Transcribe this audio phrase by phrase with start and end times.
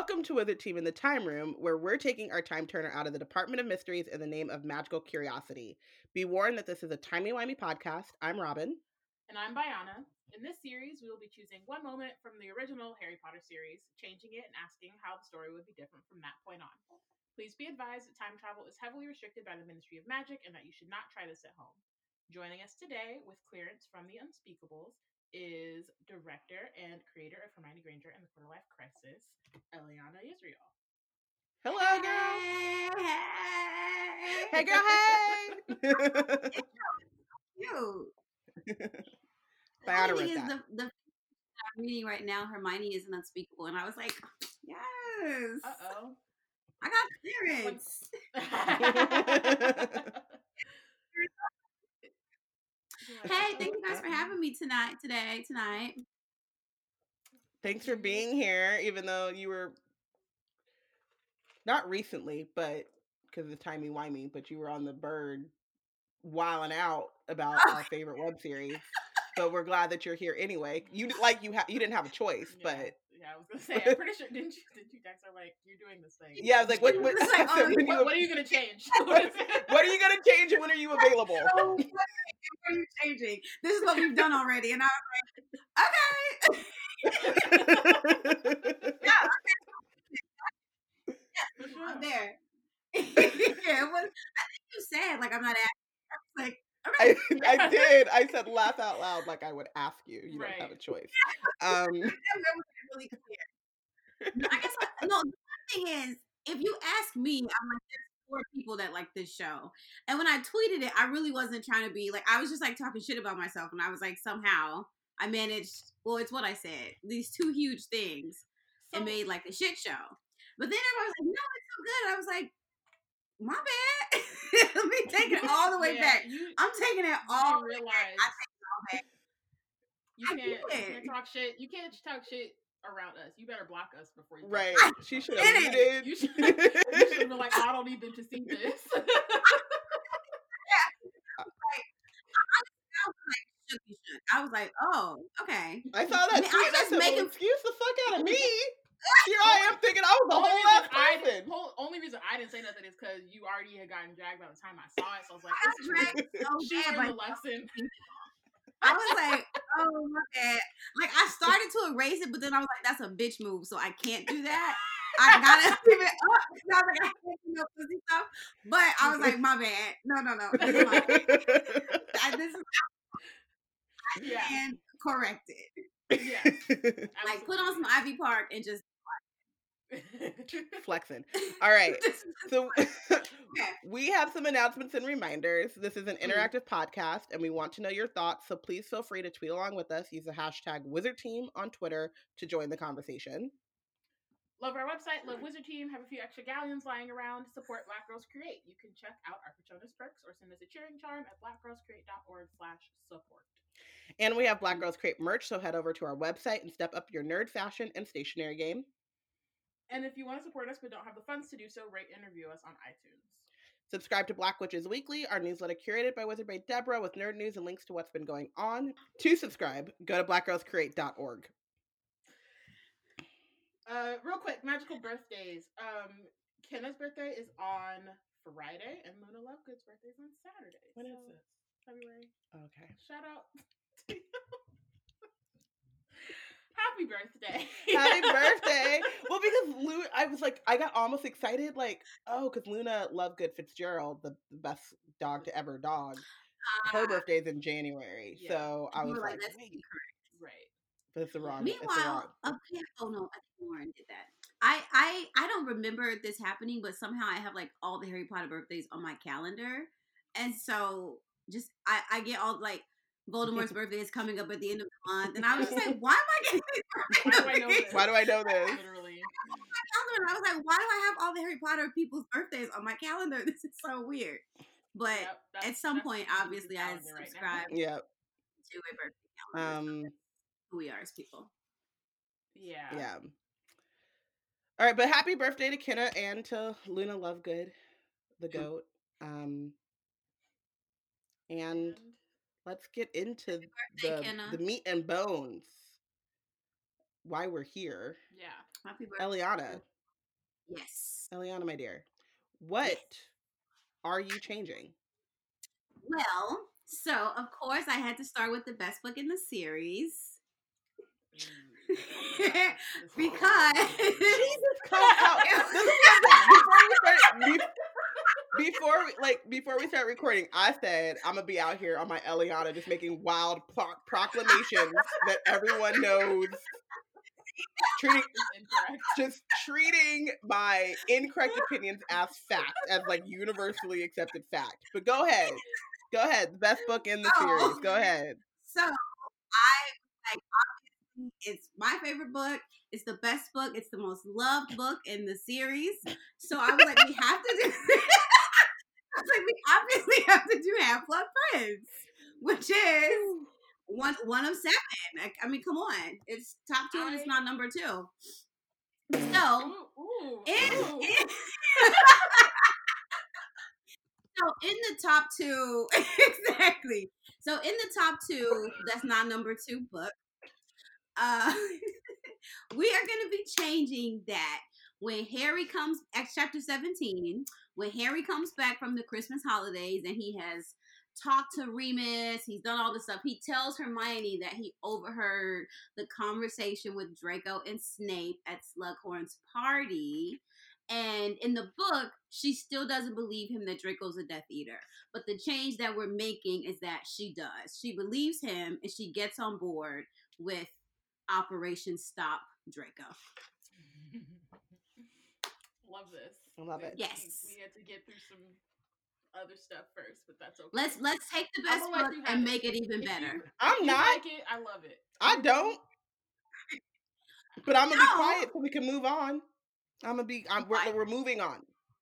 [0.00, 3.04] Welcome to Wizard Team in the Time Room, where we're taking our time turner out
[3.04, 5.76] of the Department of Mysteries in the name of magical curiosity.
[6.16, 8.16] Be warned that this is a timey-wimey podcast.
[8.24, 8.80] I'm Robin.
[9.28, 10.00] And I'm Biana.
[10.32, 13.84] In this series, we will be choosing one moment from the original Harry Potter series,
[14.00, 16.72] changing it and asking how the story would be different from that point on.
[17.36, 20.56] Please be advised that time travel is heavily restricted by the Ministry of Magic and
[20.56, 21.76] that you should not try this at home.
[22.32, 24.96] Joining us today with clearance from the Unspeakables
[25.32, 29.22] is director and creator of Hermione Granger and the Quarter Life Crisis,
[29.74, 30.66] Eliana Israel.
[31.64, 32.40] Hello, girl.
[34.20, 34.82] Hey, Hey, girl.
[35.82, 36.50] Hey.
[37.56, 38.08] cute.
[39.86, 40.48] Biana Funny wrote thing is, that.
[40.48, 44.14] the, the I'm reading right now, Hermione is an unspeakable, and I was like,
[44.64, 46.16] yes, Uh oh.
[46.82, 48.10] I got clearance.
[53.24, 55.94] Hey, thank you guys for having me tonight, today, tonight.
[57.62, 59.72] Thanks for being here, even though you were
[61.66, 62.86] not recently, but
[63.26, 65.44] because it's timey wimey, but you were on the bird
[66.22, 68.76] wilding out about oh our favorite web series.
[69.36, 70.82] But we're glad that you're here anyway.
[70.92, 73.62] You like you ha- you didn't have a choice, Yeah, but yeah, I was gonna
[73.80, 76.36] say, I'm pretty sure didn't you didn't you text her like you're doing this thing?
[76.44, 77.00] yeah, I was like, what?
[77.00, 78.86] What, like, oh, when What, you- what are you gonna change?
[78.98, 79.22] what
[79.70, 81.38] are you gonna change and when are you available?
[82.50, 83.40] What are you changing?
[83.62, 86.64] This is what we've done already, and I was like, okay,
[91.56, 91.88] For sure.
[91.88, 92.36] I'm there.
[92.94, 93.02] yeah,
[93.84, 94.10] it was.
[94.10, 95.80] I think you said like I'm not asking.
[96.12, 96.58] I was like,
[97.00, 97.40] I, okay.
[97.46, 98.08] I did.
[98.08, 100.22] I said laugh out loud like I would ask you.
[100.28, 101.08] You don't have a choice.
[101.62, 103.10] Um, really.
[104.34, 105.22] No, I guess I, no.
[105.22, 105.32] The
[105.74, 107.82] thing is, if you ask me, I'm like,
[108.30, 109.72] four people that like this show,
[110.08, 112.62] and when I tweeted it, I really wasn't trying to be like, I was just
[112.62, 114.84] like talking shit about myself, and I was like, somehow
[115.20, 115.92] I managed.
[116.04, 116.96] Well, it's what I said.
[117.04, 118.44] These two huge things
[118.92, 120.02] and made like a shit show.
[120.58, 122.04] But then everybody was like, no, it's so good.
[122.08, 122.48] I was like,
[123.40, 124.20] my bad.
[124.76, 126.24] Let me take it all the way Yeah, back.
[126.28, 128.18] You, I'm taking it all the way realize back.
[128.20, 129.04] I take it all back.
[130.16, 131.54] you I can't, you can't talk shit.
[131.58, 132.56] You can't talk shit
[132.86, 133.32] around us.
[133.36, 134.48] You better block us before you.
[134.48, 134.74] right.
[134.76, 135.06] shit.
[135.06, 135.72] She should have it.
[135.72, 136.06] muted.
[136.06, 136.30] You should.
[136.38, 138.80] Have been like, I don't need them to see this.
[143.00, 144.20] I was like, shooky shook.
[144.34, 145.82] I was like, oh, okay.
[145.94, 146.60] I saw that I mean, tweet.
[146.60, 148.36] I'm and I just said, well, excuse the fuck out of me.
[149.24, 151.48] Here I am thinking I was the only whole reason ass I person.
[151.48, 154.52] whole, only reason I didn't say nothing is because you already had gotten dragged by
[154.52, 155.24] the time I saw it.
[155.24, 157.58] So I was like, I this dragged so she bad learned by the lesson.
[158.82, 159.46] I was like,
[159.78, 160.60] oh my bad.
[161.00, 163.66] Like I started to erase it, but then I was like, that's a bitch move,
[163.66, 164.74] so I can't do that.
[165.20, 166.42] I gotta leave it up.
[166.56, 168.24] So I was like, I can't do no pussy stuff.
[168.66, 169.94] But I was like, my bad.
[170.04, 170.48] No, no, no.
[170.58, 171.02] This is, my,
[172.22, 172.62] I- this is
[174.22, 174.40] Yeah.
[174.52, 175.90] and correct it.
[176.10, 176.52] Yeah.
[177.24, 178.82] Like put on some Ivy Park and just
[180.84, 181.24] Flexing.
[181.62, 181.96] All right.
[182.48, 182.68] So
[183.86, 185.72] we have some announcements and reminders.
[185.76, 186.30] This is an Mm.
[186.32, 188.48] interactive podcast and we want to know your thoughts.
[188.48, 190.06] So please feel free to tweet along with us.
[190.10, 193.50] Use the hashtag Wizard Team on Twitter to join the conversation.
[194.62, 195.88] Love our website, Love Wizard Team.
[195.90, 197.44] Have a few extra galleons lying around.
[197.54, 198.62] Support Black Girls Create.
[198.66, 202.48] You can check out our Patronus perks or send us a cheering charm at blackgirlscreate.org
[202.58, 203.44] slash support.
[204.18, 206.94] And we have Black Girls Create merch, so head over to our website and step
[206.94, 208.84] up your nerd fashion and stationery game.
[209.90, 211.82] And if you want to support us but don't have the funds to do so,
[211.92, 213.26] rate and review us on iTunes.
[213.90, 217.56] Subscribe to Black Witches Weekly, our newsletter curated by Wizard Bay Deborah with nerd news
[217.56, 218.94] and links to what's been going on.
[219.18, 221.48] To subscribe, go to blackgirlscreate.org.
[223.90, 225.66] Uh, real quick, magical birthdays.
[225.80, 226.12] Um,
[226.70, 228.06] Kenna's birthday is on
[228.46, 230.78] Friday, and Luna Lovegood's birthday is on Saturday.
[230.94, 231.42] When is So, it?
[231.84, 232.30] February.
[232.54, 232.94] Okay.
[233.02, 233.50] Shout out.
[236.80, 237.68] Happy birthday!
[237.92, 239.00] Happy birthday!
[239.28, 243.54] Well, because Luna, I was like, I got almost excited, like, oh, because Luna Lovegood
[243.54, 246.16] Fitzgerald, the best dog to ever dog,
[246.92, 247.06] her ah.
[247.06, 248.36] birthday's in January.
[248.40, 248.52] Yeah.
[248.52, 249.80] So I was like, like, that's wait,
[250.40, 250.50] right.
[251.14, 251.64] but it's the wrong.
[251.64, 251.80] the wrong.
[251.80, 254.26] Meanwhile, okay, oh no, I think Lauren did that.
[254.62, 258.24] I I I don't remember this happening, but somehow I have like all the Harry
[258.24, 259.84] Potter birthdays on my calendar,
[260.34, 261.18] and so
[261.50, 262.82] just I I get all like
[263.30, 265.86] Voldemort's birthday is coming up at the end of the month, and I was just
[265.86, 266.82] like, why am I getting these
[267.24, 267.92] Why do I know this?
[267.92, 268.70] Why do I know this?
[268.76, 269.18] Literally.
[269.20, 270.16] my calendar?
[270.16, 272.84] And I was like, why do I have all the Harry Potter people's birthdays on
[272.84, 273.38] my calendar?
[273.44, 274.38] This is so weird.
[274.94, 277.24] But Yep, at some point, obviously, I calendar right now.
[277.26, 277.96] subscribe Yeah.
[277.96, 280.04] to a birthday calendar.
[280.06, 280.12] Um.
[280.70, 281.50] who we are as people.
[282.54, 282.88] Yeah.
[282.96, 283.14] Yeah.
[284.78, 287.70] All right, but happy birthday to Kenna and to Luna Lovegood,
[288.40, 288.84] the goat.
[289.20, 289.72] Um.
[291.50, 291.96] And
[292.66, 294.42] let's get into birthday, the Kenna.
[294.52, 295.64] the meat and bones.
[297.24, 298.46] Why we're here, yeah.
[298.84, 299.24] Happy birthday.
[299.42, 299.80] Eliana?
[300.68, 301.28] Yes.
[301.34, 302.04] Eliana, my dear,
[302.60, 302.98] what
[304.04, 304.88] are you changing?
[306.08, 310.12] Well, so of course I had to start with the best book in the series.
[313.16, 313.72] because
[314.88, 315.40] Come out.
[315.72, 317.60] This is something- before we start, be-
[318.58, 322.08] before we, like before we start recording, I said I'm gonna be out here on
[322.08, 324.92] my Eliana, just making wild pro- proclamations
[325.26, 326.46] that everyone knows.
[327.98, 328.22] Treating
[329.18, 334.76] just treating my incorrect opinions as fact, as like universally accepted fact.
[334.94, 335.52] But go ahead,
[336.12, 336.54] go ahead.
[336.54, 337.58] The best book in the Oh.
[337.58, 337.78] series.
[337.82, 338.36] Go ahead.
[338.64, 340.42] so I like
[341.18, 342.60] obviously it's my favorite book.
[342.92, 343.72] It's the best book.
[343.76, 345.96] It's the most loved book in the series.
[346.38, 347.68] So I was like, we have to do.
[347.68, 348.08] Was
[349.16, 351.88] like, we obviously have to do Half Blood Prince,
[352.40, 353.18] which is
[353.86, 355.22] one one of seven.
[355.22, 358.08] Like, I mean, come on, it's top two and it's not number two.
[359.12, 361.00] So Ooh, ooh, in, ooh.
[361.00, 361.28] in-
[364.36, 365.86] so in the top two,
[366.48, 367.10] exactly.
[367.40, 370.12] So in the top two, that's not number two book.
[371.16, 371.52] Uh,
[372.76, 374.60] we are going to be changing that
[375.00, 377.44] when Harry comes at chapter 17,
[377.74, 380.74] when Harry comes back from the Christmas holidays and he has
[381.22, 383.20] talked to Remus, he's done all this stuff.
[383.24, 385.66] He tells Hermione that he overheard
[385.96, 390.40] the conversation with Draco and Snape at Slughorn's party.
[390.90, 394.80] And in the book, she still doesn't believe him that Draco's a Death Eater.
[395.14, 397.78] But the change that we're making is that she does.
[397.80, 400.04] She believes him and she gets on board
[400.38, 400.66] with
[401.30, 403.08] Operation Stop Draco.
[405.90, 406.34] Love this.
[406.58, 406.94] I love it.
[406.96, 407.44] Yes.
[407.44, 408.38] We had to get through some
[409.34, 410.68] other stuff first, but that's okay.
[410.72, 412.50] Let's let's take the best gonna book and it.
[412.50, 413.34] make it even If better.
[413.34, 414.06] you- I'm not.
[414.06, 414.42] like it.
[414.48, 414.98] I love it.
[415.20, 415.78] I don't.
[417.66, 418.06] But I'm gonna No.
[418.06, 419.42] be quiet so we can move on.
[420.02, 420.46] I'm gonna be.
[420.50, 421.58] I'm, we're, we're moving on.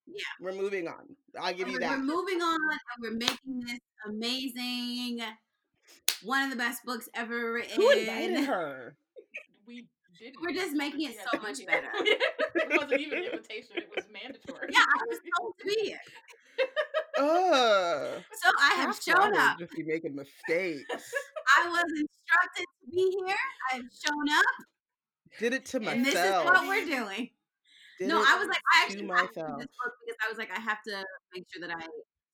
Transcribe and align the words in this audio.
Yeah. 0.07 0.23
we're 0.41 0.53
moving 0.53 0.87
on. 0.89 1.17
I'll 1.41 1.53
give 1.53 1.69
you 1.69 1.79
that. 1.81 1.91
we're 1.91 2.05
moving 2.05 2.41
on 2.41 2.55
and 2.55 2.79
we're 3.03 3.17
making 3.19 3.61
this 3.67 3.79
amazing, 4.07 5.21
one 6.23 6.45
of 6.45 6.51
the 6.51 6.57
best 6.57 6.85
books 6.85 7.09
ever 7.15 7.53
written. 7.55 7.77
Who 7.77 7.91
invited 7.91 8.45
her? 8.45 8.97
We 9.67 9.87
did. 10.19 10.35
We're 10.41 10.55
just 10.55 10.75
making 10.75 11.03
it 11.03 11.17
so 11.31 11.41
much 11.41 11.65
better. 11.67 11.89
it 11.95 12.81
wasn't 12.81 13.01
even 13.01 13.19
an 13.19 13.25
invitation; 13.25 13.77
it 13.77 13.91
was 13.95 14.05
mandatory. 14.13 14.69
Yeah, 14.71 14.81
I 14.81 15.05
was 15.09 15.19
told 15.39 15.55
to 15.59 15.65
be 15.67 15.87
here. 15.87 16.01
Ugh. 17.19 18.23
So 18.33 18.51
I 18.61 18.75
have 18.77 18.95
That's 18.95 19.07
why 19.07 19.15
shown 19.15 19.33
we 19.33 19.39
up. 19.39 19.59
Just 19.59 19.73
be 19.73 19.83
making 19.83 20.15
mistakes. 20.15 21.13
I 21.57 21.69
was 21.69 21.85
instructed 21.91 22.67
to 22.67 22.91
be 22.91 23.23
here. 23.27 23.37
I've 23.73 23.91
shown 24.05 24.29
up, 24.31 24.45
Did 25.39 25.55
it 25.55 25.65
to 25.67 25.81
myself. 25.81 25.97
and 25.97 26.07
this 26.07 26.15
is 26.15 26.33
what 26.45 26.67
we're 26.67 26.87
doing. 26.87 27.31
Did 27.99 28.09
no, 28.09 28.19
I 28.19 28.39
was 28.39 28.47
like, 28.47 28.61
I 28.77 28.89
to 28.89 28.93
actually 28.93 29.09
have 29.09 29.33
to 29.33 29.41
do 29.41 29.57
this 29.59 29.67
book 29.67 29.93
because 30.07 30.19
I 30.25 30.29
was 30.29 30.39
like, 30.39 30.51
I 30.57 30.61
have 30.61 30.83
to 30.85 31.05
make 31.35 31.47
sure 31.53 31.67
that 31.67 31.75
I, 31.75 31.81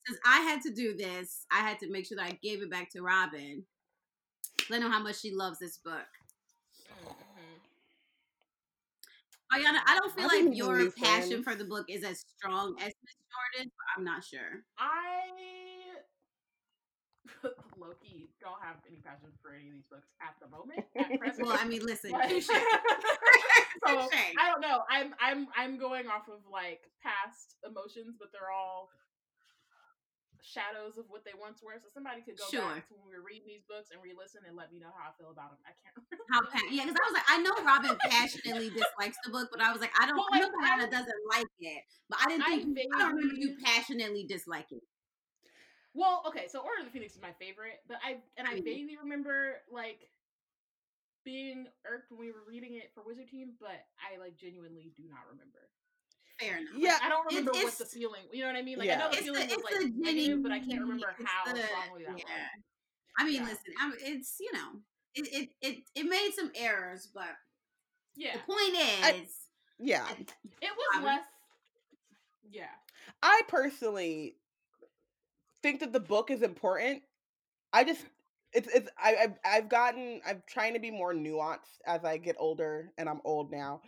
since 0.07 0.19
I 0.27 0.41
had 0.41 0.61
to 0.63 0.71
do 0.71 0.95
this, 0.95 1.47
I 1.51 1.61
had 1.61 1.79
to 1.81 1.91
make 1.91 2.07
sure 2.07 2.17
that 2.17 2.27
I 2.27 2.39
gave 2.43 2.63
it 2.63 2.71
back 2.71 2.91
to 2.91 3.03
Robin. 3.03 3.65
Let 4.69 4.81
know 4.81 4.91
how 4.91 5.03
much 5.03 5.21
she 5.21 5.35
loves 5.35 5.59
this 5.59 5.79
book. 5.79 6.07
Ayana, 9.55 9.81
I 9.87 9.99
don't 9.99 10.13
feel 10.15 10.29
I 10.31 10.43
like 10.45 10.57
your 10.57 10.91
passion 10.91 11.43
friends. 11.43 11.45
for 11.45 11.55
the 11.55 11.65
book 11.65 11.87
is 11.89 12.05
as 12.05 12.25
strong 12.37 12.75
as 12.81 12.87
Miss 13.05 13.17
Jordan. 13.31 13.71
But 13.77 13.87
I'm 13.99 14.05
not 14.05 14.25
sure. 14.25 14.63
I 14.79 15.31
lowkey 17.81 18.29
don't 18.41 18.61
have 18.63 18.77
any 18.89 18.99
passion 19.05 19.29
for 19.43 19.53
any 19.55 19.69
of 19.69 19.75
these 19.75 19.87
books 19.91 20.09
at 20.21 20.35
the 20.41 20.49
moment. 20.49 20.85
At 20.97 21.19
present. 21.21 21.47
Well, 21.47 21.57
I 21.61 21.67
mean, 21.67 21.85
listen, 21.85 22.11
Like- 22.13 22.29
touche. 22.29 22.47
so 22.47 24.09
I 24.41 24.51
don't 24.51 24.61
know. 24.61 24.83
I'm 24.91 25.15
I'm 25.21 25.47
I'm 25.57 25.79
going 25.79 26.07
off 26.07 26.29
of 26.29 26.41
like 26.51 26.83
past 27.03 27.57
emotions, 27.67 28.17
but 28.19 28.29
they're 28.33 28.51
all 28.53 28.89
shadows 30.45 31.01
of 31.01 31.09
what 31.09 31.25
they 31.25 31.33
once 31.33 31.65
were. 31.65 31.81
So 31.81 31.89
somebody 31.89 32.21
could 32.21 32.37
go 32.37 32.47
Sure. 32.53 32.61
back 32.63 32.85
to 32.89 32.95
when 33.01 33.09
we 33.09 33.17
were 33.17 33.25
reading 33.25 33.49
these 33.49 33.65
books 33.65 33.89
and 33.91 33.99
re-listen 34.05 34.45
and 34.45 34.53
let 34.55 34.69
me 34.71 34.79
know 34.79 34.93
how 34.93 35.09
I 35.09 35.13
feel 35.17 35.33
about 35.33 35.57
them. 35.57 35.63
I 35.65 35.73
can't 35.81 35.97
remember. 35.97 36.21
How 36.33 36.41
pa- 36.45 36.69
yeah, 36.73 36.85
because 36.89 36.97
I 37.01 37.05
was 37.09 37.17
like, 37.17 37.29
I 37.29 37.37
know 37.45 37.55
Robin 37.65 37.97
passionately 38.09 38.69
dislikes 38.73 39.17
the 39.25 39.33
book, 39.33 39.49
but 39.53 39.61
I 39.61 39.73
was 39.73 39.81
like, 39.81 39.93
I 39.99 40.07
don't 40.07 40.17
Well, 40.17 40.27
know 40.33 40.49
like, 40.53 40.81
I- 40.85 40.89
doesn't 40.89 41.23
like 41.29 41.49
it, 41.61 41.83
but 42.09 42.19
I 42.21 42.27
didn't 42.29 42.45
I 42.45 42.61
think 42.65 42.77
I 42.97 42.99
don't 43.01 43.17
remember 43.17 43.35
you 43.37 43.57
passionately 43.65 44.25
disliking. 44.29 44.79
it. 44.81 44.89
Well, 45.95 46.23
okay, 46.27 46.49
so 46.49 46.61
Order 46.61 46.81
of 46.81 46.87
the 46.87 46.93
Phoenix 46.93 47.15
is 47.15 47.23
my 47.23 47.33
favorite, 47.39 47.81
but 47.87 47.99
I 48.05 48.19
and 48.37 48.49
I 48.49 48.61
vaguely 48.61 48.97
remember 49.01 49.63
like 49.71 50.11
being 51.25 51.67
irked 51.89 52.11
when 52.11 52.21
we 52.21 52.33
were 52.33 52.45
reading 52.47 52.75
it 52.77 52.91
for 52.95 53.03
Wizard 53.05 53.29
Team, 53.29 53.55
but 53.61 53.87
I 53.97 54.19
like 54.21 54.37
genuinely 54.37 54.93
do 54.97 55.05
not 55.09 55.25
remember. 55.31 55.71
Fair 56.41 56.57
enough. 56.59 56.73
Yeah, 56.77 56.99
I 57.03 57.09
don't 57.09 57.27
It's- 57.27 57.39
remember 57.45 57.53
what 57.53 57.79
the 57.79 57.85
feeling. 57.87 58.23
You 58.33 58.43
know 58.43 58.49
what 58.49 58.57
I 58.57 58.63
mean? 58.63 58.79
Like 58.79 58.87
Yeah. 58.89 58.95
I 58.97 58.99
know 58.99 59.11
the 59.11 59.17
It's 59.19 59.27
the, 59.27 59.33
feeling 59.33 59.43
it's 59.51 59.57
was 59.57 59.65
like 59.65 59.81
the 59.81 59.93
negative, 59.97 60.43
but 60.43 60.53
I 60.53 60.59
can't 60.59 60.81
remember 60.81 61.15
how 61.25 61.53
the- 61.53 61.63
strongly 61.63 62.05
that 62.05 62.19
yeah. 62.19 62.25
was. 62.25 62.65
I 63.19 63.25
mean, 63.25 63.35
Yeah. 63.35 63.43
listen, 63.45 63.75
I'm, 63.81 63.93
it's 64.01 64.37
you 64.41 64.53
know, 64.53 64.81
it, 65.15 65.29
it 65.33 65.51
it 65.61 65.85
it 65.95 66.03
made 66.07 66.33
some 66.35 66.51
errors, 66.57 67.07
but 67.15 67.37
Yeah, 68.17 68.33
the 68.35 68.41
point 68.41 68.75
is, 68.75 69.05
I- 69.05 69.27
Yeah, 69.79 70.09
it 70.11 70.33
was 70.77 70.87
Robin? 70.95 71.07
less. 71.07 71.25
Yeah, 72.51 72.71
I 73.23 73.43
personally 73.49 74.37
think 75.63 75.81
that 75.81 75.93
the 75.93 76.01
book 76.01 76.31
is 76.31 76.43
important. 76.43 77.03
I 77.73 77.85
just 77.85 78.05
it's 78.53 78.69
it's 78.69 78.91
I 78.99 79.17
I've, 79.17 79.39
I've 79.45 79.69
gotten 79.69 80.21
I'm 80.27 80.43
trying 80.49 80.75
to 80.75 80.81
be 80.81 80.91
more 80.91 81.15
nuanced 81.15 81.81
as 81.87 82.05
I 82.05 82.17
get 82.19 82.37
older 82.39 82.93
and 82.99 83.09
I'm 83.09 83.21
old 83.25 83.51
now. 83.53 83.83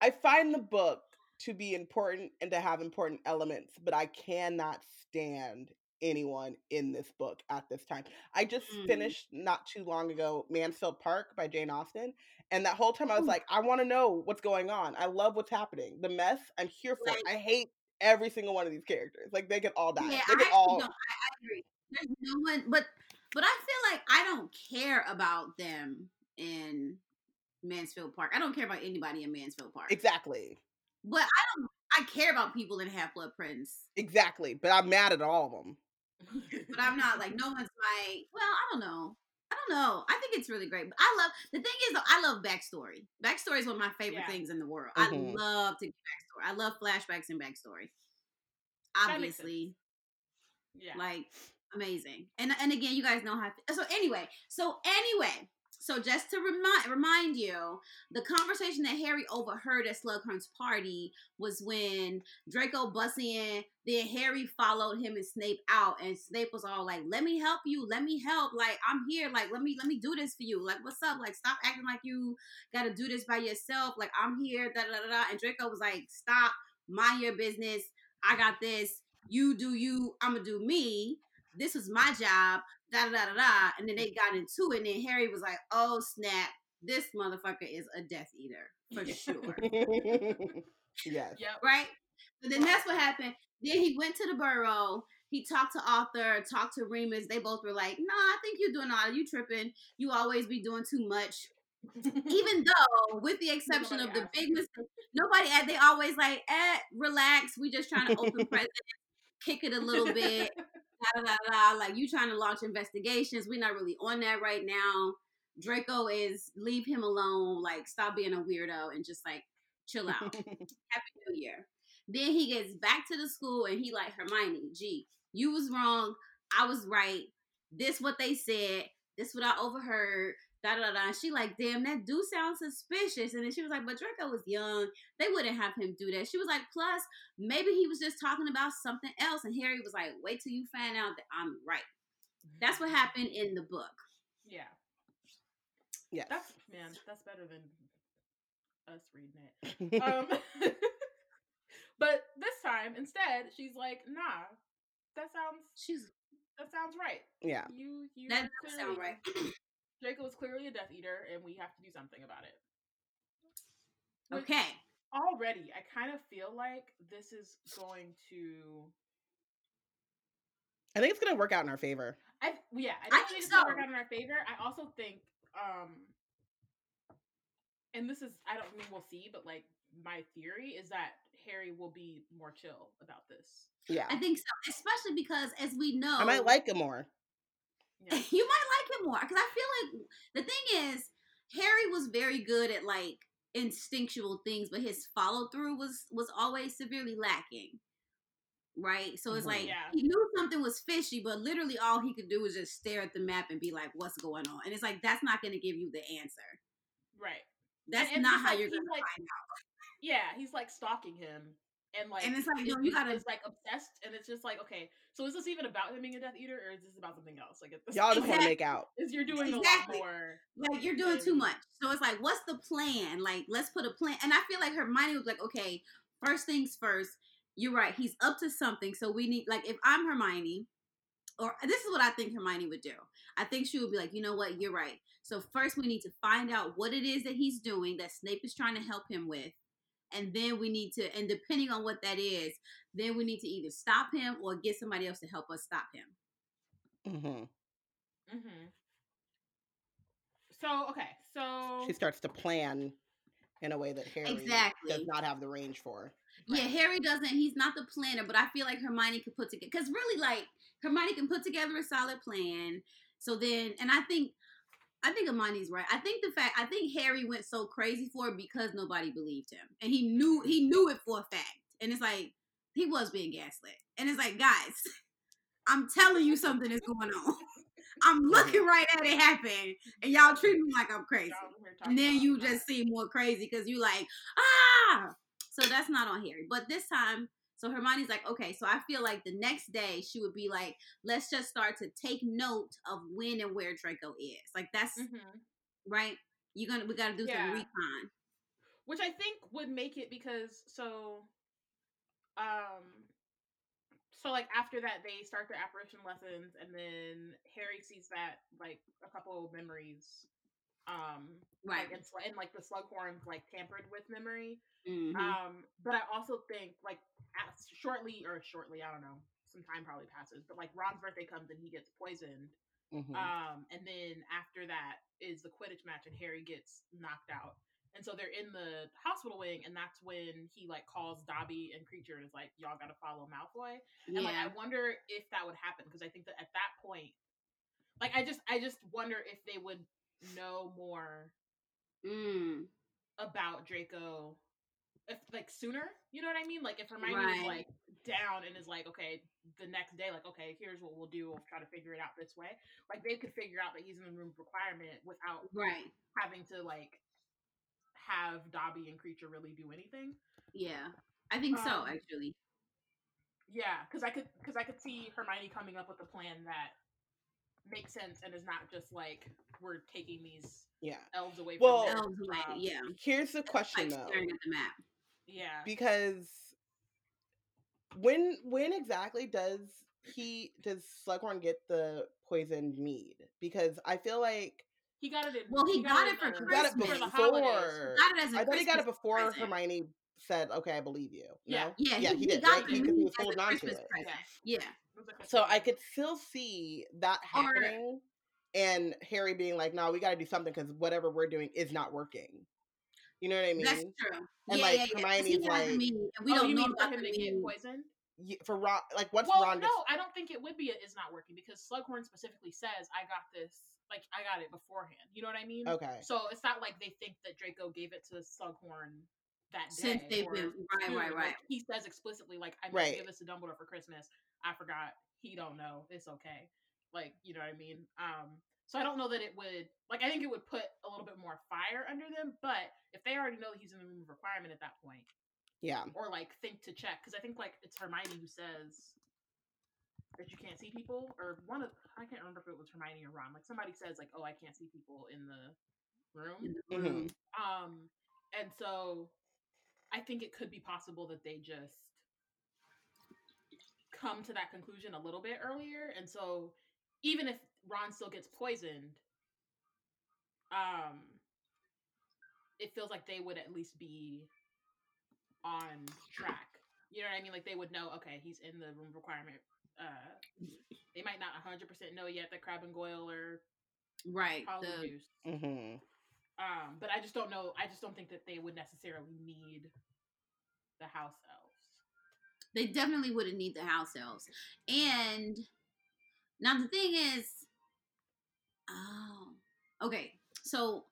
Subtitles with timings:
[0.00, 1.02] I find the book
[1.40, 5.70] to be important and to have important elements, but I cannot stand
[6.02, 8.04] anyone in this book at this time.
[8.34, 8.86] I just Mm.
[8.86, 12.12] finished not too long ago Mansfield Park by Jane Austen,
[12.50, 13.28] and that whole time I was Ooh.
[13.28, 14.94] like, I want to know what's going on.
[14.98, 16.00] I love what's happening.
[16.00, 17.06] The mess, I'm here for.
[17.06, 19.30] Like- I hate every single one of these characters.
[19.32, 20.10] Like they could all die.
[20.10, 20.90] yeah, they could actually all don't.
[20.90, 21.64] I, I agree.
[21.90, 22.86] There's no one, but
[23.32, 26.98] but I feel like I don't care about them in
[27.62, 28.32] Mansfield Park.
[28.34, 29.90] I don't care about anybody in Mansfield Park.
[29.90, 30.58] exactly,
[31.04, 31.68] But I don't.
[31.96, 33.70] I care about people in Half Blood Prince.
[33.96, 34.54] exactly.
[34.54, 35.76] But I'm mad at all of them.
[36.70, 38.22] But I'm not like no one's my.
[38.32, 39.16] Well, I don't know.
[39.52, 40.04] I don't know.
[40.08, 40.88] I think it's really great.
[40.88, 42.00] But I love the thing is though.
[42.08, 43.06] I love backstory.
[43.22, 44.26] Backstory is one of my favorite Yeah.
[44.32, 44.92] things in the world.
[44.96, 45.34] Mhm.
[45.38, 46.48] I love to get backstory.
[46.50, 47.90] I love flashbacks and backstory.
[49.06, 49.44] That makes sense.
[49.46, 49.74] Obviously,
[50.74, 50.94] yeah.
[50.96, 51.26] like
[51.74, 52.26] amazing.
[52.38, 53.52] And and again, you guys know how.
[53.72, 55.48] So anyway, so anyway,
[55.84, 57.78] So just to remind remind you,
[58.10, 63.64] the conversation that Harry overheard at Slughorn's party was when Draco busted in.
[63.86, 67.60] Then Harry followed him and Snape out, and Snape was all like, "Let me help
[67.66, 67.86] you.
[67.86, 68.52] Let me help.
[68.54, 69.28] Like I'm here.
[69.28, 70.64] Like let me let me do this for you.
[70.64, 71.18] Like what's up?
[71.20, 72.34] Like stop acting like you
[72.72, 73.96] got to do this by yourself.
[73.98, 75.24] Like I'm here." Da da da da.
[75.30, 76.52] And Draco was like, "Stop.
[76.88, 77.82] Mind your business.
[78.26, 79.02] I got this.
[79.28, 80.14] You do you.
[80.22, 81.18] I'ma do me."
[81.54, 82.62] This was my job
[82.94, 83.70] da da da da.
[83.78, 86.50] And then they got into it, and then Harry was like, "Oh snap,
[86.82, 89.56] this motherfucker is a Death Eater for sure."
[91.06, 91.34] yes.
[91.38, 91.60] Yep.
[91.62, 91.86] right?
[92.42, 93.34] So then that's what happened.
[93.62, 95.04] Then he went to the burrow.
[95.30, 97.26] He talked to Arthur, talked to Remus.
[97.28, 99.12] They both were like, "Nah, I think you're doing all.
[99.12, 99.72] You tripping?
[99.98, 101.48] You always be doing too much."
[101.96, 104.32] Even though, with the exception Nobody of the asked.
[104.32, 105.48] big mistake, nobody.
[105.50, 107.58] At they always like, "Eh, relax.
[107.58, 108.70] We just trying to open presents,
[109.44, 110.52] kick it a little bit."
[111.02, 111.78] Da, da, da, da.
[111.78, 113.46] Like you trying to launch investigations.
[113.48, 115.14] We're not really on that right now.
[115.60, 117.62] Draco is leave him alone.
[117.62, 119.42] Like stop being a weirdo and just like
[119.86, 120.34] chill out.
[120.34, 121.66] Happy New Year.
[122.08, 126.14] Then he gets back to the school and he like Hermione, gee, you was wrong.
[126.58, 127.22] I was right.
[127.72, 128.84] This what they said.
[129.16, 130.34] This what I overheard.
[130.64, 131.06] Da da da.
[131.08, 133.34] And she like, damn, that do sound suspicious.
[133.34, 134.88] And then she was like, but Draco was young.
[135.20, 136.26] They wouldn't have him do that.
[136.26, 137.02] She was like, plus
[137.38, 139.44] maybe he was just talking about something else.
[139.44, 141.84] And Harry was like, wait till you find out that I'm right.
[142.62, 143.92] That's what happened in the book.
[144.48, 144.72] Yeah.
[146.10, 146.24] Yeah.
[146.30, 147.60] That's man, that's better than
[148.94, 149.44] us reading
[149.92, 150.02] it.
[150.02, 150.26] Um
[151.98, 154.48] But this time instead, she's like, nah,
[155.16, 156.08] that sounds She's
[156.58, 157.20] that sounds right.
[157.42, 157.64] yeah.
[157.74, 159.52] You you that are does sound clearly- right.
[160.00, 162.58] Draco is clearly a Death Eater, and we have to do something about it.
[164.34, 164.66] Which Okay.
[165.14, 168.84] Already, I kind of feel like this is going to.
[170.96, 172.16] I think it's gonna work out in our favor.
[172.42, 174.34] I yeah, I, I think think it's gonna work out in our favor.
[174.34, 175.18] I also think,
[175.54, 175.88] um,
[177.94, 179.64] and this is I don't mean we'll see, but like
[180.04, 181.12] my theory is that
[181.46, 183.68] Harry will be more chill about this.
[183.88, 184.06] Yeah.
[184.08, 187.06] I think so, especially because as we know, I might like it more.
[188.00, 188.18] Yeah.
[188.30, 191.10] you might like him more because I feel like the thing is
[191.54, 193.18] Harry was very good at like
[193.54, 197.70] instinctual things, but his follow through was was always severely lacking.
[198.76, 199.86] Right, so it's like Yeah.
[199.92, 203.14] he knew something was fishy, but literally all he could do was just stare at
[203.14, 205.60] the map and be like, "What's going on?" And it's like that's not going to
[205.60, 206.42] give you the answer.
[207.20, 207.46] right.
[207.86, 209.58] That's and not how like- you're going to find out.
[210.02, 211.54] Yeah, he's like stalking him,
[212.00, 214.60] and like, And it's like, his you gotta- is like obsessed, and it's just like,
[214.60, 217.14] okay, so is this even about him being a Death Eater, or is this about
[217.14, 217.60] something else?
[217.62, 218.88] Like, this Y'all just want to make out.
[218.98, 219.98] is you're doing Exactly.
[219.98, 220.40] a lot more.
[220.56, 221.56] Like you're doing too much.
[221.82, 223.22] So it's like, what's the plan?
[223.22, 224.16] Like, let's put a plan.
[224.22, 225.82] And I feel like Hermione was like, okay,
[226.24, 227.10] first things first.
[227.56, 227.94] You're right.
[227.96, 228.94] He's up to something.
[228.94, 230.66] So we need, like, if I'm Hermione,
[231.38, 232.92] or this is what I think Hermione would do.
[233.36, 234.60] I think she would be like, you know what?
[234.60, 234.98] You're right.
[235.22, 238.40] So first we need to find out what it is that he's doing that Snape
[238.44, 239.52] is trying to help him with.
[240.14, 242.52] And then we need to, and depending on what that is,
[242.94, 245.86] then we need to either stop him or get somebody else to help us stop
[245.92, 246.04] him.
[247.06, 247.44] Mm hmm
[248.34, 248.66] Mm-hmm.
[250.60, 252.92] So okay, so She starts to plan
[253.62, 254.90] in a way that Harry Exactly.
[254.90, 256.12] does not have the range for.
[256.46, 257.26] Yeah, Harry doesn't.
[257.26, 260.44] He's not the planner, but I feel like Hermione could put together because really, like
[260.82, 262.82] Hermione can put together a solid plan.
[263.18, 264.32] So then, and I think,
[265.04, 265.84] I think Amani's right.
[265.92, 269.50] I think the fact, I think Harry went so crazy for it because nobody believed
[269.50, 271.58] him, and he knew he knew it for a fact.
[271.80, 272.32] And it's like
[272.72, 274.72] he was being gaslit, and it's like, guys,
[275.66, 277.34] I'm telling you something is going on.
[278.02, 281.28] I'm looking right at it happen, and y'all treat me like I'm crazy.
[281.28, 284.06] y'all over here talking And then you just seem more crazy because you like,
[284.38, 285.10] ah.
[285.50, 286.46] So that's not on Harry.
[286.50, 287.28] But this time,
[287.64, 290.76] so Hermione's like, okay, so I feel like the next day she would be like,
[291.02, 294.44] let's just start to take note of when and where Draco is.
[294.54, 295.40] Like that's Mhm.
[295.88, 296.18] right.
[296.54, 297.42] You're gonna we gotta do Yeah.
[297.46, 298.10] some recon.
[298.84, 301.26] which I think would make it because so,
[302.36, 302.84] um,
[304.22, 308.80] so like after that they start their apparition lessons, and then Harry sees that like
[309.02, 310.26] a couple of memories,
[310.86, 311.88] um, Right.
[311.88, 314.60] like, and, and like the Slughorn like tampered with memory.
[314.86, 315.16] Mhm.
[315.16, 317.00] Um, but I also think like
[317.72, 319.18] shortly or shortly, I don't know,
[319.50, 322.50] some time probably passes, but like Ron's birthday comes and he gets poisoned.
[322.92, 323.14] Mhm.
[323.14, 327.56] Um, and then after that is the Quidditch match, and Harry gets knocked out.
[327.94, 331.86] And so they're in the hospital wing, and that's when he like calls Dobby and
[331.86, 335.46] Kreacher and is like, "Y'all got to follow Malfoy." And like, I wonder if that
[335.46, 337.14] would happen because I think that at that point,
[338.00, 339.86] like, I just, I just wonder if they would
[340.34, 341.30] know more
[342.04, 342.68] Mm.
[343.18, 344.36] about Draco
[345.08, 346.62] if like sooner, you know what I mean?
[346.62, 347.68] Like if Hermione is like
[348.06, 349.20] down and is like, okay,
[349.60, 351.28] the next day, like, okay, here's what we'll do.
[351.28, 352.56] We'll try to figure it out this way.
[352.88, 355.92] Like they could figure out that he's in the room of requirement without Right.
[356.16, 357.00] having to like
[358.08, 360.14] have Dobby and Kreacher really do anything.
[360.52, 360.88] Yeah.
[361.30, 362.32] I think so, Um, actually.
[363.52, 366.72] Yeah, because I could because I could see Hermione coming up with a plan that
[367.70, 369.28] makes sense and is not just like
[369.60, 370.98] we're taking these Yeah.
[371.14, 372.60] elves away Well- from their Elves away, jobs.
[372.60, 372.82] yeah.
[372.98, 374.12] Here's the question Like though.
[375.26, 375.64] Staring at the map.
[375.64, 375.64] Yeah.
[375.64, 376.26] because
[377.96, 379.60] when when exactly does
[380.14, 383.14] he does Slughorn get the poisoned mead?
[383.40, 384.64] Because I feel like
[385.00, 386.88] He got it in Well, he got in it for the- he got it Christmas.
[386.88, 387.94] for the before.
[387.98, 389.36] Got it as a I thought he got it before present.
[389.36, 391.34] Hermione said, "Okay, I believe you." No?
[391.46, 391.70] Yeah.
[391.78, 392.66] Yeah, yeah, he, did, got right?
[392.66, 393.88] the Because he was holding on to it.
[393.88, 394.08] present.
[394.44, 394.56] Yeah.
[394.60, 394.68] Yeah.
[394.96, 398.00] It was like a So I could still see that happening,
[398.54, 401.72] and Harry being like, "No, we got to do something because whatever we're doing is
[401.72, 402.46] not working."
[403.20, 403.64] You know what I mean?
[403.64, 404.18] That's true.
[404.50, 405.00] And, yeah, like, yeah, yeah.
[405.00, 407.42] Hermione's the like- mead, and we oh, don't know mean for about him to get
[407.42, 407.84] poisoned?
[408.44, 410.70] For Ron, like once well, Ron no, I don't think it would be.
[410.70, 415.02] It's not working because Slughorn specifically says, "I got this." Like I got it beforehand.
[415.12, 415.66] You know what I mean?
[415.68, 419.02] okay, So it's not like they think that Draco gave it to Slughorn
[419.52, 419.98] that day.
[419.98, 420.94] Since they've been- right, soon.
[420.96, 421.34] right, Like, right.
[421.48, 422.92] he says explicitly, like, I Right.
[422.92, 424.08] to give this to Dumbledore for Christmas.
[424.42, 424.94] I forgot.
[425.20, 425.86] He don't know.
[425.90, 426.48] It's okay.
[426.92, 427.86] Like, you know what I mean?
[427.98, 430.88] Um, so I don't know that it would like I think it would put a
[430.88, 433.84] little bit more fire under them, but if they already know that he's in the
[433.84, 435.04] room of requirement at that point,
[435.60, 438.96] yeah, or like think to check, because I think like it's Hermione who says
[440.16, 443.04] that you can't see people, or one of I can't remember if it was Hermione
[443.04, 443.34] or Ron.
[443.34, 445.52] Like somebody says like, "Oh, I can't see people in the
[446.14, 447.10] room." Mhm.
[447.34, 447.90] Um,
[448.38, 449.10] and so
[449.92, 451.84] I think it could be possible that they just
[453.92, 455.94] come to that conclusion a little bit earlier.
[455.96, 456.52] And so
[457.02, 457.36] even if
[457.68, 458.90] Ron still gets poisoned,
[460.52, 460.98] um,
[462.58, 464.28] it feels like they would at least be
[465.44, 466.60] on track.
[466.90, 467.32] You know what I mean?
[467.32, 469.38] Like they would know, okay, he's in the room requirement.
[469.78, 470.14] Uh,
[470.94, 473.40] they might not 100% know yet that Crabbe and Goyle are
[474.06, 474.44] Right.
[474.60, 475.38] The, polyjuiced.
[475.40, 475.74] hmm
[476.38, 477.52] Um, but I just don't know.
[477.58, 479.70] I just don't think that they would necessarily need
[480.80, 481.70] the house elves.
[482.54, 484.26] they definitely wouldn't need the house elves.
[484.68, 485.36] And
[486.40, 487.43] now the thing is,
[488.70, 489.28] oh,
[489.82, 490.12] okay.
[490.42, 490.84] So,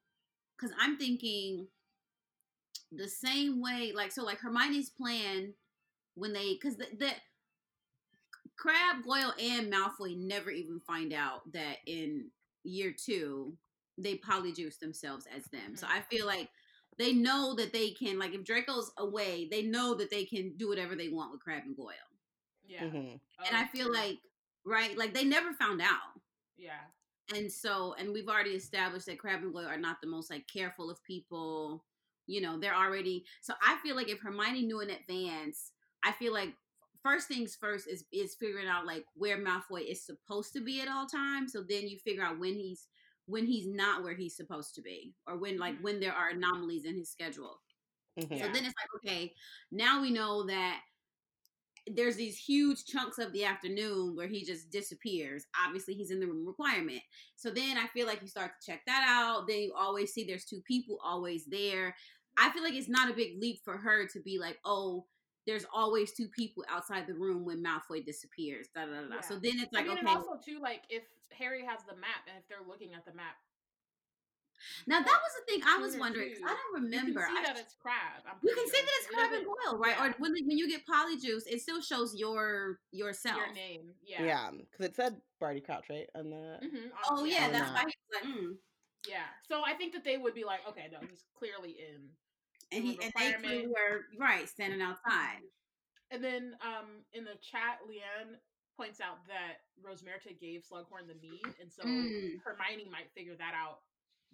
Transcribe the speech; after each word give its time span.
because 0.56 0.74
I'm 0.80 0.96
thinking 0.98 1.66
the 2.92 3.08
same 3.08 3.60
way, 3.60 3.92
like, 3.94 4.12
so 4.12 4.22
like 4.24 4.38
Hermione's 4.38 4.90
plan 4.90 5.54
when 6.14 6.32
they, 6.32 6.54
because 6.54 6.76
the, 6.76 6.86
the 6.98 7.10
Crabbe, 8.56 9.02
Goyle, 9.04 9.32
and 9.40 9.72
Malfoy 9.72 10.16
never 10.16 10.50
even 10.50 10.80
find 10.80 11.12
out 11.12 11.50
that 11.52 11.78
in 11.86 12.30
year 12.64 12.92
two 12.92 13.56
they 13.98 14.16
polyjuice 14.16 14.78
themselves 14.78 15.26
as 15.34 15.44
them. 15.46 15.76
So 15.76 15.86
Mhm. 15.86 15.90
I 15.90 16.00
feel 16.02 16.26
like 16.26 16.48
they 16.98 17.12
know 17.12 17.54
that 17.56 17.72
they 17.72 17.90
can, 17.90 18.18
like, 18.18 18.34
if 18.34 18.44
Draco's 18.44 18.92
away, 18.98 19.48
they 19.50 19.62
know 19.62 19.94
that 19.94 20.10
they 20.10 20.24
can 20.24 20.56
do 20.56 20.68
whatever 20.68 20.94
they 20.94 21.08
want 21.08 21.32
with 21.32 21.40
Crabbe 21.42 21.64
and 21.64 21.76
Goyle. 21.76 21.92
Yeah, 22.64 22.86
hmm 22.86 23.18
and 23.48 23.56
Oh, 23.56 23.56
I 23.56 23.66
feel 23.66 23.86
true. 23.86 23.92
like, 23.92 24.18
right, 24.64 24.96
like 24.96 25.14
they 25.14 25.24
never 25.24 25.52
found 25.52 25.80
out. 25.82 26.20
yeah, 26.56 26.80
And 27.34 27.50
so, 27.50 27.94
and 27.98 28.12
we've 28.12 28.28
already 28.28 28.50
established 28.50 29.06
that 29.06 29.18
Crabbe 29.18 29.42
and 29.42 29.52
Goyle 29.52 29.66
are 29.66 29.78
not 29.78 30.00
the 30.00 30.06
most 30.08 30.30
like 30.30 30.46
careful 30.52 30.90
of 30.90 31.02
people. 31.04 31.84
You 32.26 32.40
know, 32.40 32.58
they're 32.58 32.74
already. 32.74 33.24
So 33.42 33.54
I 33.62 33.76
feel 33.82 33.96
like 33.96 34.08
if 34.08 34.20
Hermione 34.20 34.62
knew 34.64 34.80
in 34.80 34.90
advance, 34.90 35.72
I 36.04 36.12
feel 36.12 36.32
like 36.32 36.54
first 37.02 37.28
things 37.28 37.56
first 37.56 37.88
is 37.88 38.04
is 38.12 38.34
figuring 38.34 38.68
out 38.68 38.86
like 38.86 39.04
where 39.14 39.38
Malfoy 39.38 39.88
is 39.90 40.04
supposed 40.04 40.52
to 40.54 40.60
be 40.60 40.80
at 40.80 40.88
all 40.88 41.06
times. 41.06 41.52
So 41.52 41.62
then 41.62 41.88
you 41.88 41.98
figure 41.98 42.24
out 42.24 42.38
when 42.38 42.54
he's 42.54 42.88
when 43.26 43.46
he's 43.46 43.66
not 43.66 44.02
where 44.02 44.14
he's 44.14 44.36
supposed 44.36 44.74
to 44.76 44.82
be, 44.82 45.14
or 45.26 45.38
when 45.38 45.58
like 45.58 45.74
Mhm. 45.74 45.82
when 45.82 46.00
there 46.00 46.14
are 46.14 46.30
anomalies 46.30 46.84
in 46.84 46.96
his 46.96 47.10
schedule. 47.10 47.60
hmm 48.16 48.38
So 48.38 48.46
then 48.46 48.64
it's 48.64 48.74
like, 48.80 48.90
okay, 48.96 49.34
now 49.70 50.00
we 50.00 50.10
know 50.10 50.44
that 50.46 50.80
there's 51.86 52.16
these 52.16 52.36
huge 52.36 52.84
chunks 52.84 53.18
of 53.18 53.32
the 53.32 53.44
afternoon 53.44 54.14
where 54.14 54.28
he 54.28 54.44
just 54.44 54.70
disappears. 54.70 55.46
Obviously, 55.66 55.94
he's 55.94 56.10
in 56.10 56.20
the 56.20 56.26
room 56.26 56.46
requirement. 56.46 57.02
So 57.36 57.50
then 57.50 57.76
I 57.76 57.86
feel 57.88 58.06
like 58.06 58.22
you 58.22 58.28
start 58.28 58.52
to 58.60 58.70
check 58.70 58.82
that 58.86 59.04
out. 59.08 59.46
Then 59.48 59.60
you 59.60 59.74
always 59.76 60.12
see 60.12 60.24
there's 60.24 60.44
two 60.44 60.60
people 60.60 60.98
always 61.04 61.44
there. 61.46 61.94
I 62.38 62.50
feel 62.50 62.62
like 62.62 62.74
it's 62.74 62.88
not 62.88 63.10
a 63.10 63.14
big 63.14 63.40
leap 63.40 63.60
for 63.64 63.76
her 63.76 64.06
to 64.06 64.20
be 64.20 64.38
like, 64.38 64.58
oh, 64.64 65.06
there's 65.46 65.66
always 65.74 66.12
two 66.12 66.28
people 66.28 66.64
outside 66.70 67.06
the 67.06 67.14
room 67.14 67.44
when 67.44 67.62
Malfoy 67.62 68.04
disappears. 68.04 68.68
Da, 68.74 68.86
da, 68.86 68.92
da. 68.92 69.14
Yeah. 69.16 69.20
So 69.20 69.34
then 69.34 69.54
it's 69.58 69.72
like, 69.72 69.86
I 69.86 69.88
mean, 69.88 69.98
okay, 69.98 70.00
and 70.00 70.08
also 70.08 70.38
too, 70.44 70.60
like 70.62 70.82
if 70.88 71.02
Harry 71.36 71.64
has 71.66 71.80
the 71.88 71.96
map 71.96 72.28
and 72.28 72.38
if 72.38 72.48
they're 72.48 72.66
looking 72.66 72.94
at 72.94 73.04
the 73.04 73.12
map, 73.12 73.34
now 74.86 74.98
that 75.00 75.06
was 75.24 75.32
the 75.38 75.44
thing 75.52 75.62
I 75.66 75.78
was 75.78 75.92
Sooner, 75.92 76.00
wondering. 76.00 76.30
'cause 76.30 76.38
too. 76.38 76.44
I 76.46 76.54
don't 76.56 76.74
remember. 76.82 76.96
you 76.96 77.02
can 77.02 77.14
remember. 77.14 77.26
see 77.28 77.38
I 77.38 77.42
that 77.52 77.58
it's 77.58 77.74
Crabbe. 77.74 78.22
I'm 78.26 78.36
You 78.42 78.52
pretty 78.54 78.60
can 78.60 78.70
see 78.70 78.80
that 78.82 78.94
it's 78.98 79.06
It 79.06 79.12
Crabbe 79.12 79.32
and 79.32 79.46
doesn't- 79.46 79.80
right? 79.80 79.96
yeah. 79.98 80.06
Or 80.06 80.14
when 80.18 80.32
when 80.46 80.58
you 80.58 80.68
get 80.68 80.86
polyjuice, 80.86 81.46
it 81.46 81.60
still 81.62 81.80
shows 81.80 82.14
your 82.14 82.78
yourself. 82.90 83.38
Your 83.38 83.52
name, 83.52 83.94
yeah, 84.02 84.24
Yeah, 84.24 84.50
because 84.52 84.86
it 84.86 84.96
said 84.96 85.20
Barty 85.40 85.60
Crouch, 85.60 85.86
right? 85.90 86.08
On 86.14 86.30
the 86.30 86.58
Mhm, 86.62 86.90
Oh 87.10 87.24
yeah, 87.24 87.50
that's 87.50 87.68
no. 87.68 87.74
why 87.74 87.80
he 87.80 87.94
was 88.08 88.12
like, 88.14 88.24
mm. 88.24 88.58
yeah. 89.08 89.28
So 89.48 89.62
I 89.64 89.74
think 89.74 89.92
that 89.94 90.04
they 90.04 90.18
would 90.18 90.34
be 90.34 90.44
like, 90.44 90.66
okay, 90.68 90.88
no, 90.92 90.98
he's 91.08 91.24
clearly 91.34 91.72
in. 91.78 92.10
and 92.70 92.82
he 92.84 92.98
and 93.02 93.12
they 93.16 93.32
clearly 93.34 93.66
were 93.68 94.06
right 94.18 94.48
standing 94.48 94.80
outside. 94.80 95.42
And 96.10 96.22
then 96.22 96.56
um 96.62 97.04
in 97.12 97.24
the 97.24 97.36
chat, 97.40 97.80
Leanne 97.88 98.36
points 98.76 99.00
out 99.00 99.26
that 99.28 99.60
Rosmerta 99.84 100.38
gave 100.40 100.62
Slughorn 100.64 101.06
the 101.06 101.14
mead, 101.20 101.42
and 101.60 101.70
so 101.70 101.82
Mm. 101.84 102.40
Hermione 102.42 102.88
might 102.90 103.10
figure 103.12 103.36
that 103.36 103.52
out. 103.54 103.80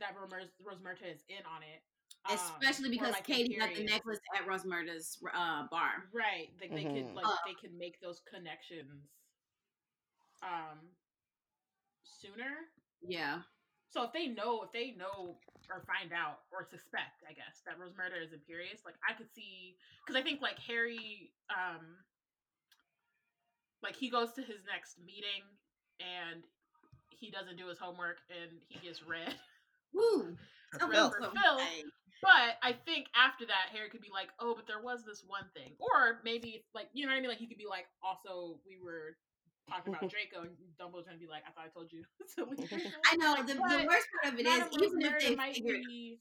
That 0.00 0.14
Romer- 0.20 0.50
Rosmerta 0.62 1.12
is 1.12 1.24
in 1.28 1.44
on 1.46 1.62
it, 1.62 1.82
um, 2.30 2.36
Especially 2.36 2.88
or, 2.88 2.90
because 2.92 3.12
like, 3.14 3.26
Katie 3.26 3.56
got 3.56 3.74
the 3.74 3.84
necklace 3.84 4.20
at 4.36 4.46
Rosmerta's 4.46 5.18
uh, 5.34 5.66
bar. 5.70 6.04
Right. 6.12 6.50
Like 6.60 6.70
they 6.70 6.84
Mhm. 6.84 6.94
could 7.06 7.14
like 7.14 7.26
Uh. 7.26 7.36
they 7.46 7.54
could 7.54 7.74
make 7.74 8.00
those 8.00 8.20
connections 8.20 9.10
um 10.42 10.78
sooner. 12.04 12.70
Yeah. 13.02 13.42
So 13.90 14.02
if 14.04 14.12
they 14.12 14.28
know, 14.28 14.62
if 14.62 14.70
they 14.72 14.92
know 14.92 15.40
or 15.70 15.82
find 15.86 16.12
out 16.12 16.40
or 16.52 16.62
suspect, 16.64 17.24
I 17.28 17.32
guess 17.32 17.62
that 17.66 17.78
Rose 17.78 17.92
Rosmerta 17.94 18.22
is 18.22 18.32
Imperious, 18.32 18.84
like 18.84 18.94
I 19.08 19.14
could 19.14 19.32
see 19.34 19.76
because 20.04 20.14
I 20.14 20.22
think 20.22 20.40
like 20.40 20.58
Harry, 20.60 21.32
um, 21.50 22.04
like 23.82 23.96
he 23.96 24.10
goes 24.10 24.32
to 24.34 24.42
his 24.42 24.64
next 24.66 24.98
meeting 24.98 25.42
and 26.00 26.44
he 27.10 27.30
doesn't 27.30 27.56
do 27.56 27.66
his 27.66 27.78
homework 27.78 28.18
and 28.30 28.60
he 28.68 28.78
gets 28.78 29.02
red. 29.02 29.34
Woo. 29.92 30.36
So 30.78 30.88
Phil. 30.88 31.58
But 32.20 32.58
I 32.62 32.72
think 32.84 33.06
after 33.14 33.46
that, 33.46 33.70
Harry 33.72 33.88
could 33.90 34.00
be 34.00 34.10
like, 34.12 34.28
"Oh, 34.40 34.54
but 34.54 34.66
there 34.66 34.82
was 34.82 35.04
this 35.04 35.22
one 35.26 35.46
thing," 35.54 35.76
or 35.78 36.20
maybe 36.24 36.64
like 36.74 36.88
you 36.92 37.06
know 37.06 37.12
what 37.12 37.18
I 37.18 37.20
mean. 37.20 37.30
Like 37.30 37.38
he 37.38 37.46
could 37.46 37.58
be 37.58 37.66
like, 37.66 37.86
"Also, 38.02 38.58
we 38.66 38.78
were 38.82 39.16
talking 39.70 39.94
about 39.94 40.10
Draco," 40.10 40.42
and 40.42 40.56
Dumbledore's 40.80 41.06
gonna 41.06 41.18
be 41.18 41.28
like, 41.28 41.44
"I 41.46 41.52
thought 41.52 41.66
I 41.66 41.72
told 41.72 41.92
you." 41.92 42.02
leave 42.38 42.92
I 43.06 43.16
know 43.16 43.32
Like, 43.32 43.46
the, 43.46 43.54
the 43.54 43.84
worst 43.86 44.08
part 44.20 44.34
of 44.34 44.40
it 44.40 44.46
is 44.46 44.64
even 44.82 45.02
if 45.02 45.18
they 45.20 45.36
might 45.36 45.54
figure 45.54 45.78
be 45.78 46.18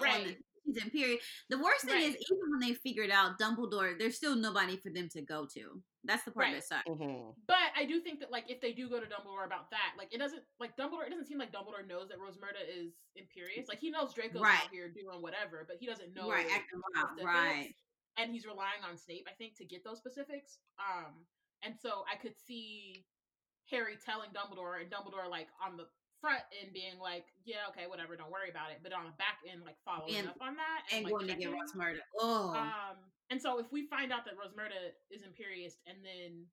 right. 0.00 0.36
Season 0.74 0.90
period. 0.90 1.20
The 1.48 1.58
worst 1.58 1.84
thing 1.84 1.94
Right. 1.94 2.08
is 2.10 2.16
even 2.30 2.50
when 2.50 2.60
they 2.60 2.74
figured 2.74 3.10
out 3.10 3.38
Dumbledore, 3.38 3.98
there's 3.98 4.16
still 4.16 4.36
nobody 4.36 4.76
for 4.76 4.90
them 4.90 5.08
to 5.10 5.22
go 5.22 5.46
to. 5.54 5.82
That's 6.04 6.24
the 6.24 6.30
part 6.30 6.46
Right. 6.46 6.54
that 6.54 6.64
sucks. 6.64 6.88
Mhm. 6.88 7.34
But 7.46 7.72
I 7.74 7.84
do 7.84 8.00
think 8.00 8.20
that 8.20 8.30
like 8.30 8.48
if 8.50 8.60
they 8.60 8.72
do 8.72 8.88
go 8.88 9.00
to 9.00 9.06
Dumbledore 9.06 9.44
about 9.44 9.70
that, 9.70 9.94
like 9.98 10.12
it 10.12 10.18
doesn't 10.18 10.44
like 10.58 10.76
Dumbledore. 10.76 11.06
It 11.06 11.10
doesn't 11.10 11.26
seem 11.26 11.38
like 11.38 11.52
Dumbledore 11.52 11.86
knows 11.86 12.08
that 12.08 12.18
Rosmerta 12.18 12.66
is 12.66 12.92
imperious. 13.16 13.68
Like 13.68 13.78
he 13.80 13.90
knows 13.90 14.14
Draco's 14.14 14.40
Right. 14.40 14.60
out 14.64 14.70
here 14.70 14.88
doing 14.88 15.20
whatever, 15.22 15.64
but 15.66 15.76
he 15.78 15.86
doesn't 15.86 16.12
know 16.14 16.30
right, 16.30 16.46
acting 16.50 16.80
wild. 16.94 17.20
Right. 17.22 17.74
And 18.16 18.32
he's 18.32 18.46
relying 18.46 18.82
on 18.82 18.96
Snape, 18.96 19.26
I 19.28 19.32
think, 19.34 19.56
to 19.58 19.64
get 19.64 19.84
those 19.84 19.98
specifics. 19.98 20.58
Um, 20.78 21.26
and 21.62 21.78
so 21.78 22.04
I 22.10 22.16
could 22.16 22.36
see 22.36 23.06
Harry 23.70 23.96
telling 23.96 24.30
Dumbledore 24.30 24.80
and 24.80 24.90
Dumbledore 24.90 25.28
like 25.28 25.48
on 25.60 25.76
the 25.76 25.88
front 26.20 26.42
end 26.60 26.72
being 26.72 26.98
like, 27.00 27.26
"Yeah, 27.44 27.68
okay, 27.70 27.86
whatever, 27.86 28.16
don't 28.16 28.30
worry 28.30 28.50
about 28.50 28.70
it," 28.72 28.80
but 28.82 28.92
on 28.92 29.04
the 29.04 29.12
back 29.12 29.38
end 29.50 29.62
like 29.64 29.76
following 29.84 30.14
And- 30.16 30.28
up 30.28 30.36
on 30.40 30.56
that 30.56 30.82
And 30.92 31.04
like, 31.04 31.12
going 31.12 31.26
to 31.28 31.34
get 31.34 31.42
checking. 31.42 31.52
Ross 31.58 31.74
murder. 31.74 32.00
Oh, 32.18 32.50
Um, 32.54 32.96
and 33.30 33.40
so 33.40 33.58
if 33.58 33.66
we 33.70 33.86
find 33.86 34.12
out 34.12 34.24
that 34.24 34.34
Rosmerta 34.34 34.92
is 35.10 35.22
imperious, 35.22 35.76
and 35.86 35.98
then 36.04 36.46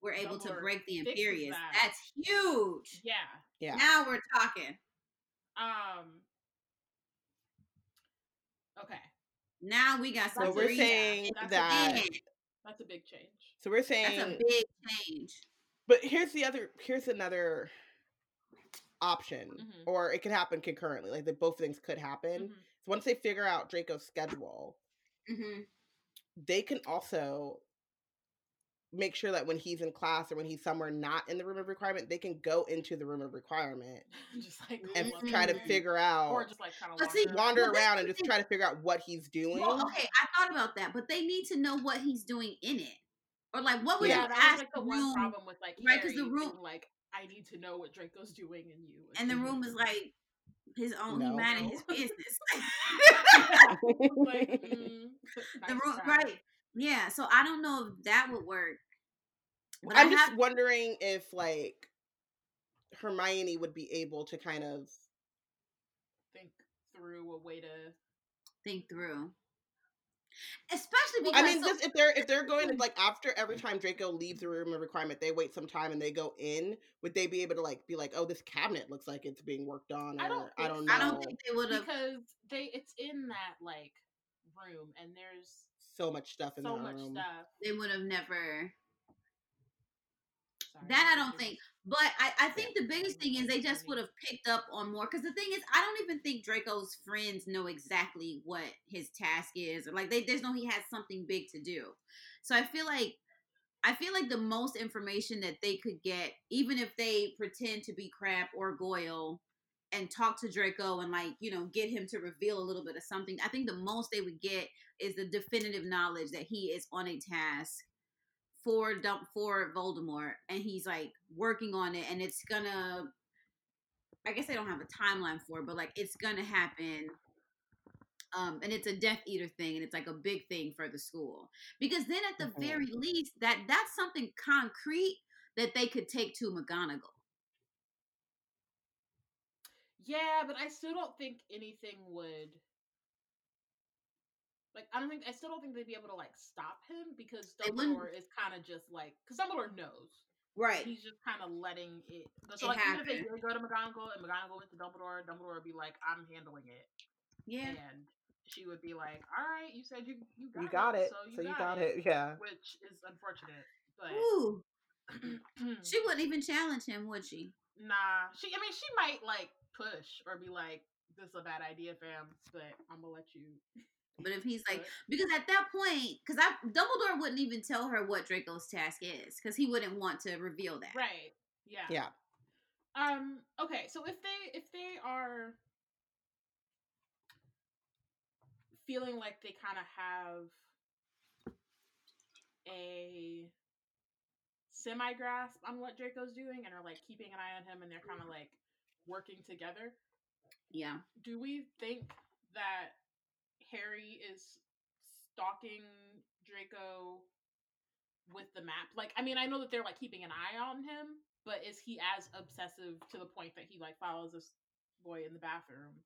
we're 0.00 0.12
able 0.14 0.38
to 0.38 0.52
break 0.54 0.86
the 0.86 0.98
fixes 1.00 1.12
Imperious. 1.18 1.56
that. 1.56 1.72
That's 1.82 2.12
huge. 2.16 3.00
yeah, 3.04 3.14
Yeah. 3.58 3.74
Now 3.76 4.04
we're 4.06 4.20
talking. 4.34 4.78
um, 5.56 6.22
okay, 8.82 9.00
Now 9.60 10.00
we 10.00 10.12
got 10.12 10.32
some. 10.32 10.44
So 10.46 10.52
we're 10.52 10.66
three- 10.66 10.76
saying 10.78 11.32
that's 11.34 11.46
a 11.46 11.50
that. 11.50 11.94
big- 12.02 12.22
that's 12.64 12.80
a 12.80 12.84
big 12.84 13.04
change. 13.04 13.56
So 13.62 13.70
we're 13.70 13.82
saying 13.82 14.16
That's 14.16 14.30
a 14.30 14.38
big 14.38 14.64
change. 14.88 15.40
But 15.86 16.02
here's 16.04 16.32
the 16.32 16.44
other. 16.44 16.70
Here's 16.80 17.08
another 17.08 17.70
option, 19.02 19.58
Mhm. 19.58 19.86
or 19.86 20.12
it 20.12 20.22
could 20.22 20.32
happen 20.32 20.60
concurrently. 20.60 21.10
Like 21.10 21.24
that, 21.26 21.40
both 21.40 21.58
things 21.58 21.80
could 21.80 21.98
happen. 21.98 22.42
Mhm. 22.42 22.64
So 22.80 22.92
once 22.92 23.04
they 23.04 23.14
figure 23.14 23.46
out 23.46 23.70
Draco's 23.70 24.06
schedule, 24.06 24.78
hmm 25.26 25.62
they 26.36 26.62
can 26.62 26.80
also 26.86 27.62
make 28.92 29.14
sure 29.14 29.32
that 29.32 29.46
when 29.46 29.58
he's 29.58 29.80
in 29.80 29.92
class 29.92 30.32
or 30.32 30.36
when 30.36 30.46
he's 30.46 30.62
somewhere 30.62 30.90
not 30.90 31.28
in 31.28 31.38
the 31.38 31.44
room 31.44 31.58
of 31.58 31.68
requirement, 31.68 32.08
they 32.08 32.18
can 32.18 32.40
go 32.40 32.64
into 32.64 32.96
the 32.96 33.06
room 33.06 33.22
of 33.22 33.32
requirement 33.34 34.04
just 34.40 34.60
like 34.70 34.82
and 34.94 35.12
try 35.26 35.46
to 35.46 35.60
figure 35.60 35.96
out, 35.96 36.36
or 36.36 36.44
just 36.46 36.60
like 36.60 36.76
kind 36.76 36.92
of 36.92 36.98
But 36.98 37.12
see, 37.12 37.26
wander 37.32 37.64
Well, 37.64 37.72
around 37.72 37.98
and 37.98 38.08
just 38.08 38.24
try 38.24 38.38
to 38.38 38.44
figure 38.44 38.66
out 38.66 38.82
what 38.82 39.02
he's 39.02 39.28
doing. 39.28 39.64
Well, 39.66 39.76
okay, 39.82 40.08
I 40.22 40.26
thought 40.36 40.50
about 40.50 40.76
that, 40.76 40.92
but 40.92 41.08
they 41.08 41.22
need 41.26 41.46
to 41.46 41.56
know 41.56 41.76
what 41.76 42.00
he's 42.02 42.24
doing 42.24 42.56
in 42.62 42.78
it, 42.78 42.98
or 43.52 43.60
like 43.60 43.82
what 43.84 44.00
would 44.00 44.12
yeah, 44.12 44.14
you 44.14 44.28
ask 44.34 44.58
was 44.58 44.58
like 44.58 44.72
the 44.74 44.80
the 44.80 44.82
one 44.82 45.06
room? 45.06 45.12
problem 45.12 45.44
with 45.46 45.60
like 45.60 45.76
right 45.86 46.00
because 46.00 46.14
the 46.14 46.24
room- 46.24 46.52
being 46.52 46.58
like 46.58 46.88
I 47.14 47.26
need 47.26 47.46
to 47.52 47.58
know 47.58 47.76
what 47.78 47.92
Draco's 47.92 48.32
doing 48.32 48.64
and 48.72 48.80
you 48.80 48.94
And 49.18 49.30
the 49.30 49.36
room 49.36 49.64
is 49.64 49.74
like 49.74 50.12
his 50.76 50.94
own. 51.02 51.18
No. 51.18 51.30
He 51.30 51.36
minding 51.36 51.64
No. 51.64 51.70
his 51.70 51.82
business. 51.88 52.38
like 54.16 54.62
mm, 54.62 55.08
the 55.68 55.74
room, 55.74 56.00
try. 56.04 56.16
right? 56.16 56.38
Yeah. 56.74 57.08
So 57.08 57.26
I 57.30 57.44
don't 57.44 57.62
know 57.62 57.88
if 57.88 58.04
that 58.04 58.28
would 58.32 58.44
work. 58.44 58.78
But 59.82 59.96
I'm 59.96 60.08
I 60.08 60.10
just 60.10 60.28
have 60.30 60.38
wondering 60.38 60.96
if 61.00 61.32
like 61.32 61.88
Hermione 63.00 63.56
would 63.56 63.74
be 63.74 63.92
able 63.92 64.24
to 64.26 64.36
kind 64.38 64.64
of 64.64 64.88
Think 66.34 66.50
through 66.96 67.34
a 67.34 67.38
way 67.38 67.60
to 67.60 67.92
think 68.64 68.88
through, 68.88 69.30
especially 70.72 71.24
because 71.24 71.40
I 71.40 71.42
mean, 71.42 71.62
so- 71.62 71.68
just 71.68 71.84
if 71.84 71.92
they're 71.92 72.12
if 72.16 72.26
they're 72.26 72.46
going 72.46 72.68
to 72.68 72.74
mm. 72.74 72.80
like 72.80 72.98
after 72.98 73.32
every 73.36 73.56
time 73.56 73.78
Draco 73.78 74.10
leaves 74.10 74.40
the 74.40 74.48
room 74.48 74.72
of 74.72 74.80
requirement, 74.80 75.20
they 75.20 75.32
wait 75.32 75.54
some 75.54 75.66
time 75.66 75.92
and 75.92 76.00
they 76.00 76.10
go 76.10 76.34
in. 76.38 76.76
Would 77.02 77.14
they 77.14 77.26
be 77.26 77.42
able 77.42 77.56
to 77.56 77.62
like 77.62 77.86
be 77.86 77.96
like, 77.96 78.12
oh, 78.14 78.24
this 78.24 78.42
cabinet 78.42 78.90
looks 78.90 79.06
like 79.06 79.24
it's 79.24 79.42
being 79.42 79.66
worked 79.66 79.92
on, 79.92 80.20
or 80.20 80.24
I 80.24 80.28
don't 80.28 80.48
I 80.58 80.68
don't 80.68 80.84
know. 80.86 80.94
I 80.94 80.98
don't 80.98 81.24
think 81.24 81.38
they 81.48 81.54
would 81.54 81.70
have. 81.70 81.86
because 81.86 82.22
they 82.50 82.70
it's 82.72 82.94
in 82.98 83.28
that 83.28 83.56
like 83.60 83.92
room 84.56 84.88
and 85.00 85.12
there's 85.14 85.64
so 85.96 86.10
much 86.10 86.32
stuff 86.32 86.58
in 86.58 86.64
so 86.64 86.76
that 86.76 86.82
much 86.82 86.94
room. 86.94 87.12
stuff. 87.14 87.46
They 87.62 87.72
would 87.72 87.90
have 87.90 88.02
never. 88.02 88.72
Sorry, 90.72 90.86
That 90.88 91.12
I 91.12 91.18
don't 91.18 91.38
think. 91.38 91.58
But 91.86 91.98
I, 92.18 92.46
I 92.46 92.48
think 92.50 92.76
the 92.76 92.86
biggest 92.86 93.20
thing 93.20 93.34
is 93.36 93.46
they 93.46 93.60
just 93.60 93.88
would 93.88 93.98
have 93.98 94.08
picked 94.24 94.48
up 94.48 94.64
on 94.72 94.92
more. 94.92 95.08
Because 95.10 95.22
the 95.24 95.32
thing 95.32 95.48
is, 95.52 95.62
I 95.74 95.80
don't 95.80 96.04
even 96.04 96.20
think 96.22 96.44
Draco's 96.44 96.96
friends 97.06 97.46
know 97.46 97.66
exactly 97.66 98.42
what 98.44 98.64
his 98.86 99.08
task 99.10 99.50
is, 99.56 99.86
or 99.88 99.92
like 99.92 100.10
they 100.10 100.22
just 100.22 100.42
know 100.42 100.52
he 100.52 100.66
has 100.66 100.82
something 100.90 101.24
big 101.28 101.48
to 101.54 101.60
do. 101.60 101.86
So 102.42 102.54
I 102.54 102.64
feel 102.64 102.86
like, 102.86 103.14
I 103.84 103.94
feel 103.94 104.12
like 104.12 104.28
the 104.28 104.36
most 104.38 104.76
information 104.76 105.40
that 105.40 105.56
they 105.62 105.76
could 105.78 106.02
get, 106.04 106.32
even 106.50 106.78
if 106.78 106.94
they 106.96 107.34
pretend 107.38 107.84
to 107.84 107.94
be 107.94 108.10
Crabbe 108.16 108.48
or 108.56 108.76
Goyle, 108.76 109.40
and 109.92 110.10
talk 110.10 110.40
to 110.40 110.50
Draco 110.50 111.00
and 111.00 111.10
like 111.12 111.32
you 111.40 111.50
know 111.50 111.66
get 111.72 111.90
him 111.90 112.06
to 112.10 112.18
reveal 112.18 112.58
a 112.58 112.64
little 112.64 112.84
bit 112.84 112.96
of 112.96 113.02
something. 113.02 113.38
I 113.44 113.48
think 113.48 113.68
the 113.68 113.76
most 113.76 114.10
they 114.12 114.20
would 114.20 114.40
get 114.40 114.68
is 115.00 115.16
the 115.16 115.26
definitive 115.28 115.84
knowledge 115.84 116.30
that 116.32 116.42
he 116.42 116.66
is 116.66 116.86
on 116.92 117.08
a 117.08 117.18
task 117.18 117.74
for 118.64 118.94
dump 118.94 119.26
for 119.32 119.72
Voldemort, 119.74 120.34
and 120.48 120.62
he's 120.62 120.86
like 120.86 121.12
working 121.34 121.74
on 121.74 121.94
it, 121.94 122.04
and 122.10 122.20
it's 122.22 122.42
gonna. 122.44 123.12
I 124.26 124.32
guess 124.32 124.46
they 124.46 124.54
don't 124.54 124.68
have 124.68 124.80
a 124.80 124.84
timeline 124.86 125.40
for 125.40 125.60
it, 125.60 125.66
but 125.66 125.76
like 125.76 125.92
it's 125.96 126.16
gonna 126.16 126.44
happen. 126.44 127.08
Um, 128.36 128.60
and 128.62 128.72
it's 128.72 128.86
a 128.86 128.94
Death 128.94 129.20
Eater 129.26 129.48
thing, 129.48 129.74
and 129.76 129.82
it's 129.84 129.94
like 129.94 130.06
a 130.06 130.12
big 130.12 130.46
thing 130.48 130.72
for 130.76 130.88
the 130.88 130.98
school 130.98 131.50
because 131.80 132.06
then 132.06 132.22
at 132.30 132.38
the 132.38 132.52
Mhm. 132.52 132.60
very 132.60 132.86
least, 132.86 133.32
that 133.40 133.64
that's 133.66 133.94
something 133.96 134.32
concrete 134.36 135.18
that 135.56 135.74
they 135.74 135.86
could 135.88 136.08
take 136.08 136.34
to 136.36 136.50
McGonagall. 136.52 137.14
Yeah, 140.04 140.42
but 140.46 140.56
I 140.56 140.68
still 140.68 140.94
don't 140.94 141.16
think 141.18 141.40
anything 141.50 141.98
would 142.08 142.50
like 144.80 144.88
I 144.96 145.00
don't 145.00 145.08
think 145.12 145.28
I 145.28 145.32
still 145.36 145.50
don't 145.52 145.60
think 145.60 145.76
they'd 145.76 145.86
be 145.86 145.92
able 145.98 146.08
to 146.08 146.16
like 146.16 146.32
stop 146.34 146.80
him 146.88 147.12
because. 147.20 147.52
Dumbledore 147.60 148.08
is 148.08 148.24
kind 148.32 148.56
of 148.56 148.64
just 148.64 148.88
like 148.90 149.12
because 149.22 149.36
Dumbledore 149.36 149.68
knows 149.76 150.24
Right. 150.56 150.82
he's 150.84 151.02
just 151.04 151.20
kind 151.24 151.38
of 151.44 151.52
letting 151.52 152.02
it. 152.08 152.26
So 152.56 152.66
It 152.66 152.76
like 152.76 152.82
even 152.88 153.00
if 153.00 153.06
they 153.06 153.20
go 153.38 153.52
to 153.54 153.60
McGonagall 153.60 154.10
and 154.16 154.24
McGonagall 154.24 154.58
went 154.58 154.70
to 154.72 154.76
Dumbledore, 154.80 155.22
Dumbledore 155.28 155.54
would 155.60 155.64
be 155.64 155.72
like, 155.76 155.94
"I'm 156.02 156.26
handling 156.32 156.64
it," 156.66 156.88
Yeah. 157.46 157.70
and 157.70 158.04
she 158.44 158.66
would 158.66 158.82
be 158.82 158.92
like, 158.92 159.22
"All 159.30 159.44
right, 159.46 159.72
you 159.72 159.84
said 159.84 160.08
you 160.08 160.16
you 160.36 160.50
got, 160.52 160.62
You 160.62 160.68
got 160.68 160.94
it, 160.96 161.08
so 161.10 161.16
you, 161.30 161.36
so 161.36 161.42
you 161.42 161.48
got, 161.54 161.58
got 161.58 161.78
it. 161.78 161.98
it. 161.98 162.06
Yeah. 162.06 162.34
which 162.42 162.78
is 162.82 162.98
unfortunate, 163.06 163.64
but 163.98 164.10
Ooh. 164.12 164.64
She 165.82 166.00
wouldn't 166.04 166.20
even 166.20 166.42
challenge 166.42 166.84
him, 166.84 167.06
would 167.08 167.24
she? 167.24 167.52
Nah, 167.80 168.28
she. 168.36 168.48
I 168.48 168.58
mean, 168.60 168.72
she 168.72 168.86
might 168.96 169.22
like 169.24 169.50
push 169.76 170.20
or 170.26 170.36
be 170.36 170.48
like, 170.50 170.82
"This 171.16 171.28
is 171.30 171.34
a 171.36 171.42
bad 171.42 171.62
idea, 171.62 171.94
fam," 171.94 172.34
but 172.52 172.74
I'm 172.90 173.00
gonna 173.00 173.14
let 173.14 173.34
you. 173.34 173.42
But 174.22 174.32
if 174.32 174.42
he's 174.42 174.62
like, 174.68 174.78
But- 174.78 174.86
because 175.08 175.30
at 175.34 175.46
that 175.48 175.68
point, 175.74 176.18
because 176.24 176.38
I 176.42 176.52
Dumbledore 176.66 177.18
wouldn't 177.20 177.40
even 177.40 177.62
tell 177.62 177.88
her 177.88 178.04
what 178.06 178.26
Draco's 178.26 178.66
task 178.68 178.98
is, 179.02 179.36
because 179.36 179.56
he 179.56 179.66
wouldn't 179.66 179.94
want 179.98 180.20
to 180.20 180.36
reveal 180.36 180.78
that. 180.80 180.94
right, 180.94 181.32
yeah, 181.66 181.86
Yeah. 181.90 182.08
Um. 182.94 183.40
Okay, 183.60 183.86
so 183.88 184.04
if 184.04 184.20
they 184.22 184.58
if 184.58 184.64
they 184.72 184.98
are 185.04 185.54
feeling 188.86 189.16
like 189.16 189.40
they 189.42 189.54
kind 189.62 189.78
of 189.78 189.84
have 189.96 191.54
a 192.68 193.46
semi 194.72 195.12
grasp 195.14 195.56
on 195.68 195.78
what 195.78 195.96
Draco's 195.96 196.32
doing 196.32 196.62
and 196.64 196.74
are 196.74 196.82
like 196.84 196.98
keeping 197.06 197.28
an 197.32 197.38
eye 197.38 197.56
on 197.56 197.62
him 197.70 197.82
and 197.82 197.90
they're 197.90 198.02
kind 198.06 198.20
of 198.20 198.28
like 198.28 198.50
working 199.06 199.36
together, 199.48 199.94
Yeah. 200.70 200.98
do 201.22 201.40
we 201.40 201.66
think 201.78 202.10
that 202.54 202.96
Harry 203.72 204.20
is 204.20 204.58
stalking 205.32 205.82
Draco 206.44 207.22
with 208.32 208.52
the 208.54 208.62
map? 208.62 208.90
Like, 208.96 209.12
I 209.16 209.22
mean, 209.22 209.38
I 209.38 209.46
know 209.46 209.60
that 209.60 209.70
they're 209.70 209.84
like 209.84 209.98
keeping 209.98 210.24
an 210.24 210.30
eye 210.30 210.58
on 210.58 210.78
him, 210.78 211.22
but 211.44 211.62
is 211.66 211.78
he 211.84 211.98
as 212.16 212.28
obsessive 212.34 213.00
to 213.10 213.18
the 213.18 213.26
point 213.26 213.54
that 213.56 213.64
he 213.68 213.78
like 213.78 213.98
follows 213.98 214.32
this 214.32 214.52
boy 215.04 215.22
in 215.26 215.32
the 215.32 215.40
bathroom? 215.40 216.02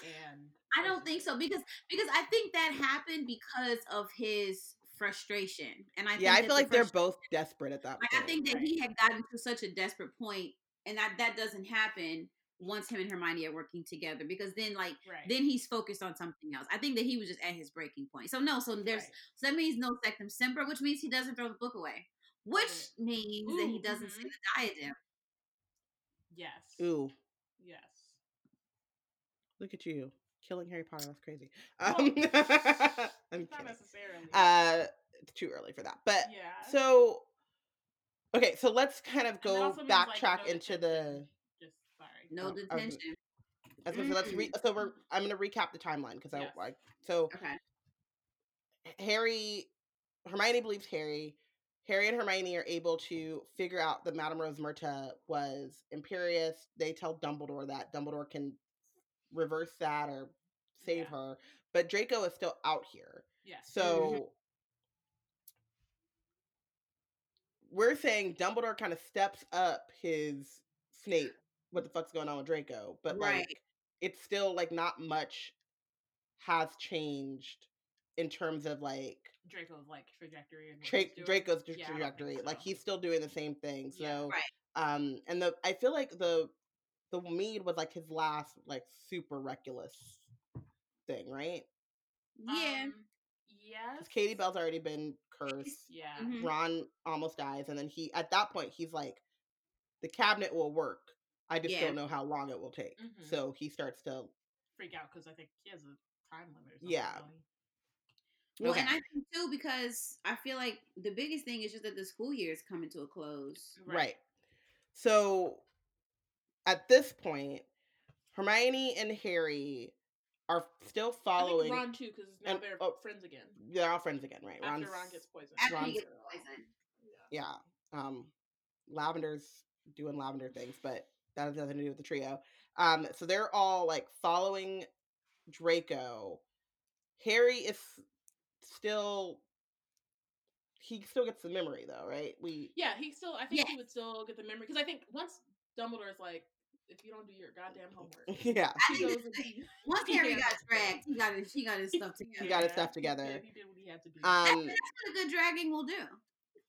And 0.00 0.48
I 0.76 0.86
don't 0.86 1.04
think 1.04 1.20
so 1.20 1.36
because 1.36 1.62
because 1.90 2.08
I 2.14 2.22
think 2.30 2.52
that 2.52 2.72
happened 2.72 3.26
because 3.26 3.78
of 3.92 4.08
his 4.16 4.76
frustration, 4.96 5.84
and 5.96 6.08
I 6.08 6.16
Yeah, 6.16 6.32
I 6.32 6.36
think 6.36 6.36
that 6.36 6.40
feel 6.40 6.48
the 6.48 6.54
like 6.54 6.70
they're 6.70 6.84
both 6.84 7.16
desperate 7.30 7.72
at 7.72 7.82
that 7.82 7.98
Like 8.00 8.10
point. 8.10 8.22
I 8.22 8.26
think 8.26 8.50
that 8.50 8.60
he 8.60 8.80
had 8.80 8.96
gotten 8.96 9.22
to 9.30 9.38
such 9.38 9.62
a 9.62 9.70
desperate 9.70 10.16
point, 10.18 10.52
and 10.86 10.96
that 10.96 11.14
that 11.18 11.36
doesn't 11.36 11.66
happen 11.66 12.28
once 12.60 12.88
him 12.88 13.00
and 13.00 13.10
Hermione 13.10 13.46
are 13.46 13.52
working 13.54 13.82
together 13.84 14.24
because 14.28 14.52
then 14.54 14.74
like 14.74 14.94
right. 15.08 15.26
then 15.28 15.42
he's 15.44 15.66
focused 15.66 16.02
on 16.02 16.14
something 16.14 16.54
else. 16.54 16.66
I 16.72 16.78
think 16.78 16.96
that 16.96 17.04
he 17.06 17.16
was 17.16 17.28
just 17.28 17.40
at 17.40 17.54
his 17.54 17.70
breaking 17.70 18.06
point. 18.14 18.30
So 18.30 18.38
no, 18.38 18.60
so 18.60 18.76
there's 18.76 19.02
Right. 19.02 19.10
so 19.36 19.46
that 19.46 19.56
means 19.56 19.78
no 19.78 19.96
Sectumsempra, 20.04 20.68
which 20.68 20.80
means 20.80 21.00
he 21.00 21.08
doesn't 21.08 21.34
throw 21.36 21.48
the 21.48 21.54
book 21.54 21.74
away, 21.74 22.06
which 22.44 22.62
Right. 22.98 23.06
means 23.06 23.56
that 23.56 23.66
he 23.66 23.78
doesn't 23.82 24.08
mhm. 24.08 24.12
see 24.16 24.22
the 24.24 24.30
diadem. 24.56 24.94
yes. 26.36 26.50
Ooh, 26.82 27.10
Yes. 27.64 27.80
look 29.58 29.72
at 29.74 29.84
you 29.86 30.12
killing 30.46 30.68
Harry 30.68 30.84
Potter. 30.84 31.06
That's 31.06 31.20
crazy. 31.20 31.50
Well, 31.80 31.94
Um, 31.98 32.06
I'm 33.32 33.40
Not 33.42 33.50
kidding. 33.50 33.64
necessarily. 33.66 34.26
Uh, 34.34 34.86
it's 35.22 35.32
too 35.32 35.50
early 35.50 35.72
for 35.72 35.82
that. 35.82 35.98
But 36.04 36.24
yeah. 36.32 36.70
so, 36.70 37.22
okay, 38.34 38.56
so 38.56 38.70
let's 38.72 39.00
kind 39.00 39.26
of 39.28 39.40
go 39.42 39.62
also 39.62 39.82
means, 39.82 39.90
like, 39.90 40.08
backtrack 40.08 40.46
no 40.46 40.52
into 40.52 40.76
the. 40.78 40.78
detention. 40.78 40.88
Just 40.88 40.88
sorry. 40.88 41.39
No 42.30 42.42
Oh, 42.44 42.48
I 42.48 42.52
was 42.52 42.64
gonna- 42.66 42.82
detention. 42.82 43.14
Gonna 43.84 43.96
say, 44.08 44.14
let's 44.14 44.32
re- 44.34 44.50
so 44.62 44.72
we're 44.72 44.92
I'm 45.10 45.22
gonna 45.22 45.36
recap 45.36 45.72
the 45.72 45.78
timeline 45.78 46.14
because 46.20 46.32
Yes. 46.34 46.52
I, 46.58 46.66
I 46.68 46.74
so 47.00 47.24
Okay. 47.24 47.58
Harry, 48.98 49.70
Hermione 50.28 50.60
believes 50.60 50.86
Harry. 50.86 51.36
Harry 51.88 52.06
and 52.08 52.16
Hermione 52.16 52.56
are 52.56 52.64
able 52.66 52.98
to 52.98 53.42
figure 53.56 53.80
out 53.80 54.04
that 54.04 54.14
Madame 54.14 54.38
Rosmerta 54.38 55.12
was 55.28 55.84
imperious. 55.90 56.68
They 56.76 56.92
tell 56.92 57.16
Dumbledore 57.18 57.66
that 57.68 57.92
Dumbledore 57.92 58.28
can 58.30 58.52
reverse 59.32 59.72
that 59.80 60.08
or 60.08 60.30
save 60.84 60.98
Yeah. 61.04 61.10
her, 61.10 61.38
but 61.72 61.88
Draco 61.88 62.22
is 62.24 62.34
still 62.34 62.56
out 62.64 62.84
here. 62.84 63.24
Yes. 63.44 63.72
Mm-hmm. 63.74 63.80
So 63.80 64.32
we're 67.70 67.96
saying 67.96 68.34
Dumbledore 68.34 68.76
kind 68.76 68.92
of 68.92 69.00
steps 69.00 69.44
up 69.52 69.90
his 70.02 70.60
Snape. 71.02 71.32
What 71.70 71.84
the 71.84 71.90
fuck's 71.90 72.12
going 72.12 72.28
on 72.28 72.36
with 72.38 72.46
Draco? 72.46 72.98
But 73.02 73.18
Right. 73.18 73.46
like, 73.48 73.62
it's 74.00 74.22
still 74.22 74.54
like 74.54 74.72
not 74.72 75.00
much 75.00 75.54
has 76.38 76.68
changed 76.78 77.66
in 78.16 78.28
terms 78.28 78.66
of 78.66 78.80
like 78.80 79.18
Draco's 79.48 79.86
like 79.88 80.06
trajectory 80.18 80.70
and 80.70 80.82
tra-. 80.82 81.24
Draco's 81.24 81.64
Yeah, 81.66 81.86
trajectory. 81.86 82.38
Like 82.42 82.60
he's 82.60 82.80
still 82.80 82.98
doing 82.98 83.20
the 83.20 83.28
same 83.28 83.54
thing. 83.54 83.90
So, 83.92 84.02
Yeah. 84.02 84.28
Right. 84.28 84.94
um, 84.94 85.18
and 85.26 85.40
the 85.40 85.54
I 85.64 85.72
feel 85.74 85.92
like 85.92 86.10
the 86.10 86.48
the 87.10 87.20
mead 87.22 87.64
was 87.64 87.76
like 87.76 87.92
his 87.92 88.08
last 88.10 88.58
like 88.66 88.84
super 89.08 89.40
reckless 89.40 89.96
thing, 91.06 91.28
right? 91.28 91.62
Yeah. 92.38 92.84
Um, 92.84 92.94
yes. 93.60 94.06
Katie 94.08 94.34
Bell's 94.34 94.56
already 94.56 94.78
been 94.78 95.14
cursed. 95.30 95.86
Yeah. 95.90 96.16
Ron 96.42 96.86
almost 97.04 97.36
dies, 97.38 97.68
and 97.68 97.78
then 97.78 97.88
he 97.88 98.12
at 98.14 98.30
that 98.30 98.50
point 98.52 98.70
he's 98.70 98.92
like, 98.92 99.22
the 100.02 100.08
cabinet 100.08 100.54
will 100.54 100.72
work. 100.72 101.00
I 101.50 101.58
just 101.58 101.74
Yeah. 101.74 101.80
don't 101.82 101.94
know 101.96 102.06
how 102.06 102.22
long 102.22 102.48
it 102.50 102.58
will 102.58 102.70
take. 102.70 102.98
Mhm. 102.98 103.28
So 103.28 103.52
he 103.52 103.68
starts 103.68 104.02
to 104.02 104.28
Freak 104.76 104.94
out 104.94 105.12
because 105.12 105.26
I 105.26 105.32
think 105.34 105.50
he 105.62 105.68
has 105.70 105.82
a 105.84 105.96
time 106.34 106.54
limit 106.54 106.68
or 106.72 106.78
something. 106.78 106.88
Yeah. 106.90 107.20
Well, 108.60 108.72
and 108.74 108.88
I 108.88 108.92
think 109.12 109.26
too 109.32 109.48
because 109.50 110.18
I 110.24 110.36
feel 110.36 110.56
like 110.56 110.80
the 110.96 111.10
biggest 111.10 111.44
thing 111.44 111.62
is 111.62 111.72
just 111.72 111.82
that 111.84 111.96
the 111.96 112.04
school 112.04 112.32
year 112.32 112.52
is 112.52 112.62
coming 112.62 112.88
to 112.90 113.00
a 113.02 113.06
close. 113.06 113.78
right. 113.86 114.16
So 114.92 115.62
at 116.66 116.88
this 116.88 117.12
point, 117.12 117.62
Hermione 118.32 118.94
and 118.96 119.12
Harry 119.18 119.92
are 120.48 120.68
still 120.86 121.12
following. 121.12 121.70
Ron 121.72 121.92
too 121.92 122.10
because 122.14 122.30
now 122.40 122.52
and- 122.52 122.62
they're 122.62 122.76
oh, 122.80 122.92
friends 123.02 123.22
again 123.24 123.46
They're 123.68 123.90
all 123.90 123.98
friends 123.98 124.24
again, 124.24 124.40
right? 124.44 124.60
after 124.62 124.86
Ron's- 124.86 124.92
Ron 124.92 125.10
gets 125.10 125.26
poisoned. 125.26 125.58
After 125.58 125.74
Ron's- 125.74 125.86
he 125.88 125.92
gets 125.94 126.06
poisoned. 126.30 126.66
yeah. 127.30 127.58
Um, 127.92 128.32
Lavender's 128.88 129.66
doing 129.94 130.16
lavender 130.16 130.48
things, 130.48 130.78
but 130.82 131.09
that 131.36 131.46
has 131.46 131.56
nothing 131.56 131.76
to 131.76 131.82
do 131.82 131.88
with 131.88 131.96
the 131.98 132.02
trio. 132.02 132.40
Um, 132.76 133.06
so 133.16 133.26
they're 133.26 133.54
all 133.54 133.86
like 133.86 134.06
following 134.22 134.84
Draco. 135.50 136.40
Harry 137.24 137.56
is 137.56 137.78
still 138.62 139.38
he 140.82 141.02
still 141.08 141.24
gets 141.24 141.42
the 141.42 141.48
memory 141.48 141.84
though, 141.86 142.06
right? 142.08 142.34
We 142.40 142.72
Yeah, 142.76 142.92
he 142.98 143.12
still. 143.12 143.34
I 143.34 143.44
think 143.46 143.60
Yeah. 143.60 143.66
he 143.70 143.76
would 143.76 143.90
still 143.90 144.24
get 144.26 144.36
the 144.36 144.42
memory 144.44 144.66
because 144.66 144.76
I 144.80 144.84
think 144.84 145.02
once 145.12 145.40
Dumbledore's 145.78 146.18
like, 146.18 146.44
if 146.88 147.04
you 147.04 147.12
don't 147.12 147.26
do 147.26 147.32
your 147.34 147.50
goddamn 147.54 147.90
homework, 147.94 148.24
yeah, 148.44 148.72
I 148.74 148.92
he 148.92 148.98
think 148.98 149.08
goes 149.08 149.16
this 149.24 149.26
and 149.26 149.44
he- 149.44 149.62
Once 149.86 150.06
he 150.08 150.16
Harry 150.16 150.34
got 150.34 150.54
dragged, 150.68 151.04
he 151.06 151.14
got 151.14 151.34
his 151.34 151.52
he 151.52 151.64
got 151.64 151.78
his 151.78 151.90
stuff 151.92 152.14
together. 152.16 152.42
He 152.44 152.48
got 152.48 152.62
his 152.64 152.72
stuff 152.72 152.90
together. 152.92 153.26
did- 153.26 153.42
He 153.44 153.50
did 153.50 153.66
what 153.68 153.76
he 153.76 153.88
had 153.90 154.02
to 154.02 154.08
do. 154.08 154.20
um 154.24 154.66
That's 154.66 154.80
what 154.80 155.10
a 155.10 155.14
good 155.14 155.30
dragging 155.30 155.70
will 155.70 155.84
do. 155.84 156.02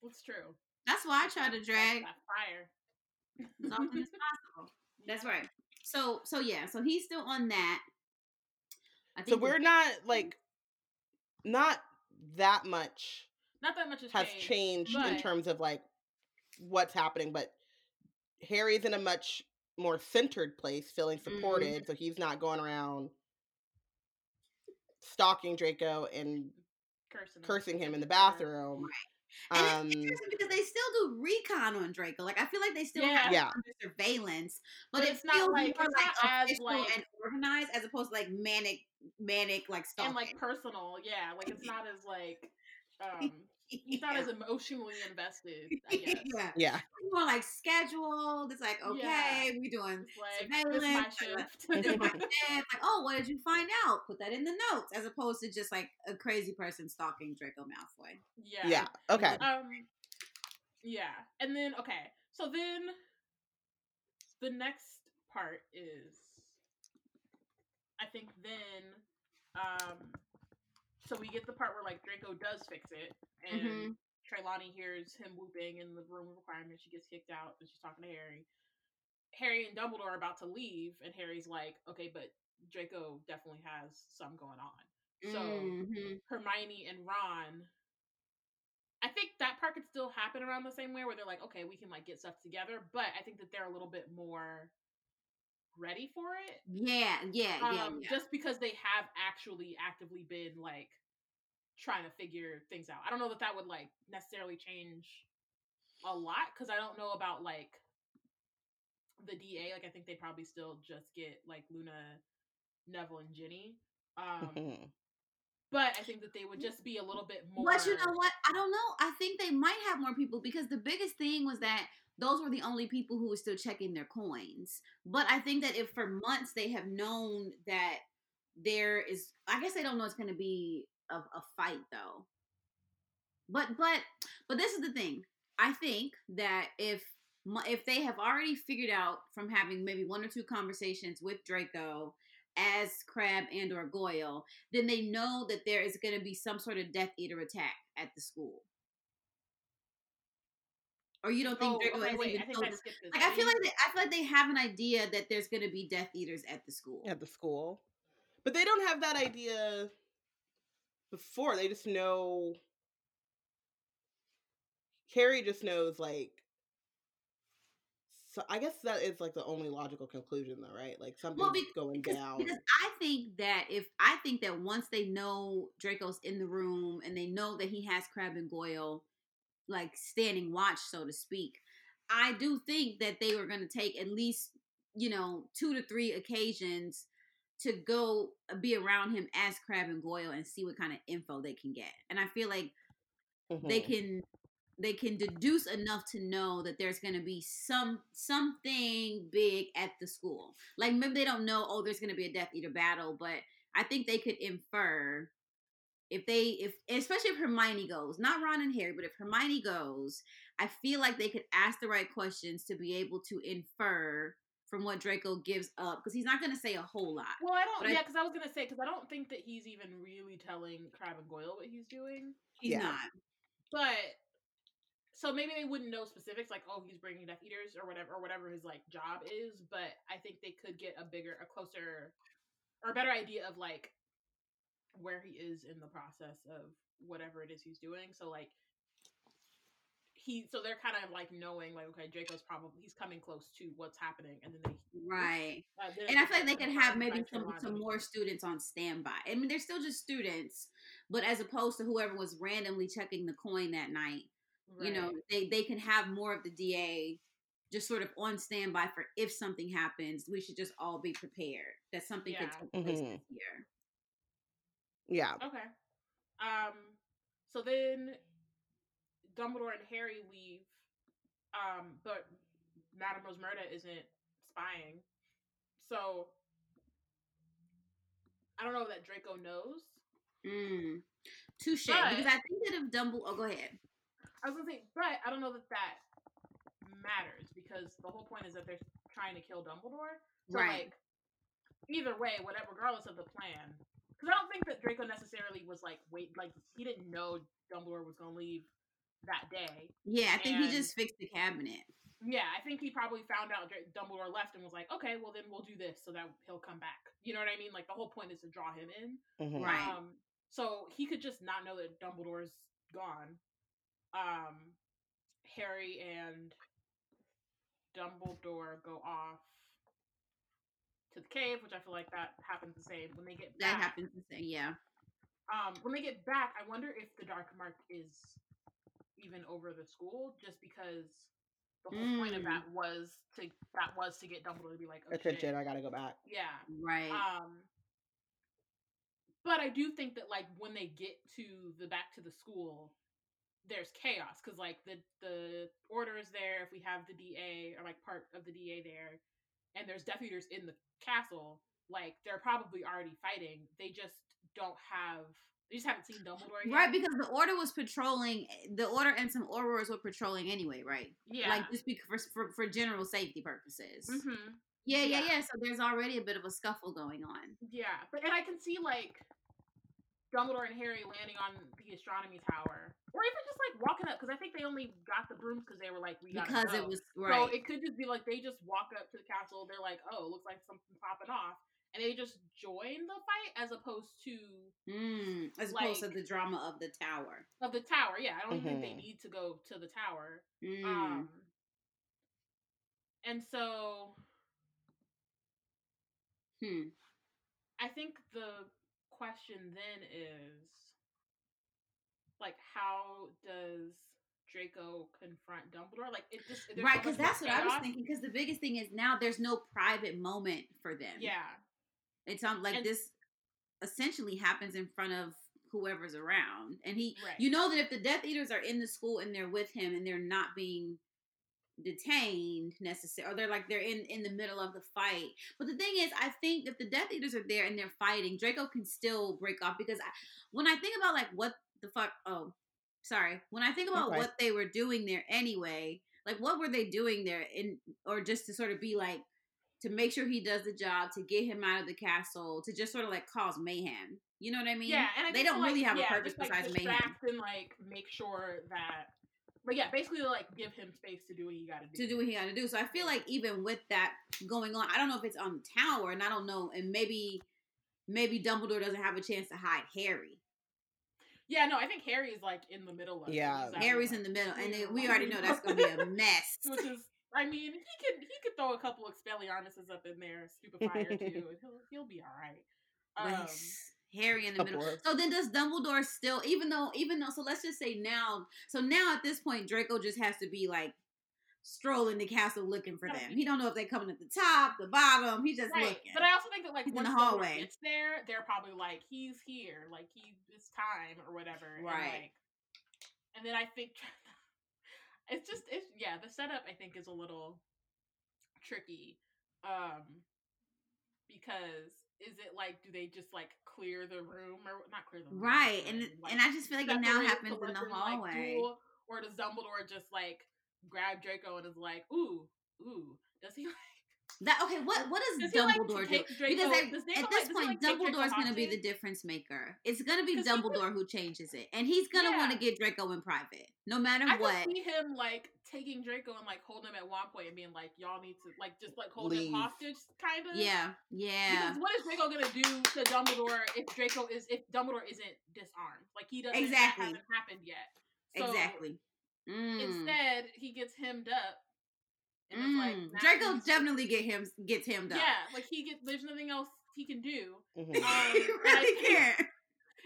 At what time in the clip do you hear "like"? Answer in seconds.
10.06-10.36, 15.60-15.82, 32.24-32.40, 32.60-32.74, 35.52-35.76, 35.96-36.06, 36.66-36.96, 38.18-38.28, 39.68-39.86, 40.16-40.36, 41.36-41.48, 42.04-42.50, 47.24-47.42, 48.60-48.78, 50.50-50.50, 52.06-52.64, 55.72-55.88, 71.84-72.00, 81.48-81.74, 91.26-91.42, 91.90-92.06, 100.60-100.90, 103.66-103.90, 107.42-107.70, 109.72-109.84, 111.46-111.64, 153.14-153.22, 153.46-153.56, 154.02-154.10, 166.00-166.32, 169.20-169.34, 170.98-171.18, 179.68-179.94, 192.48-192.72, 200.78-200.94, 211.00-211.18, 226.50-226.64, 228.64-228.80, 233.58-233.92, 238.30-238.48, 241.10-241.32, 241.74-241.88, 246.38-246.46, 290.90-290.92, 295.82-295.98, 296.36-296.50, 304.72-304.86, 307.74-307.86, 321.92-322.10, 334.86-335.02, 340.30-340.46, 344.58-344.78, 347.84-347.98, 351.90-352.14, 361.48-361.70, 368.84-369.16, 373.64-373.80, 376.04-376.20, 378.04-378.28, 379.80-380.04, 380.44-380.60, 402.40-402.56, 406.12-406.24, 412.62-412.76, 423.48-423.66, 431.14-431.28, 436.26-436.36, 438.94-439.20, 443.10-443.26, 445.60-445.68, 446.38-446.50, 447.38-447.74, 450.22-450.46, 453.06-453.22, 462.42-462.62, 480.68-480.92, 486.74-486.86, 488.72-489.00, 489.90-490.08, 492.12-492.32, 502.56-502.82, 503.32-503.50, 506.22-506.32, 506.78-506.88, 507.90-507.90, 510.12-510.46, 511.76-512.04, 513.66-513.91, 515.60-515.80, 517.48-517.52, 517.82-517.98, 525.16-525.50, 526.46-526.60, 527.72-527.90, 528.60-528.78, 528.98-529.10, 536.14-536.26, 542.78-542.96, 545.54-545.64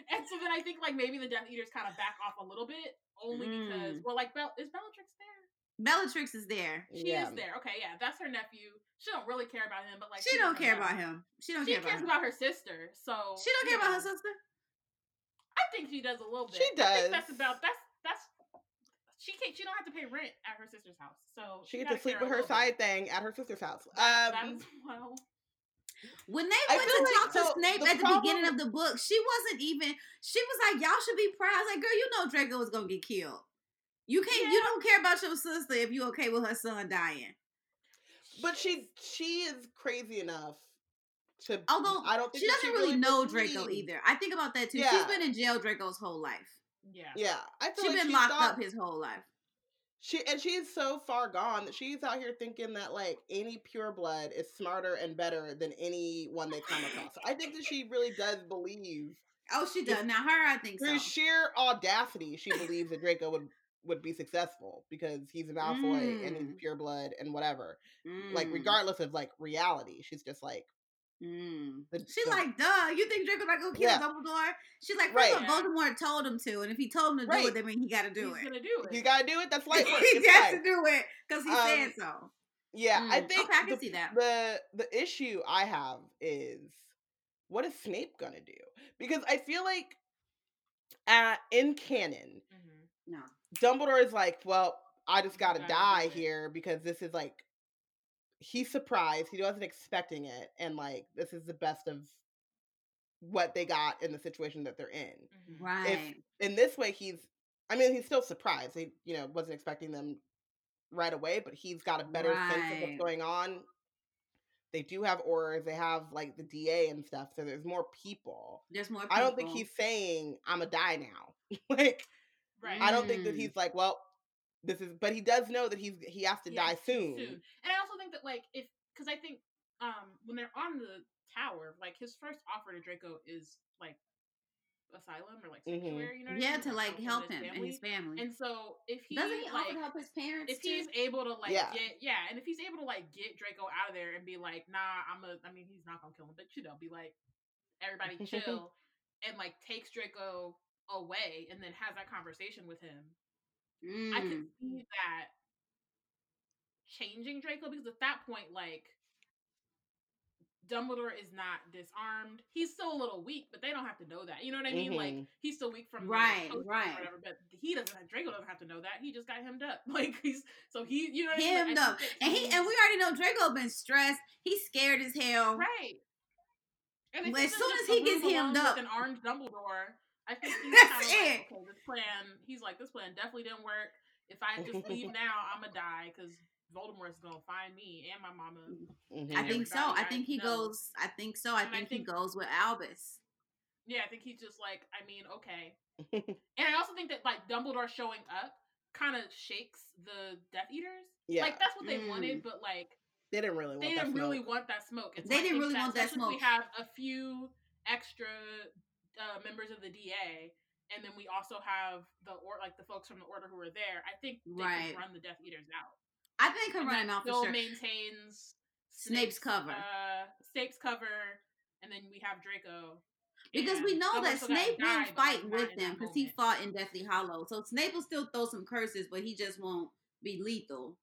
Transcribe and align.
And 0.09 0.23
so 0.31 0.39
then 0.39 0.53
I 0.55 0.63
think 0.63 0.79
like 0.81 0.95
maybe 0.95 1.19
the 1.19 1.27
Death 1.27 1.51
Eaters 1.51 1.67
kind 1.75 1.91
of 1.91 1.97
back 1.99 2.15
off 2.23 2.39
a 2.39 2.47
little 2.47 2.67
bit, 2.67 2.95
only 3.19 3.49
because 3.51 3.99
Mm. 3.99 4.03
well, 4.07 4.15
like 4.15 4.31
Bell 4.39 4.55
is 4.55 4.71
Bellatrix 4.71 5.11
there? 5.19 5.41
Bellatrix 5.83 6.31
is 6.35 6.47
there. 6.47 6.87
She 6.95 7.09
Yeah. 7.11 7.27
is 7.27 7.35
there. 7.35 7.59
Okay, 7.59 7.75
yeah, 7.83 7.99
that's 7.99 8.21
her 8.23 8.29
nephew. 8.31 8.71
She 9.03 9.11
don't 9.11 9.27
really 9.27 9.47
care 9.51 9.67
about 9.67 9.83
him, 9.85 9.99
but 9.99 10.09
like 10.15 10.23
She 10.23 10.39
don't 10.39 10.57
care 10.57 10.77
know. 10.79 10.83
about 10.87 10.97
him. 10.97 11.25
She 11.43 11.53
don't 11.55 11.67
She 11.67 11.73
care 11.75 11.83
she 11.83 11.89
cares 11.91 12.01
him. 12.01 12.07
about 12.07 12.23
her 12.23 12.31
sister, 12.31 12.93
so 13.03 13.35
She 13.43 13.51
don't 13.51 13.67
care 13.69 13.79
about 13.83 13.95
her 13.99 14.01
sister. 14.01 14.31
I 15.59 15.65
think 15.75 15.91
she 15.91 16.01
does 16.03 16.21
a 16.21 16.25
little 16.25 16.47
bit. 16.47 16.57
She 16.57 16.63
I 16.63 16.67
think 16.69 16.79
does. 16.79 17.11
that's 17.11 17.31
about 17.31 17.61
that's 17.61 17.75
that's. 17.75 17.86
She 19.27 19.33
can't. 19.43 19.57
She 19.57 19.65
don't 19.65 19.75
have 19.77 19.87
to 19.87 19.93
pay 19.93 20.07
rent 20.07 20.31
at 20.47 20.55
her 20.63 20.69
sister's 20.71 20.95
house, 21.01 21.19
so 21.35 21.65
She 21.67 21.79
gotta 21.83 21.91
gets 21.99 22.03
to 22.05 22.09
sleep 22.11 22.21
with 22.21 22.31
her 22.31 22.47
side 22.47 22.79
bit. 22.79 22.87
thing 22.87 23.11
at 23.11 23.23
her 23.23 23.33
sister's 23.35 23.59
house. 23.61 23.83
That- 23.97 24.31
that 24.33 24.45
Um, 24.45 24.57
is 24.57 24.63
well. 24.87 25.17
When 26.27 26.49
they 26.49 26.55
I 26.71 26.77
went 26.77 26.89
to 26.91 27.03
like- 27.03 27.15
talk 27.15 27.33
to 27.33 27.39
so 27.39 27.55
Snape 27.59 27.81
the 27.81 27.89
at 27.89 27.99
the 27.99 28.21
beginning 28.21 28.47
of 28.47 28.57
the 28.59 28.67
book, 28.67 28.99
she 29.01 29.19
wasn't 29.19 29.63
even. 29.63 29.95
She 30.21 30.39
was 30.41 30.59
like, 30.71 30.83
"Y'all 30.83 31.01
should 31.05 31.17
be 31.17 31.33
proud." 31.37 31.51
I 31.55 31.59
was 31.63 31.71
like, 31.75 31.83
"Girl, 31.83 31.97
you 31.97 32.11
know 32.15 32.31
Draco 32.31 32.59
was 32.59 32.71
gonna 32.71 32.87
get 32.87 33.05
killed. 33.05 33.41
You 34.07 34.23
can't. 34.23 34.53
You 34.53 34.63
don't 34.63 34.83
care 34.85 35.01
about 35.01 35.21
your 35.23 35.35
sister 35.35 35.75
if 35.75 35.91
you 35.91 36.05
okay 36.09 36.29
with 36.29 36.47
her 36.47 36.55
son 36.55 36.89
dying." 36.89 37.35
but 38.43 38.57
she 38.57 38.91
she 39.01 39.45
is 39.45 39.67
crazy 39.75 40.21
enough 40.21 40.57
to. 41.47 41.63
Although 41.69 42.03
I 42.05 42.19
don't 42.19 42.31
think 42.31 42.45
she 42.45 42.51
doesn't 42.51 42.71
really 42.73 42.97
know 42.97 43.25
believes- 43.25 43.55
Draco 43.55 43.71
either. 43.71 44.01
I 44.07 44.15
think 44.17 44.35
about 44.35 44.53
that 44.55 44.71
too. 44.71 44.83
She's 44.89 45.05
been 45.07 45.23
in 45.23 45.33
jail 45.33 45.59
Draco's 45.59 45.97
whole 45.97 46.21
life. 46.21 46.53
Yeah. 46.93 47.05
Yeah, 47.17 47.37
I 47.61 47.71
feel 47.71 47.85
She's 47.85 47.93
like 47.93 47.99
been 47.99 48.07
she 48.09 48.13
locked 48.15 48.43
up 48.43 48.61
his 48.61 48.75
whole 48.75 49.01
life. 49.01 49.25
She 50.01 50.21
and 50.27 50.41
she's 50.41 50.73
so 50.73 51.01
far 51.07 51.29
gone 51.29 51.65
that 51.65 51.75
she's 51.75 52.03
out 52.03 52.19
here 52.19 52.33
thinking 52.39 52.75
that 52.75 52.93
like 52.93 53.19
any 53.29 53.59
pure 53.65 53.93
blood 53.93 54.31
is 54.37 54.47
smarter 54.57 54.95
and 54.95 55.17
better 55.17 55.55
than 55.59 55.73
anyone 55.81 56.51
they 56.51 56.61
come 56.61 56.85
across. 56.85 57.15
I 57.25 57.35
think 57.35 57.55
that 57.55 57.65
she 57.65 57.89
really 57.91 58.11
does 58.11 58.37
believe 58.49 59.17
Oh, 59.53 59.67
she 59.73 59.85
does. 59.85 60.05
Now 60.05 60.23
her, 60.23 60.47
I 60.49 60.59
think 60.59 60.79
through 60.79 60.99
so. 60.99 61.05
sheer 61.05 61.51
audacity, 61.57 62.37
she 62.37 62.53
believes 62.53 62.91
that 62.91 63.01
Draco 63.01 63.31
would 63.31 63.49
would 63.85 64.03
be 64.03 64.13
successful 64.13 64.85
because 64.91 65.21
he's 65.33 65.49
a 65.49 65.53
Malfoy 65.53 66.27
and 66.27 66.37
he's 66.37 66.49
Mm. 66.49 66.59
pure 66.59 66.75
blood 66.75 67.13
and 67.21 67.33
whatever. 67.33 67.79
Like 68.33 68.49
Mm, 68.49 68.55
regardless 68.55 69.01
of 69.01 69.13
like 69.15 69.31
reality, 69.39 70.03
she's 70.03 70.23
just 70.23 70.43
like 70.43 70.65
mm. 71.23 71.83
the, 71.91 71.99
She's 72.09 72.27
like, 72.29 72.57
duh, 72.57 72.89
you 72.97 73.09
think 73.09 73.27
Draco 73.27 73.45
not 73.45 73.61
gonna 73.61 73.75
kill 73.77 73.89
Yeah. 73.89 73.99
Dumbledore? 74.01 74.53
She's 74.83 74.97
like, 74.97 75.15
Right. 75.15 75.33
first 75.33 75.45
of 75.45 75.49
all, 75.51 75.63
Voldemort 75.63 75.99
told 75.99 76.27
him 76.27 76.39
to, 76.47 76.61
and 76.63 76.71
if 76.71 76.77
he 76.77 76.91
told 76.91 77.13
him 77.19 77.27
to 77.27 77.27
do 77.27 77.47
it, 77.49 77.55
that 77.55 77.65
means 77.65 77.81
he 77.83 77.89
gotta 77.89 78.11
do 78.11 78.35
He's 78.35 78.43
it. 78.43 78.45
gonna 78.45 78.61
do 78.61 78.85
it. 78.89 78.95
you 78.95 79.03
gotta 79.03 79.27
do 79.27 79.41
it. 79.41 79.51
That's 79.51 79.67
work. 79.67 79.79
he 79.79 79.85
It's 79.89 80.27
has 80.29 80.53
to 80.55 80.63
do 80.63 80.85
it 80.87 81.05
because 81.29 81.45
he 81.45 81.51
Um, 81.51 81.59
said 81.67 81.93
so. 81.99 82.31
Yeah, 82.75 83.09
I 83.11 83.21
Mm, 83.23 83.29
think 83.29 83.49
okay, 83.49 83.59
I 83.59 83.61
can 83.63 83.71
the, 83.71 83.77
see 83.79 83.89
that. 83.91 84.15
the 84.15 84.61
the 84.75 85.03
issue 85.03 85.41
I 85.49 85.65
have 85.65 86.01
is 86.21 86.61
what 87.49 87.65
is 87.65 87.73
Snape 87.81 88.19
gonna 88.19 88.41
do? 88.41 88.53
Because 88.99 89.23
I 89.29 89.39
feel 89.39 89.65
like 89.65 89.97
uh, 91.07 91.37
in 91.51 91.75
canon, 91.75 92.43
Mhm. 92.53 92.89
No. 93.07 93.23
Dumbledore 93.61 94.05
is 94.05 94.13
like, 94.13 94.41
well, 94.45 94.79
I 95.09 95.23
just 95.23 95.39
gotta 95.39 95.61
die 95.69 96.09
here 96.09 96.51
because 96.51 96.83
this 96.83 97.01
is 97.01 97.15
like 97.15 97.33
he's 98.39 98.71
surprised. 98.71 99.29
He 99.31 99.43
wasn't 99.43 99.65
expecting 99.65 100.27
it, 100.27 100.53
and 100.59 100.77
like 100.77 101.07
this 101.15 101.33
is 101.33 101.45
the 101.45 101.55
best 101.55 101.89
of 101.89 102.03
what 103.21 103.55
they 103.55 103.65
got 103.65 104.03
in 104.03 104.13
the 104.13 104.19
situation 104.19 104.63
that 104.65 104.77
they're 104.77 104.89
in. 104.91 105.29
Mhm. 105.51 105.61
Right. 105.61 106.23
In 106.41 106.55
this 106.55 106.77
way, 106.77 106.93
he's 106.93 107.27
I 107.69 107.75
mean, 107.77 107.93
he's 107.95 108.07
still 108.07 108.23
surprised. 108.23 108.75
He, 108.77 108.93
you 109.05 109.17
know, 109.17 109.27
wasn't 109.27 109.55
expecting 109.55 109.91
them 109.91 110.21
right 110.93 111.13
away, 111.13 111.41
but 111.41 111.53
he's 111.55 111.83
got 111.83 112.01
a 112.01 112.05
better 112.05 112.33
sense 112.33 112.73
of 112.75 112.81
what's 112.81 112.99
going 112.99 113.23
on. 113.23 113.65
They 114.73 114.83
do 114.83 115.03
have 115.03 115.25
Aurors, 115.25 115.65
they 115.65 115.75
have 115.75 116.13
like 116.13 116.37
the 116.37 116.43
DA 116.45 116.89
and 116.91 117.05
stuff, 117.05 117.33
so 117.35 117.45
there's 117.45 117.65
more 117.65 117.87
people. 118.03 118.65
There's 118.71 118.91
more. 118.91 119.03
People. 119.03 119.17
I 119.17 119.21
don't 119.21 119.35
think 119.35 119.51
he's 119.51 119.71
saying 119.75 120.39
I'm 120.47 120.63
a 120.63 120.67
die 120.67 120.97
now. 120.97 121.59
like 121.71 122.07
Right. 122.63 122.81
I 122.81 122.91
don't 122.91 123.07
think 123.07 123.25
that 123.25 123.35
Mm. 123.35 123.39
he's 123.39 123.57
like, 123.57 123.75
well, 123.75 124.01
this 124.67 124.81
is 124.81 124.93
but 125.01 125.13
he 125.13 125.21
does 125.21 125.49
know 125.49 125.69
that 125.69 125.79
he's 125.79 125.95
he 126.07 126.23
has 126.25 126.41
to 126.43 126.51
He 126.51 126.57
die 126.57 126.71
has 126.77 126.81
to 126.81 126.85
soon. 126.93 127.21
And 127.65 127.69
I 127.73 127.79
also 127.81 127.97
think 127.99 128.13
that 128.13 128.25
like 128.25 128.45
if 128.53 128.67
because 128.95 129.09
I 129.09 129.17
think 129.17 129.39
um 129.81 130.19
when 130.25 130.37
they're 130.37 130.53
on 130.57 130.79
the 130.79 131.05
tower, 131.35 131.75
like 131.81 131.97
his 131.99 132.17
first 132.21 132.41
offer 132.53 132.73
to 132.73 132.81
Draco 132.81 133.19
is 133.27 133.59
like 133.81 133.97
asylum 134.95 135.43
or 135.43 135.51
like 135.51 135.65
Mhm. 135.67 135.83
sanctuary. 135.83 136.19
You 136.19 136.25
know 136.25 136.33
what 136.33 136.39
I 136.39 136.41
Yeah, 136.41 136.53
mean? 136.57 136.63
to 136.63 136.73
like 136.75 136.97
him 136.97 137.05
help 137.05 137.25
and 137.31 137.45
him 137.45 137.55
and 137.57 137.65
his 137.67 137.79
family. 137.79 138.17
And 138.21 138.33
so 138.33 138.79
if 138.87 139.05
he 139.05 139.17
Doesn't 139.17 139.39
he 139.39 139.51
like 139.51 139.77
help 139.77 139.95
his 139.95 140.09
parents? 140.11 140.53
if 140.53 140.61
he's 140.63 140.89
able 140.95 141.25
to 141.25 141.35
like 141.35 141.53
Yeah. 141.53 141.73
get 141.73 141.99
yeah, 142.01 142.27
and 142.31 142.39
if 142.39 142.45
he's 142.45 142.61
able 142.61 142.79
to 142.79 142.85
like 142.87 143.13
get 143.13 143.37
Draco 143.39 143.67
out 143.69 143.89
of 143.91 143.95
there 143.95 144.15
and 144.15 144.25
be 144.25 144.37
like, 144.37 144.65
nah, 144.71 145.05
I'm 145.11 145.25
a 145.25 145.37
I 145.47 145.53
mean 145.53 145.67
he's 145.69 145.85
not 145.87 146.01
gonna 146.01 146.15
kill 146.17 146.27
him, 146.27 146.35
but 146.37 146.47
you 146.57 146.63
know, 146.63 146.75
be 146.81 146.89
like 146.89 147.15
everybody 147.83 148.17
chill 148.27 148.73
and 149.27 149.37
like 149.39 149.55
takes 149.61 149.91
Draco 149.91 150.57
away 150.89 151.49
and 151.51 151.61
then 151.63 151.73
has 151.75 151.95
that 151.97 152.09
conversation 152.11 152.67
with 152.67 152.81
him. 152.81 153.03
I 153.85 153.87
Mm. 153.87 154.29
could 154.31 154.47
see 154.61 154.87
that 154.91 155.29
changing 156.89 157.41
Draco 157.41 157.69
because 157.71 157.87
at 157.87 158.01
that 158.01 158.21
point, 158.27 158.53
like 158.53 158.85
Dumbledore 160.69 161.13
is 161.15 161.31
not 161.33 161.61
disarmed. 161.71 162.43
He's 162.53 162.73
still 162.73 162.93
a 162.93 162.97
little 162.99 163.23
weak, 163.23 163.47
but 163.53 163.63
they 163.63 163.71
don't 163.71 163.87
have 163.87 163.99
to 163.99 164.09
know 164.09 164.25
that. 164.27 164.43
You 164.43 164.51
know 164.51 164.59
what 164.59 164.67
I 164.67 164.73
mean? 164.73 164.95
Like 164.95 165.15
Mhm. 165.15 165.27
he's 165.41 165.55
still 165.57 165.71
weak 165.71 165.89
from 165.91 166.09
Right, 166.09 166.51
right. 166.65 166.95
whatever. 166.99 167.19
But 167.23 167.39
he 167.61 167.75
doesn't. 167.77 167.97
Have 167.97 168.09
Draco 168.09 168.33
doesn't 168.33 168.49
have 168.49 168.59
to 168.59 168.65
know 168.67 168.81
that. 168.81 168.99
He 169.01 169.13
just 169.13 169.29
got 169.29 169.37
hemmed 169.43 169.63
up. 169.63 169.83
Like 169.87 170.21
he's 170.23 170.43
so 170.71 170.85
he. 170.85 171.09
You 171.13 171.25
know 171.27 171.31
what 171.33 171.39
I 171.39 171.43
mean? 171.45 171.55
Like, 171.55 171.67
hemmed 171.67 171.79
I 171.79 171.91
up, 171.93 172.01
and 172.21 172.33
he 172.33 172.47
and 172.49 172.67
we 172.67 172.77
already 172.77 172.97
know 172.99 173.15
Draco 173.15 173.55
been 173.55 173.71
stressed. 173.71 174.21
He's 174.43 174.65
scared 174.67 175.01
as 175.03 175.15
hell. 175.15 175.57
right. 175.57 176.01
And 177.13 177.33
Well, 177.33 177.45
as 177.45 177.55
soon 177.55 177.73
as 177.81 177.87
he 177.87 178.03
gets 178.03 178.23
hemmed 178.23 178.57
up- 178.57 178.77
with 178.77 178.85
an 178.85 178.91
armed 178.91 179.23
Dumbledore, 179.23 179.95
I 180.29 180.35
think 180.35 180.55
he's 180.63 180.73
That's 180.75 180.93
kind 180.93 181.05
of 181.05 181.11
it. 181.11 181.31
like, 181.31 181.47
okay, 181.53 181.65
this 181.67 181.81
plan. 181.85 182.23
He's 182.47 182.61
like, 182.63 182.79
this 182.79 182.91
plan 182.91 183.15
definitely 183.15 183.45
didn't 183.45 183.65
work. 183.65 183.95
If 184.29 184.39
I 184.43 184.63
just 184.63 184.89
leave 184.91 185.13
now, 185.13 185.47
I'm 185.55 185.61
gonna 185.63 185.73
die 185.73 186.13
because 186.15 186.35
Voldemort's 186.75 187.21
gonna 187.23 187.43
find 187.47 187.75
me 187.75 188.11
and 188.13 188.19
my 188.21 188.35
mama. 188.35 188.61
Mhm. 189.15 189.37
I 189.37 189.47
think 189.49 189.67
so. 189.67 189.79
I 189.79 190.03
think 190.05 190.27
he 190.27 190.39
know. 190.39 190.45
goes. 190.69 190.91
I 190.99 191.07
think 191.09 191.37
so. 191.37 191.55
I 191.55 191.63
And 191.63 191.71
I 191.71 191.79
think, 191.79 191.89
he 191.89 191.95
think- 192.03 192.09
goes 192.09 192.35
with 192.35 192.49
Albus. 192.51 193.21
Yeah, 193.87 194.01
I 194.05 194.09
think 194.09 194.23
he's 194.23 194.41
just 194.41 194.59
like, 194.59 194.83
I 194.91 195.07
mean, 195.07 195.23
okay. 195.37 195.77
And 196.59 196.67
I 196.67 196.75
also 196.77 196.93
think 196.93 197.09
that 197.11 197.21
like 197.25 197.47
Dumbledore 197.49 197.89
showing 197.89 198.19
up 198.29 198.53
kind 198.93 199.15
of 199.15 199.23
shakes 199.31 199.83
the 200.05 200.37
Death 200.53 200.67
Eaters. 200.73 201.07
yeah, 201.29 201.43
Like 201.43 201.61
that's 201.61 201.77
what 201.77 201.87
they 201.87 201.99
Mm. 201.99 202.09
wanted, 202.09 202.43
but 202.43 202.61
like 202.61 202.99
they 203.31 203.41
didn't 203.41 203.57
really 203.57 203.77
want 203.77 203.83
they 203.83 203.95
didn't 203.95 204.15
really 204.15 204.39
smoke. 204.39 204.49
want 204.49 204.67
that 204.69 204.87
smoke. 204.89 205.15
And 205.17 205.27
They 205.27 205.37
didn't 205.43 205.51
think 205.53 205.63
really 205.63 205.75
want 205.75 205.95
that 205.95 206.11
smoke. 206.11 206.31
We 206.31 206.39
have 206.39 206.65
a 206.79 206.85
few 206.97 207.49
extra 207.87 208.27
uh, 209.19 209.41
members 209.45 209.71
of 209.75 209.81
the 209.83 209.89
DA, 209.91 210.53
and 210.95 211.03
then 211.03 211.13
we 211.17 211.27
also 211.27 211.57
have 211.65 212.05
the 212.25 212.33
or 212.41 212.59
like 212.61 212.77
the 212.77 212.85
folks 212.85 213.09
from 213.09 213.19
the 213.19 213.27
Order 213.27 213.49
who 213.51 213.61
are 213.61 213.71
there. 213.73 214.05
I 214.07 214.15
think 214.21 214.41
they 214.47 214.53
Right. 214.63 214.93
can 214.93 215.01
run 215.01 215.13
the 215.13 215.21
Death 215.21 215.41
Eaters 215.45 215.67
out. 215.75 215.97
I 216.39 216.51
think 216.53 216.73
he'll 216.73 216.83
And 216.83 216.91
run 216.91 216.99
them 217.07 217.07
that 217.09 217.17
out 217.17 217.23
for 217.25 217.29
still 217.29 217.45
sure. 217.45 217.53
maintains 217.53 218.55
Snape's 218.93 219.39
cover. 219.39 219.73
Uh, 219.73 220.27
Snape's 220.53 220.77
cover, 220.81 221.41
and 221.83 221.91
then 221.91 222.03
we 222.11 222.21
have 222.23 222.43
Draco. 222.43 223.03
Because 223.53 223.81
we 223.81 223.97
know 223.97 224.21
that 224.23 224.37
still 224.39 224.49
gotta 224.49 224.65
Snape 224.65 224.79
die, 224.79 224.99
will 224.99 225.13
fight 225.15 225.43
like, 225.45 225.53
with 225.53 225.77
them 225.77 225.95
because 225.95 226.13
he 226.15 226.29
fought 226.29 226.61
in 226.63 226.73
Deathly 226.73 227.05
Hallow. 227.05 227.45
So 227.49 227.63
Snape 227.63 227.95
will 227.95 228.03
still 228.03 228.27
throw 228.27 228.45
some 228.47 228.65
curses, 228.67 229.07
but 229.11 229.23
he 229.23 229.35
just 229.35 229.61
won't 229.61 229.91
be 230.23 230.41
lethal. 230.43 230.97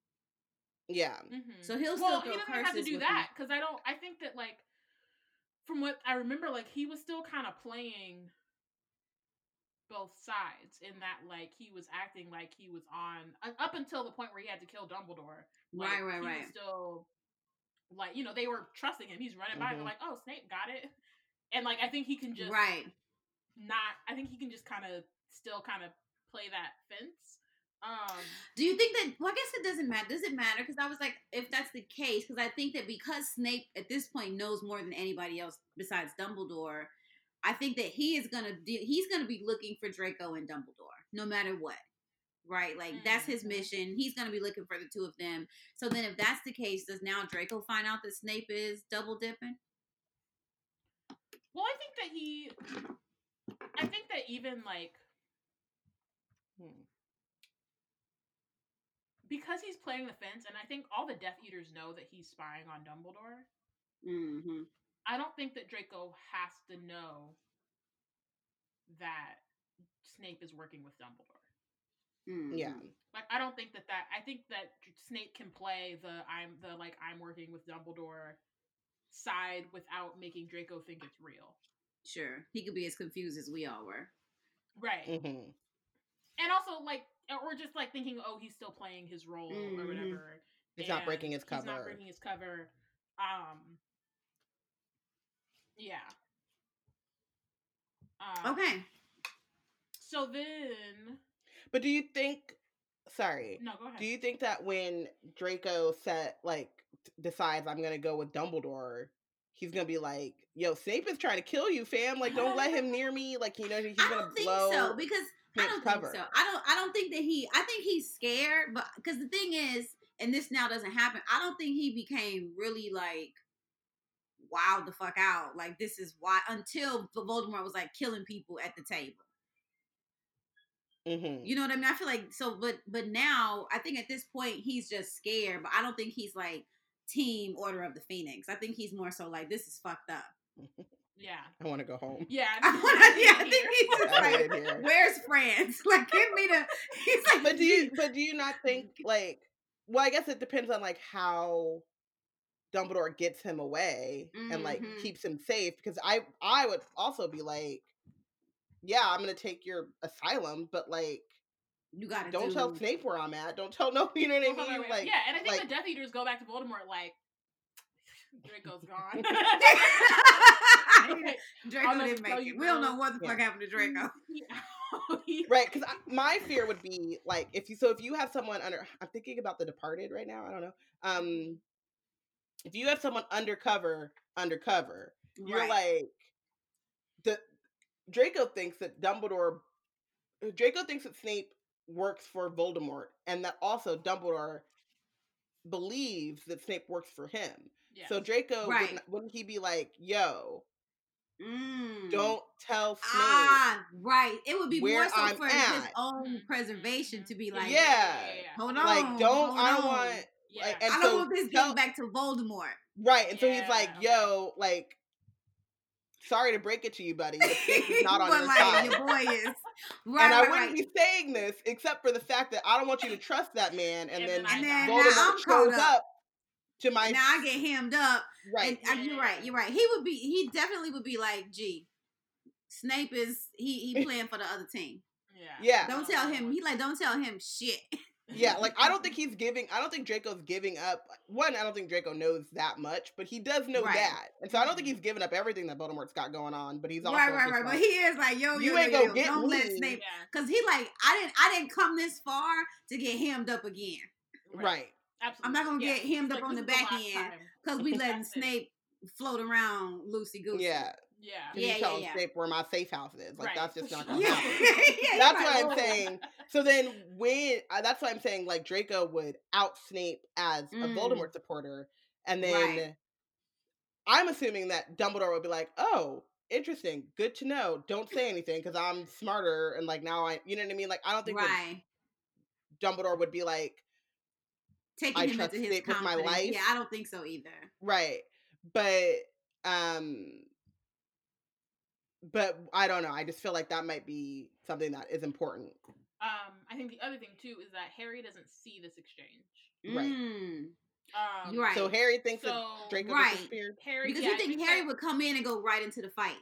Yeah. 0.89 1.17
Mhm. 1.31 1.63
So 1.63 1.77
he'll 1.77 1.97
well, 1.99 2.21
still 2.21 2.33
he 2.33 2.37
throw 2.37 2.45
doesn't 2.45 2.65
have 2.65 2.75
to 2.75 2.83
do 2.83 2.99
that 2.99 3.29
because 3.35 3.49
I 3.49 3.59
don't. 3.59 3.79
I 3.85 3.93
think 3.93 4.19
that 4.19 4.35
like, 4.35 4.57
from 5.65 5.81
what 5.81 5.99
I 6.05 6.15
remember, 6.15 6.49
like 6.49 6.67
he 6.67 6.85
was 6.85 6.99
still 6.99 7.23
kind 7.23 7.47
of 7.47 7.53
playing 7.61 8.29
both 9.89 10.11
sides 10.17 10.79
in 10.81 10.97
that 10.99 11.21
like 11.29 11.49
he 11.57 11.69
was 11.69 11.85
acting 11.93 12.31
like 12.31 12.49
he 12.57 12.67
was 12.69 12.81
on 12.91 13.21
uh, 13.43 13.53
up 13.61 13.75
until 13.75 14.03
the 14.03 14.09
point 14.11 14.33
where 14.33 14.41
he 14.41 14.47
had 14.49 14.59
to 14.59 14.65
kill 14.65 14.87
Dumbledore. 14.87 15.45
Like, 15.73 15.89
Right, 15.89 16.03
right, 16.03 16.21
he 16.21 16.27
right. 16.27 16.39
Was 16.41 16.49
still 16.49 17.07
like 17.95 18.15
you 18.15 18.23
know 18.23 18.33
they 18.33 18.47
were 18.47 18.67
trusting 18.73 19.07
him. 19.07 19.19
He's 19.19 19.35
running 19.35 19.59
by 19.59 19.69
and 19.69 19.75
Mhm. 19.75 19.77
they're 19.77 19.85
like, 19.93 20.01
oh 20.01 20.17
Snape 20.23 20.49
got 20.49 20.69
it, 20.73 20.89
and 21.53 21.65
like 21.65 21.77
I 21.81 21.87
think 21.87 22.07
he 22.07 22.15
can 22.15 22.33
just 22.35 22.51
right. 22.51 22.85
not. 23.57 23.95
I 24.07 24.13
think 24.15 24.29
he 24.29 24.37
can 24.37 24.49
just 24.49 24.65
kind 24.65 24.85
of 24.85 25.03
still 25.31 25.61
kind 25.61 25.83
of 25.83 25.91
play 26.31 26.49
that 26.49 26.73
fence. 26.89 27.37
Um, 27.83 28.15
Do 28.55 28.63
you 28.63 28.77
think 28.77 28.95
that? 28.95 29.13
Well, 29.19 29.31
I 29.31 29.35
guess 29.35 29.59
it 29.59 29.63
doesn't 29.63 29.89
matter. 29.89 30.07
Does 30.07 30.23
it 30.23 30.33
matter? 30.33 30.59
Because 30.59 30.77
I 30.79 30.87
was 30.87 30.99
like, 31.01 31.15
if 31.33 31.51
that's 31.51 31.71
the 31.73 31.81
case, 31.81 32.25
because 32.25 32.41
I 32.41 32.47
think 32.49 32.73
that 32.73 32.87
because 32.87 33.27
Snape 33.35 33.65
at 33.75 33.89
this 33.89 34.07
point 34.07 34.35
knows 34.35 34.63
more 34.63 34.79
than 34.79 34.93
anybody 34.93 35.39
else 35.41 35.57
besides 35.75 36.11
Dumbledore, 36.19 36.85
I 37.43 37.51
think 37.53 37.75
that 37.75 37.87
he 37.87 38.15
is 38.15 38.27
gonna 38.27 38.53
do. 38.53 38.77
He's 38.79 39.07
gonna 39.07 39.25
be 39.25 39.43
looking 39.45 39.75
for 39.81 39.89
Draco 39.89 40.35
and 40.35 40.47
Dumbledore, 40.47 40.99
no 41.11 41.25
matter 41.25 41.55
what. 41.59 41.75
Right, 42.47 42.77
like 42.77 43.03
that's 43.03 43.25
his 43.25 43.43
Mhm. 43.43 43.47
mission. 43.47 43.95
He's 43.97 44.13
gonna 44.13 44.31
be 44.31 44.39
looking 44.39 44.65
for 44.65 44.77
the 44.77 44.87
two 44.87 45.03
of 45.05 45.15
them. 45.17 45.47
So 45.77 45.89
then, 45.89 46.05
if 46.05 46.15
that's 46.17 46.41
the 46.43 46.53
case, 46.53 46.85
does 46.85 47.01
now 47.01 47.25
Draco 47.25 47.61
find 47.61 47.85
out 47.87 47.99
that 48.03 48.15
Snape 48.15 48.49
is 48.49 48.83
double 48.83 49.17
dipping? 49.17 49.57
Well, 51.53 51.65
I 51.65 51.75
think 51.77 51.95
that 51.97 52.11
he, 52.17 52.51
I 53.77 53.87
think 53.87 54.07
that 54.09 54.29
even 54.29 54.63
like, 54.63 54.97
Hmm. 56.57 56.83
Because 59.33 59.65
he's 59.65 59.81
playing 59.81 60.05
the 60.05 60.13
fence, 60.21 60.45
and 60.45 60.53
I 60.53 60.65
think 60.69 60.85
all 60.93 61.09
the 61.09 61.17
Death 61.17 61.41
Eaters 61.41 61.73
know 61.73 61.91
that 61.97 62.05
he's 62.13 62.29
spying 62.29 62.69
on 62.69 62.85
Dumbledore. 62.85 63.41
Mm-hmm. 64.05 64.69
I 65.09 65.17
don't 65.17 65.35
think 65.35 65.55
that 65.55 65.67
Draco 65.67 66.13
has 66.29 66.53
to 66.69 66.77
know 66.85 67.33
that 68.99 69.41
Snape 70.05 70.43
is 70.43 70.53
working 70.53 70.85
with 70.85 70.93
Dumbledore. 71.01 71.41
mm-hmm. 72.29 72.53
Yeah. 72.53 72.77
Like, 73.13 73.25
I 73.31 73.39
don't 73.39 73.55
think 73.55 73.73
that 73.73 73.87
that. 73.87 74.05
I 74.15 74.21
think 74.21 74.41
that 74.49 74.77
Snape 75.07 75.33
can 75.35 75.49
play 75.49 75.97
the 76.01 76.21
I'm 76.29 76.53
the 76.61 76.77
like 76.77 76.93
I'm 77.01 77.19
working 77.19 77.51
with 77.51 77.65
Dumbledore 77.65 78.37
side 79.09 79.65
without 79.73 80.19
making 80.19 80.47
Draco 80.47 80.79
think 80.85 81.01
it's 81.03 81.17
real. 81.21 81.57
Sure, 82.05 82.45
he 82.53 82.63
could 82.63 82.75
be 82.75 82.85
as 82.85 82.95
confused 82.95 83.37
as 83.37 83.49
we 83.49 83.65
all 83.65 83.85
were. 83.85 84.09
Right. 84.79 85.21
hmm 85.25 85.51
and 86.39 86.49
also 86.51 86.83
like 86.83 87.03
or 87.29 87.53
just 87.55 87.75
like 87.75 87.91
thinking 87.91 88.19
oh 88.25 88.37
he's 88.41 88.53
still 88.53 88.71
playing 88.71 89.07
his 89.07 89.25
role 89.25 89.49
Mhm. 89.51 89.79
or 89.79 89.87
whatever 89.87 90.41
He's 90.75 90.87
not 90.89 91.05
breaking 91.05 91.31
his 91.31 91.43
cover. 91.43 91.61
he's 91.61 91.67
not 91.67 91.83
breaking 91.83 92.07
his 92.07 92.19
cover 92.19 92.67
um 93.19 93.59
yeah 95.77 95.97
um, 98.19 98.53
Okay. 98.53 98.83
so 99.99 100.25
then 100.25 101.17
But 101.71 101.81
do 101.81 101.89
you 101.89 102.03
think? 102.13 102.55
Sorry. 103.15 103.59
no 103.61 103.73
go 103.79 103.87
ahead 103.87 103.99
Do 103.99 104.05
you 104.05 104.17
think 104.17 104.39
that 104.39 104.63
when 104.63 105.07
Draco 105.35 105.93
set 106.03 106.39
like 106.43 106.71
decides 107.21 107.67
I'm 107.67 107.81
gonna 107.81 107.97
go 107.97 108.15
with 108.15 108.31
Dumbledore, 108.31 109.07
he's 109.53 109.71
gonna 109.71 109.85
be 109.85 109.97
like, 109.97 110.35
"Yo, 110.55 110.73
Snape 110.73 111.07
is 111.09 111.17
trying 111.17 111.35
to 111.37 111.41
kill 111.41 111.69
you, 111.69 111.85
fam. 111.85 112.19
Like, 112.19 112.35
don't 112.35 112.55
let 112.55 112.71
him 112.73 112.91
near 112.91 113.11
me. 113.19 113.37
Like, 113.37 113.59
you 113.59 113.67
know, 113.69 113.81
he's 113.81 113.95
I 113.99 114.09
gonna 114.09 114.31
blow 114.35 114.71
so 114.71 114.93
because 114.95 115.25
I 115.57 115.67
don't 115.67 115.83
cover." 115.83 116.07
think 116.11 116.23
so. 116.23 116.23
I 116.35 116.43
don't. 116.43 116.63
I 116.67 116.75
don't 116.75 116.93
think 116.93 117.11
that 117.13 117.21
he. 117.21 117.47
I 117.53 117.61
think 117.63 117.83
he's 117.83 118.13
scared, 118.13 118.73
but 118.73 118.85
because 118.95 119.19
the 119.19 119.27
thing 119.27 119.53
is, 119.53 119.87
and 120.19 120.33
this 120.33 120.51
now 120.51 120.67
doesn't 120.67 120.91
happen. 120.91 121.21
I 121.31 121.39
don't 121.39 121.55
think 121.57 121.75
he 121.75 121.93
became 121.95 122.53
really 122.57 122.89
like 122.93 123.33
wild 124.51 124.85
the 124.85 124.91
fuck 124.91 125.15
out. 125.17 125.55
Like 125.55 125.77
this 125.79 125.99
is 125.99 126.15
why 126.19 126.39
until 126.49 127.09
Voldemort 127.15 127.63
was 127.63 127.73
like 127.73 127.93
killing 127.93 128.23
people 128.25 128.59
at 128.63 128.75
the 128.75 128.83
table. 128.83 129.15
hmm 131.05 131.43
You 131.43 131.55
know 131.55 131.61
what 131.61 131.71
I 131.71 131.75
mean? 131.75 131.85
I 131.85 131.93
feel 131.93 132.07
like 132.07 132.31
so, 132.33 132.55
but 132.59 132.77
but 132.87 133.07
now 133.07 133.67
I 133.71 133.79
think 133.79 133.99
at 133.99 134.07
this 134.07 134.23
point 134.25 134.55
he's 134.55 134.89
just 134.89 135.15
scared. 135.15 135.63
But 135.63 135.71
I 135.77 135.81
don't 135.81 135.95
think 135.95 136.13
he's 136.13 136.35
like 136.35 136.65
Team 137.09 137.55
Order 137.57 137.83
of 137.83 137.93
the 137.93 138.01
Phoenix. 138.01 138.47
I 138.49 138.55
think 138.55 138.75
he's 138.75 138.93
more 138.93 139.11
so 139.11 139.29
like 139.29 139.49
this 139.49 139.67
is 139.67 139.79
fucked 139.83 140.09
up. 140.09 140.25
yeah 141.23 141.37
I 141.63 141.67
want 141.67 141.79
to 141.79 141.85
go 141.85 141.97
home. 141.97 142.25
yeah 142.29 142.47
I 142.61 142.71
wanna- 142.71 143.21
yeah, 143.21 143.33
I 143.37 143.49
think 143.49 143.67
he's 143.79 143.97
just 143.97 144.13
like, 144.21 144.51
here. 144.53 144.79
where's 144.81 145.17
France? 145.27 145.77
Like, 145.85 146.11
give 146.11 146.33
me 146.35 146.47
the. 146.47 146.65
He's 147.05 147.23
like, 147.33 147.43
But 147.43 147.57
do 147.57 147.63
you? 147.65 147.91
But 147.95 148.13
do 148.13 148.21
you 148.21 148.33
not 148.33 148.55
think 148.65 148.87
like? 149.05 149.39
Well, 149.87 150.05
I 150.05 150.09
guess 150.09 150.27
it 150.27 150.39
depends 150.39 150.69
on 150.69 150.81
like 150.81 150.99
how 151.11 151.79
Dumbledore 152.75 153.15
gets 153.17 153.41
him 153.41 153.59
away 153.59 154.29
and 154.51 154.63
like 154.63 154.81
Mhm. 154.81 155.01
keeps 155.01 155.23
him 155.23 155.37
safe. 155.37 155.73
Because 155.81 155.97
I 156.03 156.21
I 156.41 156.65
would 156.65 156.81
also 156.97 157.27
be 157.27 157.41
like, 157.41 157.81
yeah, 158.81 159.01
I'm 159.03 159.19
gonna 159.19 159.33
take 159.33 159.65
your 159.65 159.87
asylum, 160.03 160.67
but 160.71 160.89
like. 160.89 161.21
you 161.95 162.07
gotta 162.07 162.31
Don't 162.31 162.49
do. 162.49 162.53
tell 162.55 162.75
Snape 162.75 163.03
where 163.03 163.19
I'm 163.19 163.33
at. 163.35 163.55
Don't 163.55 163.71
tell 163.71 163.91
no. 163.93 164.09
You 164.15 164.27
know 164.27 164.35
what 164.35 164.43
I 164.43 164.47
mean? 164.47 164.57
wait, 164.57 164.79
wait. 164.81 164.89
Like, 164.89 165.05
yeah 165.05 165.19
and 165.27 165.37
i 165.37 165.39
think 165.41 165.51
like, 165.53 165.61
the 165.61 165.67
death 165.67 165.87
eaters 165.87 166.09
go 166.11 166.25
back 166.25 166.39
to 166.39 166.45
voldemort 166.45 166.87
like 166.89 167.13
draco's 168.45 168.83
gone. 168.85 169.23
Draco 171.69 171.87
I'll 171.87 172.05
didn't 172.05 172.21
make 172.21 172.47
it. 172.47 172.57
We 172.57 172.65
don't 172.65 172.81
know 172.81 172.95
what 172.95 173.19
the 173.19 173.25
fuck 173.25 173.39
happened 173.39 173.61
to 173.61 173.67
Draco. 173.67 174.09
Right 175.49 175.65
because 175.71 175.89
my 176.07 176.37
fear 176.45 176.67
would 176.67 176.81
be 176.83 177.17
like 177.25 177.47
if 177.51 177.67
you 177.67 177.75
so 177.75 177.89
if 177.89 177.99
you 177.99 178.13
have 178.13 178.31
someone 178.31 178.61
under 178.61 178.87
i'm 179.01 179.07
thinking 179.07 179.39
about 179.39 179.57
the 179.57 179.65
departed 179.65 180.11
right 180.11 180.27
now 180.27 180.45
i 180.47 180.51
don't 180.51 180.61
know. 180.61 180.73
Um 181.01 181.57
if 182.63 182.75
you 182.75 182.87
have 182.89 183.01
someone 183.01 183.23
undercover 183.31 184.13
undercover 184.37 185.13
you're 185.35 185.67
like 185.67 186.11
the 187.23 187.39
draco 188.11 188.45
thinks 188.45 188.77
that 188.77 189.01
dumbledore 189.01 189.61
draco 190.55 190.83
thinks 190.83 191.05
that 191.05 191.15
snape 191.15 191.49
works 191.87 192.27
for 192.31 192.51
voldemort 192.51 193.05
and 193.25 193.43
that 193.43 193.57
also 193.63 193.97
dumbledore 193.97 194.59
believes 195.71 196.43
that 196.45 196.63
snape 196.63 196.85
works 196.87 197.09
for 197.15 197.25
him 197.25 197.71
yeah. 197.95 198.07
so 198.09 198.19
draco 198.19 198.67
Right. 198.67 198.81
wouldn't, 198.81 199.09
wouldn't 199.09 199.31
he 199.31 199.43
be 199.43 199.59
like 199.59 199.91
yo 199.97 200.63
Mm. 201.41 202.11
don't 202.11 202.41
tell 202.65 202.95
snape 202.95 203.03
Ah, 203.05 203.83
right. 204.01 204.37
It 204.45 204.57
would 204.57 204.69
be 204.69 204.79
more 204.79 205.05
so 205.09 205.15
I'm 205.17 205.35
for 205.35 205.47
his 205.47 205.53
at. 205.83 205.91
own 205.97 206.27
Mhm, 206.27 206.45
preservation 206.45 207.25
to 207.25 207.35
be 207.35 207.49
like, 207.51 207.69
Yeah. 207.71 208.15
hold 208.57 208.77
on, 208.77 208.85
like 208.85 209.19
don't 209.19 209.57
i 209.57 209.71
don't 209.71 209.83
on. 209.83 209.87
want 209.87 210.25
yeah. 210.51 210.65
like, 210.67 210.83
I 210.83 210.87
don't 210.89 211.01
so 211.01 211.17
want 211.17 211.29
this 211.35 211.49
tell- 211.51 211.73
getting 211.73 211.75
back 211.75 211.95
to 211.95 212.03
Voldemort. 212.03 212.69
Right. 213.01 213.31
And 213.31 213.39
so 213.39 213.51
he's 213.51 213.67
like, 213.67 213.89
Yeah, 213.99 214.19
yo, 214.21 214.53
like, 214.57 214.95
sorry 216.27 216.53
to 216.53 216.59
break 216.59 216.85
it 216.85 216.93
to 216.93 217.03
you, 217.03 217.15
buddy. 217.15 217.39
But 217.39 217.49
Snape 217.65 217.89
is 217.89 218.03
not 218.03 218.21
on 218.21 218.29
your 218.29 218.45
like 218.47 218.57
side. 218.59 218.91
your 218.91 218.99
boy 219.05 219.31
is. 219.31 219.45
Right, 220.05 220.25
and 220.25 220.33
I 220.33 220.41
right, 220.41 220.49
wouldn't 220.51 220.67
right. 220.69 220.75
be 220.75 220.87
saying 220.95 221.33
this 221.33 221.55
except 221.65 222.05
for 222.05 222.11
the 222.11 222.19
fact 222.19 222.51
that 222.51 222.61
I 222.63 222.77
don't 222.77 222.87
want 222.87 223.01
you 223.03 223.09
to 223.09 223.17
trust 223.17 223.55
that 223.55 223.75
man. 223.75 224.09
And, 224.09 224.23
And 224.23 224.29
then, 224.29 224.43
then 224.43 224.51
And 224.53 224.63
then 224.63 224.89
Voldemort 224.89 225.39
shows 225.45 225.73
up. 225.73 226.05
Up. 226.85 226.91
to 226.91 226.91
my 226.91 227.09
now 227.09 227.25
I 227.39 227.43
get 227.43 227.59
hemmed 227.61 227.93
up. 227.93 228.23
right. 228.55 228.77
And, 228.89 228.99
uh, 228.99 229.01
you're 229.01 229.17
right. 229.19 229.43
You're 229.43 229.55
right. 229.55 229.71
He 229.71 229.85
would 229.95 230.03
be. 230.05 230.15
He 230.15 230.49
definitely 230.53 230.91
would 230.91 231.03
be 231.03 231.17
like, 231.17 231.51
"Gee, 231.51 231.87
Snape 232.69 233.13
is 233.13 233.47
he 233.55 233.93
he 233.93 234.03
playing 234.05 234.27
for 234.27 234.37
the 234.37 234.45
other 234.45 234.67
team. 234.71 235.01
yeah. 235.33 235.47
Yeah. 235.61 235.87
Don't 235.87 236.07
tell 236.07 236.27
him. 236.31 236.51
He 236.51 236.61
like 236.61 236.77
don't 236.77 236.97
tell 236.97 237.17
him 237.19 237.39
shit. 237.39 237.79
Yeah, 238.29 238.55
like 238.57 238.73
I 238.79 238.87
don't 238.87 239.03
think 239.03 239.15
he's 239.21 239.35
giving. 239.35 239.67
I 239.71 239.79
don't 239.81 239.91
think 239.91 240.07
Draco's 240.07 240.41
giving 240.45 240.77
up. 240.77 241.03
One, 241.27 241.55
I 241.57 241.63
don't 241.63 241.75
think 241.75 241.89
Draco 241.89 242.13
knows 242.13 242.45
that 242.53 242.79
much, 242.79 243.11
but 243.17 243.27
he 243.27 243.39
does 243.39 243.67
know 243.67 243.83
Right. 243.83 243.95
that, 243.95 244.27
and 244.41 244.49
so 244.49 244.57
I 244.59 244.65
don't 244.65 244.75
think 244.75 244.87
he's 244.87 245.01
giving 245.01 245.21
up 245.21 245.33
everything 245.33 245.67
that 245.67 245.77
Voldemort's 245.77 246.13
got 246.13 246.31
going 246.31 246.53
on. 246.53 246.79
But 246.79 246.89
he's 246.89 247.03
also 247.05 247.17
right, 247.17 247.33
right, 247.33 247.39
just 247.49 247.51
right. 247.51 247.63
like, 247.65 247.73
But 247.73 247.79
he 247.81 247.85
is 247.85 248.17
like, 248.17 248.39
yo, 248.39 248.59
You 248.59 248.71
yo, 248.73 248.77
ain't 248.77 248.91
yo, 248.93 248.97
gonna 248.99 249.07
yo, 249.09 249.13
get 249.13 249.25
don't 249.27 249.49
let 249.49 249.67
me. 249.67 249.77
Snape. 249.77 249.99
Yeah. 249.99 250.39
Cause 250.39 250.49
he 250.49 250.59
like, 250.65 250.89
I 251.05 251.19
didn't, 251.19 251.33
I 251.37 251.53
didn't 251.53 251.71
come 251.71 251.97
this 251.97 252.19
far 252.19 252.49
to 252.89 252.97
get 252.97 253.19
hemmed 253.19 253.49
up 253.49 253.65
again. 253.65 253.99
right. 254.53 254.87
Absolutely. 255.23 255.45
I'm 255.45 255.51
not 255.53 255.65
gonna 255.65 255.83
Yeah. 255.85 255.93
get 255.97 256.05
hemmed 256.05 256.31
It's 256.31 256.41
up 256.41 256.47
on 256.49 256.55
the 256.55 256.63
back 256.63 256.91
last 256.91 257.15
end. 257.15 257.33
Cause 257.65 257.79
we 257.81 257.93
letting 257.95 258.17
That's. 258.17 258.33
Snape 258.33 258.71
float 259.17 259.39
around 259.41 260.01
loosey 260.13 260.43
goosey. 260.43 260.63
Yeah. 260.65 260.93
Yeah. 261.19 261.31
Yeah, 261.55 261.73
you 261.75 261.79
tell 261.79 261.99
yeah, 261.99 262.07
yeah. 262.07 262.13
Snape 262.13 262.31
where 262.35 262.47
my 262.47 262.65
safe 262.69 262.91
house 262.91 263.13
is? 263.15 263.37
Like 263.37 263.47
Right. 263.49 263.55
that's 263.55 263.75
just 263.75 263.91
not 263.91 264.05
gonna 264.07 264.19
Yeah, 264.19 264.33
happen. 264.35 264.95
yeah, 265.01 265.17
That's 265.19 265.39
you're 265.41 265.67
what. 265.67 265.71
I'm 265.71 265.77
saying. 265.77 266.19
So 266.49 266.63
then 266.63 266.93
when 267.15 267.59
uh, 267.69 267.81
that's 267.81 268.01
why 268.01 268.09
I'm 268.09 268.19
saying 268.19 268.45
like 268.45 268.65
Draco 268.65 269.05
would 269.07 269.37
out 269.53 269.77
Snape 269.87 270.21
as 270.35 270.63
a 270.63 270.75
Mm. 270.75 270.95
Voldemort 270.95 271.31
supporter, 271.31 271.87
and 272.27 272.43
then 272.43 272.53
Right. 272.53 272.95
I'm 274.05 274.27
assuming 274.27 274.67
that 274.67 274.97
Dumbledore 274.97 275.31
would 275.31 275.43
be 275.43 275.47
like, 275.49 275.71
"Oh, 275.77 276.23
interesting, 276.49 277.03
good 277.17 277.35
to 277.35 277.45
know. 277.45 277.83
Don't 277.87 278.09
say 278.11 278.29
anything 278.29 278.59
because 278.61 278.75
I'm 278.75 279.07
smarter 279.07 279.71
and 279.77 279.87
like 279.87 280.03
now 280.03 280.25
I, 280.27 280.41
you 280.45 280.57
know 280.57 280.63
what 280.63 280.71
I 280.71 280.75
mean? 280.75 280.89
Like 280.89 281.01
I 281.05 281.13
don't 281.13 281.25
think 281.25 281.39
Right. 281.39 281.81
Dumbledore 282.81 283.17
would 283.17 283.31
be 283.31 283.43
like, 283.43 283.81
Taking 284.97 285.17
I 285.21 285.27
him 285.27 285.35
trust 285.37 285.53
into 285.53 285.67
his 285.67 285.75
Snape 285.77 285.87
with 285.87 286.01
my 286.01 286.13
confidence. 286.15 286.31
life. 286.37 286.51
Yeah, 286.53 286.61
I 286.69 286.75
don't 286.75 286.89
think 286.89 287.07
so 287.07 287.25
either. 287.25 287.49
right, 287.81 288.19
but 288.73 289.13
um, 289.65 290.41
but 292.31 292.59
I 292.73 292.87
don't 292.87 293.03
know. 293.03 293.11
I 293.11 293.23
just 293.23 293.39
feel 293.41 293.53
like 293.53 293.69
that 293.69 293.85
might 293.85 294.05
be 294.05 294.49
something 294.65 294.91
that 294.93 295.07
is 295.11 295.23
important. 295.23 295.69
Um, 296.21 296.53
I 296.71 296.75
think 296.75 296.91
the 296.91 297.01
other 297.05 297.17
thing 297.17 297.29
too 297.41 297.55
is 297.63 297.71
that 297.71 297.89
Harry 297.97 298.21
doesn't 298.21 298.45
see 298.49 298.79
this 298.81 298.97
exchange. 298.97 299.43
Right. 299.85 300.09
Mm, 300.09 300.67
Um, 301.13 301.59
right. 301.59 301.75
So 301.75 301.89
Harry 301.89 302.17
thinks 302.19 302.43
So, 302.43 302.49
that 302.49 302.89
Draco 302.89 303.13
right. 303.13 303.35
disappeared. 303.35 303.75
Harry, 303.83 304.07
because 304.07 304.23
yeah, 304.23 304.29
you 304.29 304.35
I 304.35 304.37
think 304.37 304.59
that- 304.59 304.67
Harry 304.69 304.85
would 304.85 304.97
come 304.97 305.19
in 305.19 305.35
and 305.35 305.43
go 305.43 305.59
right 305.61 305.83
into 305.83 306.01
the 306.01 306.09
fight. 306.09 306.37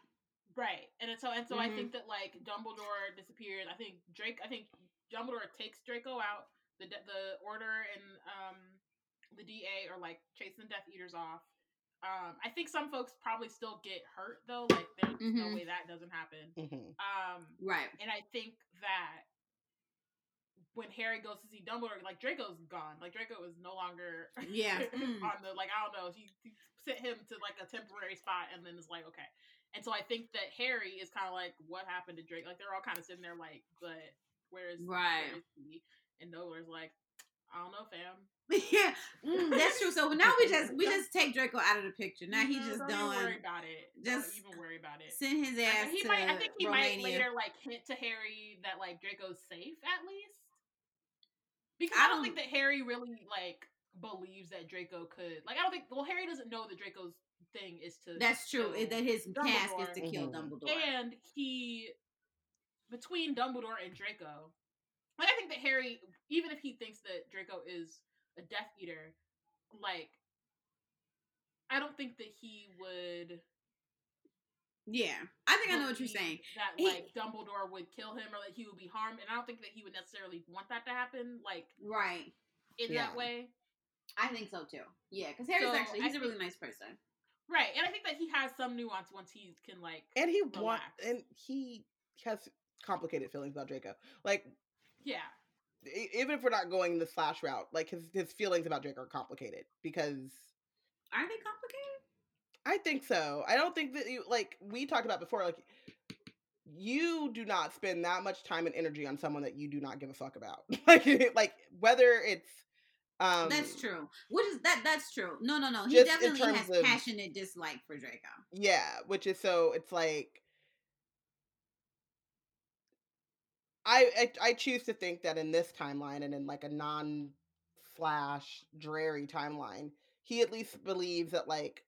Right, 0.56 0.90
and 1.00 1.10
so 1.20 1.32
and 1.32 1.48
so 1.48 1.58
I 1.58 1.70
Mhm. 1.70 1.76
think 1.76 1.92
that 1.94 2.08
like 2.08 2.34
Dumbledore 2.44 3.16
disappeared. 3.18 3.66
I 3.72 3.74
think 3.76 3.96
Drake. 4.14 4.40
I 4.44 4.48
think 4.48 4.68
Dumbledore 5.12 5.50
takes 5.58 5.80
Draco 5.80 6.20
out. 6.20 6.48
The 6.82 6.90
de- 6.90 7.06
the 7.06 7.22
Order 7.46 7.86
and 7.94 8.02
um 8.26 8.58
the 9.38 9.46
DA 9.46 9.86
are 9.94 10.02
like 10.02 10.18
chasing 10.34 10.66
the 10.66 10.70
Death 10.74 10.90
Eaters 10.90 11.14
off. 11.14 11.46
Um, 12.02 12.34
I 12.44 12.50
think 12.50 12.68
some 12.68 12.90
folks 12.90 13.14
probably 13.22 13.48
still 13.48 13.80
get 13.86 14.02
hurt 14.18 14.42
though. 14.50 14.66
Like 14.74 14.90
there's 14.98 15.22
no 15.22 15.54
Mhm. 15.54 15.56
way 15.56 15.66
that 15.70 15.86
doesn't 15.88 16.10
happen. 16.10 16.50
Mhm. 16.58 16.98
Um, 16.98 17.46
Right. 17.62 17.88
and 18.02 18.10
I 18.10 18.26
think 18.34 18.58
that 18.82 19.30
when 20.74 20.90
Harry 20.92 21.20
goes 21.20 21.38
to 21.42 21.48
see 21.48 21.62
Dumbledore, 21.62 22.02
like 22.02 22.20
Draco's 22.20 22.58
gone. 22.68 22.98
Like 23.00 23.14
Draco 23.14 23.44
is 23.44 23.56
no 23.62 23.76
longer 23.76 24.32
Yeah. 24.50 24.82
Mm. 24.98 25.22
on 25.22 25.38
the 25.44 25.54
like 25.54 25.70
I 25.70 25.86
don't 25.86 25.94
know. 25.94 26.10
He, 26.12 26.34
he 26.42 26.56
sent 26.84 26.98
him 27.00 27.16
to 27.30 27.38
like 27.38 27.62
a 27.62 27.70
temporary 27.70 28.16
spot, 28.16 28.50
and 28.56 28.66
then 28.66 28.76
it's 28.78 28.90
like 28.90 29.06
okay. 29.08 29.30
And 29.76 29.86
so 29.86 29.94
I 29.94 30.02
think 30.02 30.32
that 30.34 30.50
Harry 30.58 30.98
is 31.00 31.10
kind 31.12 31.28
of 31.28 31.34
like, 31.34 31.54
what 31.68 31.86
happened 31.88 32.18
to 32.18 32.24
Drake? 32.24 32.46
Like 32.46 32.58
they're 32.58 32.74
all 32.74 32.82
kind 32.82 32.98
of 32.98 33.06
sitting 33.06 33.22
there 33.22 33.36
like, 33.36 33.64
but 33.80 34.02
where 34.50 34.70
is 34.70 34.82
Right. 34.82 35.30
Where 35.32 35.38
is 35.38 35.48
he? 35.56 35.84
And 36.22 36.32
Dumbledore's 36.32 36.70
like, 36.70 36.92
I 37.54 37.60
don't 37.64 37.72
know, 37.72 37.86
fam. 37.90 38.16
yeah, 38.72 38.94
mm, 39.26 39.50
that's 39.50 39.80
true. 39.80 39.92
So 39.92 40.10
now 40.12 40.34
we 40.38 40.48
just 40.50 40.74
we 40.76 40.86
just 40.86 41.14
take 41.14 41.34
Draco 41.34 41.58
out 41.60 41.78
of 41.78 41.84
the 41.84 41.92
picture. 41.92 42.26
Now 42.28 42.46
he 42.46 42.60
Mhm, 42.60 42.66
just 42.68 42.80
don't 42.80 42.92
even 42.92 43.08
worry 43.08 43.40
about 43.40 43.64
it. 43.64 43.92
just 44.04 44.28
don't 44.36 44.38
even 44.50 44.60
worry 44.60 44.78
about 44.78 45.00
it. 45.00 45.14
send 45.18 45.46
his 45.46 45.58
I 45.58 45.64
ass 45.64 45.92
he 45.92 46.02
to 46.02 46.08
might. 46.10 46.28
I 46.30 46.36
think 46.36 46.52
he 46.60 46.68
Romania. 46.68 46.98
might 46.98 47.04
later 47.04 47.30
like 47.34 47.54
hint 47.64 47.86
to 47.88 47.94
Harry 47.96 48.60
that 48.64 48.76
like 48.80 49.00
Draco's 49.00 49.40
safe 49.50 49.80
at 49.88 50.04
least. 50.06 50.40
Because 51.80 51.98
I 51.98 52.06
I 52.06 52.08
don't, 52.10 52.18
don't- 52.18 52.24
think 52.26 52.36
that 52.38 52.46
Harry 52.52 52.82
really 52.82 53.24
like 53.30 53.66
believes 54.02 54.50
that 54.50 54.68
Draco 54.68 55.06
could. 55.06 55.42
Like 55.48 55.58
I 55.58 55.62
don't 55.64 55.72
think. 55.72 55.86
Well, 55.90 56.04
Harry 56.04 56.28
doesn't 56.28 56.50
know 56.50 56.68
that 56.68 56.78
Draco's 56.78 57.14
thing 57.54 57.80
is 57.84 57.98
to. 58.06 58.18
That's 58.20 58.50
true. 58.50 58.74
kill 58.76 58.88
that 58.90 59.04
his 59.04 59.28
task 59.44 59.74
is 59.80 59.88
to 59.96 60.02
kill 60.02 60.28
Mhm. 60.28 60.36
Dumbledore? 60.36 60.70
and 60.76 61.16
he 61.34 61.90
between 62.90 63.34
Dumbledore 63.34 63.80
and 63.84 63.96
Draco. 63.96 64.52
Like 65.22 65.30
I 65.30 65.36
think 65.38 65.50
that 65.50 65.60
Harry, 65.60 66.02
even 66.30 66.50
if 66.52 66.60
he 66.60 66.74
thinks 66.74 67.00
that 67.06 67.30
Draco 67.32 67.62
is 67.68 68.02
a 68.38 68.42
Death 68.42 68.74
Eater, 68.82 69.14
like 69.80 70.10
I 71.70 71.80
don't 71.80 71.96
think 71.96 72.18
that 72.18 72.28
he 72.42 72.68
would. 72.80 73.40
yeah, 74.88 75.14
I 75.48 75.58
think 75.58 75.72
I 75.72 75.78
know 75.78 75.88
what 75.88 76.00
you're 76.00 76.08
saying. 76.10 76.40
That 76.56 76.74
He- 76.76 76.88
like 76.88 77.14
Dumbledore 77.16 77.70
would 77.72 77.86
kill 77.96 78.14
him 78.16 78.28
or 78.34 78.42
that 78.46 78.56
he 78.56 78.66
would 78.66 78.78
be 78.78 78.88
harmed, 78.92 79.20
and 79.22 79.30
I 79.30 79.36
don't 79.36 79.46
think 79.46 79.62
that 79.62 79.70
he 79.70 79.84
would 79.84 79.94
necessarily 79.94 80.44
want 80.50 80.68
that 80.70 80.86
to 80.86 80.92
happen, 80.92 81.40
like 81.46 81.68
Right. 81.80 82.34
in 82.80 82.92
Yeah. 82.92 83.08
that 83.08 83.16
way. 83.16 83.52
I 84.18 84.28
think 84.30 84.50
so 84.50 84.66
too. 84.66 84.84
Yeah, 85.12 85.30
because 85.30 85.48
Harry's 85.48 85.68
So, 85.70 85.76
actually 85.76 86.00
I 86.02 86.04
he's 86.04 86.16
a 86.16 86.20
think- 86.20 86.32
really 86.34 86.44
nice 86.44 86.58
person. 86.58 86.98
Right, 87.48 87.70
and 87.76 87.86
I 87.86 87.92
think 87.92 88.06
that 88.06 88.16
he 88.18 88.28
has 88.30 88.56
some 88.56 88.76
nuance 88.76 89.12
once 89.12 89.32
he 89.32 89.56
can 89.64 89.82
like. 89.82 90.04
And 90.16 90.30
he 90.30 90.42
want 90.42 90.56
Relax. 90.58 91.06
and 91.06 91.24
he 91.36 91.86
has 92.24 92.50
complicated 92.84 93.32
feelings 93.32 93.54
about 93.56 93.68
Draco. 93.68 93.96
Like 94.24 94.46
Yeah, 95.04 95.18
even 96.14 96.36
if 96.36 96.44
we're 96.44 96.50
not 96.50 96.70
going 96.70 97.00
the 97.00 97.08
slash 97.08 97.42
route, 97.44 97.68
like 97.74 97.90
his 97.90 98.04
his 98.14 98.32
feelings 98.34 98.66
about 98.66 98.84
Draco 98.84 99.02
are 99.02 99.06
complicated 99.06 99.66
because 99.82 100.32
Are 101.14 101.24
they 101.24 101.38
complicated? 101.44 101.82
I 102.66 102.78
think 102.78 103.04
so. 103.04 103.44
I 103.48 103.56
don't 103.56 103.74
think 103.74 103.94
that 103.96 104.10
you 104.10 104.24
like 104.28 104.58
we 104.62 104.86
talked 104.86 105.06
about 105.06 105.20
before. 105.20 105.44
Like 105.44 105.64
you 106.66 107.32
do 107.34 107.46
not 107.46 107.74
spend 107.74 108.06
that 108.06 108.24
much 108.24 108.44
time 108.44 108.66
and 108.66 108.76
energy 108.76 109.08
on 109.08 109.18
someone 109.18 109.44
that 109.44 109.56
you 109.56 109.68
do 109.68 109.82
not 109.82 110.00
give 110.00 110.10
a 110.10 110.14
fuck 110.14 110.36
about. 110.36 110.64
like 110.88 111.32
like 111.36 111.54
whether 111.80 112.22
it's 112.26 112.50
um 113.20 113.50
that's 113.50 113.80
true. 113.80 114.08
Which 114.30 114.46
is 114.48 114.60
that? 114.62 114.82
That's 114.84 115.12
true. 115.12 115.38
No, 115.42 115.58
no, 115.58 115.70
no. 115.70 115.86
He 115.86 116.04
definitely 116.04 116.54
has 116.54 116.70
of- 116.70 116.84
passionate 116.84 117.34
dislike 117.34 117.80
for 117.88 117.98
Draco. 117.98 118.18
Yeah, 118.54 118.98
which 119.08 119.26
is 119.26 119.40
so 119.40 119.74
it's 119.74 119.92
like 119.92 120.41
I, 123.86 124.10
I 124.18 124.50
I 124.50 124.54
choose 124.54 124.84
to 124.84 124.94
think 124.94 125.24
that 125.24 125.38
in 125.38 125.52
this 125.52 125.74
timeline 125.80 126.24
and 126.24 126.34
in 126.34 126.46
like 126.46 126.64
a 126.64 126.70
non 126.70 127.30
slash 127.96 128.64
dreary 128.78 129.28
timeline, 129.28 129.92
he 130.24 130.42
at 130.42 130.52
least 130.52 130.84
believes 130.84 131.32
that 131.32 131.48
like 131.48 131.84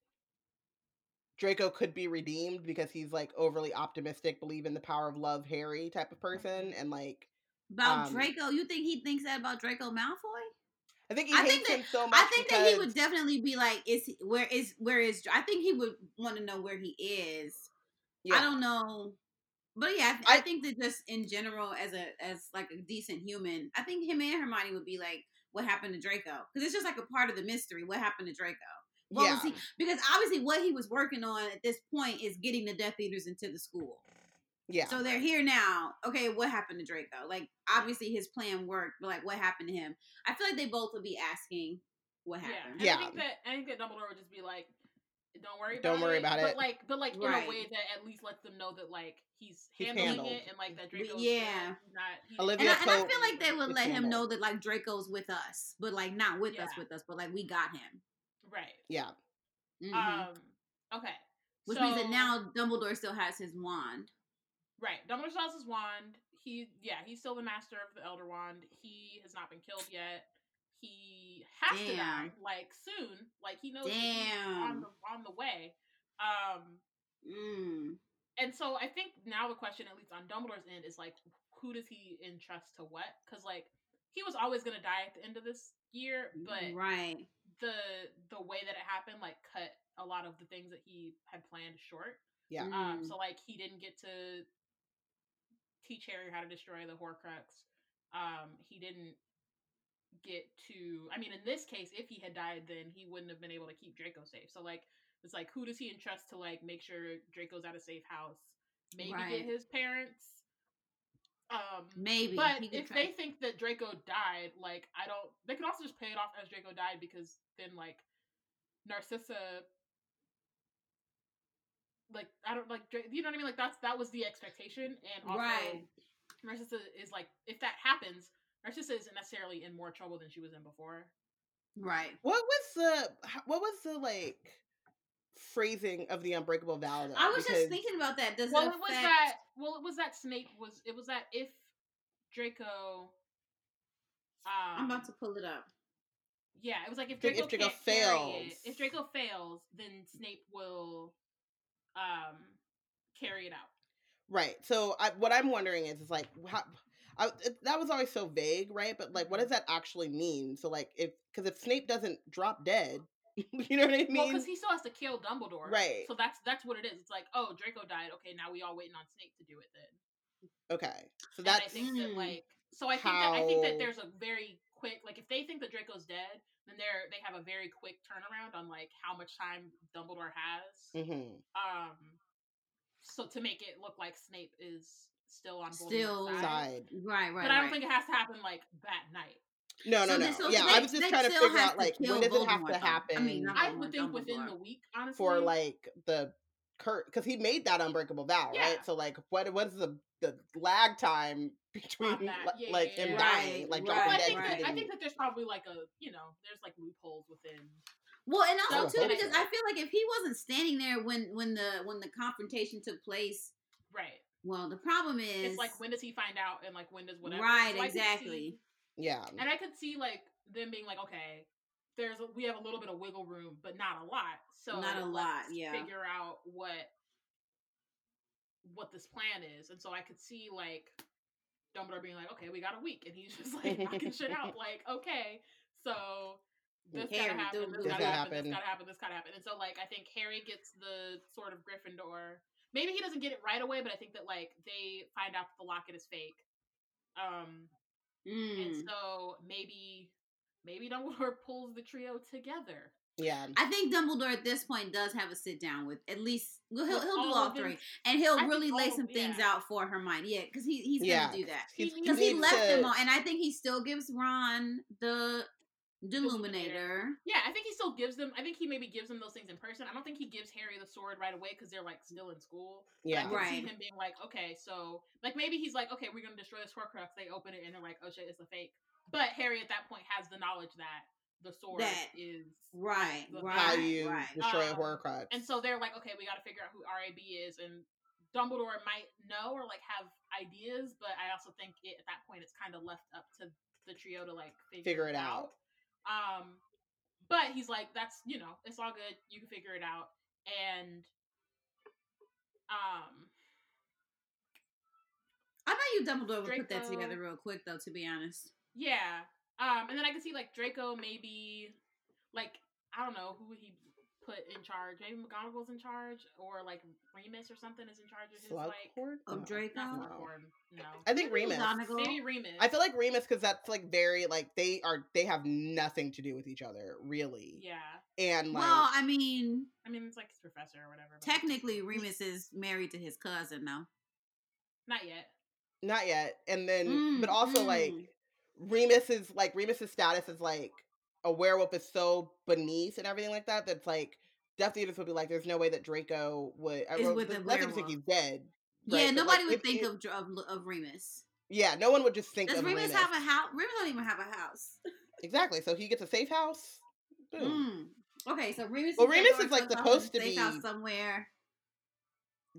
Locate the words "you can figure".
299.30-299.76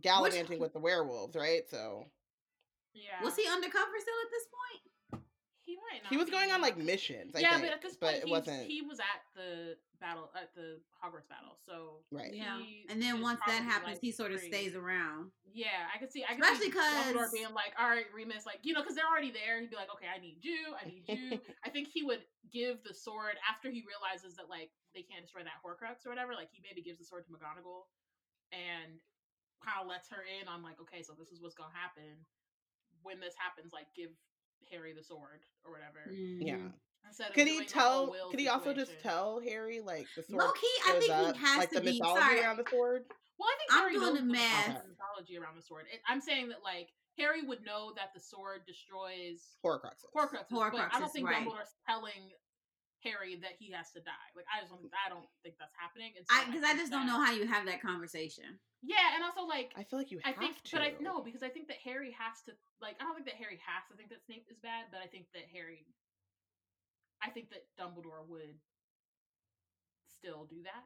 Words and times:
Gallivanting 0.00 0.58
with 0.60 0.72
the 0.72 0.80
werewolves, 0.80 1.36
right? 1.36 1.62
So 1.70 2.04
Yeah. 2.92 3.22
Was 3.22 3.36
he 3.36 3.46
undercover 3.48 3.92
still 4.00 4.14
at 4.24 4.30
this 4.30 4.46
point? 4.50 4.93
He 5.90 5.94
might 5.96 6.02
not. 6.02 6.10
he 6.10 6.16
was 6.16 6.26
be. 6.26 6.32
going 6.32 6.50
on 6.50 6.60
like 6.60 6.76
missions. 6.78 7.34
I 7.36 7.40
yeah, 7.40 7.50
think, 7.52 7.62
but 7.64 7.72
at 7.72 7.82
this 7.82 7.96
point, 7.96 8.16
it 8.16 8.28
wasn't 8.28 8.66
he 8.66 8.82
was 8.82 8.98
at 9.00 9.20
the 9.34 9.76
battle 10.00 10.30
at 10.36 10.54
the 10.54 10.80
Hogwarts 11.02 11.28
battle. 11.28 11.56
So 11.66 12.00
right. 12.10 12.32
Yeah, 12.32 12.60
and 12.88 13.00
then 13.00 13.20
once 13.20 13.40
that 13.46 13.62
happens, 13.62 13.94
like, 13.96 14.00
he 14.00 14.12
sort 14.12 14.32
of 14.32 14.40
free. 14.40 14.48
stays 14.50 14.74
around. 14.74 15.30
yeah, 15.52 15.88
I 15.94 15.98
could 15.98 16.10
see. 16.12 16.24
I 16.24 16.34
could 16.34 16.44
Especially 16.44 16.70
see 16.72 16.78
Dumbledore 16.78 17.14
'cause- 17.28 17.32
being 17.32 17.54
like, 17.54 17.72
"All 17.78 17.88
right, 17.88 18.06
Remus, 18.12 18.44
like 18.46 18.60
you 18.62 18.72
know, 18.74 18.82
because 18.82 18.96
they're 18.96 19.08
already 19.08 19.30
there." 19.30 19.60
He'd 19.60 19.70
be 19.70 19.76
like, 19.76 19.92
"Okay, 19.92 20.08
I 20.08 20.18
need 20.18 20.38
you. 20.42 20.74
I 20.80 20.84
need 20.88 21.04
you." 21.08 21.40
I 21.64 21.70
think 21.70 21.88
he 21.88 22.02
would 22.02 22.24
give 22.52 22.82
the 22.84 22.94
sword 22.94 23.36
after 23.48 23.70
he 23.70 23.82
realizes 23.86 24.36
that 24.36 24.48
like 24.48 24.70
they 24.94 25.02
can't 25.02 25.22
destroy 25.22 25.42
that 25.44 25.58
Horcrux 25.64 26.06
or 26.06 26.10
whatever. 26.10 26.34
Like 26.34 26.48
he 26.52 26.60
maybe 26.62 26.82
gives 26.82 26.98
the 26.98 27.04
sword 27.04 27.24
to 27.26 27.32
McGonagall 27.32 27.86
and 28.52 29.00
kind 29.64 29.80
of 29.80 29.88
lets 29.88 30.10
her 30.10 30.22
in 30.22 30.46
on 30.48 30.62
like, 30.62 30.78
okay, 30.80 31.02
so 31.02 31.14
this 31.18 31.32
is 31.32 31.40
what's 31.40 31.54
gonna 31.56 31.72
happen 31.74 32.26
when 33.02 33.18
this 33.20 33.34
happens. 33.40 33.72
Like, 33.72 33.86
give 33.96 34.10
Harry 34.70 34.92
the 34.92 35.02
sword 35.02 35.40
or 35.64 35.72
whatever. 35.72 36.10
Yeah. 36.12 36.56
Mhm. 36.56 36.72
Instead 37.06 37.34
Could 37.34 37.46
he 37.48 37.64
tell? 37.66 38.06
whole 38.06 38.30
Could 38.30 38.40
he 38.40 38.48
also 38.48 38.72
just 38.72 38.98
tell 39.00 39.40
Harry 39.40 39.80
like 39.80 40.06
the 40.16 40.22
sword? 40.22 40.42
Low 40.42 40.52
key, 40.52 40.66
I 40.86 40.98
think 40.98 41.12
up, 41.12 41.34
he 41.36 41.40
has 41.42 41.58
like 41.58 41.68
to 41.70 41.74
the 41.76 41.80
be. 41.82 41.92
mythology 41.98 42.20
Sorry, 42.20 42.40
around 42.40 42.56
the 42.56 42.64
sword. 42.70 43.04
Well, 43.38 43.48
I 43.48 43.56
think 43.58 43.72
I'm 43.72 43.78
Harry 43.80 43.92
doing 43.92 44.04
knows 44.04 44.14
the 44.14 44.20
the 44.20 44.32
math. 44.32 44.66
mythology- 44.68 44.88
mythology 44.88 45.38
around 45.38 45.56
the 45.56 45.62
sword. 45.62 45.86
It, 45.92 46.00
I'm 46.06 46.20
saying 46.20 46.48
that 46.48 46.62
like 46.62 46.88
Harry 47.18 47.42
would 47.42 47.62
know 47.64 47.92
that 47.94 48.14
the 48.14 48.20
sword 48.20 48.64
destroys 48.66 49.56
Horcruxes. 49.64 50.06
Horcruxes, 50.16 50.46
but 50.50 50.88
I 50.94 50.98
don't 50.98 51.12
think 51.12 51.28
right. 51.28 51.44
Dumbledore's 51.46 51.74
telling 51.86 52.32
Harry 53.04 53.36
that 53.44 53.54
he 53.60 53.70
has 53.70 53.92
to 53.92 54.00
die. 54.00 54.28
Like 54.34 54.48
I 54.50 54.60
just 54.64 54.72
don't. 54.72 54.82
I 54.96 55.08
don't 55.12 55.28
think 55.44 55.56
that's 55.60 55.76
happening. 55.76 56.16
And 56.16 56.24
so 56.26 56.32
I 56.34 56.48
because 56.48 56.64
I 56.64 56.72
think 56.74 56.80
just 56.88 56.92
don't 56.92 57.06
know 57.06 57.20
how 57.20 57.30
you 57.36 57.46
have 57.46 57.64
that 57.68 57.78
conversation. 57.84 58.58
Yeah, 58.82 59.14
and 59.14 59.22
also 59.24 59.44
like 59.46 59.72
I 59.76 59.84
feel 59.84 60.00
like 60.00 60.10
you 60.10 60.20
I 60.24 60.32
have 60.32 60.40
think, 60.40 60.56
to. 60.64 60.72
but 60.76 60.82
I 60.82 60.92
no 61.00 61.20
because 61.22 61.44
I 61.44 61.48
think 61.52 61.68
that 61.68 61.78
Harry 61.84 62.10
has 62.16 62.40
to 62.48 62.52
like. 62.80 62.96
I 63.00 63.04
don't 63.04 63.14
think 63.14 63.28
that 63.28 63.36
Harry 63.40 63.60
has 63.64 63.84
to 63.88 63.94
think 63.96 64.08
that 64.10 64.24
Snape 64.24 64.48
is 64.50 64.58
bad, 64.58 64.88
but 64.90 65.00
I 65.04 65.06
think 65.06 65.28
that 65.36 65.44
Harry. 65.52 65.86
I 67.22 67.30
think 67.30 67.48
that 67.54 67.64
Dumbledore 67.80 68.24
would 68.28 68.56
still 70.08 70.44
do 70.48 70.62
that 70.64 70.84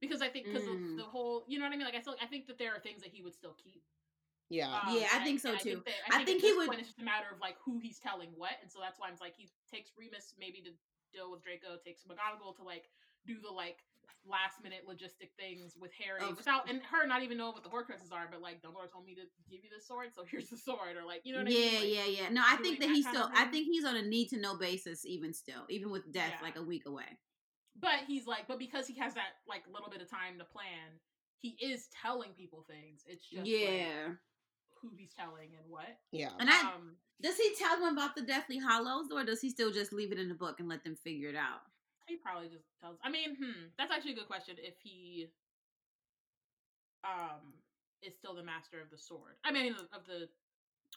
because 0.00 0.22
I 0.22 0.28
think 0.28 0.46
because 0.46 0.64
Mm. 0.66 0.96
the, 0.96 1.02
the 1.02 1.08
whole 1.08 1.44
you 1.48 1.58
know 1.58 1.64
what 1.66 1.72
I 1.74 1.76
mean. 1.76 1.86
Like 1.86 1.94
I 1.94 2.00
still 2.02 2.16
I 2.22 2.26
think 2.26 2.46
that 2.46 2.58
there 2.58 2.74
are 2.74 2.80
things 2.80 3.02
that 3.02 3.10
he 3.10 3.22
would 3.22 3.34
still 3.34 3.54
keep. 3.62 3.82
Yeah. 4.48 4.70
Um, 4.70 4.94
Yeah, 4.94 5.08
I 5.12 5.24
think 5.24 5.40
so, 5.40 5.50
and 5.50 5.60
too. 5.60 5.82
that- 5.84 6.14
I 6.14 6.20
at 6.20 6.26
think 6.26 6.40
this 6.40 6.50
he 6.52 6.56
would- 6.56 6.68
Point, 6.68 6.78
it's 6.78 6.88
just 6.90 7.00
a 7.00 7.04
matter 7.04 7.26
of 7.34 7.40
like 7.40 7.56
who 7.64 7.78
he's 7.82 7.98
telling 7.98 8.30
what, 8.36 8.52
and 8.62 8.70
so 8.70 8.78
that's 8.80 8.94
why 8.98 9.08
I'm 9.08 9.16
like 9.20 9.34
he 9.36 9.50
takes 9.70 9.90
Remus 9.98 10.34
maybe 10.38 10.62
to 10.62 10.70
deal 11.16 11.32
with 11.32 11.40
Draco, 11.42 11.80
takes 11.80 12.04
McGonagall 12.04 12.54
to 12.60 12.62
like 12.62 12.92
do 13.26 13.40
the 13.40 13.48
like 13.48 13.80
last 14.28 14.62
minute 14.62 14.82
logistic 14.84 15.30
things 15.38 15.74
with 15.78 15.90
Harry 16.02 16.20
Of- 16.20 16.36
without 16.36 16.68
and 16.68 16.82
her 16.90 17.06
not 17.06 17.22
even 17.22 17.38
knowing 17.38 17.54
what 17.54 17.64
the 17.64 17.70
Horcruxes 17.70 18.12
are, 18.12 18.28
but 18.30 18.42
like 18.42 18.60
Dumbledore 18.60 18.90
told 18.90 19.06
me 19.06 19.14
to 19.14 19.24
give 19.50 19.64
you 19.64 19.70
the 19.74 19.82
sword, 19.82 20.12
so 20.14 20.24
here's 20.30 20.50
the 20.50 20.56
sword, 20.58 20.96
or 21.00 21.06
like 21.06 21.22
you 21.24 21.32
know 21.32 21.40
what 21.40 21.48
I 21.48 21.56
yeah, 21.56 21.70
mean? 21.70 21.80
Like, 21.80 21.94
yeah, 21.94 22.22
yeah. 22.22 22.28
No, 22.30 22.42
I 22.44 22.56
think 22.56 22.80
that 22.80 22.88
that 22.88 22.94
he's 22.94 23.08
still. 23.08 23.30
I 23.34 23.46
think 23.46 23.66
he's 23.66 23.84
on 23.84 23.96
a 23.96 24.02
need 24.02 24.28
to 24.30 24.38
know 24.38 24.56
basis, 24.56 25.06
even 25.06 25.32
still, 25.32 25.64
even 25.70 25.90
with 25.90 26.12
death 26.12 26.36
Yeah. 26.36 26.44
like 26.44 26.56
a 26.56 26.62
week 26.62 26.86
away. 26.86 27.08
But 27.78 28.04
he's 28.06 28.26
like, 28.26 28.48
but 28.48 28.58
because 28.58 28.86
he 28.86 28.94
has 28.98 29.14
that 29.14 29.40
like 29.48 29.62
little 29.72 29.90
bit 29.90 30.00
of 30.00 30.10
time 30.10 30.38
to 30.38 30.44
plan, 30.44 31.00
he 31.38 31.56
is 31.60 31.88
telling 32.02 32.32
people 32.32 32.64
things. 32.68 33.04
It's 33.06 33.24
just 33.28 33.42
like, 33.42 33.48
yeah. 33.48 34.12
Who 34.82 34.90
he's 34.96 35.12
telling 35.12 35.50
and 35.56 35.64
what. 35.68 35.98
Yeah. 36.12 36.30
And 36.38 36.50
I 36.50 36.60
um, 36.60 36.96
does 37.22 37.36
he 37.36 37.54
tell 37.58 37.80
them 37.80 37.96
about 37.96 38.14
the 38.14 38.22
Deathly 38.22 38.58
Hallows, 38.58 39.10
or 39.10 39.24
does 39.24 39.40
he 39.40 39.50
still 39.50 39.72
just 39.72 39.92
leave 39.92 40.12
it 40.12 40.18
in 40.18 40.28
the 40.28 40.34
book 40.34 40.60
and 40.60 40.68
let 40.68 40.84
them 40.84 40.96
figure 40.96 41.28
it 41.30 41.36
out? 41.36 41.62
he 42.06 42.16
probably 42.16 42.48
just 42.48 42.64
tells. 42.80 42.96
I 43.02 43.10
mean, 43.10 43.34
hmm, 43.36 43.74
that's 43.76 43.90
actually 43.90 44.12
a 44.12 44.16
good 44.22 44.30
question. 44.30 44.54
If 44.58 44.74
he 44.82 45.28
um 47.04 47.54
is 48.02 48.14
still 48.14 48.34
the 48.34 48.42
master 48.42 48.80
of 48.80 48.90
the 48.90 48.98
sword, 48.98 49.34
I 49.44 49.52
mean 49.52 49.74
of 49.92 50.06
the 50.06 50.28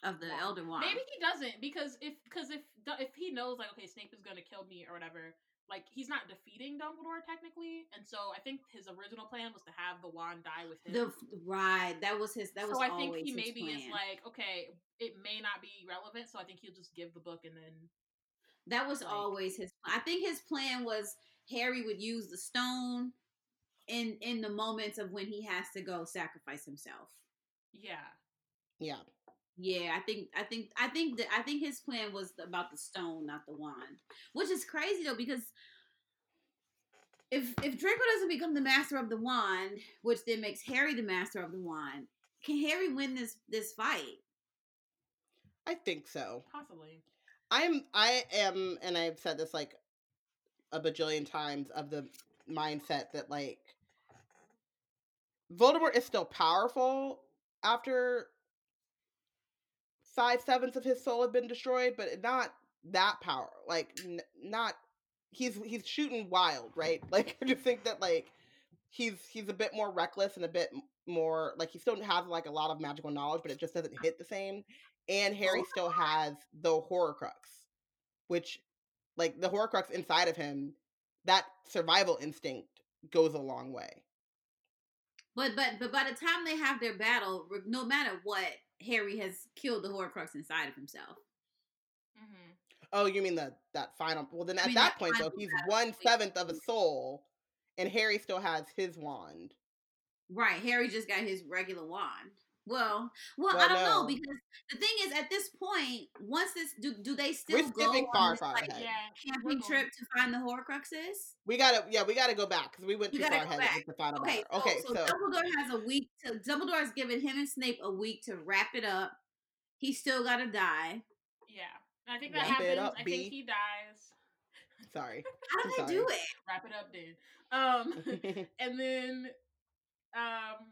Of 0.06 0.20
the 0.20 0.28
wand. 0.28 0.40
Elder 0.40 0.64
Wand. 0.64 0.84
Maybe 0.86 1.02
he 1.10 1.18
doesn't 1.20 1.60
because 1.60 1.98
if 2.00 2.14
because 2.24 2.50
if 2.50 2.62
if 2.98 3.14
he 3.14 3.30
knows 3.30 3.58
like 3.58 3.68
okay 3.72 3.86
Snape 3.86 4.12
is 4.14 4.22
gonna 4.22 4.40
kill 4.42 4.64
me 4.70 4.86
or 4.86 4.94
whatever, 4.94 5.34
like 5.70 5.84
he's 5.94 6.08
not 6.08 6.28
defeating 6.28 6.78
Dumbledore 6.78 7.22
technically, 7.24 7.86
and 7.96 8.04
so 8.06 8.18
I 8.36 8.40
think 8.40 8.60
his 8.72 8.88
original 8.88 9.26
plan 9.26 9.52
was 9.52 9.62
to 9.62 9.70
have 9.76 10.02
the 10.02 10.08
wand 10.10 10.42
die 10.44 10.66
with 10.68 10.84
him. 10.84 10.92
the 10.92 11.12
right. 11.46 11.94
That 12.00 12.18
was 12.18 12.34
his. 12.34 12.50
That 12.52 12.68
was 12.68 12.76
so 12.76 12.82
I 12.82 12.90
think 12.90 13.16
he 13.16 13.30
his 13.32 13.36
maybe 13.36 13.60
is 13.70 13.84
like 13.90 14.20
okay, 14.26 14.74
it 14.98 15.14
may 15.22 15.40
not 15.40 15.62
be 15.62 15.86
relevant, 15.88 16.28
so 16.28 16.38
I 16.38 16.44
think 16.44 16.58
he'll 16.60 16.74
just 16.74 16.94
give 16.94 17.14
the 17.14 17.20
book 17.20 17.40
and 17.44 17.54
then 17.56 17.72
That 18.66 18.86
was 18.88 19.00
like- 19.02 19.12
always 19.12 19.56
his. 19.56 19.72
I 19.84 20.00
think 20.00 20.26
his 20.26 20.40
plan 20.40 20.84
was 20.84 21.14
Harry 21.50 21.82
would 21.86 22.00
use 22.02 22.28
the 22.28 22.36
stone 22.36 23.12
in 23.88 24.18
in 24.20 24.40
the 24.40 24.50
moments 24.50 24.98
of 24.98 25.10
when 25.12 25.26
he 25.26 25.42
has 25.46 25.66
to 25.74 25.80
go 25.82 26.04
sacrifice 26.04 26.64
himself. 26.64 27.08
yeah. 27.72 28.06
Yeah. 28.82 28.96
Yeah, 29.62 29.94
I 29.94 30.00
think 30.00 30.28
I 30.34 30.42
think 30.42 30.70
I 30.78 30.88
think 30.88 31.18
that 31.18 31.26
I 31.36 31.42
think 31.42 31.62
his 31.62 31.80
plan 31.80 32.14
was 32.14 32.32
about 32.42 32.70
the 32.70 32.78
stone, 32.78 33.26
not 33.26 33.42
the 33.46 33.54
wand. 33.54 33.98
Which 34.32 34.48
is 34.48 34.64
crazy 34.64 35.04
though, 35.04 35.14
because 35.14 35.42
if 37.30 37.52
if 37.62 37.78
Draco 37.78 38.00
doesn't 38.14 38.28
become 38.28 38.54
the 38.54 38.62
master 38.62 38.96
of 38.96 39.10
the 39.10 39.18
wand, 39.18 39.80
which 40.02 40.24
then 40.26 40.40
makes 40.40 40.62
Harry 40.62 40.94
the 40.94 41.02
master 41.02 41.42
of 41.42 41.52
the 41.52 41.60
wand, 41.60 42.06
can 42.42 42.58
Harry 42.58 42.92
win 42.92 43.14
this 43.14 43.36
this 43.50 43.72
fight? 43.72 44.18
I 45.66 45.74
think 45.74 46.08
so. 46.08 46.42
Possibly. 46.50 47.02
I'm 47.50 47.84
I 47.92 48.24
am 48.32 48.78
and 48.80 48.96
I've 48.96 49.18
said 49.18 49.36
this 49.36 49.52
like 49.52 49.74
a 50.72 50.80
bajillion 50.80 51.30
times 51.30 51.68
of 51.70 51.90
the 51.90 52.06
mindset 52.50 53.12
that 53.12 53.28
like 53.28 53.58
Voldemort 55.54 55.96
is 55.96 56.04
still 56.06 56.24
powerful 56.24 57.20
after 57.62 58.28
five 60.20 60.42
sevenths 60.42 60.76
of 60.76 60.84
his 60.84 61.02
soul 61.02 61.22
have 61.22 61.32
been 61.32 61.48
destroyed, 61.48 61.94
but 61.96 62.22
not 62.22 62.52
that 62.90 63.16
power. 63.22 63.48
Like 63.66 63.98
n- 64.04 64.20
not 64.42 64.74
he's 65.30 65.58
he's 65.64 65.86
shooting 65.86 66.28
wild, 66.28 66.72
right? 66.76 67.02
Like 67.10 67.38
I 67.40 67.46
just 67.46 67.62
think 67.62 67.84
that 67.84 68.02
like 68.02 68.30
he's 68.90 69.14
he's 69.30 69.48
a 69.48 69.54
bit 69.54 69.70
more 69.74 69.90
reckless 69.90 70.36
and 70.36 70.44
a 70.44 70.48
bit 70.48 70.68
more 71.06 71.54
like 71.56 71.70
he 71.70 71.78
still 71.78 72.00
has 72.02 72.26
like 72.26 72.46
a 72.46 72.50
lot 72.50 72.70
of 72.70 72.80
magical 72.80 73.10
knowledge, 73.10 73.40
but 73.42 73.50
it 73.50 73.58
just 73.58 73.72
doesn't 73.72 73.94
hit 74.02 74.18
the 74.18 74.24
same. 74.24 74.62
And 75.08 75.34
oh, 75.34 75.38
Harry 75.38 75.62
still 75.70 75.88
has 75.88 76.34
the 76.60 76.82
Horcrux, 76.82 77.64
which 78.28 78.60
like 79.16 79.40
the 79.40 79.48
Horcrux 79.48 79.90
inside 79.90 80.28
of 80.28 80.36
him, 80.36 80.74
that 81.24 81.46
survival 81.66 82.18
instinct 82.20 82.68
goes 83.10 83.32
a 83.32 83.38
long 83.38 83.72
way. 83.72 84.02
But 85.34 85.52
but 85.56 85.76
but 85.80 85.92
by 85.92 86.04
the 86.04 86.14
time 86.14 86.44
they 86.44 86.56
have 86.56 86.78
their 86.78 86.98
battle, 86.98 87.48
no 87.66 87.86
matter 87.86 88.20
what, 88.24 88.52
Harry 88.86 89.18
has 89.18 89.48
killed 89.56 89.84
the 89.84 89.88
Horcrux 89.88 90.34
inside 90.34 90.68
of 90.68 90.74
himself. 90.74 91.16
hmm 92.16 92.50
Oh, 92.92 93.06
you 93.06 93.22
mean 93.22 93.34
the 93.36 93.54
that 93.74 93.96
final? 93.96 94.26
Well, 94.32 94.44
then 94.44 94.58
I 94.58 94.62
at 94.62 94.66
mean, 94.68 94.74
that 94.74 94.94
that 94.94 94.98
point, 94.98 95.14
though, 95.18 95.30
he's 95.38 95.50
battle, 95.50 95.68
one 95.68 95.86
like- 95.88 96.02
seventh 96.02 96.36
of 96.36 96.48
a 96.48 96.54
soul, 96.56 97.24
and 97.78 97.88
Harry 97.88 98.18
still 98.18 98.40
has 98.40 98.64
his 98.76 98.96
wand. 98.96 99.54
Right, 100.32 100.60
Harry 100.62 100.88
just 100.88 101.08
got 101.08 101.18
his 101.18 101.42
regular 101.44 101.86
wand. 101.86 102.30
Well, 102.70 103.10
well, 103.36 103.56
Well, 103.56 103.58
I 103.58 103.68
don't 103.68 103.84
know 103.84 104.06
because 104.06 104.36
the 104.70 104.76
thing 104.78 104.88
is, 105.04 105.12
at 105.18 105.28
this 105.28 105.48
point, 105.50 106.06
once 106.20 106.52
this, 106.54 106.70
do 106.80 106.94
do 107.02 107.16
they 107.16 107.32
still 107.32 107.56
We're 107.58 107.70
go 107.70 107.90
on 107.90 108.06
far, 108.14 108.30
this, 108.30 108.40
far 108.40 108.52
like, 108.54 108.68
ahead. 108.68 108.82
Yeah. 108.84 109.32
camping 109.32 109.60
trip 109.62 109.88
to 109.90 110.06
find 110.16 110.32
the 110.32 110.38
Horcruxes? 110.38 111.34
We 111.46 111.56
gotta, 111.58 111.84
yeah, 111.90 112.04
we 112.04 112.14
gotta 112.14 112.34
go 112.34 112.46
back 112.46 112.70
because 112.72 112.86
we 112.86 112.94
went 112.94 113.12
too 113.12 113.18
gotta 113.18 113.34
far 113.36 113.44
ahead 113.44 113.58
back. 113.58 113.76
with 113.76 113.86
the 113.86 113.92
final 113.94 114.22
Okay, 114.22 114.44
so, 114.52 114.58
Okay, 114.60 114.76
so, 114.86 114.94
so 114.94 115.04
Dumbledore 115.04 115.42
has 115.58 115.74
a 115.74 115.84
week 115.84 116.08
to. 116.24 116.34
Dumbledore 116.48 116.78
has 116.78 116.92
given 116.92 117.20
him 117.20 117.36
and 117.38 117.48
Snape 117.48 117.80
a 117.82 117.90
week 117.90 118.22
to 118.26 118.36
wrap 118.36 118.68
it 118.74 118.84
up. 118.84 119.12
He 119.78 119.92
still 119.92 120.22
got 120.22 120.36
to 120.36 120.46
die. 120.46 121.02
Yeah. 121.48 121.64
I 122.08 122.18
think 122.18 122.32
that 122.34 122.48
Wrap 122.48 122.60
it 122.60 122.78
happens. 122.78 122.80
up, 122.88 122.94
I 122.98 123.02
B. 123.04 123.10
think 123.10 123.32
he 123.32 123.42
dies. 123.42 124.12
sorry. 124.92 125.24
How 125.50 125.62
do 125.62 125.70
I'm 125.82 125.86
they 125.86 125.92
do 125.94 126.06
it? 126.08 126.18
Wrap 126.48 126.64
it 126.64 126.72
up, 126.78 126.92
dude. 126.92 127.16
Um, 127.52 128.46
and 128.60 128.78
then, 128.80 129.26
um, 130.16 130.66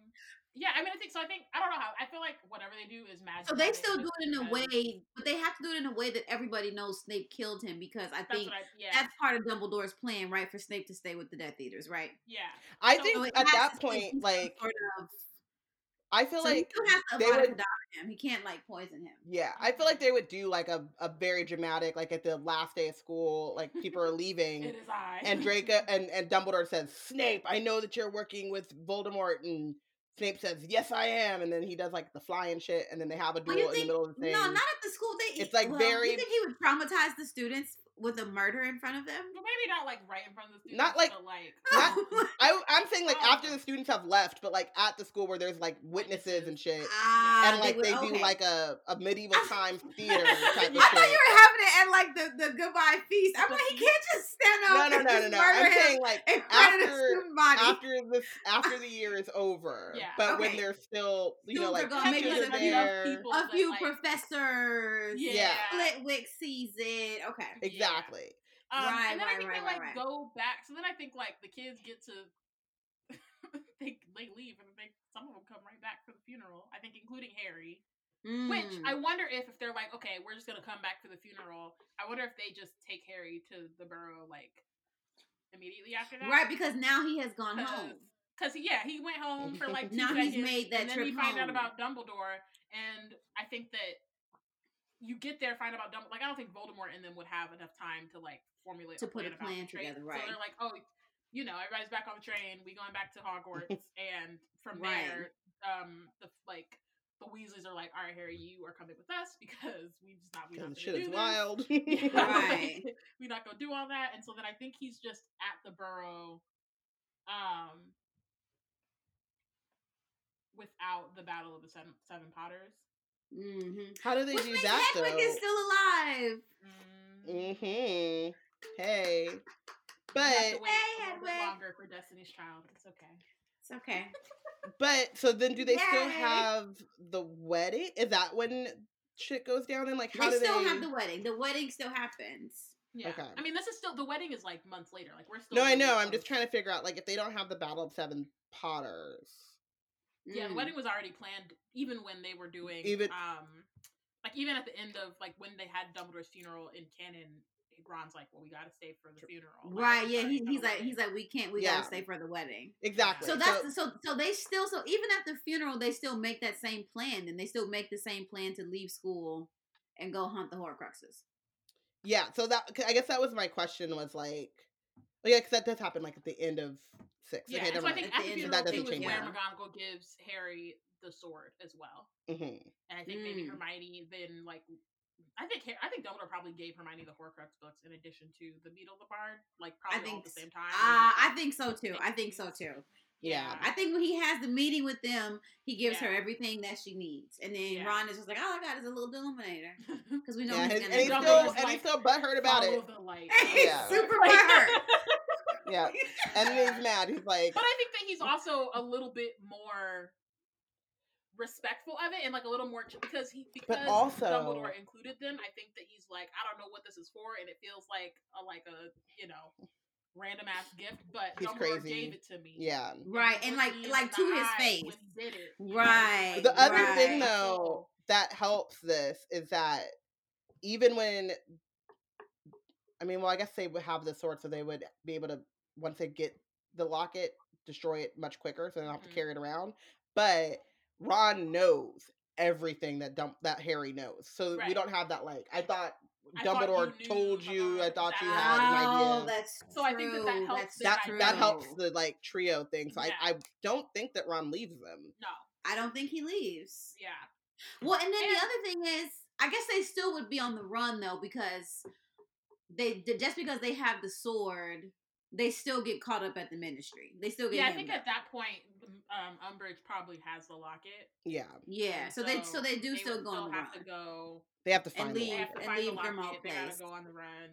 yeah. 0.58 0.68
I 0.76 0.80
mean, 0.82 0.90
I 0.94 0.98
think 0.98 1.12
so. 1.12 1.20
I 1.20 1.26
think 1.26 1.42
I 1.54 1.60
don't 1.60 1.70
know 1.70 1.78
how. 1.78 1.90
I 2.00 2.06
feel 2.10 2.20
like 2.20 2.36
whatever 2.48 2.72
they 2.74 2.88
do 2.88 3.04
is 3.12 3.22
magic. 3.24 3.48
So 3.48 3.54
they 3.54 3.72
still 3.72 3.96
do 3.96 4.10
it 4.20 4.28
in 4.28 4.34
a 4.34 4.50
way, 4.50 5.02
but 5.16 5.24
they 5.24 5.36
have 5.36 5.56
to 5.56 5.62
do 5.62 5.70
it 5.70 5.78
in 5.78 5.86
a 5.86 5.92
way 5.94 6.10
that 6.10 6.24
everybody 6.28 6.70
knows 6.70 7.00
Snape 7.04 7.30
killed 7.30 7.62
him 7.62 7.78
because 7.78 8.10
I 8.12 8.18
That's 8.26 8.32
think 8.32 8.50
I. 8.50 8.66
Yeah. 8.78 8.88
that's 8.92 9.12
part 9.20 9.36
of 9.36 9.44
Dumbledore's 9.44 9.94
plan, 9.94 10.30
right? 10.30 10.50
For 10.50 10.58
Snape 10.58 10.86
to 10.88 10.94
stay 10.94 11.14
with 11.14 11.30
the 11.30 11.36
Death 11.36 11.60
Eaters, 11.60 11.88
right? 11.88 12.10
yeah. 12.26 12.40
I 12.82 12.96
So 12.96 13.02
think 13.02 13.16
So 13.16 13.24
at 13.34 13.46
that 13.46 13.80
point, 13.80 14.22
like, 14.22 14.54
sort 14.60 14.72
of, 15.00 15.08
I 16.10 16.24
feel 16.24 16.42
so 16.42 16.48
like 16.48 16.70
still 16.70 16.86
has 16.86 17.02
to 17.12 17.18
they 17.18 17.26
would- 17.26 17.50
Kedavra 17.50 18.02
him. 18.02 18.08
He 18.08 18.16
can't 18.16 18.44
like 18.44 18.66
poison 18.66 19.02
him. 19.02 19.12
Yeah, 19.28 19.50
I 19.60 19.66
feel 19.66 19.78
mm-hmm. 19.80 19.84
like 19.84 20.00
they 20.00 20.10
would 20.10 20.28
do 20.28 20.48
like 20.48 20.68
a, 20.68 20.86
a 20.98 21.08
very 21.10 21.44
dramatic, 21.44 21.96
like 21.96 22.12
at 22.12 22.24
the 22.24 22.36
last 22.38 22.74
day 22.74 22.88
of 22.88 22.96
school, 22.96 23.54
like 23.56 23.72
people 23.82 24.02
are 24.02 24.10
leaving, 24.24 24.62
It 24.64 24.74
is 24.76 24.88
I. 24.88 25.20
and 25.22 25.42
Draco 25.42 25.80
and, 25.86 26.08
and 26.10 26.28
Dumbledore 26.30 26.66
says, 26.66 26.92
Snape, 26.94 27.44
I 27.46 27.58
know 27.58 27.80
that 27.80 27.96
you're 27.96 28.10
working 28.10 28.50
with 28.50 28.68
Voldemort, 28.86 29.36
and 29.44 29.74
Snape 30.18 30.40
says, 30.40 30.58
Yes, 30.68 30.92
I 30.92 31.06
am, 31.06 31.42
and 31.42 31.52
then 31.52 31.62
he 31.62 31.76
does 31.76 31.92
like 31.92 32.12
the 32.12 32.20
flying 32.20 32.58
shit, 32.60 32.86
and 32.90 33.00
then 33.00 33.08
they 33.08 33.16
have 33.16 33.36
a 33.36 33.40
duel 33.40 33.56
Well, 33.56 33.64
you 33.64 33.70
in 33.70 33.80
the 33.80 33.86
middle 33.86 34.04
of 34.04 34.14
the 34.16 34.20
thing. 34.20 34.32
No, 34.32 34.40
not 34.42 34.52
at 34.56 34.82
the 34.82 34.90
school. 34.90 35.14
They 35.18 35.40
It's, 35.42 35.54
like, 35.54 35.70
well, 35.70 35.78
very- 35.78 36.10
You 36.10 36.16
think 36.16 36.28
he 36.28 36.40
would 36.46 36.58
traumatize 36.58 37.16
the 37.16 37.24
students 37.24 37.76
with 38.00 38.18
a 38.20 38.26
murder 38.26 38.62
in 38.62 38.78
front 38.78 38.96
of 38.96 39.06
them? 39.06 39.22
Well, 39.34 39.42
maybe 39.42 39.68
not 39.68 39.84
like 39.86 39.98
right 40.08 40.22
in 40.26 40.32
front 40.34 40.48
of 40.50 40.54
the 40.54 40.60
students. 40.60 40.78
Not, 40.78 40.96
like- 40.96 41.10
but, 41.12 41.24
like 41.24 41.54
Not- 41.72 42.26
I, 42.40 42.60
I'm 42.68 42.84
saying 42.92 43.06
like 43.06 43.16
Oh. 43.22 43.32
after 43.32 43.50
the 43.50 43.58
students 43.58 43.88
have 43.90 44.04
left, 44.06 44.40
but 44.42 44.52
like 44.52 44.70
at 44.76 44.96
the 44.98 45.04
school 45.04 45.26
where 45.26 45.38
there's 45.38 45.58
like 45.58 45.76
witnesses 45.82 46.46
and 46.48 46.58
shit, 46.58 46.86
Ah, 47.02 47.50
and 47.52 47.60
like 47.60 47.76
would- 47.76 47.84
they 47.84 47.92
do 47.92 48.14
okay. 48.14 48.22
like 48.22 48.40
a, 48.40 48.78
a 48.86 48.96
medieval 48.98 49.36
times 49.48 49.80
theater 49.96 50.24
type 50.24 50.28
of 50.28 50.72
thing. 50.72 50.76
I 50.78 50.90
thought 50.92 51.10
you 51.10 51.18
were 51.18 51.38
having 51.38 51.60
it 51.60 51.74
at 51.80 51.90
like 51.90 52.14
the, 52.14 52.46
the 52.46 52.52
goodbye 52.56 52.98
feast. 53.08 53.36
I'm 53.38 53.50
like, 53.50 53.60
he 53.70 53.76
can't 53.84 54.02
just 54.14 54.32
stand 54.32 54.62
up 54.70 54.90
No, 54.90 54.98
no, 54.98 55.02
no, 55.02 55.20
no, 55.20 55.28
no. 55.28 55.38
I'm 55.42 55.72
saying 55.72 56.00
like 56.00 56.22
in 56.28 56.38
the 56.48 56.54
after- 56.54 57.18
after 57.38 57.88
this 58.10 58.24
after 58.46 58.78
the 58.78 58.88
year 58.88 59.14
is 59.16 59.28
over. 59.34 59.94
Yeah. 59.96 60.06
But 60.16 60.38
when 60.38 60.48
Okay. 60.50 60.56
they're 60.60 60.74
still 60.74 61.36
you 61.46 61.60
know 61.60 61.70
like 61.72 61.86
are 61.86 61.88
gonna 61.88 62.10
make 62.10 62.24
teachers 62.24 62.38
it 62.38 62.52
are 62.52 62.56
enough 62.58 62.84
there. 62.86 63.04
people 63.04 63.32
a 63.32 63.34
that, 63.34 63.50
few 63.50 63.70
like, 63.70 63.80
professors. 63.80 65.14
Yeah. 65.20 65.50
Flitwick 65.70 66.28
sees 66.38 66.70
it. 66.76 67.20
Okay. 67.30 67.44
Exactly. 67.62 67.87
Um, 68.68 68.84
Right, 68.84 69.08
and 69.12 69.16
then 69.16 69.28
I 69.28 69.40
think 69.40 69.48
right, 69.48 69.60
they 69.60 69.64
like 69.64 69.80
right, 69.80 69.96
right. 69.96 70.04
go 70.04 70.28
back. 70.36 70.68
So 70.68 70.76
then 70.76 70.84
I 70.84 70.92
think 70.92 71.16
like 71.16 71.40
the 71.40 71.48
kids 71.48 71.80
get 71.80 72.04
to 72.04 72.28
they 73.80 73.96
they 74.12 74.28
leave 74.36 74.60
and 74.60 74.68
they 74.76 74.92
some 75.16 75.24
of 75.24 75.32
them 75.32 75.46
come 75.48 75.64
right 75.64 75.80
back 75.80 76.04
for 76.04 76.12
the 76.12 76.20
funeral. 76.28 76.68
I 76.74 76.78
think 76.78 76.92
including 76.98 77.32
Harry. 77.40 77.80
Which 78.26 78.74
Mm. 78.74 78.82
I 78.84 78.94
wonder 78.98 79.24
if 79.30 79.48
if 79.48 79.56
they're 79.62 79.72
like, 79.72 79.94
okay, 79.94 80.18
we're 80.20 80.34
just 80.34 80.44
gonna 80.44 80.60
come 80.60 80.82
back 80.82 81.00
for 81.00 81.08
the 81.08 81.16
funeral. 81.16 81.78
I 82.02 82.04
wonder 82.10 82.24
if 82.26 82.34
they 82.36 82.50
just 82.50 82.74
take 82.82 83.06
Harry 83.06 83.40
to 83.48 83.70
the 83.78 83.86
burrow 83.86 84.26
like 84.28 84.52
immediately 85.54 85.94
after 85.94 86.18
that. 86.18 86.28
right 86.28 86.48
because 86.50 86.74
now 86.74 87.06
he 87.06 87.18
has 87.22 87.32
gone 87.32 87.56
home. 87.56 87.96
Cause 88.36 88.52
yeah, 88.54 88.82
he 88.84 89.00
went 89.00 89.16
home 89.18 89.54
for 89.58 89.68
like 89.68 89.90
two 89.90 89.96
Now 89.96 90.14
he's 90.14 90.36
made 90.36 90.70
that 90.70 90.80
and 90.82 90.90
then 90.90 90.98
we 91.00 91.12
trip 91.12 91.24
find 91.24 91.38
out 91.38 91.48
about 91.48 91.78
Dumbledore, 91.78 92.42
and 92.74 93.14
I 93.38 93.44
think 93.46 93.70
that 93.70 94.02
you 95.00 95.14
get 95.14 95.38
there, 95.40 95.54
find 95.56 95.74
out 95.74 95.80
about 95.80 95.94
Dumbledore. 95.94 96.10
Like 96.10 96.22
I 96.22 96.26
don't 96.26 96.36
think 96.36 96.50
Voldemort 96.52 96.90
and 96.94 97.04
them 97.04 97.14
would 97.14 97.30
have 97.30 97.52
enough 97.54 97.70
time 97.78 98.10
to 98.12 98.18
like 98.18 98.42
formulate 98.64 98.98
To 98.98 99.06
a 99.06 99.08
put 99.08 99.26
a 99.26 99.30
plan, 99.30 99.38
about 99.38 99.46
plan 99.48 99.60
the 99.64 99.70
train. 99.70 99.94
together, 99.94 100.02
So 100.10 100.26
they're 100.26 100.42
like, 100.42 100.54
oh, 100.58 100.74
you 101.30 101.44
know, 101.44 101.54
everybody's 101.60 101.92
back 101.92 102.08
on 102.10 102.18
the 102.18 102.24
train. 102.24 102.58
We 102.66 102.74
going 102.74 102.90
back 102.96 103.14
to 103.14 103.20
Hogwarts, 103.22 103.70
and 104.00 104.38
from 104.64 104.80
Right. 104.82 105.06
there, 105.06 105.30
um, 105.62 106.08
the 106.20 106.26
like 106.50 106.80
the 107.22 107.26
Weasleys 107.30 107.66
are 107.66 107.74
like, 107.74 107.90
all 107.98 108.02
right, 108.06 108.14
Harry, 108.14 108.38
you 108.38 108.62
are 108.66 108.70
coming 108.74 108.94
with 108.98 109.10
us 109.10 109.34
because 109.42 109.90
we 110.02 110.14
just 110.18 110.30
not 110.34 110.50
we 110.50 110.58
not 110.58 110.74
Because 110.74 110.82
gonna 110.82 110.82
shit 110.82 110.94
do 110.98 111.06
is 111.06 111.10
this. 111.10 111.18
wild. 111.18 111.58
Yeah, 111.70 112.10
Right. 112.14 112.82
like, 112.82 112.96
we're 113.22 113.30
not 113.30 113.42
gonna 113.46 113.58
do 113.58 113.70
all 113.74 113.86
that. 113.90 114.14
And 114.14 114.22
so 114.24 114.34
then 114.34 114.46
I 114.46 114.54
think 114.54 114.74
he's 114.78 114.98
just 114.98 115.22
at 115.38 115.58
the 115.66 115.70
burrow, 115.74 116.42
um, 117.30 117.94
without 120.56 121.14
the 121.14 121.22
Battle 121.22 121.54
of 121.54 121.62
the 121.62 121.68
Seven, 121.70 121.94
Seven 122.06 122.28
Potters. 122.34 122.74
Mm-hmm. 123.36 123.80
How 124.02 124.14
do 124.14 124.24
they 124.24 124.34
Which 124.34 124.44
do 124.44 124.50
means 124.50 124.62
that 124.62 124.90
Hedwig 124.94 125.12
though? 125.12 125.18
is 125.18 125.36
still 125.36 125.54
alive. 125.66 126.38
Mm, 127.28 127.56
Mm-hmm. 127.60 128.30
Hey. 128.82 129.28
You 130.16 130.22
have 130.22 130.32
to 130.32 130.52
But 130.52 130.62
wait 130.62 130.70
Hey, 130.70 131.04
a 131.04 131.04
little 131.04 131.20
bit 131.20 131.30
Hedwig. 131.30 131.46
longer 131.48 131.74
for 131.76 131.86
Destiny's 131.86 132.28
Child. 132.30 132.62
It's 132.74 132.86
okay. 132.86 133.06
It's 133.60 133.70
okay. 133.70 134.06
but 134.78 135.10
so 135.16 135.32
then 135.32 135.54
do 135.54 135.64
they 135.64 135.76
still 135.76 136.08
have 136.08 136.70
the 137.10 137.22
wedding? 137.38 137.90
Is 137.96 138.08
that 138.08 138.34
when 138.34 138.68
shit 139.16 139.44
goes 139.46 139.66
down? 139.66 139.88
And 139.88 139.98
like 139.98 140.16
how 140.16 140.30
they 140.30 140.38
do 140.38 140.44
still 140.44 140.58
they? 140.60 140.64
have 140.64 140.80
the 140.80 140.88
wedding. 140.90 141.22
The 141.22 141.36
wedding 141.36 141.70
still 141.70 141.90
happens. 141.90 142.52
Yeah. 142.94 143.10
Okay. 143.10 143.28
I 143.36 143.42
mean, 143.42 143.52
this 143.54 143.66
is 143.68 143.76
still 143.76 143.94
the 143.94 144.04
wedding 144.06 144.32
is 144.32 144.42
like 144.42 144.64
months 144.66 144.92
later. 144.94 145.10
Like 145.14 145.28
we're 145.28 145.40
still. 145.42 145.56
no, 145.56 145.64
I 145.64 145.74
know. 145.74 145.98
I'm 145.98 146.10
just 146.10 146.26
trying 146.26 146.44
to 146.44 146.50
figure 146.50 146.72
out 146.72 146.82
like 146.84 146.96
if 146.96 147.04
they 147.04 147.14
don't 147.14 147.36
have 147.36 147.48
the 147.50 147.56
Battle 147.56 147.84
of 147.84 147.92
Seven 147.92 148.26
Potters. 148.50 149.28
Yeah, 150.34 150.48
the 150.48 150.54
Mm. 150.54 150.56
wedding 150.56 150.74
was 150.76 150.86
already 150.86 151.10
planned 151.12 151.52
even 151.74 151.98
when 152.04 152.22
they 152.22 152.34
were 152.34 152.48
doing 152.50 152.84
Even- 152.86 153.10
um 153.10 153.64
like 154.24 154.36
even 154.36 154.56
at 154.56 154.64
the 154.66 154.76
end 154.76 154.96
of 154.96 155.14
like 155.20 155.34
when 155.38 155.56
they 155.56 155.66
had 155.66 155.94
Dumbledore's 155.94 156.28
funeral 156.28 156.68
in 156.74 156.86
canon, 156.98 157.42
Ron's 157.88 158.14
like, 158.14 158.26
Well, 158.32 158.42
we 158.42 158.50
gotta 158.50 158.70
stay 158.70 158.96
for 159.00 159.10
the 159.14 159.24
funeral. 159.26 159.52
Right, 159.64 160.06
yeah, 160.08 160.22
he, 160.28 160.44
he's 160.44 160.62
like 160.62 160.78
he's 160.80 160.98
like 160.98 161.14
we 161.14 161.26
can't 161.28 161.52
we 161.52 161.62
Yeah. 161.62 161.76
gotta 161.76 161.86
stay 161.86 162.02
for 162.02 162.18
the 162.18 162.26
wedding. 162.26 162.74
Exactly. 162.82 163.26
So 163.28 163.36
that's 163.36 163.62
the, 163.62 163.70
so 163.70 163.92
so 164.04 164.14
they 164.14 164.32
still 164.32 164.68
so 164.68 164.82
even 164.86 165.08
at 165.18 165.24
the 165.24 165.36
funeral 165.44 165.78
they 165.78 165.92
still 165.92 166.16
make 166.18 166.40
that 166.42 166.58
same 166.60 166.84
plan 166.92 167.28
and 167.28 167.38
they 167.38 167.46
still 167.46 167.68
make 167.68 167.88
the 167.90 167.96
same 167.98 168.26
plan 168.26 168.54
to 168.56 168.64
leave 168.64 168.90
school 168.90 169.48
and 169.98 170.12
go 170.12 170.28
hunt 170.28 170.50
the 170.50 170.56
Horcruxes. 170.56 171.22
yeah. 172.04 172.26
So 172.34 172.46
that 172.48 172.68
I 172.86 172.92
guess 172.92 173.06
that 173.06 173.20
was 173.20 173.32
my 173.34 173.46
question 173.46 173.94
was 173.96 174.14
like, 174.14 174.50
well, 175.28 175.34
yeah, 175.34 175.38
because 175.38 175.50
that 175.52 175.64
does 175.66 175.78
happen 175.78 176.02
like 176.02 176.16
at 176.16 176.24
the 176.24 176.40
end 176.40 176.58
of 176.58 176.76
six. 177.24 177.44
Yeah, 177.48 177.58
okay, 177.58 177.66
and 177.66 177.74
never 177.74 177.86
so 177.86 177.92
I 177.92 177.94
mind. 177.94 178.00
think 178.02 178.14
At 178.14 178.20
at 178.20 178.22
the 178.24 178.28
the 178.28 178.34
end 178.34 178.44
of 178.44 178.50
that 178.52 178.64
doesn't 178.64 178.86
change 178.88 179.04
where. 179.06 179.20
McGonagall 179.20 179.74
gives 179.76 180.16
Harry 180.26 180.74
the 181.02 181.12
sword 181.12 181.52
as 181.64 181.74
well. 181.78 182.08
Mhm. 182.28 182.60
And 182.90 182.98
I 182.98 183.04
think 183.04 183.20
maybe 183.22 183.42
Mm. 183.44 183.50
Hermione 183.50 184.08
then 184.10 184.44
like 184.44 184.62
I 185.36 185.46
think 185.46 185.62
Har- 185.64 185.78
I 185.82 185.88
think 185.88 186.04
Dumbledore 186.04 186.28
probably 186.28 186.52
gave 186.52 186.74
Hermione 186.76 187.04
the 187.04 187.12
Horcrux 187.12 187.50
books 187.60 187.84
in 187.84 187.92
addition 187.92 188.28
to 188.40 188.52
the 188.64 188.70
Beedle 188.70 188.98
the 188.98 189.06
Bard, 189.08 189.38
like 189.60 189.74
I 189.84 189.94
probably 189.94 190.10
all 190.12 190.18
at 190.18 190.24
the 190.24 190.30
same 190.30 190.50
time. 190.50 190.62
Uh, 190.64 190.74
It 190.74 190.74
was 190.74 191.12
just, 191.14 191.30
I 191.30 191.34
think 191.34 191.54
so 191.54 191.72
too. 191.72 191.96
I 192.00 192.10
think 192.12 192.34
so 192.34 192.50
too. 192.50 192.82
Yeah. 193.20 193.56
I 193.60 193.70
think 193.72 193.92
when 193.92 194.02
he 194.02 194.14
has 194.16 194.40
the 194.40 194.46
meeting 194.48 194.84
with 194.84 195.00
them, 195.02 195.40
he 195.64 195.74
gives 195.76 195.98
her 195.98 196.08
everything 196.14 196.60
that 196.62 196.78
she 196.78 196.94
needs, 196.94 197.38
and 197.42 197.52
then 197.54 197.72
Yeah. 197.74 197.84
Ron 197.86 198.08
is 198.08 198.16
just 198.16 198.28
like, 198.28 198.38
"All 198.38 198.52
I 198.54 198.60
got 198.60 198.78
is 198.78 198.84
a 198.86 198.90
little 198.90 199.10
Deluminator," 199.12 199.74
because 200.10 200.36
we 200.36 200.44
know 200.44 200.54
Yeah, 200.54 200.64
he's 200.64 200.72
and, 200.74 200.82
gonna. 200.82 200.84
and 200.84 200.94
he's 200.94 201.04
still 201.06 201.20
this. 201.20 201.30
Dumbledore's 201.30 201.54
and 201.54 201.64
like, 201.64 201.72
he's 201.72 201.80
still 201.80 202.00
butthurt 202.00 202.38
about 202.38 202.64
it. 202.64 202.86
the 202.86 202.98
light. 203.00 203.30
He's 203.46 203.64
Yeah. 203.64 203.88
super 203.88 204.16
Like- 204.20 204.30
butthurt. 204.30 204.68
Yeah, 205.70 205.88
and 206.36 206.48
then 206.48 206.74
he's 206.74 206.82
mad. 206.84 207.08
He's 207.08 207.24
like, 207.24 207.54
But 207.54 207.62
I 207.64 207.74
think 207.78 207.92
that 207.92 208.04
he's 208.06 208.20
also 208.20 208.70
a 208.74 208.82
little 208.82 209.12
bit 209.14 209.32
more 209.46 210.10
respectful 211.36 211.94
of 212.04 212.12
it 212.12 212.18
and 212.24 212.32
like 212.32 212.44
a 212.44 212.48
little 212.48 212.66
more 212.68 212.84
because 213.00 213.30
he 213.30 213.46
because 213.54 213.76
also- 213.86 214.26
Dumbledore 214.26 214.76
included 214.78 215.16
them. 215.20 215.36
I 215.38 215.50
think 215.54 215.70
that 215.76 215.84
he's 215.88 216.06
like 216.10 216.28
I 216.34 216.42
don't 216.48 216.58
know 216.58 216.70
what 216.70 216.82
this 216.84 216.96
is 216.98 217.10
for, 217.14 217.38
and 217.40 217.48
it 217.48 217.58
feels 217.62 217.86
like 217.90 218.14
a 218.34 218.44
like 218.44 218.64
a 218.66 218.90
you 219.20 219.28
know 219.28 219.52
random 220.16 220.46
ass 220.48 220.66
gift, 220.76 221.00
but 221.12 221.30
He's 221.38 221.46
Dumbledore 221.48 221.78
crazy. 221.80 221.88
gave 221.88 222.14
it 222.14 222.26
to 222.28 222.38
me. 222.40 222.56
yeah. 222.58 222.90
Right, 223.06 223.38
and 223.44 223.56
like 223.56 223.72
like 223.88 224.10
the 224.10 224.16
to 224.16 224.34
his 224.34 224.48
face. 224.58 224.96
did 225.16 225.34
it. 225.34 225.54
you 225.60 225.68
know? 225.68 225.74
Right, 225.76 226.40
The 226.42 226.58
other 226.60 226.74
right. 226.74 226.94
thing, 226.96 227.20
though, 227.20 227.86
that 228.08 228.32
helps 228.32 228.80
this 228.80 229.18
is 229.30 229.48
that 229.50 229.82
even 230.62 230.96
when, 230.96 231.30
I 233.00 233.04
mean, 233.04 233.20
well, 233.20 233.30
I 233.30 233.36
guess 233.36 233.52
they 233.52 233.68
would 233.68 233.82
have 233.82 234.04
the 234.04 234.12
sword, 234.14 234.40
so 234.40 234.48
they 234.48 234.64
would 234.64 234.82
be 235.04 235.14
able 235.14 235.28
to 235.28 235.38
once 235.80 235.98
they 235.98 236.08
get 236.08 236.38
the 236.74 236.84
locket, 236.84 237.34
destroy 237.66 238.00
it 238.00 238.16
much 238.18 238.38
quicker, 238.38 238.70
so 238.72 238.80
they 238.80 238.86
don't 238.86 238.94
have 238.94 239.02
Mhm. 239.02 239.08
to 239.08 239.14
carry 239.14 239.32
it 239.32 239.36
around. 239.38 239.74
But 240.14 240.62
Ron 241.00 241.50
knows 241.52 242.10
everything 242.36 243.00
that 243.00 243.14
dump 243.14 243.36
that 243.42 243.60
Harry 243.60 243.92
knows, 243.92 244.28
so 244.28 244.58
we 244.66 244.74
don't 244.74 244.90
have 244.90 245.08
that. 245.08 245.24
Like, 245.24 245.46
I 245.52 245.62
thought 245.62 245.96
I 246.36 246.44
thought 246.44 246.60
you 246.60 246.66
Dumbledore 246.68 246.98
knew 246.98 247.06
told 247.06 247.42
you. 247.42 247.80
I 247.82 247.86
about 247.86 247.94
thought 247.94 248.20
you 248.20 248.28
had 248.28 248.58
an 248.58 248.74
idea. 248.74 249.06
Oh, 249.22 249.24
that's 249.26 249.62
So 249.70 249.82
I 249.82 249.94
think 249.94 250.12
that 250.12 250.24
that 250.26 250.44
helps 250.46 250.60
That's 250.60 250.76
the 250.76 250.84
That 250.84 251.18
that 251.18 251.34
helps 251.36 251.74
the 251.74 251.90
like 251.90 252.20
trio 252.22 252.64
thing. 252.64 252.92
So 252.92 253.02
Yeah. 253.02 253.14
I 253.20 253.30
I 253.30 253.38
don't 253.62 253.90
think 253.94 254.12
that 254.12 254.26
Ron 254.26 254.50
leaves 254.50 254.78
them. 254.78 255.14
No, 255.20 255.28
I 255.64 255.74
don't 255.74 255.92
think 255.94 256.10
he 256.10 256.20
leaves. 256.20 256.94
yeah, 256.98 257.14
Well, 257.80 257.98
and 257.98 258.12
then 258.12 258.22
And- 258.24 258.36
the 258.36 258.40
other 258.42 258.62
thing 258.62 258.84
is, 258.86 259.10
I 259.40 259.48
guess 259.48 259.66
they 259.68 259.82
still 259.82 260.12
would 260.14 260.28
be 260.28 260.38
on 260.38 260.54
the 260.54 260.62
run 260.62 261.00
though 261.00 261.16
because 261.18 261.82
they 262.68 263.00
just 263.00 263.34
because 263.36 263.60
they 263.60 263.72
have 263.74 264.02
the 264.02 264.10
sword, 264.10 264.92
they 265.32 265.50
still 265.50 265.82
get 265.82 266.00
caught 266.00 266.22
up 266.24 266.36
at 266.36 266.50
the 266.50 266.56
ministry. 266.56 267.12
They 267.20 267.30
still 267.30 267.50
get 267.50 267.56
yeah. 267.58 267.68
I 267.68 267.72
think 267.72 267.90
up. 267.90 267.96
at 267.96 268.04
that 268.06 268.24
point, 268.32 268.62
um, 269.10 269.36
Umbridge 269.44 269.76
probably 269.86 270.20
has 270.24 270.46
the 270.48 270.54
locket. 270.54 271.10
Yeah, 271.24 271.44
yeah. 271.66 272.04
and 272.04 272.12
So 272.12 272.22
they 272.22 272.42
so 272.42 272.60
they 272.60 272.76
do 272.76 272.90
would 272.92 273.00
still 273.00 273.22
go 273.22 273.30
on 273.30 273.50
the 273.50 273.56
have 273.56 273.68
run 273.74 273.78
to 273.78 273.84
go. 273.84 274.42
they 274.64 274.72
have 274.72 274.82
to 274.84 274.90
find 274.90 275.10
the 275.14 275.20
leave- 275.20 275.30
They 275.30 275.38
locket. 275.38 275.46
have 275.46 275.52
to 275.52 275.58
and 275.58 275.66
find 275.66 275.78
the 275.78 275.82
leave 275.86 275.94
locket. 275.94 276.12
Grimmauld 276.12 276.42
They 276.42 276.48
gotta 276.50 276.66
Place. 276.68 276.78
go 276.80 276.86
on 276.92 277.04
the 277.04 277.10
run. 277.12 277.50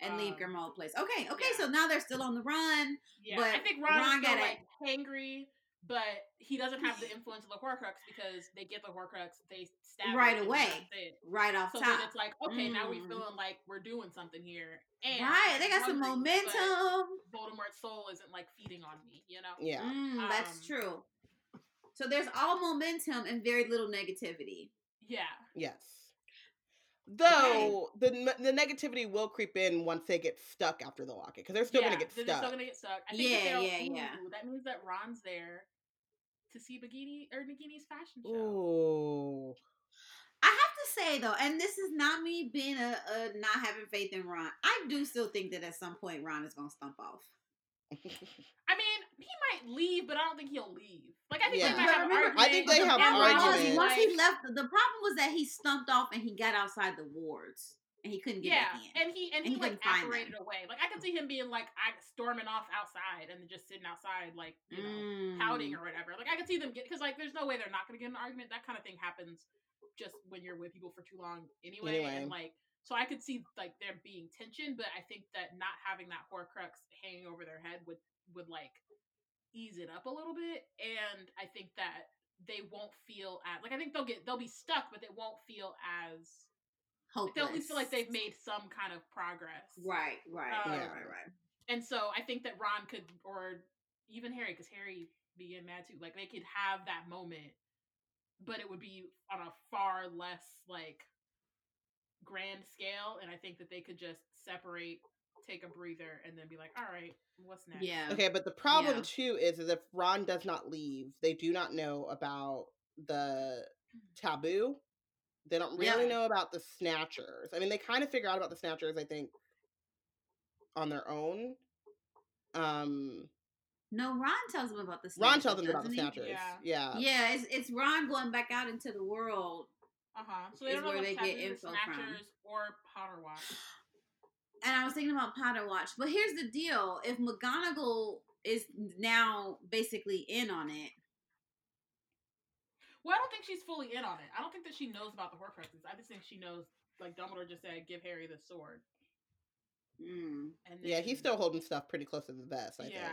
and 0.00 0.16
leave 0.16 0.34
um, 0.34 0.38
Grimmauld 0.38 0.74
Place. 0.74 0.92
Okay, 0.98 1.28
okay. 1.30 1.44
yeah. 1.52 1.64
So 1.64 1.68
now 1.70 1.86
they're 1.88 2.00
still 2.00 2.22
on 2.22 2.34
the 2.34 2.42
run. 2.42 2.98
Yeah, 3.24 3.36
but 3.36 3.46
I 3.46 3.58
think 3.58 3.82
Ron, 3.84 3.98
Ron 4.00 4.22
got 4.22 4.38
like 4.38 4.60
hangry, 4.86 5.46
but 5.88 6.28
he 6.38 6.56
doesn't 6.56 6.84
have 6.84 7.00
the 7.00 7.10
influence 7.14 7.44
of 7.44 7.50
the 7.50 7.56
Horcrux 7.66 7.96
because 8.06 8.44
they 8.54 8.64
get 8.64 8.82
the 8.82 8.88
Horcrux, 8.92 9.40
they 9.50 9.66
stab 9.82 10.14
Right 10.14 10.40
away. 10.40 10.68
Right 11.28 11.54
off 11.54 11.72
So 11.72 11.80
top. 11.80 11.88
then 11.88 11.98
it's 12.06 12.14
like, 12.16 12.34
okay, 12.46 12.68
now 12.68 12.88
we're 12.88 13.06
feeling 13.08 13.36
like 13.36 13.56
we're 13.66 13.80
doing 13.80 14.10
something 14.14 14.42
here. 14.42 14.80
And 15.02 15.22
right, 15.22 15.56
they 15.58 15.68
got 15.68 15.84
some 15.86 16.00
hungry, 16.00 16.30
but 16.44 16.44
momentum. 16.54 17.06
Voldemort's 17.34 17.80
soul 17.80 18.06
isn't 18.12 18.30
like 18.32 18.46
feeding 18.56 18.82
on 18.84 18.96
me, 19.08 19.22
you 19.28 19.38
know? 19.42 19.54
Yeah. 19.60 19.80
Mm, 19.82 20.28
that's 20.28 20.56
Um, 20.58 20.62
true. 20.66 21.02
So 21.94 22.06
there's 22.08 22.28
all 22.36 22.60
momentum 22.60 23.26
and 23.26 23.42
very 23.42 23.68
little 23.68 23.88
negativity. 23.88 24.70
Yeah. 25.08 25.20
Yes. 25.56 25.74
Though 27.10 27.88
the 27.98 28.10
the 28.38 28.52
negativity 28.52 29.10
will 29.10 29.28
creep 29.28 29.56
in 29.56 29.86
once 29.86 30.04
they 30.06 30.18
get 30.18 30.38
stuck 30.52 30.82
after 30.86 31.06
the 31.06 31.14
locket 31.14 31.36
because 31.36 31.54
they're 31.54 31.64
still 31.64 31.80
yeah, 31.80 31.88
gonna 31.88 32.00
get 32.00 32.14
they're 32.14 32.24
stuck. 32.26 32.36
still 32.36 32.50
gonna 32.50 32.64
get 32.66 32.76
stuck. 32.76 33.00
I 33.10 33.16
think 33.16 33.30
Yeah, 33.30 33.60
yeah, 33.60 33.78
yeah. 33.78 34.08
That 34.30 34.46
means 34.46 34.64
that 34.64 34.82
Ron's 34.86 35.22
there 35.22 35.62
to 36.52 36.60
see 36.60 36.80
Nagini 36.80 37.28
or 37.36 37.42
Nagini's 37.44 37.84
fashion 37.88 38.22
show. 38.24 38.30
Ooh. 38.32 39.54
I 40.42 40.46
have 40.46 40.54
to 40.54 41.00
say 41.00 41.18
though, 41.18 41.34
and 41.40 41.60
this 41.60 41.78
is 41.78 41.90
not 41.92 42.22
me 42.22 42.50
being 42.52 42.76
a, 42.76 42.96
a 43.16 43.38
not 43.38 43.54
having 43.64 43.86
faith 43.90 44.12
in 44.12 44.24
Ron. 44.26 44.50
I 44.62 44.84
do 44.88 45.04
still 45.04 45.28
think 45.28 45.50
that 45.52 45.64
at 45.64 45.74
some 45.74 45.96
point 45.96 46.22
Ron 46.24 46.44
is 46.44 46.54
gonna 46.54 46.70
stump 46.70 46.94
off. 47.00 47.22
I 47.92 48.74
mean, 48.76 49.00
he 49.18 49.26
might 49.50 49.74
leave, 49.74 50.06
but 50.06 50.16
I 50.16 50.20
don't 50.20 50.36
think 50.36 50.50
he'll 50.50 50.72
leave. 50.74 51.02
Like 51.30 51.40
I 51.44 51.50
think 51.50 51.62
Yeah. 51.62 51.72
they 51.72 51.78
might 51.78 51.86
But 51.86 51.94
have 51.94 52.02
an 52.02 52.08
remember- 52.08 52.38
argument. 52.38 52.48
I 52.48 52.52
think 52.52 52.70
they 52.70 52.78
but 52.78 52.88
have 52.88 52.98
the 52.98 53.04
And 53.04 53.16
problem 53.16 53.48
arguments. 53.48 53.76
once 53.76 53.92
he 53.94 54.16
left, 54.16 54.42
the 54.42 54.68
problem 54.68 54.98
was 55.02 55.14
that 55.16 55.30
he 55.32 55.44
stumped 55.46 55.90
off 55.90 56.08
and 56.12 56.22
he 56.22 56.36
got 56.36 56.54
outside 56.54 56.94
the 56.96 57.08
wards 57.12 57.74
and 58.04 58.12
he 58.14 58.20
couldn't 58.22 58.42
get 58.46 58.54
yeah, 58.54 58.70
back 58.72 58.82
in. 58.82 59.02
and 59.02 59.08
he 59.16 59.24
and 59.34 59.42
And 59.42 59.50
he, 59.50 59.54
he 59.54 59.60
like 59.60 59.78
couldn't 59.78 59.82
find 59.82 60.02
them. 60.02 60.10
apparated 60.10 60.36
away. 60.38 60.64
Like 60.70 60.78
I 60.78 60.86
could 60.92 61.02
see 61.02 61.10
him 61.12 61.26
being 61.26 61.50
like 61.50 61.66
I 61.74 61.92
storming 61.98 62.46
off 62.46 62.70
outside 62.70 63.26
and 63.32 63.48
just 63.50 63.66
sitting 63.66 63.86
outside, 63.86 64.34
like 64.38 64.54
you 64.70 64.82
know, 64.82 64.88
Mm. 64.88 65.38
pouting 65.42 65.74
or 65.74 65.82
whatever. 65.82 66.14
Like 66.14 66.30
I 66.30 66.36
could 66.38 66.46
see 66.46 66.58
them 66.58 66.70
get 66.70 66.84
because 66.86 67.02
like 67.02 67.18
there's 67.18 67.34
no 67.34 67.44
way 67.46 67.58
they're 67.58 67.72
not 67.74 67.86
going 67.90 67.98
to 67.98 68.02
get 68.02 68.10
in 68.10 68.16
an 68.16 68.22
argument. 68.22 68.50
That 68.54 68.62
kind 68.66 68.78
of 68.78 68.84
thing 68.86 68.96
happens 69.02 69.50
just 69.98 70.14
when 70.30 70.42
you're 70.46 70.58
with 70.58 70.70
people 70.72 70.94
for 70.94 71.02
too 71.02 71.18
long 71.18 71.50
anyway. 71.66 72.02
Anyway. 72.06 72.14
And 72.22 72.30
like 72.30 72.54
so 72.86 72.94
I 72.94 73.04
could 73.04 73.20
see 73.20 73.42
like 73.58 73.74
there 73.82 73.98
being 74.06 74.30
tension, 74.30 74.78
but 74.78 74.86
I 74.94 75.02
think 75.10 75.26
that 75.34 75.58
not 75.58 75.74
having 75.82 76.08
that 76.14 76.24
Horcrux 76.30 76.86
hanging 77.02 77.26
over 77.26 77.42
their 77.44 77.58
head 77.60 77.82
would 77.90 77.98
would 78.34 78.48
like 78.48 78.72
ease 79.52 79.76
it 79.78 79.90
up 79.90 80.06
a 80.06 80.12
little 80.12 80.34
bit. 80.38 80.70
And 80.78 81.28
I 81.34 81.46
think 81.50 81.74
that 81.76 82.14
they 82.46 82.62
won't 82.70 82.94
feel 83.06 83.42
at 83.42 83.62
like 83.66 83.74
I 83.74 83.78
think 83.78 83.90
they'll 83.92 84.06
get 84.06 84.22
they'll 84.24 84.38
be 84.38 84.46
stuck, 84.48 84.88
but 84.94 85.02
they 85.02 85.10
won't 85.10 85.42
feel 85.46 85.74
as 85.82 86.46
like, 87.16 87.34
they'll 87.34 87.46
at 87.46 87.54
least 87.54 87.68
feel 87.68 87.76
like 87.76 87.90
they've 87.90 88.10
made 88.10 88.34
some 88.44 88.68
kind 88.68 88.92
of 88.92 89.00
progress. 89.10 89.66
right, 89.84 90.18
right, 90.30 90.52
Um, 90.52 90.72
right, 90.72 90.88
right, 90.88 91.08
right. 91.08 91.30
And 91.68 91.84
so 91.84 92.08
I 92.16 92.22
think 92.22 92.44
that 92.44 92.54
Ron 92.60 92.86
could, 92.88 93.04
or 93.24 93.64
even 94.08 94.32
Harry, 94.32 94.52
because 94.52 94.68
Harry 94.72 95.08
be 95.36 95.48
getting 95.48 95.66
mad 95.66 95.86
too. 95.86 95.94
Like 96.00 96.14
they 96.14 96.26
could 96.26 96.42
have 96.44 96.80
that 96.86 97.08
moment, 97.08 97.52
but 98.44 98.60
it 98.60 98.68
would 98.68 98.80
be 98.80 99.04
on 99.32 99.46
a 99.46 99.52
far 99.70 100.08
less 100.08 100.42
like 100.68 101.04
grand 102.24 102.60
scale. 102.72 103.18
And 103.22 103.30
I 103.30 103.36
think 103.36 103.58
that 103.58 103.70
they 103.70 103.80
could 103.80 103.98
just 103.98 104.20
separate, 104.44 105.00
take 105.46 105.64
a 105.64 105.68
breather, 105.68 106.20
and 106.26 106.36
then 106.36 106.48
be 106.48 106.56
like, 106.56 106.70
"All 106.76 106.92
right, 106.92 107.14
what's 107.44 107.68
next?" 107.68 107.84
Yeah. 107.84 108.08
Okay, 108.12 108.28
but 108.28 108.44
the 108.44 108.50
problem 108.50 108.96
Yeah. 108.96 109.02
too 109.04 109.38
is, 109.40 109.58
is 109.58 109.68
if 109.68 109.80
Ron 109.92 110.24
does 110.24 110.44
not 110.44 110.70
leave, 110.70 111.12
they 111.22 111.34
do 111.34 111.52
not 111.52 111.74
know 111.74 112.06
about 112.06 112.66
the 113.06 113.64
taboo. 114.16 114.76
They 115.50 115.58
don't 115.58 115.78
really 115.78 116.04
Yeah. 116.04 116.08
know 116.08 116.24
about 116.24 116.52
the 116.52 116.60
snatchers. 116.60 117.50
I 117.54 117.58
mean, 117.58 117.68
they 117.68 117.78
kind 117.78 118.02
of 118.02 118.10
figure 118.10 118.28
out 118.28 118.36
about 118.38 118.50
the 118.50 118.56
snatchers, 118.56 118.96
I 118.96 119.04
think, 119.04 119.30
on 120.76 120.88
their 120.88 121.08
own. 121.08 121.56
Um, 122.54 123.28
No, 123.90 124.18
Ron 124.18 124.32
tells 124.50 124.70
him 124.70 124.80
about 124.80 125.02
the 125.02 125.10
snatchers. 125.10 125.32
Ron 125.32 125.40
tells 125.40 125.56
them 125.60 125.70
about 125.70 125.84
the 125.84 125.94
snatchers. 125.94 126.28
Yeah. 126.28 126.58
Yeah. 126.62 126.98
Yeah, 126.98 127.32
it's 127.34 127.44
it's 127.50 127.70
Ron 127.70 128.08
going 128.08 128.30
back 128.30 128.50
out 128.50 128.68
into 128.68 128.92
the 128.92 129.02
world. 129.02 129.66
Uh 130.16 130.24
huh. 130.26 130.50
So 130.54 130.64
they 130.64 130.72
Is 130.72 130.76
don't 130.76 130.84
know 130.84 130.90
where 130.90 131.02
they 131.02 131.14
taboo, 131.14 131.26
get 131.26 131.36
the 131.38 131.44
info 131.44 131.68
from. 131.68 131.94
snatchers, 131.94 132.32
or 132.44 132.76
Potter 132.94 133.20
Watch. 133.22 133.40
And 134.64 134.74
I 134.74 134.84
was 134.84 134.92
thinking 134.92 135.12
about 135.14 135.36
Potter 135.36 135.68
Watch, 135.68 135.90
but 135.96 136.08
here's 136.08 136.32
the 136.32 136.48
deal: 136.50 137.00
if 137.04 137.16
McGonagall 137.18 138.18
is 138.42 138.64
now 138.98 139.58
basically 139.70 140.16
in 140.28 140.50
on 140.50 140.68
it, 140.68 140.90
Well, 143.04 143.14
I 143.14 143.18
don't 143.18 143.30
think 143.30 143.44
she's 143.44 143.62
fully 143.62 143.94
in 143.94 144.04
on 144.04 144.18
it. 144.18 144.28
I 144.36 144.40
don't 144.42 144.52
think 144.52 144.64
that 144.64 144.74
she 144.74 144.88
knows 144.88 145.14
about 145.14 145.30
the 145.30 145.38
Horcruxes. 145.38 145.86
I 145.90 145.96
just 145.96 146.08
think 146.08 146.22
she 146.28 146.38
knows, 146.38 146.64
like 147.00 147.16
Dumbledore 147.16 147.48
just 147.48 147.62
said, 147.62 147.86
give 147.88 148.02
Harry 148.02 148.26
the 148.26 148.38
sword. 148.38 148.80
Mm. 150.02 150.50
And 150.70 150.80
Yeah, 150.82 151.00
he's 151.00 151.18
still 151.18 151.36
holding 151.36 151.60
stuff 151.62 151.88
pretty 151.88 152.04
close 152.04 152.24
to 152.26 152.32
the 152.32 152.44
vest. 152.44 152.80
I 152.80 152.84
yeah. 152.84 152.98
think. 153.08 153.12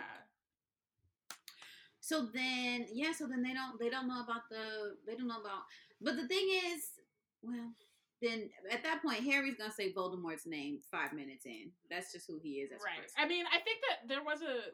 So 1.99 2.27
then, 2.33 2.85
yeah. 2.93 3.11
So 3.13 3.25
then 3.25 3.41
they 3.41 3.53
don't. 3.53 3.79
They 3.79 3.89
don't 3.89 4.07
know 4.07 4.21
about 4.21 4.47
the. 4.49 4.95
They 5.07 5.15
don't 5.15 5.27
know 5.27 5.41
about. 5.41 5.63
But 5.99 6.17
the 6.17 6.27
thing 6.27 6.47
is, 6.67 6.83
well, 7.41 7.71
then 8.21 8.51
at 8.71 8.83
that 8.83 9.01
point, 9.01 9.23
Harry's 9.23 9.55
gonna 9.55 9.71
say 9.73 9.91
Voldemort's 9.91 10.45
name 10.45 10.81
five 10.91 11.13
minutes 11.13 11.47
in. 11.47 11.71
That's 11.89 12.11
just 12.11 12.27
who 12.27 12.37
he 12.37 12.61
is. 12.61 12.71
As 12.71 12.81
Right. 12.85 13.01
person. 13.01 13.15
I 13.17 13.27
mean, 13.27 13.45
I 13.51 13.57
think 13.59 13.79
that 13.89 14.07
there 14.07 14.23
was 14.23 14.43
a. 14.43 14.69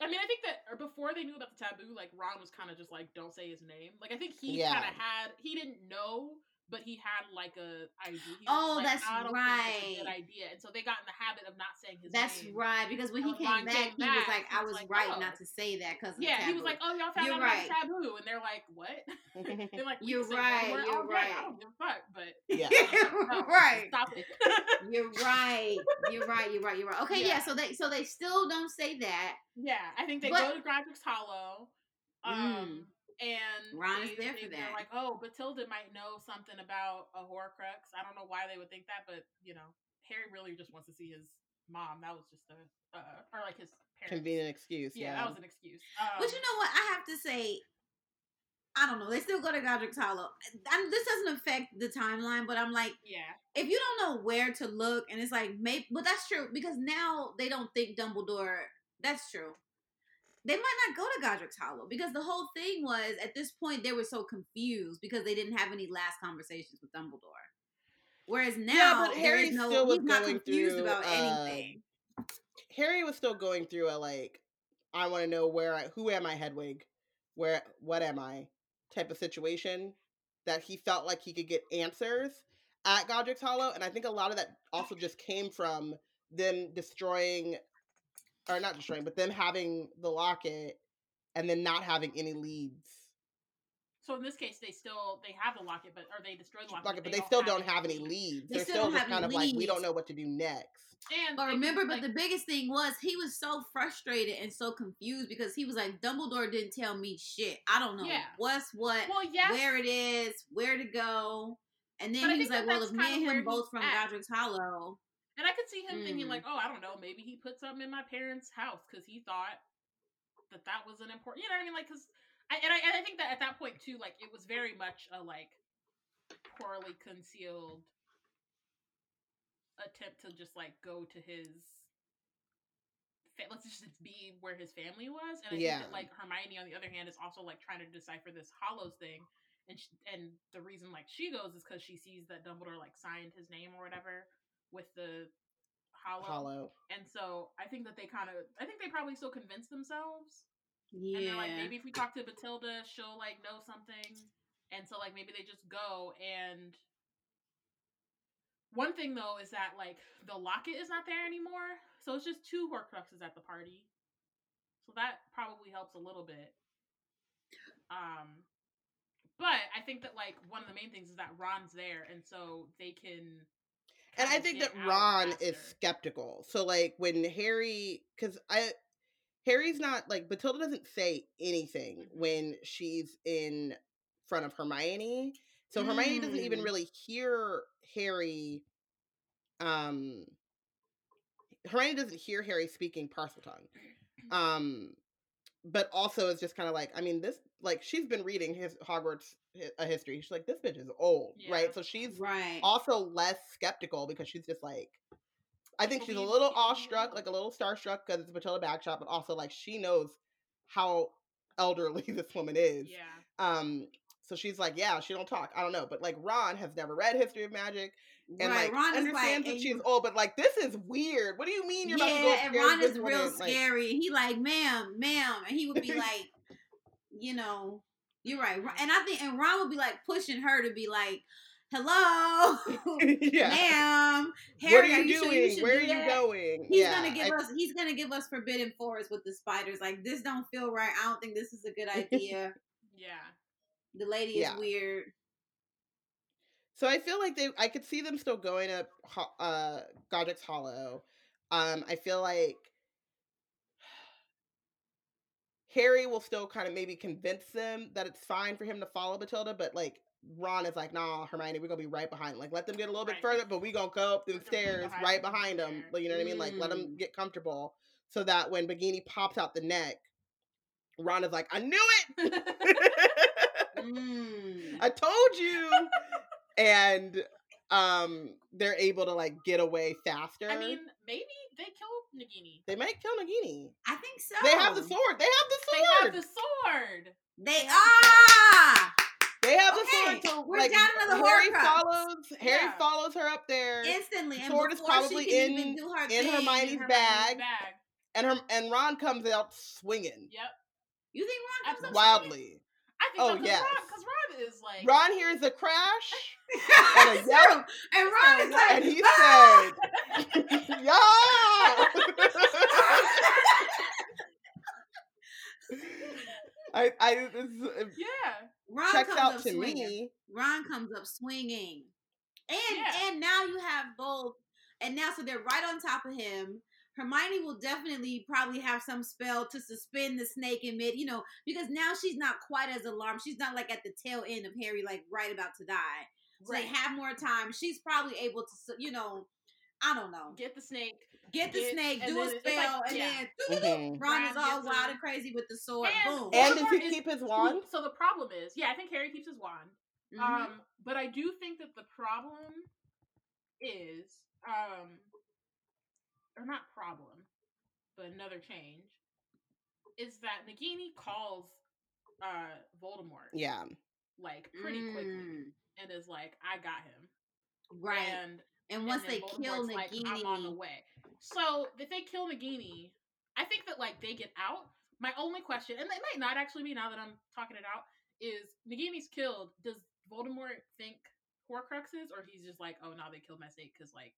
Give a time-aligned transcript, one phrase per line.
[0.00, 2.70] I mean, I think that before they knew about the taboo, like Ron was kind
[2.70, 4.74] of just like, "Don't say his name." Like, I think he Yeah.
[4.74, 5.32] kind of had.
[5.38, 6.36] He didn't know,
[6.70, 8.20] but he had like a idea.
[8.48, 10.16] Oh, like, that's "I don't think a good right.
[10.24, 12.56] idea, and so they got in the habit of not saying his That's name.
[12.56, 12.86] right.
[12.88, 15.10] Because when he came Ron back, came he was like, "I was was like, right
[15.14, 15.20] oh.
[15.20, 17.66] not to say that because Yeah, he was like, "Oh, y'all found You're out right.
[17.66, 18.96] about taboo," and they're like, "What?"
[19.72, 21.14] they're like, You're right, Voldemort you're all day.
[21.14, 21.32] right.
[21.36, 22.68] I don't give a fuck, but Yeah.
[23.30, 24.24] no, right." stop it."
[24.90, 25.76] You're right.
[26.10, 26.52] You're right.
[26.52, 26.78] You're right.
[26.78, 27.02] You're right.
[27.02, 27.38] Okay, yeah.
[27.38, 27.44] Yeah.
[27.44, 29.36] So they so they still don't say that.
[29.56, 31.68] Yeah, I think they But- go to Godric's Hollow.
[32.24, 32.86] Um,
[33.20, 33.62] and.
[33.74, 34.76] Ron is there they, for They're that.
[34.76, 37.92] like, oh, Bathilda might know something about a Horcrux.
[37.94, 39.68] I don't know why they would think that, but you know,
[40.08, 41.24] Harry really just wants to see his
[41.70, 42.00] mom.
[42.02, 42.58] That was just a,
[42.96, 44.14] uh, or like his parents.
[44.20, 44.92] Convenient excuse.
[44.94, 45.14] Yeah, Yeah.
[45.24, 45.80] that was an excuse.
[46.00, 46.70] Um, But you know what?
[46.72, 47.60] I have to say,
[48.76, 49.08] I don't know.
[49.08, 50.28] They still go to Godric's Hollow.
[50.68, 54.52] i this doesn't affect the timeline, but I'm like, yeah, if you don't know where
[54.52, 58.58] to look, and it's like, maybe, but that's true because now they don't think Dumbledore.
[59.02, 59.52] That's true.
[60.46, 63.82] They might not go to Godric's Hollow because the whole thing was at this point
[63.82, 67.44] they were so confused because they didn't have any last conversations with Dumbledore.
[68.26, 71.82] Whereas now, Yeah, but Harry no, still was not confused through, about uh, anything.
[72.76, 74.40] Harry was still going through a like,
[74.92, 76.84] I want to know where I, who am I, Hedwig?
[77.34, 78.46] Where, what am I?
[78.94, 79.92] Type of situation
[80.46, 82.30] that he felt like he could get answers
[82.84, 85.94] at Godric's Hollow, and I think a lot of that also just came from
[86.30, 87.56] them destroying,
[88.48, 90.78] or not destroying, but them having the locket
[91.34, 92.86] and then not having any leads.
[94.02, 96.72] So in this case, they still they have the locket, but or they destroyed the
[96.72, 98.08] locket, Locket, but they still don't have any leads.
[98.10, 98.48] leads.
[98.48, 100.06] They They're still still don't just have any kind of like, we don't know what
[100.08, 100.68] to do next.
[101.28, 104.72] And But they- remember, but the biggest thing was he was so frustrated and so
[104.72, 107.58] confused because he was like, Dumbledore didn't tell me shit.
[107.66, 108.24] I don't know Yeah.
[108.36, 111.58] what's what, well, yes, where it is, where to go.
[112.00, 113.82] And then But he was like, that well, that's if me and him both from
[113.82, 114.04] at.
[114.04, 114.98] Godric's Hollow.
[115.38, 116.28] And I could see him thinking Mm.
[116.28, 119.20] like, oh, I don't know, maybe he put something in my parents' house because he
[119.20, 119.56] thought
[120.50, 121.42] that that was an important.
[121.42, 121.74] You know what I mean?
[121.74, 122.06] Like, because
[122.50, 124.72] I and I and I think that at that point too, like it was very
[124.72, 125.48] much a like
[126.56, 127.80] poorly concealed
[129.78, 131.46] attempt to just like go to his.
[133.50, 135.76] Let's just be where his family was, and I Yeah.
[135.76, 138.50] think that like Hermione, on the other hand, is also like trying to decipher this
[138.60, 139.26] Hollows thing,
[139.68, 142.94] and sh and the reason like she goes is because she sees that Dumbledore like
[142.96, 144.24] signed his name or whatever
[144.72, 145.28] with the
[145.92, 146.24] hollow.
[146.24, 146.62] Hollow.
[146.92, 150.44] And so I think that they kind of, I think they probably still convince themselves.
[150.92, 151.18] Yeah.
[151.18, 154.14] And they're like, maybe if we talk to Bathilda, she'll like know something.
[154.70, 156.74] And so like maybe they just go and.
[158.74, 162.42] One thing though is that like the locket is not there anymore, so it's just
[162.42, 163.86] two Horcruxes at the party.
[164.82, 166.50] So that probably helps a little bit.
[167.86, 168.42] Um,
[169.38, 172.22] but I think that like one of the main things is that Ron's there, and
[172.26, 173.46] so they can.
[174.18, 176.44] And I think that Ron is skeptical.
[176.48, 178.70] So like when Harry, because I,
[179.46, 183.74] Harry's not like Bathilda doesn't say anything when she's in
[184.26, 185.34] front of Hermione.
[185.70, 186.64] So Hermione doesn't even Mm.
[186.64, 187.62] really hear
[187.94, 188.62] Harry.
[189.60, 190.24] Um,
[191.68, 193.66] Hermione doesn't hear Harry speaking Parseltongue.
[194.32, 194.94] Um,
[195.66, 198.74] but also it's just kind of like I mean this like she's been reading his
[198.82, 199.34] Hogwarts
[199.78, 200.20] a history.
[200.20, 201.52] She's like this bitch is old, Yeah.
[201.52, 201.74] right?
[201.74, 202.60] So she's right.
[202.62, 204.90] also less skeptical because she's just like
[205.78, 209.08] I think she's a little awestruck, like a little starstruck because it's Matilda Bagshot, but
[209.08, 210.10] also like she knows
[210.66, 211.08] how
[211.58, 212.88] elderly this woman is.
[212.88, 212.98] Yeah.
[213.38, 213.88] Um,
[214.22, 215.50] so she's like, yeah, she don't talk.
[215.54, 217.92] I don't know, but like Ron has never read History of Magic
[218.40, 218.64] and right.
[218.64, 221.38] like Ron understands like, that she's you- old, but like this is weird.
[221.38, 223.38] What do you mean you're about to go yeah, and Ron is real woman?
[223.38, 223.88] Like, scary.
[223.88, 226.28] He like, ma'am, ma'am, and he would be like,
[227.10, 227.82] you know,
[228.24, 228.58] you're right.
[228.80, 231.22] And I think, and Ron would be like pushing her to be like,
[231.72, 232.56] hello,
[233.20, 233.48] yeah.
[233.48, 235.54] ma'am, what Harry, are you you sure doing?
[235.54, 236.64] should Where do are you that?" going?
[236.68, 237.50] He's yeah, gonna give I- us.
[237.54, 239.78] He's gonna give us Forbidden Forest with the spiders.
[239.80, 240.90] Like this don't feel right.
[241.02, 242.52] I don't think this is a good idea.
[242.96, 243.08] Yeah.
[243.94, 244.54] the lady Yeah.
[244.54, 245.04] is weird.
[246.76, 248.88] So I feel like they, I could see them still going up
[249.38, 249.80] uh,
[250.10, 251.02] Godric's Hollow.
[251.50, 252.56] Um, I feel like
[255.74, 259.18] Harry will still kind of maybe convince them that it's fine for him to follow
[259.18, 260.00] Matilda, but like
[260.38, 262.38] Ron is like, nah, Hermione, we're gonna be right behind.
[262.38, 264.38] Like, let them get a little bit further, but we gonna go up the We're
[264.38, 265.70] gonna be stairs behind right behind them.
[265.72, 265.84] there.
[265.92, 266.38] Like, you know what I mean?
[266.38, 266.98] Like, let them Mm.
[266.98, 267.74] get comfortable
[268.08, 269.96] so that when Bagini pops out the neck,
[270.98, 271.88] Ron is like, I knew
[272.18, 272.44] it.
[273.76, 274.78] Mm.
[274.80, 275.70] I told you.
[276.56, 277.22] and
[277.70, 280.48] um they're able to like get away faster.
[280.50, 281.24] I mean, maybe
[281.58, 282.60] they kill Nagini.
[282.66, 283.70] They might kill Nagini.
[283.88, 284.34] I think so.
[284.44, 285.18] They have the sword.
[285.18, 285.80] They have the sword.
[285.80, 287.14] They have the sword.
[287.38, 288.94] They ah
[289.42, 290.20] They have the sword.
[290.24, 291.64] So we're like down to the Harry Horcrux.
[291.64, 292.78] follows Harry Yeah.
[292.78, 294.38] follows her up there, instantly.
[294.40, 297.38] And sword is probably in- her in thing, Hermione's Hermione's bag.
[297.38, 297.74] bag.
[298.14, 300.42] and her and Ron comes out swinging Yep.
[301.12, 302.60] You think Ron comes up wildly.
[303.00, 303.60] I think Oh, so because yes.
[303.62, 306.33] Ron, because Ron is like Ron hears a crash, swinging?
[306.98, 307.52] And a It's yelp.
[307.52, 307.64] true.
[307.94, 309.72] And Ron is like, and he "Ah!"
[310.32, 310.44] said,
[310.82, 311.84] "Yeah."
[316.74, 317.46] I I this,
[317.96, 318.48] yeah.
[318.68, 319.86] Ron checks comes out up to swinging.
[319.88, 320.10] me.
[320.34, 321.84] Ron comes up swinging,
[322.48, 322.92] and Yeah.
[323.08, 324.34] and now you have both,
[324.80, 326.62] and now so they're right on top of him.
[326.96, 331.24] Hermione will definitely probably have some spell to suspend the snake in mid, you know,
[331.44, 333.20] because now she's not quite as alarmed.
[333.24, 336.06] She's not like at the tail end of Harry, like right about to die.
[336.44, 336.62] So Right.
[336.62, 337.52] they have more time.
[337.52, 339.26] She's probably able to, you know,
[339.82, 340.98] I don't know, Get the snake.
[341.32, 343.26] get the get- snake, do a then it's like- spell, and yeah.
[343.48, 344.00] then Mhm.
[344.00, 344.90] Ron Ron is all gets wild him.
[344.92, 345.90] and crazy with the sword.
[345.90, 346.30] And- Boom.
[346.34, 347.64] And does he is- keep his wand?
[347.68, 349.70] So the problem is, yeah, I think Harry keeps his wand.
[350.12, 350.20] Mhm.
[350.20, 352.68] Um, but I do think that the problem
[353.60, 355.00] is, um,
[356.36, 357.26] or not problem,
[357.96, 358.84] but another change
[359.96, 361.50] is that Nagini calls
[362.22, 363.66] uh Voldemort Yeah.
[364.18, 367.08] like pretty quickly Mm, and is like, "I got him."
[367.82, 368.06] right.
[368.22, 368.40] And
[368.70, 370.84] And once and they kill Voldemort's like, Nagini, I'm on the way.
[371.18, 372.90] So if they kill Nagini,
[373.36, 374.66] I think that like they get out.
[375.00, 377.84] My only question, and it might not actually be now that I'm talking it out,
[378.20, 379.50] is Nagini's killed.
[379.64, 379.74] Does
[380.10, 380.96] Voldemort think
[381.50, 384.12] Horcruxes, or he's just like, oh, now they killed my snake because like,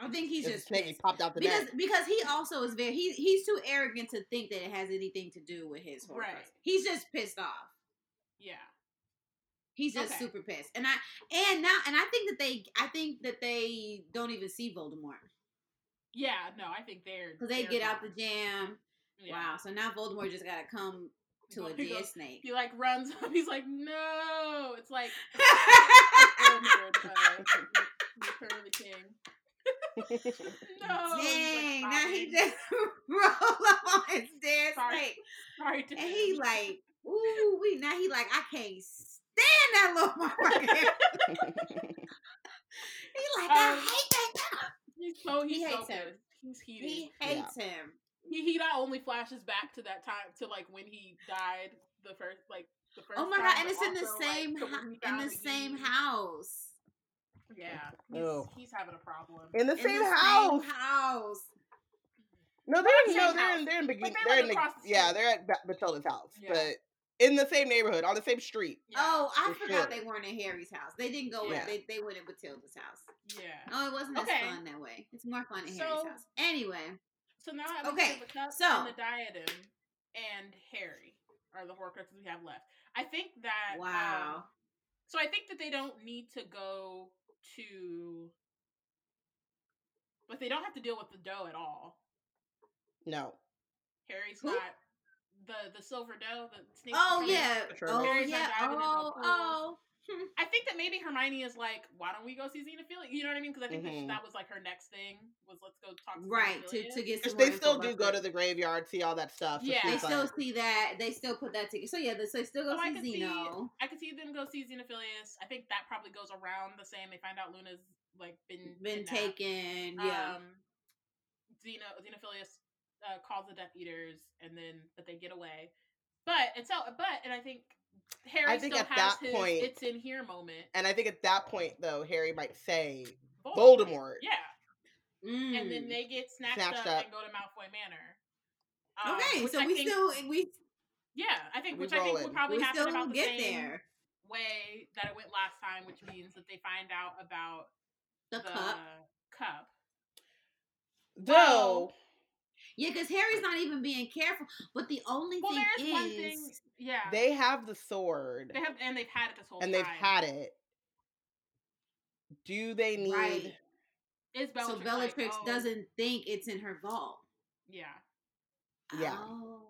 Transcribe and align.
I 0.00 0.08
think 0.08 0.28
he's 0.30 0.46
The 0.46 0.52
just 0.52 0.68
snake 0.68 0.86
pissed. 0.86 1.02
popped 1.02 1.20
out 1.20 1.34
the 1.34 1.40
because 1.40 1.64
neck. 1.64 1.72
because 1.76 2.06
he 2.06 2.22
also 2.28 2.62
is 2.62 2.74
very 2.74 2.92
he 2.94 3.12
he's 3.12 3.44
too 3.44 3.58
arrogant 3.66 4.08
to 4.10 4.24
think 4.30 4.50
that 4.50 4.64
it 4.64 4.72
has 4.72 4.88
anything 4.90 5.30
to 5.32 5.40
do 5.40 5.68
with 5.68 5.82
his 5.82 6.06
Horcrux. 6.06 6.18
Right. 6.18 6.46
He's 6.62 6.84
just 6.84 7.06
pissed 7.14 7.38
off. 7.38 7.68
yeah, 8.40 8.54
He's 9.74 9.94
just 9.94 10.12
Okay. 10.12 10.18
super 10.24 10.42
pissed, 10.42 10.70
and 10.74 10.86
I 10.86 10.92
and 11.50 11.62
now 11.62 11.76
and 11.86 11.96
I 11.96 12.04
think 12.10 12.30
that 12.30 12.38
they 12.38 12.64
I 12.78 12.86
think 12.88 13.22
that 13.22 13.40
they 13.40 14.04
don't 14.12 14.30
even 14.30 14.48
see 14.48 14.74
Voldemort 14.74 15.14
yeah, 16.14 16.50
no, 16.58 16.64
I 16.64 16.82
think 16.82 17.04
they're 17.06 17.30
because 17.32 17.48
they 17.48 17.62
they're 17.62 17.70
get 17.70 17.82
out 17.82 18.02
the 18.02 18.08
jam. 18.10 18.76
Yeah. 19.18 19.32
Wow, 19.32 19.56
so 19.62 19.70
now 19.70 19.90
Voldemort 19.96 20.30
just 20.30 20.44
gotta 20.44 20.66
come 20.70 21.08
to 21.52 21.66
a 21.66 21.74
He 21.74 21.88
dead 21.88 21.98
goes- 22.00 22.10
snake. 22.12 22.40
He 22.42 22.52
like 22.52 22.70
runs 22.76 23.10
up. 23.22 23.32
He's 23.32 23.46
like, 23.46 23.64
no. 23.66 24.74
It's 24.76 24.90
like 24.90 25.10
Return 28.20 28.50
of 28.50 28.52
oh 28.52 28.64
the 28.64 28.70
King. 28.70 28.94
no. 29.96 30.10
he's, 30.10 30.24
like, 30.82 31.22
Dang, 31.22 31.80
now 31.82 32.08
he 32.08 32.30
just 32.30 32.54
roll 33.08 33.68
up 33.68 33.80
on 33.94 34.02
his 34.20 34.28
dead 34.42 34.74
Sorry. 34.74 34.96
snake. 34.98 35.16
Sorry 35.58 35.82
to 35.84 35.94
And 35.98 36.10
he 36.10 36.34
like, 36.38 36.78
ooh, 37.06 37.58
we 37.60 37.76
now 37.76 37.96
he 37.98 38.08
like, 38.08 38.26
I 38.32 38.42
can't 38.54 38.66
stand 39.32 39.70
that 39.74 39.92
little 39.94 40.14
motherfucker. 40.20 41.72
he 43.14 43.24
like, 43.38 43.50
I 43.50 43.72
Um, 43.72 43.78
hate 43.78 44.10
that 44.10 44.32
guy. 44.34 44.66
He's 44.96 45.16
so 45.22 45.42
he's 45.46 45.56
He 45.56 45.62
so 45.64 45.68
hates 45.76 45.88
him. 45.88 46.02
pissed. 46.04 46.18
He's 46.42 46.60
heated. 46.60 46.88
He 46.88 46.94
He, 47.20 47.26
hates 47.26 47.56
him. 47.56 47.92
he 48.22 48.44
he 48.52 48.56
not 48.58 48.76
only 48.78 48.98
flashes 49.00 49.42
back 49.42 49.72
to 49.74 49.82
that 49.82 50.04
time 50.04 50.30
to 50.38 50.46
like 50.46 50.66
when 50.70 50.86
he 50.86 51.16
died 51.28 51.70
the 52.04 52.14
first 52.18 52.42
like 52.50 52.66
the 52.96 53.02
first. 53.02 53.18
Oh 53.18 53.28
my 53.28 53.36
time, 53.38 53.46
god, 53.46 53.54
and 53.58 53.64
but 53.68 53.72
it's 53.72 53.82
in 53.86 53.94
the 53.94 54.00
also, 54.00 54.18
like, 54.26 54.36
same 54.36 54.56
to 54.58 54.66
hou- 54.66 54.72
when 54.72 54.94
he 54.94 55.08
in 55.08 55.16
the 55.18 55.24
the 55.24 55.30
same 55.30 55.76
key. 55.76 55.82
house. 55.82 56.68
Yeah, 57.56 57.90
he's, 58.08 58.16
Ew. 58.18 58.48
he's 58.56 58.70
having 58.72 58.94
a 58.94 59.04
problem. 59.04 59.42
In 59.54 59.66
the 59.66 59.74
In 59.74 59.78
same 59.78 59.98
the 59.98 60.06
house. 60.10 60.62
Same 60.62 60.70
house. 60.70 61.40
No, 62.66 62.80
Not 62.80 62.84
they're 62.84 62.92
the 63.14 63.14
no, 63.18 63.26
same 63.26 63.36
they're 63.36 63.44
house. 63.44 63.58
in 63.58 63.64
they're 63.66 63.80
in 63.80 63.86
begin, 63.88 64.02
Like, 64.04 64.14
they're, 64.24 64.34
they're 64.36 64.42
in 64.44 64.48
the, 64.48 64.54
the 64.54 64.88
yeah, 64.88 65.12
they're 65.12 65.28
at 65.34 65.46
Ba- 65.46 65.60
Matilda's 65.66 66.04
house, 66.06 66.30
Yeah. 66.40 66.50
but 66.54 66.76
in 67.22 67.36
the 67.36 67.46
same 67.46 67.68
neighborhood 67.68 68.04
on 68.04 68.14
the 68.14 68.22
same 68.22 68.40
street. 68.40 68.78
Yeah. 68.88 68.98
Oh, 69.00 69.30
I 69.38 69.48
For 69.48 69.54
forgot 69.66 69.90
sure. 69.90 70.00
they 70.00 70.04
weren't 70.06 70.24
in 70.26 70.38
Harry's 70.40 70.70
house. 70.72 70.92
They 70.98 71.10
didn't 71.10 71.30
go. 71.32 71.44
Yeah. 71.50 71.60
in 71.62 71.66
They 71.66 71.84
they 71.88 72.00
went 72.02 72.16
in 72.18 72.24
Matilda's 72.24 72.74
house. 72.74 72.98
yeah. 73.40 73.60
Oh, 73.72 73.86
it 73.86 73.92
wasn't 73.92 74.18
Okay. 74.18 74.40
as 74.42 74.54
fun 74.54 74.64
that 74.64 74.80
way. 74.80 75.06
It's 75.12 75.24
more 75.26 75.44
fun 75.44 75.66
in 75.68 75.74
So- 75.74 75.84
Harry's 75.84 76.02
house. 76.10 76.24
Anyway, 76.36 76.98
So 77.38 77.52
now 77.52 77.64
I 77.66 77.88
Okay, 77.90 78.12
okay, 78.12 78.20
the 78.20 78.26
cup 78.32 78.52
so- 78.52 78.64
and 78.66 78.88
the 78.88 78.92
diadem 78.92 79.54
and 80.14 80.54
Harry 80.72 81.14
are 81.54 81.66
the 81.66 81.74
Horcruxes 81.74 82.14
we 82.16 82.24
have 82.28 82.42
left. 82.44 82.60
I 82.94 83.04
think 83.04 83.32
that 83.42 83.74
um, 83.74 83.80
wow. 83.80 84.44
so 85.06 85.18
I 85.18 85.26
think 85.26 85.48
that 85.48 85.58
they 85.58 85.70
don't 85.70 86.02
need 86.04 86.28
to 86.34 86.44
go 86.44 87.10
to, 87.56 88.30
but 90.28 90.38
they 90.40 90.48
don't 90.48 90.64
have 90.64 90.74
to 90.74 90.80
deal 90.80 90.96
with 90.96 91.10
the 91.10 91.18
doe 91.18 91.46
at 91.48 91.54
all. 91.54 91.98
No. 93.06 93.34
Harry's 94.08 94.40
Who? 94.40 94.48
not 94.48 94.74
the 95.46 95.76
the 95.76 95.82
silver 95.82 96.14
doe. 96.14 96.48
The 96.52 96.64
snake. 96.82 96.94
Oh 96.96 97.24
yeah. 97.26 97.62
Sure. 97.78 97.88
Oh 97.90 98.02
yeah. 98.04 98.48
diving 98.58 98.74
in 98.76 98.80
no 98.80 99.12
Oh 99.16 99.20
oh. 99.22 99.78
I 100.36 100.44
think 100.46 100.66
that 100.66 100.76
maybe 100.76 100.98
Hermione 100.98 101.42
is 101.46 101.56
like, 101.56 101.86
why 101.96 102.10
don't 102.10 102.24
we 102.26 102.34
go 102.34 102.48
see 102.52 102.58
Xenophilius? 102.66 103.06
You 103.14 103.22
know 103.22 103.28
what 103.30 103.36
I 103.36 103.40
mean? 103.40 103.52
Because 103.54 103.68
I 103.68 103.70
think 103.70 103.84
Mhm. 103.86 104.08
that, 104.10 104.18
that 104.18 104.22
was 104.26 104.34
like 104.34 104.50
her 104.50 104.58
next 104.58 104.90
thing 104.90 105.18
was 105.46 105.58
let's 105.62 105.78
go 105.78 105.94
talk 105.94 106.18
to 106.18 106.26
Right 106.28 106.58
to 106.58 106.76
Xenophilius. 106.76 106.94
to 106.94 107.02
get 107.06 107.22
Because 107.22 107.32
some. 107.32 107.38
they 107.38 107.50
still 107.54 107.78
do 107.78 107.94
go 107.94 108.06
that. 108.10 108.16
to 108.16 108.20
the 108.20 108.28
graveyard, 108.30 108.88
see 108.88 109.02
all 109.06 109.14
that 109.14 109.30
stuff. 109.30 109.62
Yeah. 109.62 109.78
They 109.84 109.92
she's 109.92 110.02
still 110.02 110.26
like- 110.26 110.34
see 110.34 110.50
that. 110.58 110.94
They 110.98 111.12
still 111.12 111.36
put 111.36 111.52
that 111.54 111.70
together. 111.70 111.86
So 111.86 111.98
yeah, 111.98 112.14
they- 112.14 112.26
so 112.26 112.38
they 112.38 112.44
still 112.44 112.64
go 112.64 112.74
So 112.74 112.82
I 112.82 112.88
see 112.88 112.94
can 112.94 113.04
see- 113.04 113.20
Xeno. 113.22 113.70
I 113.80 113.86
could 113.86 114.00
see 114.00 114.10
them 114.10 114.32
go 114.34 114.44
see 114.50 114.64
Xenophilius. 114.66 115.38
I 115.40 115.46
think 115.46 115.68
that 115.70 115.86
probably 115.86 116.10
goes 116.10 116.32
around 116.34 116.74
the 116.78 116.84
same. 116.84 117.06
They 117.10 117.18
find 117.22 117.38
out 117.38 117.54
Luna's 117.54 117.80
like 118.18 118.36
been 118.48 118.74
Been 118.82 119.04
kidnapped. 119.06 119.38
taken. 119.38 120.02
Yeah. 120.02 120.34
Um, 120.34 120.42
Xeno 121.64 121.86
Xenophilius 122.02 122.58
uh, 123.04 123.18
calls 123.26 123.46
the 123.48 123.54
Death 123.54 123.70
Eaters, 123.76 124.18
and 124.40 124.56
then 124.56 124.80
but 124.96 125.06
they 125.06 125.14
get 125.16 125.32
away. 125.32 125.70
But 126.26 126.54
and 126.56 126.66
so 126.66 126.74
but 126.96 127.06
and 127.24 127.32
I 127.32 127.40
think 127.40 127.62
Harry 128.26 128.58
think 128.58 128.74
still 128.74 128.84
at 128.86 128.88
has 128.90 129.18
that 129.18 129.26
his 129.26 129.34
point- 129.34 129.62
it's 129.64 129.82
in 129.82 129.98
here 129.98 130.22
moment. 130.24 130.64
And 130.74 130.86
I 130.86 130.92
think 130.92 131.08
at 131.08 131.22
that 131.22 131.46
point, 131.46 131.74
though, 131.80 132.04
Harry 132.04 132.32
might 132.32 132.54
say 132.56 133.06
Voldemort. 133.44 133.56
Voldemort. 133.80 134.14
Yeah, 134.22 134.30
and 135.24 135.70
then 135.70 135.84
Mm. 135.84 135.88
they 135.88 136.06
get 136.06 136.30
snatched, 136.30 136.54
Snatched 136.54 136.78
up, 136.80 136.86
up. 136.86 137.02
and 137.04 137.12
go 137.12 137.20
to 137.20 137.28
Malfoy 137.28 137.70
Manor. 137.72 138.16
Um, 139.04 139.16
okay, 139.18 139.46
so 139.46 139.60
I 139.60 139.66
we 139.66 139.74
think- 139.74 139.88
still 139.88 140.28
we 140.28 140.52
yeah, 141.14 141.26
I 141.54 141.60
think 141.60 141.78
we 141.78 141.86
which 141.86 141.92
I 141.92 141.96
think 141.98 142.06
rolling. 142.08 142.24
would 142.24 142.32
probably 142.32 142.56
we 142.58 142.62
happen 142.62 142.80
still 142.82 142.88
about 142.90 143.08
the 143.08 143.14
get 143.14 143.26
same 143.38 143.54
there. 143.54 143.82
way 144.28 144.88
that 144.94 145.06
it 145.10 145.16
went 145.16 145.28
last 145.32 145.58
time, 145.60 145.84
which 145.86 146.02
means 146.04 146.34
that 146.34 146.46
they 146.48 146.58
find 146.62 146.88
out 146.92 147.12
about 147.20 147.66
The, 148.30 148.38
the 148.38 148.44
cup. 148.50 148.78
cup. 149.36 149.68
Though, 151.16 151.92
Yeah, 152.82 152.90
because 152.92 153.08
Harry's 153.08 153.42
not 153.42 153.58
even 153.58 153.80
being 153.82 154.08
careful. 154.08 154.46
But 154.74 154.88
the 154.88 155.00
only 155.06 155.40
Well, 155.40 155.52
thing 155.52 155.64
there's 155.78 155.88
is, 155.88 155.92
one 155.92 156.08
thing. 156.10 156.50
Yeah, 156.78 156.98
they 157.12 157.32
have 157.32 157.64
the 157.66 157.76
sword 157.76 158.50
they 158.52 158.58
have 158.60 158.74
and 158.80 158.96
they've 158.96 159.06
had 159.12 159.30
it 159.30 159.36
this 159.38 159.46
whole 159.48 159.60
and 159.60 159.72
time. 159.72 159.82
they've 159.82 159.86
had 159.86 160.24
it. 160.24 160.56
Do 162.44 162.74
they 162.74 162.96
need? 162.96 163.12
right? 163.14 163.54
Is 164.34 164.48
So 164.48 164.78
Bellatrix, 164.78 164.84
Bellatrix 164.84 165.18
like, 165.34 165.38
oh, 165.42 165.46
doesn't 165.46 165.86
think 165.96 166.24
it's 166.26 166.48
in 166.48 166.58
her 166.60 166.78
vault. 166.82 167.18
Yeah. 167.68 167.84
Yeah. 168.98 169.16
Oh. 169.16 169.60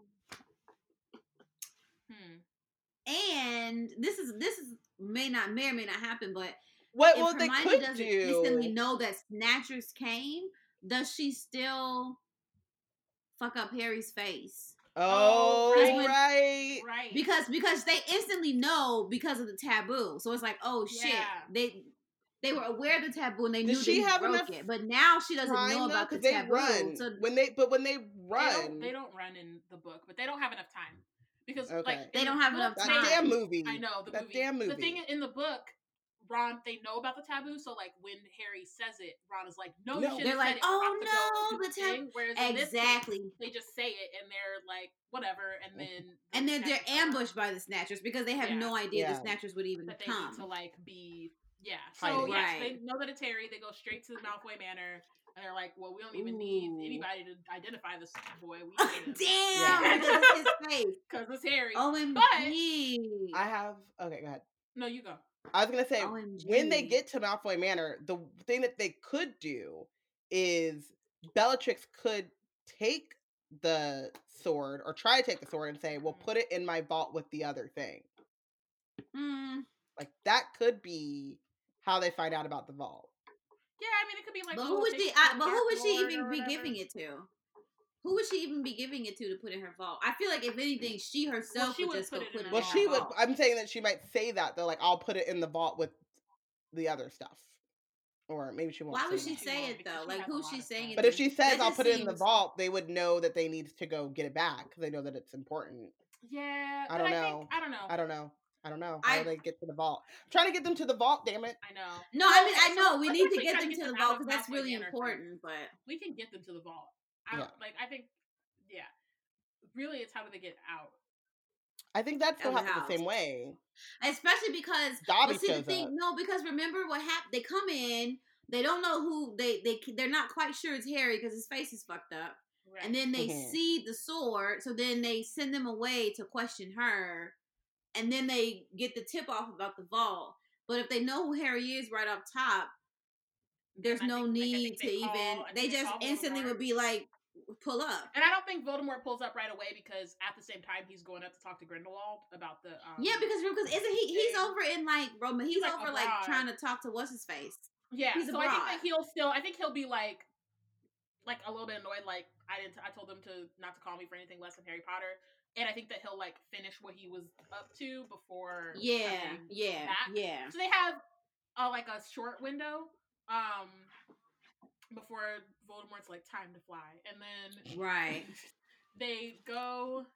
Hmm. 2.10 3.12
And 3.12 3.90
this 3.98 4.18
is 4.18 4.32
this 4.38 4.56
is 4.58 4.68
may 4.98 5.28
not 5.28 5.52
may 5.52 5.68
or 5.70 5.74
may 5.74 5.84
not 5.84 5.96
happen, 5.96 6.32
but 6.32 6.54
What? 6.92 7.16
if 7.16 7.22
Well, 7.22 7.34
they 7.34 7.48
could 7.48 7.80
doesn't 7.80 7.96
do. 7.96 8.42
instantly 8.42 8.68
know 8.72 8.96
that 8.98 9.16
Snatchers 9.28 9.92
came, 9.92 10.44
does 10.86 11.12
she 11.12 11.32
still 11.32 12.18
fuck 13.42 13.56
up 13.56 13.72
Harry's 13.72 14.10
face? 14.12 14.74
Oh, 14.94 15.72
right. 15.74 16.06
right. 16.06 16.80
Right. 16.86 17.14
Because 17.14 17.46
because 17.48 17.84
they 17.84 17.98
instantly 18.12 18.52
know 18.52 19.06
because 19.10 19.40
of 19.40 19.46
the 19.46 19.56
taboo. 19.56 20.18
So 20.20 20.32
it's 20.32 20.42
like, 20.42 20.58
oh 20.62 20.86
shit. 20.86 21.12
Yeah. 21.12 21.24
They 21.50 21.82
they 22.42 22.52
were 22.52 22.62
aware 22.64 22.98
of 22.98 23.04
the 23.04 23.20
taboo 23.20 23.46
and 23.46 23.54
they 23.54 23.62
Does 23.62 23.78
knew 23.78 23.82
she 23.84 24.00
that 24.02 24.06
he 24.06 24.10
have 24.10 24.20
broke 24.20 24.34
enough 24.34 24.50
it. 24.50 24.66
But 24.66 24.84
now 24.84 25.18
she 25.26 25.34
doesn't 25.36 25.54
know 25.54 25.68
though, 25.68 25.86
about 25.86 26.10
the 26.10 26.16
'cause 26.16 26.22
they 26.24 26.32
taboo. 26.32 26.52
run 26.52 26.96
So 26.96 27.10
when 27.20 27.34
they, 27.34 27.50
but 27.50 27.70
when 27.70 27.84
they 27.84 27.96
They 27.96 28.04
run, 28.28 28.52
don't, 28.52 28.80
they 28.80 28.92
don't 28.92 29.14
run 29.14 29.36
in 29.36 29.60
the 29.70 29.76
book, 29.76 30.02
but 30.06 30.16
they 30.16 30.26
don't 30.26 30.40
have 30.40 30.52
enough 30.52 30.72
time 30.72 30.98
because 31.46 31.70
Okay. 31.70 31.82
like 31.86 32.12
They 32.12 32.20
in 32.20 32.26
don't 32.26 32.40
have 32.40 32.54
enough 32.54 32.74
book, 32.74 32.84
that 32.84 33.02
damn 33.08 33.28
movie. 33.28 33.64
I 33.66 33.78
know 33.78 34.02
the 34.04 34.10
that 34.12 34.22
movie. 34.24 34.34
damn 34.34 34.58
movie. 34.58 34.70
The 34.70 34.76
thing 34.76 35.02
in 35.08 35.20
the 35.20 35.28
book, 35.28 35.62
Ron, 36.32 36.60
they 36.64 36.80
know 36.84 36.96
about 36.96 37.16
the 37.16 37.22
taboo, 37.28 37.58
so 37.58 37.72
like 37.74 37.92
when 38.00 38.14
Harry 38.40 38.64
says 38.64 38.96
it, 39.00 39.20
Ron 39.30 39.46
is 39.46 39.58
like, 39.58 39.74
"No, 39.84 40.00
No. 40.00 40.16
you 40.16 40.24
They're 40.24 40.36
like, 40.36 40.56
said 40.56 40.56
it. 40.56 40.62
You 40.64 40.72
"Oh, 40.72 40.80
have 40.80 40.98
no, 41.52 41.58
the 41.58 41.64
tab- 41.68 41.74
thing." 41.74 42.08
Whereas 42.12 42.38
in 42.38 42.54
this 42.56 42.70
case, 42.70 42.80
exactly. 42.80 43.20
they 43.38 43.50
just 43.50 43.74
say 43.74 43.88
it 43.88 44.08
and 44.20 44.30
they're 44.32 44.64
like, 44.66 44.90
whatever, 45.10 45.60
and 45.62 45.78
then 45.78 46.16
the 46.32 46.38
And 46.38 46.48
then 46.48 46.62
they're 46.62 46.80
ambushed 46.88 47.34
by 47.36 47.52
the 47.52 47.60
snatchers 47.60 48.00
because 48.00 48.24
they 48.24 48.34
have 48.36 48.48
Yeah. 48.50 48.56
no 48.56 48.74
idea 48.76 49.04
Yeah. 49.04 49.12
the 49.12 49.20
snatchers 49.20 49.54
would 49.54 49.66
even 49.66 49.86
that 49.86 49.98
they 49.98 50.06
come. 50.06 50.30
need 50.30 50.36
to 50.38 50.46
like 50.46 50.72
be 50.84 51.30
yeah. 51.60 51.76
So 51.94 52.06
Hiding. 52.06 52.32
yes, 52.32 52.58
they 52.60 52.72
know 52.82 52.98
that 52.98 53.08
it's 53.08 53.20
Harry. 53.20 53.48
They 53.48 53.58
go 53.60 53.70
straight 53.70 54.04
to 54.06 54.14
the 54.14 54.18
Malfoy 54.20 54.58
Manor, 54.58 55.04
and 55.36 55.44
they're 55.44 55.54
like, 55.54 55.72
"Well, 55.76 55.94
we 55.94 56.02
don't 56.02 56.16
even 56.16 56.36
need 56.36 56.70
anybody 56.84 57.22
to 57.24 57.34
identify 57.54 57.98
this 58.00 58.12
boy. 58.40 58.58
We 58.64 58.72
Damn, 59.14 59.82
Yeah. 59.82 59.96
because 59.98 60.22
it's 60.24 60.38
his 60.38 60.48
face. 60.68 60.96
because 61.10 61.30
it's 61.30 61.44
Harry." 61.44 61.74
OMG. 61.76 63.30
I 63.34 63.44
have 63.44 63.76
okay. 64.00 64.20
Go 64.22 64.26
ahead. 64.26 64.42
no, 64.74 64.86
you 64.86 65.02
go. 65.02 65.14
I 65.54 65.64
was 65.64 65.70
gonna 65.70 65.86
say 65.88 66.00
OMG. 66.02 66.46
when 66.46 66.68
they 66.68 66.82
get 66.82 67.06
to 67.08 67.20
Malfoy 67.20 67.58
Manor, 67.58 67.98
the 68.06 68.18
thing 68.46 68.60
that 68.62 68.78
they 68.78 68.90
could 69.02 69.38
do 69.40 69.86
is 70.30 70.92
Bellatrix 71.34 71.86
could 72.00 72.30
take 72.66 73.14
the 73.60 74.10
sword 74.28 74.80
or 74.84 74.94
try 74.94 75.20
to 75.20 75.26
take 75.26 75.40
the 75.40 75.46
sword 75.46 75.68
and 75.70 75.80
say, 75.80 75.98
"Well, 75.98 76.14
Mhm. 76.14 76.20
put 76.24 76.36
it 76.36 76.50
in 76.50 76.64
my 76.64 76.80
vault 76.80 77.12
with 77.12 77.28
the 77.30 77.44
other 77.44 77.68
thing." 77.68 78.02
Mm, 79.14 79.66
Like 79.98 80.10
that 80.24 80.54
could 80.58 80.80
be 80.80 81.38
how 81.80 82.00
they 82.00 82.10
find 82.10 82.32
out 82.32 82.46
about 82.46 82.66
the 82.66 82.72
vault. 82.72 83.10
Yeah, 83.80 83.88
I 84.02 84.08
mean, 84.08 84.16
it 84.18 84.24
could 84.24 84.32
be 84.32 84.42
like. 84.42 84.56
but 84.56 84.64
who 84.66 84.80
would 84.80 84.98
she? 84.98 85.12
I, 85.14 85.34
but 85.38 85.50
who 85.50 85.64
would 85.66 85.78
she 85.82 86.00
even 86.00 86.30
be 86.30 86.42
giving 86.46 86.76
it 86.76 86.90
to? 86.92 87.28
Who 88.04 88.14
would 88.14 88.26
she 88.26 88.36
even 88.42 88.62
be 88.62 88.74
giving 88.74 89.06
it 89.06 89.16
to 89.18 89.28
to 89.28 89.36
put 89.36 89.52
in 89.52 89.60
her 89.60 89.74
vault? 89.78 90.00
I 90.04 90.12
feel 90.14 90.28
like 90.28 90.44
if 90.44 90.54
anything, 90.58 90.98
she 90.98 91.26
herself 91.26 91.76
she 91.76 91.84
would 91.84 91.90
would 91.94 91.98
just 91.98 92.10
put 92.10 92.20
go 92.20 92.24
it 92.26 92.28
in 92.28 92.32
put 92.32 92.40
it 92.42 92.46
in 92.46 92.52
Well, 92.52 92.62
her 92.62 92.72
she 92.78 92.86
would. 92.86 92.98
vault. 92.98 93.14
I'm 93.18 93.36
saying 93.36 93.56
that 93.56 93.68
she 93.70 93.80
might 93.80 94.00
say 94.12 94.32
that. 94.32 94.56
They're 94.56 94.64
like, 94.64 94.78
"I'll 94.80 94.98
put 94.98 95.16
it 95.16 95.28
in 95.28 95.38
the 95.40 95.46
vault 95.46 95.78
with 95.78 95.90
the 96.72 96.88
other 96.88 97.10
stuff," 97.10 97.38
or 98.28 98.50
maybe 98.52 98.72
she 98.72 98.82
won't. 98.82 98.94
Why 98.94 99.08
would 99.08 99.20
she 99.20 99.34
that. 99.34 99.44
Say 99.44 99.60
won't 99.62 99.80
it 99.80 99.84
though? 99.84 100.04
Like 100.06 100.22
who's 100.22 100.48
she 100.48 100.60
saying 100.60 100.90
it? 100.90 100.96
But 100.96 101.04
if 101.04 101.14
she 101.14 101.30
says, 101.30 101.60
"I'll 101.60 101.68
just 101.68 101.76
put 101.76 101.86
it 101.86 102.00
in 102.00 102.06
the 102.06 102.12
vault," 102.14 102.56
they 102.58 102.68
would 102.68 102.88
know 102.88 103.20
that 103.20 103.34
they 103.34 103.48
need 103.48 103.76
to 103.78 103.86
go 103.86 104.08
get 104.08 104.26
it 104.26 104.34
back 104.34 104.68
because 104.68 104.80
they 104.80 104.90
know 104.90 105.02
that 105.02 105.14
it's 105.14 105.34
important. 105.34 105.90
Yeah, 106.28 106.86
I 106.90 106.98
don't 106.98 107.06
I 107.08 107.10
know. 107.10 107.38
Think, 107.38 107.50
I 107.54 107.60
don't 107.60 107.70
know. 107.70 107.86
I 107.88 107.96
don't 107.96 108.08
know. 108.08 108.32
I 108.64 108.70
don't 108.70 108.78
know. 108.80 109.00
How 109.04 109.14
I- 109.14 109.18
do 109.18 109.24
they 109.30 109.36
get 109.36 109.58
to 109.60 109.66
the 109.66 109.72
vault? 109.74 110.02
I'm 110.24 110.30
trying 110.30 110.46
to 110.46 110.52
get 110.52 110.62
them 110.64 110.74
to 110.76 110.84
the 110.84 110.94
vault. 110.96 111.26
Damn 111.26 111.44
it! 111.44 111.56
I 111.68 111.72
know. 111.72 111.88
No, 112.14 112.26
I 112.28 112.44
mean 112.44 112.54
I 112.58 112.74
know 112.74 113.00
we 113.00 113.08
let's 113.08 113.18
need 113.20 113.30
to 113.36 113.42
get 113.42 113.60
them 113.60 113.70
to 113.70 113.84
the 113.92 113.94
vault 113.96 114.18
because 114.18 114.26
that's 114.26 114.48
really 114.48 114.74
important. 114.74 115.40
But 115.42 115.52
We 115.86 115.98
can 115.98 116.14
get 116.14 116.30
them 116.32 116.42
to 116.46 116.52
the 116.52 116.60
vault. 116.60 116.88
I 117.30 117.38
Yeah. 117.38 117.46
like. 117.60 117.74
I 117.82 117.86
think. 117.86 118.06
Yeah. 118.70 118.82
Really, 119.74 119.98
it's 119.98 120.12
how 120.12 120.22
do 120.24 120.30
they 120.30 120.38
get 120.38 120.56
out? 120.70 120.90
I 121.94 122.02
think 122.02 122.20
that 122.20 122.38
still 122.38 122.52
the 122.52 122.58
happens 122.62 122.86
the 122.88 122.96
same 122.96 123.04
way. 123.04 123.54
especially 124.02 124.52
because 124.52 124.92
Dobby 125.06 125.32
but 125.34 125.40
see 125.40 125.52
the 125.52 125.62
thing 125.62 125.84
up. 125.86 125.90
no 125.92 126.14
because 126.16 126.42
remember 126.44 126.86
what 126.86 127.00
happened 127.02 127.32
they 127.32 127.40
come 127.40 127.68
in 127.68 128.18
they 128.48 128.62
don't 128.62 128.80
know 128.82 129.00
who 129.02 129.34
they 129.36 129.60
they 129.64 129.78
they're 129.96 130.08
not 130.10 130.28
quite 130.30 130.54
sure 130.54 130.74
it's 130.74 130.86
harry 130.88 131.16
because 131.18 131.32
his 131.34 131.46
face 131.46 131.72
is 131.72 131.82
fucked 131.82 132.12
up 132.14 132.36
Right. 132.66 132.84
and 132.84 132.94
then 132.94 133.12
they 133.12 133.28
Mhm. 133.28 133.50
see 133.50 133.82
the 133.86 133.92
sword 133.94 134.62
so 134.62 134.72
then 134.72 135.02
they 135.02 135.22
send 135.22 135.52
them 135.54 135.66
away 135.66 136.12
to 136.14 136.24
question 136.24 136.72
her 136.72 137.34
and 137.94 138.10
then 138.12 138.26
they 138.26 138.66
get 138.76 138.94
the 138.94 139.04
tip 139.04 139.28
off 139.28 139.48
about 139.54 139.76
the 139.76 139.84
vault 139.84 140.36
but 140.68 140.78
if 140.80 140.88
they 140.88 141.00
know 141.00 141.26
who 141.26 141.32
harry 141.32 141.72
is 141.72 141.90
right 141.90 142.08
off 142.08 142.22
top 142.32 142.68
there's 143.76 144.02
no 144.02 144.22
think- 144.24 144.34
need 144.34 144.62
think 144.78 144.80
to 144.80 144.90
even 144.90 145.44
they 145.54 145.62
they 145.62 145.68
just 145.68 145.92
instantly 146.00 146.44
would 146.44 146.58
be 146.58 146.72
like 146.74 147.08
pull 147.60 147.82
up 147.82 148.08
And 148.14 148.24
I 148.24 148.30
don't 148.30 148.46
think 148.46 148.64
Voldemort 148.64 149.02
pulls 149.04 149.20
up 149.20 149.34
right 149.36 149.52
away 149.52 149.74
because 149.74 150.16
at 150.22 150.36
the 150.36 150.42
same 150.42 150.62
time 150.62 150.88
he's 150.88 151.02
going 151.02 151.22
up 151.24 151.36
to 151.36 151.42
talk 151.42 151.60
to 151.60 151.66
Grindelwald 151.66 152.24
about 152.32 152.62
the. 152.62 152.78
Um, 152.86 152.98
yeah 152.98 153.18
because 153.20 153.42
because 153.42 153.68
isn't 153.68 153.94
he 154.00 154.06
he's 154.08 154.36
over 154.38 154.60
in 154.62 154.84
like 154.84 155.10
Roma 155.20 155.44
he's, 155.44 155.54
He's, 155.56 155.62
like, 155.62 155.74
over 155.74 155.92
like 155.92 156.08
abroad. 156.08 156.24
trying 156.24 156.46
to 156.48 156.54
talk 156.54 156.82
to 156.82 156.90
what's 156.90 157.10
his 157.10 157.24
face 157.24 157.58
yeah. 157.92 158.12
he's 158.14 158.28
so 158.28 158.38
I 158.40 158.48
think 158.48 158.52
abroad. 158.54 158.68
that 158.68 158.80
he'll 158.82 159.04
still. 159.04 159.28
I 159.28 159.40
think 159.40 159.56
he'll 159.56 159.72
be 159.72 159.84
like, 159.84 160.24
like 161.26 161.38
a 161.46 161.52
little 161.52 161.66
bit 161.66 161.76
annoyed. 161.80 162.04
Like 162.06 162.26
I 162.48 162.60
didn't. 162.60 162.80
I 162.80 162.90
told 162.90 163.08
him 163.08 163.20
to 163.28 163.46
not 163.60 163.76
to 163.76 163.80
call 163.84 163.96
me 163.96 164.08
for 164.08 164.16
anything 164.16 164.40
less 164.40 164.56
than 164.56 164.64
Harry 164.64 164.82
Potter. 164.82 165.20
And 165.54 165.68
I 165.68 165.72
think 165.72 165.92
that 165.92 166.00
he'll 166.00 166.18
like 166.18 166.40
finish 166.50 166.80
what 166.80 166.94
he 166.96 167.08
was 167.08 167.28
up 167.52 167.76
to 167.78 168.08
before. 168.08 168.72
Yeah, 168.80 169.36
yeah, 169.52 169.84
back. 169.86 170.08
yeah. 170.16 170.48
So 170.48 170.56
they 170.56 170.72
have 170.72 170.96
uh, 171.60 171.68
like 171.68 171.86
a 171.88 172.00
short 172.10 172.40
window 172.40 172.88
um 173.28 173.70
before 174.94 175.42
Voldemort's 175.68 176.08
like 176.08 176.24
time 176.30 176.52
to 176.54 176.60
fly, 176.66 176.90
and 177.08 177.16
then 177.20 177.78
Right. 177.78 178.24
they 178.98 179.36
go. 179.46 180.06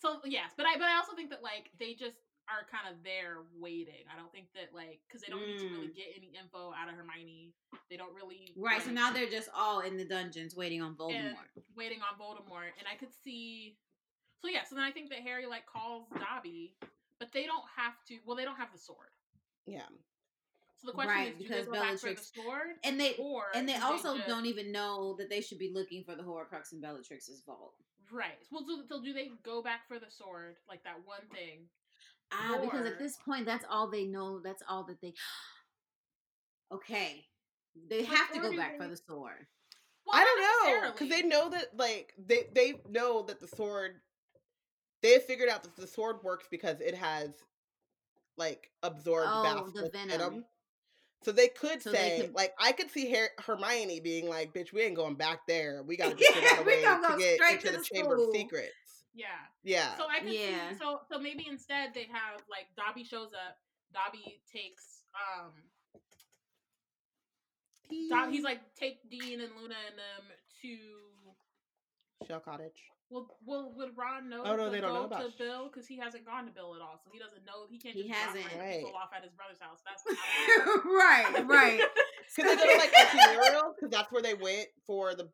So 0.00 0.20
yes, 0.24 0.52
but 0.56 0.66
I 0.66 0.74
but 0.74 0.84
I 0.88 0.96
also 0.96 1.14
think 1.16 1.30
that 1.30 1.42
like 1.42 1.70
they 1.78 1.94
just 1.94 2.16
are 2.48 2.62
kind 2.70 2.86
of 2.94 3.02
there 3.02 3.38
waiting. 3.58 4.06
I 4.12 4.16
don't 4.16 4.30
think 4.30 4.46
that 4.54 4.70
like 4.74 5.00
because 5.08 5.22
they 5.22 5.28
don't 5.32 5.42
need 5.44 5.58
to 5.58 5.68
really 5.68 5.88
Mm. 5.88 5.96
get 5.96 6.06
any 6.16 6.30
info 6.38 6.70
out 6.76 6.88
of 6.88 6.94
Hermione. 6.94 7.52
They 7.90 7.96
don't 7.96 8.14
really 8.14 8.52
Right. 8.56 8.80
So 8.82 8.90
now 8.90 9.10
they're 9.12 9.28
just 9.30 9.48
all 9.54 9.80
in 9.80 9.96
the 9.96 10.04
dungeons 10.04 10.54
waiting 10.54 10.80
on 10.82 10.94
Voldemort. 10.94 11.50
waiting 11.74 12.00
on 12.02 12.14
Voldemort, 12.20 12.70
and 12.78 12.86
I 12.90 12.94
could 12.96 13.12
see. 13.24 13.76
So 14.42 14.48
yeah, 14.48 14.62
so 14.64 14.74
then 14.76 14.84
I 14.84 14.92
think 14.92 15.08
that 15.10 15.20
Harry 15.20 15.46
like 15.46 15.66
calls 15.66 16.06
Dobby, 16.20 16.76
but 17.18 17.32
they 17.32 17.46
don't 17.46 17.64
have 17.76 17.94
to. 18.08 18.18
Well, 18.24 18.36
they 18.36 18.44
don't 18.44 18.56
have 18.58 18.70
the 18.72 18.78
sword. 18.78 19.10
Yeah. 19.66 19.88
So 20.78 20.86
the 20.88 20.92
question 20.92 21.14
Right, 21.14 21.28
is, 21.32 21.38
do 21.38 21.42
because 21.44 21.66
they 21.66 21.72
go 21.72 21.72
back 21.72 21.98
for 21.98 22.08
the 22.08 22.14
Bellatrix- 22.14 22.32
sword, 22.34 22.66
And 22.84 23.00
they 23.00 23.14
or 23.16 23.44
and 23.54 23.68
they 23.68 23.76
also 23.76 24.16
just- 24.16 24.28
don't 24.28 24.46
even 24.46 24.70
know 24.72 25.14
that 25.18 25.30
they 25.30 25.40
should 25.40 25.58
be 25.58 25.70
looking 25.72 26.04
for 26.04 26.14
the 26.14 26.22
Horcrux 26.22 26.72
in 26.72 26.80
Bellatrix's 26.80 27.40
vault. 27.46 27.74
right? 28.12 28.38
Well, 28.50 28.64
so, 28.66 28.82
so 28.88 29.02
do 29.02 29.12
they 29.12 29.30
go 29.42 29.62
back 29.62 29.88
for 29.88 29.98
the 29.98 30.10
sword, 30.10 30.56
like 30.68 30.84
that 30.84 31.04
one 31.04 31.26
thing? 31.32 31.68
Ah, 32.30 32.58
because 32.60 32.86
at 32.86 32.98
this 32.98 33.16
point, 33.16 33.46
that's 33.46 33.64
all 33.70 33.88
they 33.88 34.04
know. 34.04 34.38
That's 34.40 34.62
all 34.68 34.84
that 34.84 35.00
they. 35.00 35.14
okay, 36.72 37.24
they 37.88 38.04
have 38.04 38.32
to 38.32 38.40
go 38.40 38.54
back 38.56 38.78
they- 38.78 38.84
for 38.84 38.90
the 38.90 38.96
sword. 38.96 39.46
Well, 40.06 40.20
I 40.20 40.24
don't 40.24 40.82
know 40.84 40.92
because 40.92 41.08
they 41.08 41.22
know 41.22 41.50
that 41.50 41.76
like 41.76 42.14
they 42.16 42.44
they 42.54 42.80
know 42.88 43.22
that 43.22 43.40
the 43.40 43.48
sword. 43.48 44.00
They 45.02 45.12
have 45.14 45.24
figured 45.24 45.48
out 45.48 45.62
that 45.64 45.76
the 45.76 45.86
sword 45.86 46.22
works 46.22 46.46
because 46.50 46.80
it 46.80 46.94
has 46.94 47.30
like 48.36 48.70
absorbed 48.82 49.28
Oh, 49.30 49.70
the 49.74 49.86
in 49.86 49.90
venom. 50.08 50.44
'Em. 51.20 51.24
So 51.24 51.32
they 51.32 51.48
could 51.48 51.82
So 51.82 51.90
they 51.92 51.96
say, 51.98 52.20
could- 52.22 52.34
like, 52.34 52.52
I 52.58 52.72
could 52.72 52.90
see 52.90 53.10
Her- 53.10 53.32
Hermione 53.38 54.00
being 54.00 54.28
like, 54.28 54.52
"Bitch, 54.52 54.72
we 54.72 54.82
ain't 54.82 54.96
going 54.96 55.14
back 55.16 55.46
there. 55.46 55.82
We 55.82 55.96
got 55.96 56.10
to 56.10 56.16
get 56.16 56.34
Yeah, 56.42 56.48
out 56.52 56.58
of 56.60 56.66
we 56.66 56.82
gonna 56.82 57.08
go 57.08 57.18
get 57.18 57.36
straight 57.36 57.54
into 57.54 57.66
to 57.66 57.72
the, 57.72 57.78
the 57.78 57.84
Chamber 57.84 58.14
of. 58.16 58.30
Secrets." 58.32 58.72
Yeah. 59.14 59.26
Yeah, 59.62 59.96
So 59.96 60.04
I 60.08 60.20
could 60.20 60.32
Yeah. 60.32 60.72
see. 60.72 60.78
So 60.78 61.00
so 61.10 61.18
maybe 61.18 61.46
instead 61.48 61.94
they 61.94 62.04
have 62.12 62.42
like 62.50 62.66
Dobby 62.76 63.02
shows 63.02 63.32
up. 63.32 63.58
Dobby 63.92 64.40
takes 64.52 65.02
um. 65.14 65.52
Dob- 68.10 68.30
he's 68.30 68.42
like 68.44 68.60
take 68.74 68.98
Dean 69.08 69.40
and 69.40 69.50
Luna 69.60 69.74
and 69.88 69.96
them 69.98 70.36
to. 70.62 72.26
Shell 72.26 72.40
Cottage. 72.40 72.82
Well, 73.08 73.30
well, 73.46 73.72
would 73.76 73.94
Ron 73.96 74.28
know? 74.28 74.42
Oh, 74.44 74.56
no, 74.56 74.64
to 74.66 74.70
they 74.70 74.80
don't 74.80 74.92
know 74.92 75.06
go 75.06 75.14
about 75.14 75.30
to 75.30 75.38
Bill 75.38 75.70
because 75.70 75.86
he 75.86 75.94
hasn't 75.96 76.26
gone 76.26 76.46
to 76.46 76.50
Bill 76.50 76.74
at 76.74 76.82
all, 76.82 76.98
so 76.98 77.06
he 77.14 77.18
doesn't 77.22 77.46
know. 77.46 77.70
He 77.70 77.78
can't. 77.78 77.94
He 77.94 78.02
just 78.02 78.10
drop 78.10 78.34
hasn't. 78.34 78.46
random 78.50 78.82
people 78.82 78.90
Right. 78.90 79.02
off 79.06 79.10
at 79.14 79.22
his 79.22 79.30
brother's 79.38 79.62
house. 79.62 79.78
That's 79.86 80.02
right, 80.84 81.30
right. 81.46 81.80
Because 82.34 82.58
they 82.58 82.58
go 82.58 82.66
to 82.66 82.78
like 82.82 82.90
Archimurial, 82.90 83.70
because 83.78 83.90
that's 83.94 84.10
where 84.10 84.20
they 84.20 84.34
went 84.34 84.66
for 84.82 85.14
the 85.14 85.30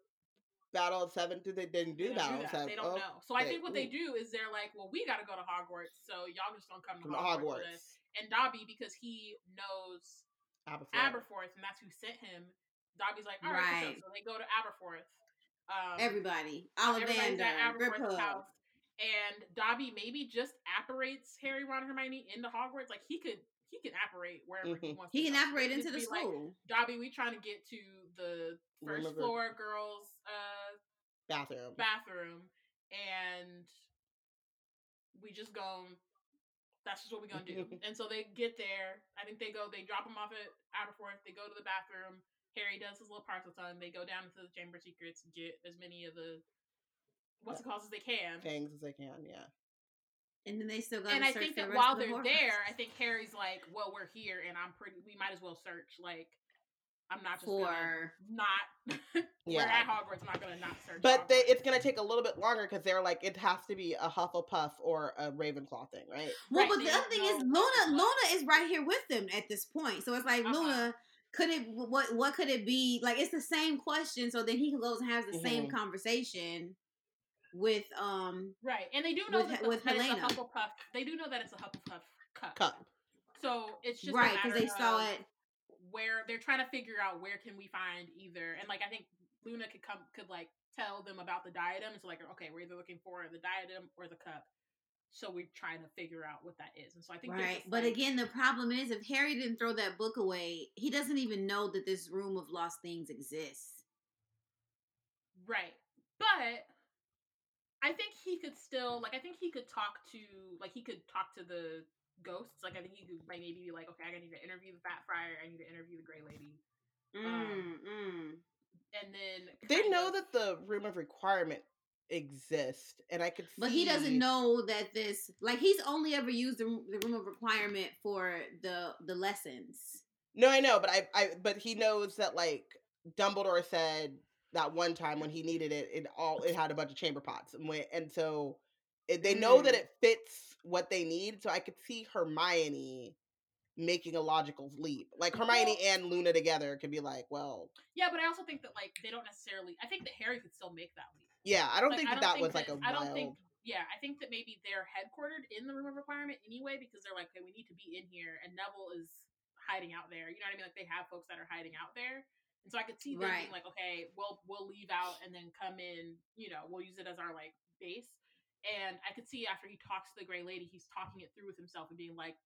Battle 0.77 1.01
of 1.01 1.09
Seven. 1.11 1.41
Did 1.41 1.57
they 1.57 1.65
didn't 1.65 1.97
do 1.97 2.13
don't 2.13 2.21
Battle 2.21 2.39
do 2.39 2.45
of. 2.45 2.51
Seven? 2.53 2.69
They 2.69 2.77
don't 2.77 2.93
Oh, 2.93 3.01
know. 3.01 3.13
So 3.25 3.33
I 3.33 3.49
think 3.49 3.65
what 3.65 3.73
they 3.73 3.89
do 3.89 4.13
is 4.13 4.29
they're 4.29 4.53
like, 4.53 4.77
well, 4.77 4.93
we 4.93 5.09
got 5.09 5.17
to 5.17 5.25
go 5.25 5.33
to 5.33 5.41
Hogwarts, 5.41 5.97
so 6.05 6.29
y'all 6.29 6.53
just 6.53 6.69
don't 6.69 6.85
come 6.85 7.01
to 7.01 7.09
Hogwarts. 7.09 7.65
Hogwarts. 7.65 7.97
And 8.21 8.29
Dobby, 8.29 8.69
because 8.69 8.93
he 8.93 9.41
knows 9.57 10.05
Aberforth. 10.69 10.93
Aberforth, 10.93 11.53
and 11.57 11.65
that's 11.65 11.81
who 11.81 11.89
sent 11.89 12.21
him. 12.21 12.45
Dobby's 13.01 13.25
like, 13.25 13.41
all 13.41 13.57
right, 13.57 13.89
Right. 13.89 13.97
so, 13.97 14.05
so 14.05 14.13
they 14.13 14.21
go 14.21 14.37
to 14.37 14.45
Aberforth. 14.61 15.09
Um, 15.73 15.97
Everybody, 15.99 16.69
Ollivander, 16.77 17.49
Griphook. 17.79 18.19
house, 18.19 18.45
and 19.01 19.45
Dobby 19.57 19.93
maybe 19.97 20.29
just 20.33 20.53
apparates 20.79 21.37
Harry, 21.41 21.65
Ron, 21.65 21.83
and 21.85 21.89
Hermione 21.89 22.27
into 22.35 22.49
Hogwarts. 22.49 22.91
Like 22.91 23.01
he 23.09 23.19
could, 23.19 23.39
he 23.71 23.79
can 23.81 23.93
apparate 24.05 24.43
wherever 24.47 24.77
he 24.77 24.93
Mhm. 24.93 24.97
wants. 24.97 25.13
He 25.13 25.31
to 25.31 25.33
can 25.33 25.37
Just 25.55 25.87
into 25.89 25.91
the 25.93 25.99
be 26.05 26.07
like, 26.11 26.21
school. 26.23 26.55
Dobby, 26.69 26.99
we 26.99 27.11
trying 27.11 27.33
to 27.35 27.41
get 27.41 27.67
to 27.69 27.79
the 28.17 28.59
first 28.85 28.99
Remember- 28.99 29.21
floor 29.21 29.55
girls' 29.57 30.13
uh, 30.27 30.77
bathroom. 31.29 31.75
bathroom, 31.77 32.51
and 32.93 33.65
we 35.23 35.33
just 35.33 35.53
go. 35.53 35.87
That's 36.85 37.03
just 37.03 37.13
what 37.13 37.23
we're 37.23 37.29
gonna 37.29 37.45
do. 37.47 37.65
and 37.87 37.97
so 37.97 38.09
they 38.09 38.25
get 38.35 38.59
there. 38.59 39.03
I 39.17 39.25
think 39.25 39.39
they 39.39 39.53
go. 39.53 39.71
They 39.71 39.83
drop 39.83 40.05
him 40.05 40.19
off 40.19 40.33
at 40.33 40.51
Aberforth. 40.75 41.23
They 41.25 41.31
go 41.33 41.47
to 41.49 41.55
the 41.55 41.63
bathroom. 41.63 42.21
Harry 42.57 42.79
does 42.79 42.99
his 42.99 43.09
little 43.09 43.25
Parseltongue. 43.25 43.81
They 43.81 43.91
go 43.91 44.05
down 44.05 44.25
into 44.29 44.43
the 44.45 44.53
Chamber 44.53 44.77
of 44.77 44.83
Secrets, 44.83 45.23
get 45.35 45.57
as 45.67 45.75
many 45.81 46.05
of 46.05 46.15
the 46.15 46.41
what's 47.45 47.61
it 47.61 47.65
called 47.65 47.83
as 47.83 47.91
they 47.91 47.99
can, 48.03 48.41
Things 48.41 48.73
as 48.73 48.81
they 48.81 48.93
can, 48.93 49.25
yeah. 49.25 49.49
And 50.47 50.61
then 50.61 50.67
they 50.69 50.81
still 50.81 51.03
got. 51.03 51.13
and 51.13 51.25
I 51.25 51.33
search 51.33 51.43
think 51.43 51.57
that 51.57 51.69
rest 51.71 51.77
while 51.79 51.95
the 51.95 52.01
they're 52.03 52.11
horror. 52.11 52.25
there, 52.25 52.59
I 52.69 52.73
think 52.73 52.91
Harry's 52.99 53.33
like, 53.35 53.63
"Well, 53.73 53.93
we're 53.95 54.11
here, 54.13 54.43
and 54.47 54.57
I'm 54.59 54.73
pretty. 54.79 54.97
We 55.07 55.15
might 55.19 55.33
as 55.33 55.41
well 55.41 55.55
search. 55.55 55.99
Like, 56.03 56.27
I'm 57.11 57.23
not 57.23 57.35
just 57.41 57.47
gonna 57.47 57.65
for 57.67 58.13
not. 58.29 58.67
we're 59.47 59.53
Yeah. 59.55 59.63
at 59.71 59.87
Hogwarts. 59.87 60.21
I'm 60.23 60.27
not 60.27 60.41
gonna 60.41 60.59
not 60.59 60.75
search. 60.85 61.01
But 61.01 61.29
they, 61.29 61.43
it's 61.47 61.63
gonna 61.63 61.79
take 61.81 61.99
a 61.99 62.03
little 62.03 62.25
bit 62.25 62.39
longer 62.39 62.67
because 62.69 62.83
they're 62.85 63.03
like 63.03 63.23
it 63.23 63.37
has 63.37 63.59
to 63.69 63.77
be 63.77 63.95
a 63.95 64.09
Hufflepuff 64.09 64.73
or 64.83 65.15
a 65.17 65.31
Ravenclaw 65.31 65.91
thing, 65.93 66.07
right? 66.11 66.31
well, 66.51 66.65
Right, 66.67 66.69
but 66.77 66.85
the 66.85 66.91
other 66.91 67.09
thing 67.09 67.23
is 67.25 67.39
Luna. 67.43 67.91
Luna 67.91 68.25
is 68.33 68.45
right 68.45 68.67
here 68.69 68.85
with 68.85 69.07
them 69.09 69.27
at 69.37 69.49
this 69.49 69.65
point, 69.65 70.03
so 70.05 70.13
it's 70.15 70.27
like 70.27 70.45
Uh-huh. 70.45 70.59
Luna. 70.61 70.95
Could 71.33 71.51
it? 71.51 71.67
What? 71.69 72.15
What 72.15 72.35
could 72.35 72.49
it 72.49 72.67
be? 72.67 73.01
Like 73.03 73.19
it's 73.19 73.31
the 73.31 73.41
same 73.41 73.79
question. 73.79 74.31
So 74.31 74.43
then 74.43 74.59
he 74.59 74.73
goes 74.73 75.01
and 75.01 75.11
has 75.11 75.25
the 75.27 75.39
same 75.39 75.67
Mhm. 75.67 75.71
conversation 75.73 76.77
with 77.55 77.85
um. 77.99 78.55
right, 78.63 78.87
and 78.93 79.05
they 79.05 79.15
do 79.15 79.23
know 79.31 79.39
with 79.39 79.49
that, 79.51 79.67
with 79.67 79.85
that 79.85 79.95
it's 79.97 80.05
a 80.05 80.09
Helena. 80.09 80.27
Hufflepuff. 80.29 80.71
They 80.93 81.05
do 81.05 81.17
know 81.17 81.29
that 81.31 81.41
it's 81.41 81.53
a 81.53 81.57
Hufflepuff 81.57 82.03
cup. 82.35 82.57
Cup. 82.57 82.87
So 83.41 83.79
it's 83.83 84.01
just 84.01 84.15
right 84.15 84.37
because 84.43 84.59
they 84.59 84.67
saw 84.69 85.05
it. 85.05 85.19
where 85.91 86.25
they're 86.29 86.39
trying 86.39 86.61
to 86.65 86.71
figure 86.71 86.97
out 87.03 87.21
where 87.21 87.39
can 87.39 87.57
we 87.57 87.69
find 87.69 88.09
either 88.17 88.55
and 88.61 88.69
like 88.69 88.81
I 88.87 88.89
think 88.89 89.07
Luna 89.45 89.65
could 89.71 89.83
come 89.83 89.99
could 90.15 90.29
like 90.31 90.49
tell 90.77 91.03
them 91.03 91.19
about 91.19 91.45
the 91.45 91.51
diadem. 91.51 91.93
So 92.01 92.09
like 92.09 92.21
okay, 92.33 92.51
we're 92.53 92.61
either 92.61 92.77
looking 92.77 92.99
for 93.05 93.27
the 93.31 93.39
diadem 93.39 93.91
or 93.97 94.07
the 94.07 94.17
cup. 94.17 94.47
So 95.15 95.31
we're 95.31 95.49
trying 95.55 95.81
to 95.83 95.89
figure 95.95 96.25
out 96.25 96.43
what 96.43 96.57
that 96.59 96.73
is. 96.75 96.95
And 96.95 97.05
so 97.05 97.13
I 97.13 97.19
think 97.19 97.35
Right, 97.35 97.63
but 97.69 97.85
like- 97.85 97.93
again, 97.93 98.17
the 98.17 98.27
problem 98.27 98.73
is 98.73 98.91
if 98.91 99.05
Harry 99.07 99.35
didn't 99.35 99.59
throw 99.59 99.75
that 99.75 99.99
book 99.99 100.17
away, 100.17 100.71
he 100.75 100.89
doesn't 100.91 101.19
even 101.19 101.47
know 101.47 101.69
that 101.69 101.85
this 101.85 102.09
room 102.09 102.37
of 102.39 102.51
lost 102.51 102.81
things 102.81 103.11
exists. 103.11 103.85
Right. 105.47 105.75
But 106.19 106.67
I 107.83 107.93
think 107.93 108.15
he 108.15 108.39
could 108.39 108.57
still 108.57 109.01
like 109.03 109.15
I 109.15 109.19
think 109.19 109.37
he 109.39 109.51
could 109.51 109.69
talk 109.69 109.99
to 110.13 110.19
like 110.61 110.73
he 110.73 110.83
could 110.83 111.03
talk 111.09 111.35
to 111.37 111.43
the 111.45 111.85
ghosts. 112.23 112.63
Like 112.63 112.77
I 112.77 112.81
think 112.81 112.95
he 112.95 113.05
could 113.05 113.19
like 113.29 113.41
maybe 113.41 113.65
be 113.67 113.71
like, 113.73 113.89
okay, 113.91 114.05
I 114.09 114.19
need 114.19 114.31
to 114.31 114.43
interview 114.43 114.73
the 114.73 114.81
Fat 114.81 115.05
Friar, 115.05 115.37
I 115.45 115.49
need 115.51 115.59
to 115.59 115.69
interview 115.69 115.97
the 115.99 116.05
Grey 116.05 116.23
Lady. 116.25 116.55
Mm, 117.15 117.27
Um, 117.27 117.81
mm. 117.85 118.31
And 119.03 119.15
then 119.15 119.51
They 119.69 119.89
know 119.89 120.09
of- 120.09 120.15
that 120.15 120.33
the 120.33 120.59
room 120.67 120.85
of 120.87 120.97
requirement 120.97 121.63
exists, 122.13 122.95
and 123.11 123.23
I 123.23 123.31
could. 123.31 123.47
But 123.59 123.71
he 123.71 123.85
doesn't 123.85 124.17
know 124.19 124.63
that 124.67 124.95
this 124.95 125.31
like 125.41 125.59
he's 125.59 125.81
only 125.87 126.15
ever 126.15 126.31
used 126.31 126.59
the, 126.59 126.67
room- 126.67 126.85
the 126.91 127.07
room 127.07 127.19
of 127.19 127.27
requirement 127.27 127.89
for 128.03 128.37
the 128.63 128.95
the 129.07 129.15
lessons. 129.15 130.03
No, 130.35 130.49
I 130.49 130.61
know, 130.61 130.79
but 130.81 130.91
I, 130.91 131.09
I, 131.15 131.31
but 131.43 131.59
he 131.59 131.75
knows 131.75 132.17
that 132.17 132.35
like 132.35 132.65
Dumbledore 133.19 133.65
said 133.65 134.13
that 134.53 134.73
one 134.73 134.95
time 134.95 135.19
when 135.21 135.31
he 135.31 135.43
needed 135.43 135.73
it, 135.73 135.89
it 135.93 136.07
all 136.17 136.43
it 136.43 136.55
had 136.55 136.71
a 136.71 136.75
bunch 136.75 136.91
of 136.91 136.97
chamber 136.97 137.21
pots, 137.21 137.55
and 137.55 137.69
when, 137.69 137.83
and 137.93 138.11
so 138.11 138.57
it, 139.09 139.23
they 139.23 139.35
know 139.35 139.61
that 139.63 139.75
Mm. 139.75 139.79
it 139.79 139.91
fits 140.01 140.57
what 140.63 140.89
they 140.91 141.05
need. 141.05 141.43
So 141.43 141.51
I 141.51 141.59
could 141.59 141.75
see 141.87 142.07
Hermione 142.13 143.17
making 143.77 144.15
a 144.17 144.21
logical 144.21 144.71
leap, 144.79 145.09
like 145.19 145.35
Hermione 145.35 145.79
and 145.87 146.05
Luna 146.07 146.33
together 146.33 146.77
could 146.77 146.91
be 146.91 147.01
like, 147.01 147.25
well, 147.31 147.71
Yeah, 147.95 148.09
but 148.11 148.21
I 148.21 148.27
also 148.27 148.43
think 148.43 148.61
that 148.63 148.73
like 148.75 148.93
they 149.03 149.11
don't 149.11 149.25
necessarily 149.25 149.77
I 149.83 149.87
think 149.87 150.05
that 150.05 150.13
Harry 150.23 150.41
could 150.41 150.55
still 150.55 150.73
make 150.73 150.95
that 150.97 151.09
leap. 151.19 151.29
Yeah, 151.45 151.67
I 151.71 151.81
don't 151.81 151.91
Like, 151.91 151.99
think 151.99 152.11
that 152.11 152.21
don't 152.23 152.39
that 152.39 152.41
was 152.43 152.53
think 152.53 152.69
like 152.69 152.71
a 152.71 152.79
that- 152.79 152.87
I 152.87 152.93
wild. 152.93 153.05
don't 153.07 153.15
think 153.15 153.31
yeah, 153.63 153.87
I 153.95 153.99
think 154.03 154.19
that 154.19 154.27
maybe 154.27 154.59
they're 154.67 154.83
headquartered 154.91 155.47
in 155.55 155.71
the 155.71 155.75
room 155.75 155.87
of 155.87 155.95
requirement 155.95 156.43
anyway 156.43 156.83
because 156.83 156.99
they're 157.07 157.15
like, 157.15 157.31
okay, 157.31 157.47
we 157.47 157.55
need 157.55 157.71
to 157.71 157.79
be 157.79 157.95
in 157.95 158.03
here, 158.11 158.43
and 158.43 158.59
Neville 158.59 158.91
is 158.99 159.23
hiding 159.55 159.95
out 159.95 160.11
there. 160.11 160.27
You 160.35 160.43
know 160.43 160.51
what 160.51 160.55
I 160.55 160.59
mean? 160.59 160.67
Like 160.67 160.75
they 160.75 160.91
have 160.91 161.07
folks 161.07 161.31
that 161.31 161.39
are 161.39 161.47
hiding 161.47 161.79
out 161.79 161.95
there, 161.95 162.27
and 162.67 162.69
so 162.75 162.79
I 162.79 162.83
could 162.83 162.99
see 162.99 163.15
them 163.15 163.31
Right. 163.31 163.47
being 163.47 163.55
like, 163.55 163.67
okay, 163.67 164.11
we'll 164.19 164.43
we'll 164.51 164.67
leave 164.67 164.91
out 164.91 165.15
and 165.23 165.31
then 165.31 165.55
come 165.55 165.79
in. 165.79 166.19
You 166.35 166.51
know, 166.51 166.67
we'll 166.67 166.83
use 166.83 166.99
it 166.99 167.07
as 167.07 167.23
our 167.23 167.31
like 167.35 167.55
base. 167.79 168.11
And 168.67 168.99
I 169.07 169.11
could 169.15 169.27
see 169.31 169.47
after 169.47 169.67
he 169.67 169.79
talks 169.79 170.11
to 170.15 170.19
the 170.23 170.27
Grey 170.27 170.43
Lady, 170.47 170.67
he's 170.71 170.87
talking 170.91 171.23
it 171.23 171.31
through 171.35 171.47
with 171.51 171.59
himself 171.59 171.91
and 171.91 171.99
being 171.99 172.15
like, 172.15 172.39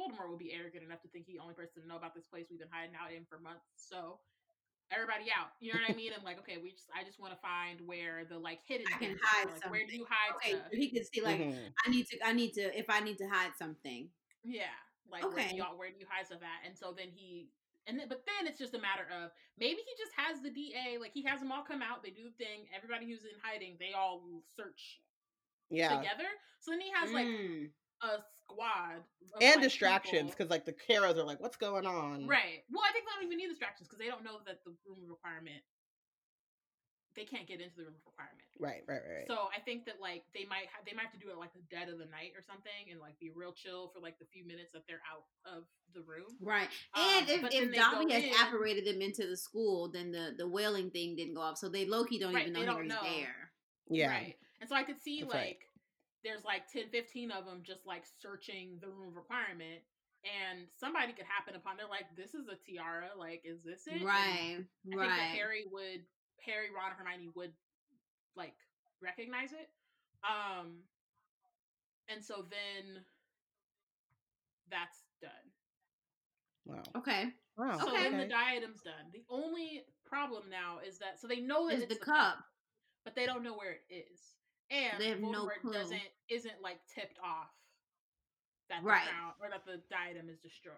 Voldemort 0.00 0.28
will 0.32 0.40
be 0.40 0.52
arrogant 0.52 0.80
enough 0.84 1.00
to 1.04 1.08
think 1.12 1.28
he's 1.28 1.36
the 1.36 1.44
only 1.44 1.52
person 1.52 1.80
to 1.80 1.88
know 1.88 1.96
about 2.00 2.12
this 2.16 2.24
place 2.28 2.48
we've 2.48 2.60
been 2.60 2.72
hiding 2.72 2.96
out 2.96 3.12
in 3.12 3.24
for 3.28 3.36
months. 3.40 3.68
So 3.76 4.20
everybody 4.90 5.30
out. 5.30 5.52
You 5.60 5.72
know 5.72 5.80
what 5.80 5.90
I 5.90 5.96
mean? 5.96 6.12
I'm 6.16 6.24
like, 6.24 6.38
okay, 6.40 6.58
we 6.62 6.72
just 6.72 6.88
I 6.94 7.04
just 7.04 7.20
want 7.20 7.32
to 7.32 7.40
find 7.40 7.80
where 7.86 8.24
the 8.24 8.38
like 8.38 8.60
hidden 8.66 8.86
I 8.88 8.98
can 8.98 9.08
things 9.08 9.20
hide 9.22 9.48
Like, 9.48 9.70
where 9.70 9.86
do 9.86 9.94
you 9.96 10.06
hide 10.08 10.36
Okay, 10.36 10.58
stuff? 10.58 10.72
he 10.72 10.90
could 10.90 11.06
see 11.06 11.20
like 11.22 11.40
Mhm. 11.40 11.72
I 11.84 11.90
need 11.90 12.06
to 12.08 12.16
I 12.24 12.32
need 12.32 12.52
to 12.54 12.78
if 12.78 12.88
I 12.88 13.00
need 13.00 13.18
to 13.18 13.28
hide 13.28 13.52
something. 13.58 14.10
Yeah. 14.44 14.74
Like 15.10 15.22
where, 15.24 15.32
Okay. 15.32 15.48
do 15.50 15.56
y'all, 15.56 15.76
where 15.76 15.90
do 15.90 15.96
you 15.98 16.06
hide 16.08 16.26
stuff 16.26 16.42
at? 16.42 16.66
And 16.66 16.76
so 16.76 16.92
then 16.96 17.08
he 17.10 17.48
and 17.86 17.98
then 17.98 18.08
but 18.08 18.24
then 18.26 18.46
it's 18.46 18.58
just 18.58 18.74
a 18.74 18.78
matter 18.78 19.08
of 19.08 19.30
maybe 19.58 19.80
he 19.80 19.92
just 19.96 20.12
has 20.16 20.40
the 20.42 20.50
DA, 20.50 20.98
like 21.00 21.12
he 21.12 21.22
has 21.24 21.40
them 21.40 21.52
all 21.52 21.62
come 21.64 21.82
out, 21.82 22.02
they 22.02 22.10
do 22.10 22.28
the 22.28 22.36
thing, 22.44 22.68
everybody 22.74 23.06
who's 23.08 23.24
in 23.24 23.36
hiding, 23.42 23.76
they 23.80 23.92
all 23.96 24.20
search 24.56 25.00
yeah, 25.70 25.96
together. 25.96 26.28
So 26.60 26.70
then 26.72 26.80
he 26.80 26.90
has 26.92 27.12
like 27.12 27.26
Mm. 27.26 27.70
A 28.02 28.22
squad 28.44 29.02
of, 29.34 29.42
and 29.42 29.56
like, 29.56 29.62
distractions 29.62 30.30
because 30.30 30.50
like 30.50 30.64
the 30.64 30.72
Carrows 30.72 31.18
are 31.18 31.24
like, 31.24 31.40
what's 31.40 31.56
going 31.56 31.86
on? 31.86 32.26
Right. 32.26 32.62
Well, 32.70 32.82
I 32.88 32.92
think 32.92 33.06
they 33.06 33.12
don't 33.16 33.26
even 33.26 33.38
need 33.38 33.48
distractions 33.48 33.88
because 33.88 33.98
they 33.98 34.06
don't 34.08 34.24
know 34.24 34.38
that 34.46 34.62
the 34.64 34.72
room 34.86 35.08
requirement 35.08 35.62
they 37.16 37.24
can't 37.24 37.48
get 37.48 37.60
into 37.60 37.74
the 37.76 37.82
room 37.82 37.98
requirement. 38.06 38.46
right, 38.60 38.86
right, 38.86 39.02
right. 39.02 39.16
right. 39.18 39.26
So 39.26 39.50
I 39.50 39.58
think 39.58 39.84
that 39.86 39.98
like 40.00 40.22
they 40.34 40.46
might 40.46 40.70
have 40.70 40.86
they 40.86 40.94
might 40.94 41.10
have 41.10 41.16
to 41.18 41.18
do 41.18 41.30
it 41.30 41.36
like 41.38 41.50
the 41.52 41.66
dead 41.66 41.88
of 41.90 41.98
the 41.98 42.06
night 42.06 42.30
or 42.38 42.42
something 42.46 42.86
and 42.94 43.00
like 43.00 43.18
be 43.18 43.34
real 43.34 43.50
chill 43.50 43.90
for 43.90 43.98
like 43.98 44.18
the 44.22 44.26
few 44.30 44.46
minutes 44.46 44.70
that 44.72 44.86
they're 44.86 45.02
out 45.10 45.26
of 45.42 45.64
the 45.94 46.02
room. 46.06 46.30
Right. 46.38 46.68
Um, 46.94 47.02
And 47.02 47.28
if, 47.28 47.42
but 47.42 47.50
if 47.54 47.74
Dobby 47.74 48.12
has 48.14 48.22
in- 48.22 48.30
apparated 48.38 48.86
them 48.86 49.02
into 49.02 49.26
the 49.26 49.36
school, 49.36 49.90
then 49.90 50.12
the, 50.12 50.34
the 50.38 50.46
wailing 50.46 50.90
thing 50.94 51.16
didn't 51.16 51.34
go 51.34 51.40
off. 51.42 51.58
So 51.58 51.68
they 51.68 51.86
lowkey 51.86 52.20
don't 52.20 52.34
Right, 52.34 52.46
even 52.46 52.52
they 52.54 52.60
know 52.62 52.78
don't 52.78 52.86
Harry's 52.86 52.88
know. 52.94 53.02
there. 53.02 53.50
yeah, 53.90 54.10
Right. 54.10 54.36
And 54.60 54.68
so 54.70 54.76
I 54.76 54.84
could 54.84 55.00
see 55.02 55.22
That's 55.22 55.34
like 55.34 55.42
right. 55.42 55.56
There's 56.24 56.44
like 56.44 56.66
10, 56.72 56.88
15 56.90 57.30
of 57.30 57.44
them 57.44 57.62
just 57.64 57.86
like 57.86 58.04
searching 58.06 58.78
the 58.80 58.88
room 58.88 59.08
of 59.08 59.16
requirement. 59.16 59.82
And 60.24 60.66
somebody 60.78 61.12
could 61.12 61.26
happen 61.26 61.54
upon. 61.54 61.76
They're 61.76 61.86
like, 61.88 62.06
"This 62.16 62.34
is 62.34 62.48
a 62.48 62.56
tiara. 62.56 63.10
Like, 63.16 63.42
is 63.44 63.62
this 63.62 63.86
it?" 63.86 64.02
And 64.02 64.04
Right. 64.04 64.64
I 64.92 64.96
think 64.96 65.14
that 65.16 65.26
right. 65.26 65.30
Harry 65.30 65.64
would, 65.70 66.04
Harry, 66.44 66.70
Ron, 66.74 66.90
and 66.90 66.98
Hermione 66.98 67.28
would 67.36 67.52
like 68.36 68.54
recognize 69.00 69.52
it. 69.52 69.68
Um, 70.24 70.84
and 72.08 72.22
so 72.24 72.44
then 72.50 73.04
that's 74.70 75.04
done. 75.20 75.52
wow, 76.66 76.82
Okay. 76.96 77.32
wow. 77.56 77.78
So 77.78 77.92
Okay. 77.92 78.10
then 78.10 78.18
the 78.18 78.24
diadem's 78.26 78.82
done. 78.82 79.10
The 79.12 79.24
only 79.30 79.84
problem 80.04 80.48
now 80.50 80.78
is 80.86 80.98
that 80.98 81.20
so 81.20 81.26
they 81.28 81.40
know 81.40 81.68
that 81.68 81.76
Is 81.76 81.82
it's 81.84 81.98
the 81.98 82.04
cup. 82.04 82.38
but 83.04 83.14
they 83.14 83.26
don't 83.26 83.42
know 83.42 83.54
where 83.54 83.72
it 83.72 83.82
is, 83.88 84.34
and 84.70 85.00
They 85.00 85.08
have 85.08 85.20
no 85.20 85.28
Voldemort 85.46 85.60
clue. 85.62 85.72
doesn't 85.72 86.02
isn't 86.28 86.60
like 86.62 86.78
tipped 86.94 87.18
off 87.24 87.50
that 88.68 88.82
Right. 88.82 89.04
the 89.04 89.10
crown 89.10 89.32
or 89.40 89.48
that 89.50 89.64
the 89.64 89.80
diadem 89.90 90.28
is 90.28 90.38
destroyed. 90.38 90.74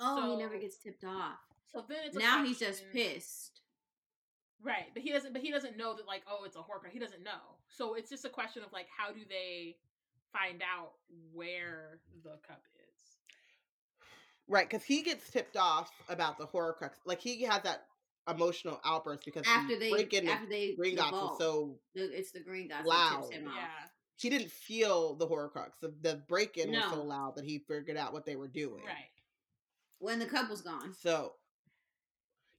Oh, 0.00 0.32
he 0.32 0.36
never 0.42 0.58
gets 0.58 0.76
tipped 0.76 1.04
off. 1.04 1.38
So 1.72 1.84
then 1.88 1.98
it's 2.06 2.16
Now 2.16 2.44
he's 2.44 2.58
just 2.58 2.84
pissed. 2.92 3.60
Right, 4.60 4.86
but 4.92 5.02
he 5.02 5.12
doesn't. 5.12 5.32
But 5.32 5.42
he 5.42 5.50
doesn't 5.52 5.76
know 5.76 5.94
that 5.94 6.06
like, 6.06 6.22
oh, 6.28 6.42
it's 6.44 6.56
a 6.56 6.60
Horcrux. 6.60 6.90
He 6.90 6.98
doesn't 6.98 7.22
know. 7.22 7.58
So 7.68 7.94
it's 7.94 8.10
just 8.10 8.24
a 8.24 8.28
question 8.28 8.62
of 8.64 8.72
like, 8.72 8.86
how 8.96 9.12
do 9.12 9.20
they 9.28 9.76
find 10.32 10.62
out 10.62 10.92
where 11.32 12.00
the 12.24 12.38
cup 12.46 12.62
is? 12.76 13.16
Right, 14.50 14.68
because 14.68 14.82
he 14.84 15.02
gets 15.02 15.30
tipped 15.30 15.56
off 15.58 15.90
about 16.08 16.38
the 16.38 16.46
Horcrux. 16.46 16.92
Like 17.04 17.20
he 17.20 17.42
has 17.42 17.62
that 17.62 17.84
emotional 18.28 18.80
outburst 18.84 19.24
because 19.24 19.42
After 19.46 19.78
they 19.78 19.90
break-in 19.90 20.28
after 20.28 20.46
they 20.46 20.74
Green 20.74 20.96
the 20.96 21.02
Gots 21.02 21.38
so 21.38 21.78
The- 21.94 22.16
it's 22.18 22.32
the 22.32 22.40
Gringotts 22.40 22.84
loud. 22.84 23.24
that 23.30 23.32
him 23.32 23.48
off. 23.48 23.54
Yeah, 23.56 23.68
he 24.16 24.30
didn't 24.30 24.50
feel 24.50 25.14
the 25.14 25.26
Horcrux. 25.26 25.72
The, 25.80 25.94
the 26.02 26.16
break-in 26.28 26.70
was 26.72 26.84
so 26.90 27.02
loud 27.02 27.36
that 27.36 27.44
he 27.44 27.58
figured 27.58 27.96
out 27.96 28.12
what 28.12 28.24
they 28.26 28.36
were 28.36 28.48
doing. 28.48 28.82
right. 28.84 29.10
When 30.00 30.18
the 30.18 30.26
cup 30.26 30.48
was 30.50 30.60
gone. 30.60 30.94
So, 31.00 31.34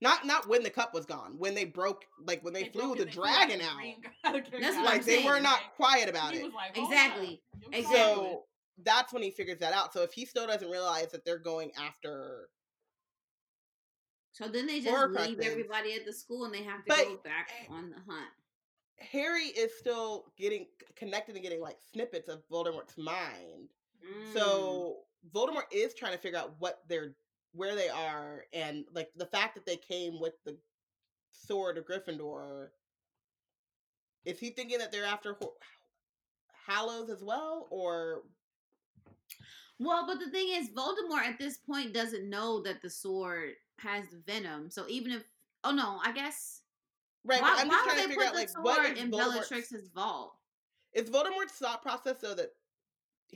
not 0.01 0.25
not 0.25 0.47
when 0.47 0.63
the 0.63 0.69
cup 0.69 0.93
was 0.93 1.05
gone. 1.05 1.35
When 1.37 1.55
they 1.55 1.65
broke, 1.65 2.03
like 2.25 2.43
when 2.43 2.53
they, 2.53 2.65
flew 2.69 2.95
the 2.95 3.05
dragon 3.05 3.61
out. 3.61 3.75
Green 3.77 4.01
God- 4.23 4.33
the 4.33 4.49
Green 4.49 4.61
That's 4.61 4.75
God 4.75 4.83
what 4.83 4.91
I'm 4.91 4.97
Like 4.97 5.05
they 5.05 5.23
were 5.25 5.39
not 5.39 5.59
quiet 5.75 6.09
about 6.09 6.33
He 6.33 6.39
it. 6.39 6.43
was 6.45 6.53
like, 6.53 6.75
"Hold 6.75 6.91
Exactly. 6.91 7.41
Exactly. 7.71 7.95
So 7.97 8.43
that's 8.83 9.11
when 9.13 9.21
he 9.23 9.31
figures 9.31 9.59
that 9.59 9.73
out. 9.73 9.91
So 9.93 10.03
if 10.03 10.13
he 10.13 10.25
still 10.25 10.47
doesn't 10.47 10.69
realize 10.69 11.11
that 11.11 11.25
they're 11.25 11.37
going 11.37 11.71
after, 11.77 12.47
So 14.31 14.47
then 14.47 14.67
they 14.67 14.79
just 14.79 15.09
leave 15.11 15.39
everybody 15.41 15.93
at 15.93 16.05
the 16.05 16.13
school 16.13 16.45
and 16.45 16.53
they 16.53 16.63
have 16.63 16.83
to 16.85 16.87
But- 16.87 17.05
go 17.05 17.17
back 17.17 17.49
on 17.69 17.89
the 17.89 17.99
hunt. 18.11 18.29
Harry 18.97 19.45
is 19.45 19.77
still 19.77 20.33
getting 20.37 20.67
connected 20.95 21.33
and 21.35 21.41
getting 21.43 21.61
like 21.61 21.77
snippets 21.93 22.27
of 22.27 22.43
Voldemort's 22.49 22.97
mind. 22.97 23.69
Mm. 24.05 24.33
So 24.33 25.05
Voldemort 25.33 25.71
is 25.71 25.93
trying 25.93 26.11
to 26.11 26.17
figure 26.17 26.37
out 26.37 26.53
what 26.59 26.83
they're 26.87 27.15
where 27.53 27.75
they 27.75 27.89
are 27.89 28.45
and 28.53 28.85
like 28.93 29.09
the 29.15 29.25
fact 29.25 29.55
that 29.55 29.65
they 29.65 29.77
came 29.77 30.19
with 30.19 30.33
the 30.43 30.57
sword 31.31 31.77
of 31.77 31.85
Gryffindor. 31.85 32.69
Is 34.25 34.37
he 34.37 34.49
thinking 34.49 34.79
that 34.79 34.91
they're 34.91 35.05
after 35.05 35.33
Ho- 35.41 35.55
Hallows 36.67 37.09
as 37.09 37.23
well, 37.23 37.67
or 37.71 38.23
Well, 39.79 40.05
but 40.05 40.19
the 40.19 40.29
thing 40.29 40.49
is, 40.49 40.69
Voldemort 40.71 41.21
at 41.25 41.39
this 41.39 41.57
point 41.57 41.93
doesn't 41.93 42.29
know 42.29 42.61
that 42.63 42.81
the 42.81 42.89
sword 42.89 43.53
has 43.81 44.05
the 44.09 44.21
venom. 44.25 44.69
So 44.69 44.85
even 44.87 45.11
if, 45.11 45.23
oh 45.63 45.71
no, 45.71 45.99
I 46.03 46.11
guess 46.11 46.61
right? 47.25 47.41
why, 47.41 47.55
I'm 47.59 47.67
why 47.67 47.73
just 47.75 47.85
would 47.85 47.91
trying 47.93 47.95
they 47.97 48.01
to 48.03 48.07
figure 48.09 48.23
put 48.23 48.27
out 48.27 48.33
the 48.33 48.39
like 48.39 48.49
sword 48.49 48.65
what 48.65 48.85
is 48.97 48.99
in 49.03 49.11
Voldemort's 49.11 49.49
Bellatrix's 49.49 49.89
vault? 49.93 50.33
is 50.93 51.09
Voldemort's 51.09 51.53
thought 51.53 51.81
process 51.81 52.19
so 52.21 52.33
that 52.33 52.49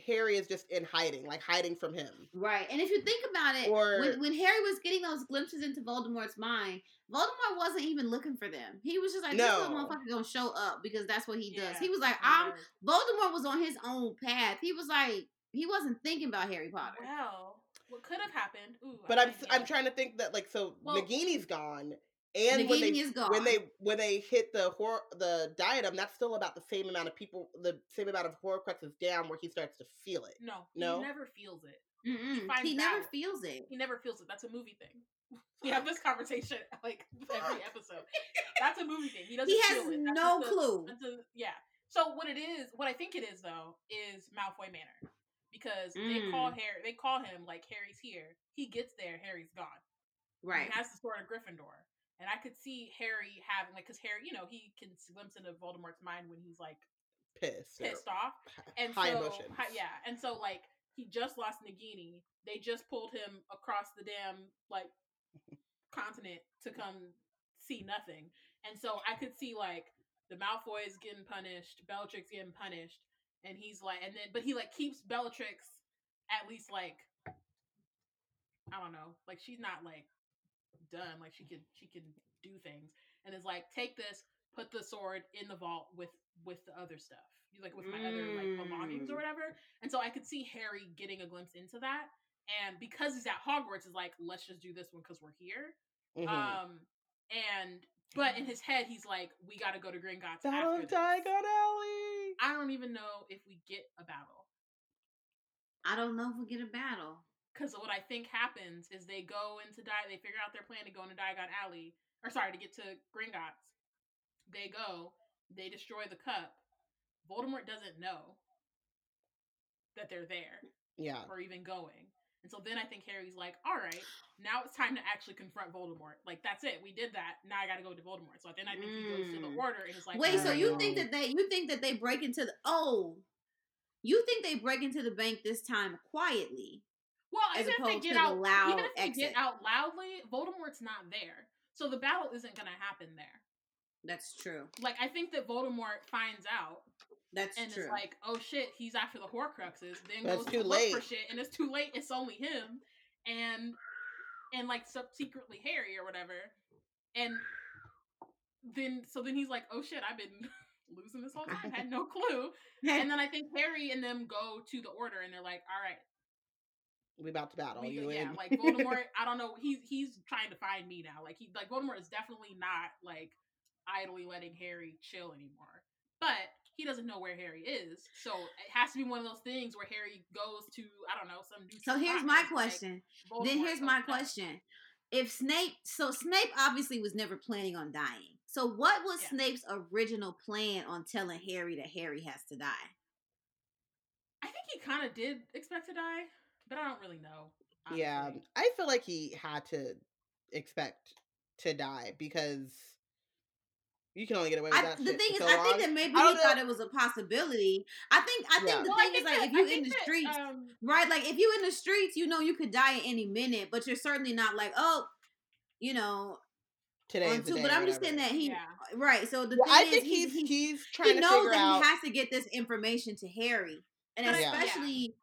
Harry 0.08 0.38
is 0.38 0.48
just 0.48 0.70
in 0.72 0.84
hiding, 0.86 1.24
like 1.24 1.40
hiding 1.44 1.76
from 1.76 1.94
him. 1.94 2.10
Right. 2.34 2.66
And 2.72 2.82
if 2.82 2.90
you 2.90 3.02
think 3.02 3.24
about 3.30 3.56
it, 3.56 3.70
Or- 3.70 4.00
when, 4.00 4.20
when 4.20 4.34
Harry 4.34 4.60
was 4.62 4.80
getting 4.84 5.04
those 5.04 5.24
glimpses 5.26 5.64
into 5.64 5.82
Voldemort's 5.82 6.36
mind, 6.38 6.82
Voldemort 7.14 7.58
wasn't 7.58 7.84
even 7.84 8.10
looking 8.10 8.36
for 8.36 8.48
them. 8.50 8.80
He 8.82 8.98
was 8.98 9.12
just 9.14 9.24
like, 9.24 9.38
this 9.38 9.52
little 9.60 9.70
No. 9.76 9.86
motherfucker 9.86 10.10
gonna 10.10 10.24
show 10.24 10.52
up 10.56 10.80
because 10.82 11.06
that's 11.06 11.28
what 11.28 11.38
he 11.38 11.52
does. 11.56 11.74
Yeah, 11.74 11.80
He 11.80 11.90
was 11.90 12.00
like, 12.00 12.16
that's 12.24 12.24
what 12.24 12.46
he 12.48 12.52
I'm 12.52 12.96
does. 12.96 13.04
Voldemort 13.30 13.34
was 13.34 13.46
on 13.46 13.62
his 13.62 13.78
own 13.86 14.16
path. 14.24 14.58
He 14.62 14.74
was 14.74 14.88
like, 14.88 15.28
he 15.52 15.68
wasn't 15.68 16.02
thinking 16.02 16.30
about 16.30 16.50
Harry 16.52 16.70
Potter. 16.70 16.98
Well, 17.00 17.53
what 17.94 18.04
could 18.04 18.20
have 18.20 18.32
happened? 18.32 18.76
Ooh, 18.84 19.00
But 19.08 19.18
I 19.20 19.24
I'm 19.24 19.32
didn't 19.32 19.48
I'm 19.52 19.60
get- 19.60 19.68
trying 19.68 19.86
to 19.86 19.92
think 19.92 20.18
that 20.18 20.34
like 20.34 20.50
so 20.50 20.76
Well- 20.84 21.02
Nagini's 21.02 21.46
gone, 21.46 21.94
and 22.36 22.68
when 22.68 22.82
they 22.82 22.90
is 22.90 23.12
gone. 23.12 23.32
when 23.32 23.44
they 23.44 23.70
when 23.80 23.98
they 23.98 24.20
hit 24.20 24.52
the 24.52 24.72
hor- 24.72 25.04
the 25.18 25.54
diadem, 25.58 25.96
that's 25.96 26.16
still 26.16 26.36
about 26.36 26.56
the 26.56 26.62
same 26.62 26.90
amount 26.90 27.08
of 27.08 27.16
people, 27.16 27.50
the 27.62 27.80
same 27.92 28.08
amount 28.10 28.26
of 28.26 28.36
Horcruxes 28.42 28.98
down, 29.00 29.30
where 29.30 29.38
he 29.40 29.48
starts 29.48 29.78
to 29.78 29.86
feel 30.04 30.26
it. 30.26 30.36
No, 30.42 30.66
No? 30.76 31.00
he 31.00 31.06
never 31.06 31.28
feels 31.38 31.64
it. 31.64 31.82
Mm-mm. 32.06 32.48
finds 32.48 32.70
He 32.70 32.76
never 32.76 33.04
feels 33.04 33.44
it. 33.44 33.66
He 33.70 33.78
never 33.78 33.98
feels 33.98 34.20
it. 34.20 34.28
That's 34.28 34.44
a 34.44 34.50
movie 34.50 34.76
thing. 34.80 35.02
We 35.64 35.70
have 35.70 35.86
this 35.90 36.00
conversation 36.00 36.58
like 36.84 37.06
every 37.34 37.62
episode. 37.64 38.04
That's 38.60 38.80
a 38.80 38.86
movie 38.86 39.08
thing. 39.10 39.24
He 39.26 39.38
doesn't 39.38 39.50
He 39.54 39.62
has 39.62 39.84
feel 39.84 39.92
it. 39.94 40.00
No 40.02 40.40
a- 40.42 40.44
clue. 40.44 40.86
a- 40.90 41.24
yeah. 41.36 41.56
So 41.90 42.10
what 42.16 42.28
it 42.28 42.38
is, 42.40 42.68
what 42.76 42.88
I 42.88 42.94
think 42.94 43.14
it 43.16 43.24
is 43.24 43.42
though, 43.42 43.76
is 43.90 44.24
Malfoy 44.36 44.72
Manor, 44.72 45.00
because 45.54 45.94
they 45.94 46.28
call 46.34 46.50
Mm. 46.52 46.58
Harry, 46.60 46.82
they 46.84 46.92
call 46.98 47.20
him 47.24 47.46
like 47.48 47.64
Harry's 47.70 48.00
here. 48.02 48.36
He 48.58 48.66
gets 48.66 48.94
there, 49.00 49.22
Harry's 49.24 49.54
gone. 49.56 49.82
Right. 50.44 50.66
He 50.68 50.72
has 50.74 50.92
the 50.92 50.98
sword 50.98 51.22
of 51.22 51.28
Gryffindor, 51.30 51.78
and 52.20 52.28
I 52.28 52.42
could 52.42 52.58
see 52.58 52.92
Harry 53.00 53.40
having 53.48 53.74
like, 53.74 53.86
because 53.86 54.00
Harry, 54.04 54.26
you 54.26 54.34
know, 54.34 54.44
he 54.50 54.74
can 54.78 54.90
glimpse 55.14 55.38
into 55.38 55.54
Voldemort's 55.54 56.02
mind 56.04 56.28
when 56.28 56.42
he's 56.42 56.60
like 56.60 56.82
Pissed, 57.40 57.80
pissed 57.80 58.08
off. 58.10 58.34
And 58.78 58.94
high 58.94 59.14
so, 59.14 59.20
emotions. 59.22 59.54
hi- 59.56 59.72
yeah, 59.74 59.94
and 60.06 60.18
so 60.20 60.36
like 60.42 60.64
he 60.96 61.06
just 61.06 61.38
lost 61.38 61.60
Nagini. 61.64 62.22
They 62.46 62.58
just 62.60 62.90
pulled 62.90 63.14
him 63.14 63.40
across 63.50 63.94
the 63.98 64.04
damn 64.04 64.50
like 64.70 64.90
continent 65.92 66.42
to 66.64 66.70
come 66.72 67.14
see 67.60 67.86
nothing. 67.88 68.30
And 68.70 68.80
so 68.80 69.00
I 69.10 69.16
could 69.16 69.36
see 69.38 69.56
like 69.58 69.86
the 70.30 70.36
Malfoys 70.36 71.00
getting 71.02 71.24
punished, 71.26 71.84
Bellatrix 71.88 72.30
getting 72.32 72.52
punished, 72.54 73.00
and 73.44 73.58
he's 73.58 73.82
like, 73.82 73.98
and 74.06 74.14
then 74.16 74.24
but 74.32 74.42
he 74.44 74.54
like 74.54 74.72
keeps 74.72 75.02
Bellatrix 75.02 75.76
at 76.32 76.48
least 76.48 76.72
like 76.72 76.96
I 78.74 78.80
don't 78.82 78.92
know, 78.94 79.16
like 79.28 79.40
she's 79.44 79.60
not 79.60 79.84
like 79.84 80.06
done, 80.92 81.20
like 81.20 81.34
she 81.34 81.46
can 81.46 81.60
she 81.74 81.88
can 81.88 82.02
do 82.42 82.58
things, 82.64 82.92
and 83.26 83.36
is 83.36 83.44
like 83.46 83.64
take 83.76 83.96
this, 83.96 84.24
put 84.56 84.72
the 84.72 84.82
sword 84.84 85.22
in 85.34 85.48
the 85.48 85.56
vault 85.56 85.88
with 85.96 86.10
with 86.46 86.58
the 86.66 86.74
other 86.80 86.98
stuff, 86.98 87.28
You 87.54 87.62
like 87.62 87.76
with 87.76 87.86
my 87.86 88.00
other 88.00 88.26
like 88.36 88.58
belongings 88.58 89.10
or 89.10 89.14
Mm. 89.14 89.18
whatever, 89.18 89.56
and 89.82 89.92
so 89.92 90.00
I 90.00 90.10
could 90.10 90.26
see 90.26 90.44
Harry 90.54 90.90
getting 90.98 91.22
a 91.22 91.28
glimpse 91.28 91.54
into 91.56 91.78
that, 91.80 92.08
and 92.66 92.80
because 92.80 93.14
he's 93.14 93.28
at 93.28 93.38
Hogwarts, 93.46 93.86
is 93.86 93.94
like 93.94 94.14
let's 94.20 94.46
just 94.48 94.60
do 94.62 94.74
this 94.74 94.88
one 94.92 95.02
because 95.04 95.22
we're 95.22 95.36
here, 95.38 95.74
Mhm. 96.18 96.28
um, 96.28 96.80
and 97.30 97.86
but 98.16 98.38
in 98.38 98.46
his 98.46 98.62
head 98.62 98.86
he's 98.88 99.06
like 99.06 99.30
we 99.46 99.58
got 99.58 99.74
to 99.74 99.80
go 99.80 99.92
to 99.92 99.98
Gringotts 100.00 100.44
Battle 100.44 100.76
of. 100.76 100.88
Diagon 100.88 101.44
Alley. 101.46 102.13
I 102.42 102.54
don't 102.54 102.72
even 102.72 102.94
know 102.94 103.26
if 103.30 103.40
we 103.48 103.60
get 103.68 103.86
a 104.00 104.04
battle. 104.04 104.46
I 105.86 105.96
don't 105.96 106.16
know 106.16 106.32
if 106.32 106.38
we 106.40 106.46
get 106.48 106.64
a 106.64 106.70
battle. 106.70 107.24
Because 107.54 107.74
what 107.78 107.92
I 107.94 108.00
think 108.00 108.26
happens 108.34 108.90
is 108.90 109.06
they 109.06 109.22
go 109.22 109.62
into 109.62 109.84
Di- 109.86 110.10
they 110.10 110.18
figure 110.18 110.42
out 110.42 110.54
their 110.54 110.66
plan 110.66 110.86
to 110.86 110.92
go 110.92 111.04
into 111.04 111.14
Diagon 111.14 111.54
Alley, 111.54 111.94
or 112.26 112.32
sorry, 112.34 112.52
to 112.52 112.58
get 112.58 112.74
to 112.82 112.98
Gringotts. 113.14 113.62
They 114.50 114.74
go, 114.74 115.14
they 115.54 115.70
destroy 115.70 116.10
the 116.10 116.18
cup. 116.18 116.58
Voldemort 117.30 117.70
doesn't 117.70 118.02
know 118.02 118.42
that 119.96 120.10
they're 120.10 120.26
there 120.26 120.66
Yeah. 120.98 121.22
or 121.30 121.40
even 121.40 121.62
going. 121.64 122.10
And 122.44 122.52
so 122.52 122.60
then 122.64 122.78
I 122.78 122.84
think 122.84 123.04
Harry's 123.08 123.36
like, 123.40 123.56
all 123.66 123.76
right, 123.80 124.04
now 124.38 124.62
it's 124.66 124.76
time 124.76 124.96
to 124.96 125.02
actually 125.08 125.36
confront 125.36 125.72
Voldemort. 125.72 126.20
Like, 126.28 126.44
that's 126.44 126.64
it. 126.64 126.84
We 126.84 126.92
did 126.92 127.14
that. 127.16 127.40
Now 127.48 127.56
I 127.64 127.68
got 127.68 127.78
to 127.80 127.84
go 127.84 127.96
to 127.96 128.02
Voldemort. 128.04 128.44
So 128.44 128.50
then 128.56 128.68
I 128.68 128.76
think 128.76 128.92
he 128.92 129.04
goes 129.08 129.32
to 129.32 129.40
the 129.40 129.48
Mm. 129.48 129.58
order 129.58 129.88
and 129.88 129.96
is 129.96 130.06
like, 130.06 130.20
Wait, 130.20 130.36
so 130.40 130.52
"Alright, 130.52 130.60
you 130.60 130.78
think 130.78 130.98
that 130.98 131.12
they 131.12 131.28
you 131.28 131.48
think 131.50 131.70
that 131.72 131.82
they 131.82 131.94
break 131.96 132.22
into 132.22 132.44
the 132.44 132.54
oh 132.66 133.16
you 134.04 134.22
think 134.26 134.44
they 134.44 134.56
break 134.56 134.84
into 134.84 135.02
the 135.02 135.12
bank 135.12 135.40
this 135.44 135.62
time 135.62 135.98
quietly? 136.12 136.84
Well, 137.32 137.44
as 137.56 137.62
even 137.62 137.74
if 137.80 137.86
they 137.88 138.00
get 138.00 138.10
to 138.10 138.14
the 138.16 138.20
out, 138.20 138.38
loud 138.38 138.72
even 138.74 138.86
if 138.86 138.96
they 138.96 139.02
exit. 139.04 139.24
get 139.32 139.34
out 139.38 139.64
loudly, 139.64 140.22
Voldemort's 140.30 140.82
not 140.82 141.08
there, 141.10 141.48
so 141.74 141.88
the 141.90 141.96
battle 141.98 142.30
isn't 142.36 142.54
going 142.54 142.68
to 142.68 142.78
happen 142.84 143.16
there. 143.16 143.40
That's 144.04 144.36
true. 144.36 144.64
Like, 144.82 144.96
I 145.02 145.08
think 145.08 145.32
that 145.32 145.48
Voldemort 145.48 146.04
finds 146.12 146.46
out 146.52 146.82
That's 147.34 147.58
and 147.58 147.72
true. 147.72 147.84
is 147.84 147.90
like, 147.90 148.16
"Oh 148.26 148.38
shit, 148.38 148.70
he's 148.78 148.96
after 148.96 149.18
the 149.20 149.26
Horcruxes." 149.26 149.98
Then 150.08 150.24
But 150.24 150.34
it's 150.34 150.44
goes 150.44 150.54
too 150.54 150.64
to 150.64 150.68
look 150.68 150.92
for 150.92 151.02
shit, 151.02 151.26
and 151.30 151.40
it's 151.40 151.56
too 151.56 151.72
late. 151.72 151.92
It's 151.94 152.12
only 152.12 152.36
him, 152.36 152.82
and 153.26 153.74
and 154.54 154.68
like 154.68 154.88
sub- 154.88 155.14
secretly 155.14 155.60
Harry 155.64 155.98
or 155.98 156.06
whatever, 156.06 156.34
and 157.16 157.34
then 158.76 159.04
so 159.10 159.22
then 159.22 159.36
he's 159.36 159.50
like, 159.50 159.64
"Oh 159.72 159.82
shit, 159.82 160.04
I've 160.10 160.18
been 160.18 160.50
losing 160.96 161.22
this 161.22 161.34
whole 161.34 161.46
time. 161.46 161.72
Had 161.72 161.90
no 161.90 162.06
clue." 162.06 162.52
and 162.88 163.10
then 163.10 163.20
I 163.20 163.28
think 163.28 163.48
Harry 163.56 163.92
and 163.92 164.04
them 164.04 164.28
go 164.28 164.62
to 164.70 164.82
the 164.82 164.90
Order, 164.90 165.22
and 165.24 165.34
they're 165.34 165.42
like, 165.42 165.62
"All 165.72 165.82
right." 165.84 165.98
We 167.20 167.30
about 167.30 167.52
to 167.52 167.58
battle 167.58 167.84
We, 167.84 167.90
you 167.90 168.10
yeah, 168.12 168.32
in. 168.32 168.34
like 168.36 168.52
Voldemort. 168.52 169.06
I 169.20 169.24
don't 169.24 169.38
know. 169.38 169.54
He's 169.62 169.78
he's 169.88 170.20
trying 170.28 170.50
to 170.50 170.56
find 170.58 170.88
me 170.88 171.04
now. 171.06 171.24
Like 171.24 171.38
he 171.38 171.50
like 171.56 171.70
Voldemort 171.70 172.00
is 172.02 172.08
definitely 172.10 172.58
not 172.58 172.90
like 173.04 173.32
idly 173.88 174.26
letting 174.26 174.56
Harry 174.56 174.98
chill 175.02 175.34
anymore. 175.34 175.84
But 176.20 176.52
he 176.76 176.86
doesn't 176.86 177.06
know 177.06 177.20
where 177.20 177.36
Harry 177.36 177.62
is, 177.62 178.00
so 178.24 178.32
it 178.32 178.72
has 178.74 178.92
to 178.94 178.98
be 178.98 179.04
one 179.04 179.20
of 179.20 179.26
those 179.26 179.42
things 179.44 179.76
where 179.76 179.88
Harry 179.90 180.26
goes 180.34 180.64
to 180.76 180.84
I 181.12 181.18
don't 181.18 181.28
know 181.28 181.42
some. 181.44 181.68
New. 181.68 181.80
So 181.84 182.00
here's 182.00 182.24
my 182.24 182.38
is 182.38 182.42
like, 182.42 182.50
question. 182.50 183.02
Then 183.44 183.58
here's 183.60 183.82
my 183.82 184.02
question. 184.02 184.62
If 185.12 185.32
Snape 185.32 185.74
so 185.84 186.12
Snape 186.12 186.52
obviously 186.58 187.00
was 187.00 187.14
never 187.14 187.36
planning 187.36 187.76
on 187.76 187.92
dying. 187.92 188.40
So 188.48 188.68
what 188.68 189.04
was 189.04 189.22
Yeah. 189.22 189.30
Snape's 189.30 189.66
original 189.70 190.38
plan 190.46 190.86
on 190.86 191.06
telling 191.06 191.40
Harry 191.40 191.76
that 191.78 191.88
Harry 191.88 192.22
has 192.22 192.44
to 192.50 192.56
die? 192.56 192.90
I 194.44 194.48
think 194.48 194.66
he 194.72 194.80
kind 194.80 195.06
of 195.06 195.14
did 195.14 195.38
expect 195.54 195.88
to 195.88 195.94
die, 195.94 196.24
but 196.68 196.78
I 196.78 196.88
don't 196.88 197.02
really 197.02 197.20
know. 197.20 197.52
Yeah. 197.96 198.32
I 198.56 198.70
feel 198.78 198.88
like 198.88 199.04
he 199.04 199.38
had 199.42 199.66
to 199.68 199.96
expect 200.52 201.14
to 201.60 201.74
die 201.74 202.14
because 202.18 202.72
you 204.16 204.28
can 204.28 204.38
only 204.38 204.50
get 204.50 204.60
away 204.60 204.70
with 204.70 204.80
I, 204.80 204.82
that. 204.84 204.98
the 204.98 205.06
shit 205.06 205.18
thing 205.20 205.38
for 205.38 205.44
is, 205.44 205.50
so 205.50 205.54
I 205.54 205.58
long. 205.58 205.66
think 205.66 205.80
that 205.82 205.92
maybe 205.94 206.14
I 206.16 206.32
he 206.32 206.38
thought 206.38 206.58
it 206.58 206.68
was 206.68 206.80
a 206.80 206.88
possibility. 206.88 207.86
I 208.12 208.22
think 208.22 208.46
I 208.52 208.58
think 208.60 208.70
Yeah. 208.70 208.84
the 208.84 208.90
Well, 208.90 208.98
I 209.00 209.04
thing 209.06 209.16
is 209.16 209.24
think 209.24 209.26
like 209.26 209.38
that- 209.40 209.46
if 209.48 209.52
you 209.54 209.66
think 209.68 209.78
in 209.78 209.84
the 209.86 209.90
that, 209.90 210.02
streets, 210.04 210.38
um, 210.38 210.68
right? 210.84 211.10
Like 211.10 211.30
if 211.30 211.38
you 211.38 211.54
in 211.58 211.66
the 211.66 211.72
streets, 211.72 212.16
you 212.16 212.28
know 212.28 212.40
you 212.40 212.54
could 212.56 212.72
die 212.72 212.98
at 212.98 213.02
any 213.06 213.26
minute, 213.26 213.70
but 213.72 213.88
you're 213.88 213.96
certainly 213.96 214.34
not 214.34 214.56
like 214.56 214.74
oh, 214.78 215.06
you 215.80 215.94
know, 215.94 216.38
Today 217.10 217.30
on 217.36 217.44
two. 217.44 217.62
But 217.62 217.72
I'm 217.72 217.86
just 217.86 218.02
saying 218.02 218.16
that 218.18 218.32
he 218.32 218.48
yeah. 218.50 218.56
right. 218.96 219.28
So 219.30 219.46
the 219.46 219.58
Well, 219.60 219.66
thing 219.78 219.88
I 219.88 219.90
is, 219.90 219.90
think 219.90 220.04
he, 220.06 220.16
he's 220.28 220.34
he, 220.34 220.46
he's 220.46 220.86
trying 220.94 221.10
he 221.10 221.14
to 221.16 221.20
knows 221.22 221.32
figure 221.34 221.50
that 221.52 221.58
out. 221.60 221.84
he 221.84 221.90
has 221.90 222.00
to 222.06 222.10
get 222.10 222.32
this 222.32 222.46
information 222.48 223.16
to 223.18 223.28
Harry, 223.28 223.84
and 224.18 224.26
But 224.26 224.36
I- 224.36 224.40
yeah. 224.40 224.54
especially 224.54 225.16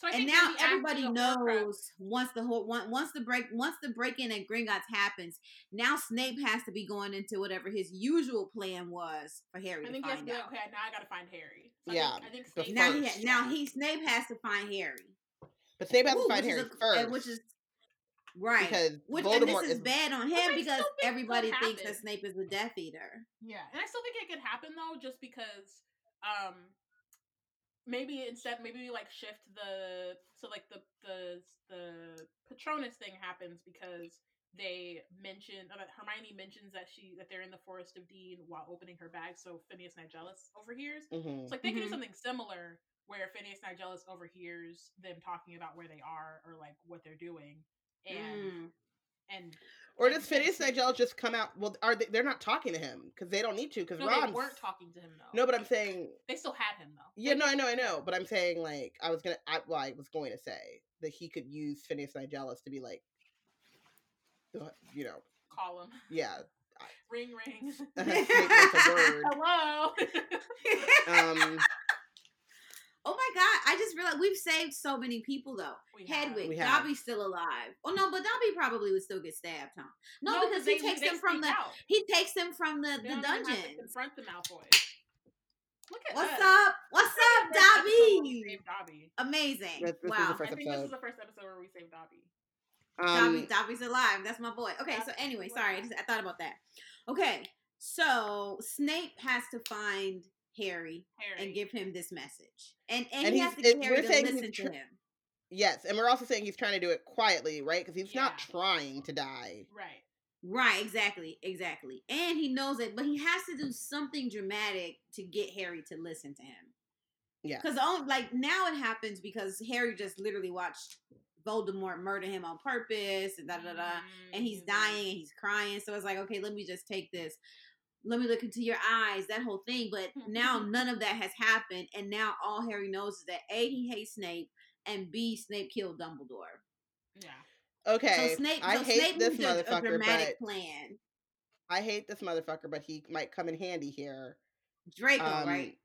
So 0.00 0.06
I 0.06 0.10
and 0.12 0.26
think 0.26 0.30
now 0.30 0.54
everybody 0.60 1.08
knows 1.08 1.90
once 1.98 2.30
the 2.32 2.44
whole 2.44 2.66
once 2.68 2.86
once 2.88 3.10
the 3.12 3.20
break 3.20 3.46
once 3.52 3.74
the 3.82 3.88
break 3.88 4.20
in 4.20 4.30
at 4.30 4.46
Gringotts 4.46 4.86
happens, 4.92 5.40
now 5.72 5.96
Snape 5.96 6.38
has 6.46 6.62
to 6.64 6.72
be 6.72 6.86
going 6.86 7.14
into 7.14 7.40
whatever 7.40 7.68
his 7.68 7.90
usual 7.92 8.48
plan 8.54 8.90
was 8.90 9.42
for 9.50 9.58
Harry 9.60 9.82
I 9.82 9.86
to 9.86 9.92
think 9.92 10.04
he 10.04 10.10
has 10.10 10.20
to 10.20 10.26
find 10.26 10.38
out. 10.40 10.46
okay, 10.48 10.60
now 10.70 10.78
I 10.86 10.92
gotta 10.92 11.06
find 11.08 11.26
Harry. 11.32 11.72
So 11.84 11.90
I 11.90 11.94
Yeah, 11.96 12.12
think, 12.12 12.24
I 12.24 12.28
think 12.30 12.46
Snape 12.46 12.74
Now 12.76 12.92
he 12.92 13.06
ha- 13.06 13.18
now 13.24 13.48
he 13.50 13.66
Snape 13.66 14.06
has 14.06 14.26
to 14.28 14.36
find 14.36 14.72
Harry. 14.72 15.16
But 15.80 15.88
Snape 15.88 16.06
has 16.06 16.16
Ooh, 16.16 16.22
to 16.22 16.28
find 16.28 16.46
Harry 16.46 16.60
a- 16.60 16.64
first, 16.80 17.10
which 17.10 17.26
is 17.26 17.40
right. 18.36 18.68
because 18.68 18.92
Which 19.08 19.24
Voldemort 19.24 19.40
and 19.40 19.48
this 19.48 19.62
is, 19.62 19.70
is 19.72 19.78
bad 19.80 20.12
on 20.12 20.28
him 20.28 20.54
because 20.54 20.76
think 20.76 20.86
everybody 21.02 21.50
could 21.50 21.60
thinks 21.60 21.82
that. 21.82 21.96
Snape 21.96 22.24
is 22.24 22.34
the 22.36 22.44
Death 22.46 22.78
Eater. 22.78 23.26
Yeah, 23.42 23.58
and 23.72 23.80
I 23.82 23.86
still 23.86 24.02
think 24.02 24.14
it 24.22 24.28
could 24.32 24.44
happen 24.44 24.70
though, 24.76 24.96
just 25.00 25.20
because 25.20 25.82
um 26.22 26.54
maybe 27.88 28.26
instead 28.28 28.58
maybe 28.62 28.80
we 28.80 28.90
like 28.90 29.10
shift 29.10 29.40
the 29.54 30.14
so 30.36 30.48
like 30.48 30.68
the 30.70 30.80
the 31.02 31.40
the 31.68 32.26
Patronus 32.48 32.94
thing 32.94 33.12
happens 33.20 33.60
because 33.64 34.20
they 34.56 35.00
mention 35.20 35.66
uh, 35.72 35.84
Hermione 35.96 36.32
mentions 36.32 36.72
that 36.72 36.88
she 36.88 37.14
that 37.18 37.28
they're 37.28 37.42
in 37.42 37.50
the 37.50 37.60
Forest 37.64 37.96
of 37.96 38.08
Dean 38.08 38.38
while 38.46 38.66
opening 38.68 38.96
her 39.00 39.08
bag, 39.08 39.34
so 39.36 39.60
Phineas 39.70 39.94
Nigellus 39.98 40.50
overhears. 40.56 41.04
It's 41.42 41.50
like 41.52 41.62
they 41.62 41.70
could 41.72 41.80
Mhm. 41.80 41.84
do 41.84 41.88
something 41.88 42.12
similar 42.14 42.78
where 43.06 43.28
Phineas 43.28 43.60
Nigellus 43.60 44.00
overhears 44.08 44.90
them 45.02 45.16
talking 45.24 45.56
about 45.56 45.76
where 45.76 45.88
they 45.88 46.00
are 46.04 46.40
or 46.44 46.56
like 46.56 46.76
what 46.86 47.02
they're 47.04 47.14
doing, 47.14 47.64
and 48.06 48.52
Mm. 48.54 48.70
And 49.30 49.56
Or 49.96 50.08
does 50.10 50.26
Phineas 50.26 50.56
Snape- 50.58 50.76
Nigel 50.76 50.92
just 50.92 51.16
come 51.16 51.34
out? 51.34 51.56
Well, 51.58 51.76
are 51.82 51.94
they? 51.96 52.04
They're 52.06 52.22
not 52.22 52.40
talking 52.40 52.72
to 52.72 52.78
him 52.78 53.10
because 53.14 53.28
they 53.30 53.42
don't 53.42 53.56
need 53.56 53.72
to. 53.72 53.80
Because 53.80 53.98
No, 53.98 54.06
weren't 54.32 54.56
talking 54.56 54.92
to 54.92 55.00
him 55.00 55.10
though. 55.18 55.24
No, 55.40 55.46
but 55.46 55.54
I'm 55.54 55.64
saying. 55.64 56.08
they 56.28 56.36
still 56.36 56.52
had 56.52 56.76
him 56.82 56.90
though. 56.96 57.02
Yeah, 57.16 57.34
no, 57.34 57.46
I 57.46 57.54
know, 57.54 57.66
I 57.66 57.74
know, 57.74 58.02
but 58.04 58.14
I'm 58.14 58.26
saying 58.26 58.58
like 58.62 58.94
I 59.02 59.10
was 59.10 59.22
gonna. 59.22 59.36
I, 59.46 59.58
well, 59.66 59.80
I 59.80 59.92
was 59.96 60.08
going 60.08 60.30
to 60.32 60.38
say 60.38 60.80
that 61.02 61.10
he 61.10 61.28
could 61.28 61.46
use 61.46 61.84
Phineas 61.86 62.12
Nigellus 62.16 62.62
to 62.64 62.70
be 62.70 62.80
like, 62.80 63.02
you 64.92 65.04
know, 65.04 65.16
Call 65.50 65.82
him. 65.82 65.88
yeah. 66.10 66.38
Ring 67.10 67.30
ring. 67.46 67.72
Snape 67.72 68.28
wants 68.28 68.86
a 68.86 68.90
word. 68.94 69.24
Hello. 69.26 69.90
Um, 71.08 71.58
Oh 73.08 73.16
my 73.16 73.30
god! 73.40 73.72
I 73.72 73.76
just 73.78 73.96
realized 73.96 74.20
we've 74.20 74.36
saved 74.36 74.74
so 74.74 74.98
many 74.98 75.20
people 75.20 75.56
though. 75.56 75.72
We. 75.96 76.04
Hedwig, 76.06 76.48
We 76.50 76.56
have. 76.58 76.82
Dobby's 76.82 77.00
still 77.00 77.24
alive. 77.26 77.72
Oh 77.84 77.92
no, 77.94 78.10
but 78.10 78.18
Dobby 78.18 78.54
probably 78.54 78.92
would 78.92 79.02
still 79.02 79.20
get 79.22 79.34
stabbed, 79.34 79.72
huh? 79.78 79.84
No, 80.20 80.46
because 80.46 80.64
they- 80.66 80.74
he 80.76 80.80
takes 80.80 81.00
they 81.00 81.08
them 81.08 81.18
from 81.18 81.40
the 81.40 81.48
out. 81.48 81.72
he 81.86 82.04
takes 82.12 82.34
them 82.34 82.52
from 82.52 82.82
the, 82.82 82.98
They 83.02 83.08
the 83.08 83.20
don't 83.22 83.24
even 83.24 83.24
have 83.24 83.46
to 83.46 83.52
dungeon. 83.54 83.78
confront 83.78 84.14
the 84.16 84.22
Malfoys. 84.22 84.84
Look 85.90 86.02
at 86.10 86.16
What's 86.16 86.32
us. 86.34 86.40
up? 86.42 86.74
What's 86.90 87.14
This 87.14 87.24
up, 87.24 87.48
the 87.48 87.54
first 87.54 87.66
episode 87.78 87.84
where 87.86 88.22
we 88.22 88.42
Dobby? 88.44 88.60
Dobby. 88.66 89.12
Amazing. 89.18 89.82
This- 89.84 89.96
this 90.02 90.10
wow. 90.10 90.36
I 90.38 90.46
think 90.54 90.68
this 90.68 90.84
is 90.84 90.90
the 90.90 90.98
first 90.98 91.18
episode 91.22 91.44
where 91.44 91.58
we 91.58 91.68
saved 91.68 91.90
Dobby. 91.90 92.22
Dobby, 93.00 93.38
Um, 93.38 93.46
Dobby's 93.46 93.80
alive. 93.80 94.20
That's 94.24 94.38
my 94.40 94.50
boy. 94.50 94.72
Okay, 94.82 94.98
so 95.06 95.12
anyway, 95.18 95.48
sorry, 95.48 95.76
I, 95.76 95.80
just, 95.80 95.94
I 95.98 96.02
thought 96.02 96.20
about 96.20 96.38
that. 96.40 96.54
Okay, 97.08 97.42
so 97.78 98.58
Snape 98.60 99.18
has 99.20 99.44
to 99.52 99.60
find 99.60 100.24
Harry, 100.58 101.06
Harry. 101.18 101.44
and 101.46 101.54
give 101.54 101.70
him 101.70 101.92
this 101.92 102.10
message, 102.12 102.74
and 102.88 103.06
and, 103.12 103.26
And 103.26 103.34
he 103.34 103.40
has 103.40 103.54
to 103.54 103.60
it- 103.60 103.64
get 103.80 103.82
Harry 103.84 103.96
we're 103.96 104.02
to 104.02 104.08
saying 104.08 104.26
listen 104.26 104.52
tr- 104.52 104.62
to 104.64 104.72
him. 104.72 104.86
yes, 105.50 105.84
and 105.84 105.96
we're 105.96 106.08
also 106.08 106.24
saying 106.24 106.44
he's 106.44 106.56
trying 106.56 106.74
to 106.74 106.80
do 106.80 106.90
it 106.90 107.04
quietly, 107.04 107.62
right? 107.62 107.84
Because 107.84 108.00
he's 108.00 108.14
not 108.14 108.38
trying 108.38 109.02
to 109.02 109.12
die. 109.12 109.66
Right. 109.76 110.02
Right, 110.44 110.80
exactly, 110.80 111.36
exactly. 111.42 112.04
And 112.08 112.38
he 112.38 112.48
knows 112.54 112.78
it, 112.78 112.94
but 112.94 113.04
he 113.04 113.16
has 113.18 113.42
to 113.50 113.56
do 113.56 113.72
something 113.72 114.28
dramatic 114.30 114.96
to 115.14 115.22
get 115.24 115.50
Harry 115.50 115.82
to 115.88 115.96
listen 116.00 116.32
to 116.34 116.42
him. 116.42 116.74
Yeah. 117.42 117.60
Because 117.60 117.76
like 118.06 118.32
now 118.32 118.66
it 118.68 118.76
happens 118.76 119.18
because 119.20 119.60
Harry 119.68 119.96
just 119.96 120.20
literally 120.20 120.50
watched 120.50 120.98
Voldemort 121.46 122.00
murder 122.00 122.26
him 122.26 122.44
on 122.44 122.58
purpose 122.62 123.38
and 123.38 123.48
da 123.48 123.56
da 123.58 123.72
da, 123.72 123.90
and 124.32 124.44
he's 124.44 124.62
Mhm. 124.62 124.66
dying 124.66 125.08
and 125.08 125.16
he's 125.18 125.32
crying. 125.32 125.80
So 125.80 125.94
it's 125.94 126.04
like, 126.04 126.18
okay, 126.18 126.40
let 126.40 126.52
me 126.54 126.64
just 126.64 126.86
take 126.86 127.10
this. 127.10 127.34
Let 128.08 128.20
me 128.20 128.26
look 128.26 128.42
into 128.42 128.62
your 128.62 128.78
eyes, 128.90 129.26
that 129.26 129.42
whole 129.42 129.62
thing. 129.66 129.90
But 129.92 130.08
now 130.26 130.60
none 130.60 130.88
of 130.88 130.98
that 131.00 131.16
has 131.16 131.30
happened, 131.38 131.88
and 131.94 132.08
now 132.08 132.34
all 132.44 132.68
Harry 132.68 132.88
knows 132.88 133.18
is 133.18 133.24
that 133.26 133.40
a 133.50 133.68
he 133.68 133.88
hates 133.88 134.14
Snape, 134.14 134.50
and 134.86 135.10
b 135.12 135.36
Snape 135.36 135.70
killed 135.70 136.00
Dumbledore. 136.00 136.56
Yeah. 137.20 137.92
Okay, 137.94 138.28
so 138.30 138.36
Snape, 138.36 138.60
I 138.62 138.76
so 138.76 138.82
hate 138.82 139.00
Snape 139.00 139.18
this 139.18 139.38
moved 139.38 139.42
a, 139.68 139.76
a 139.76 139.80
dramatic 139.80 140.36
but 140.40 140.46
plan. 140.46 140.98
I 141.70 141.80
hate 141.82 142.08
this 142.08 142.20
motherfucker, 142.20 142.70
but 142.70 142.82
he 142.86 143.04
might 143.10 143.30
come 143.30 143.48
in 143.48 143.58
handy 143.58 143.90
here. 143.90 144.36
Draco, 144.96 145.24
Um, 145.24 145.48
right? 145.48 145.76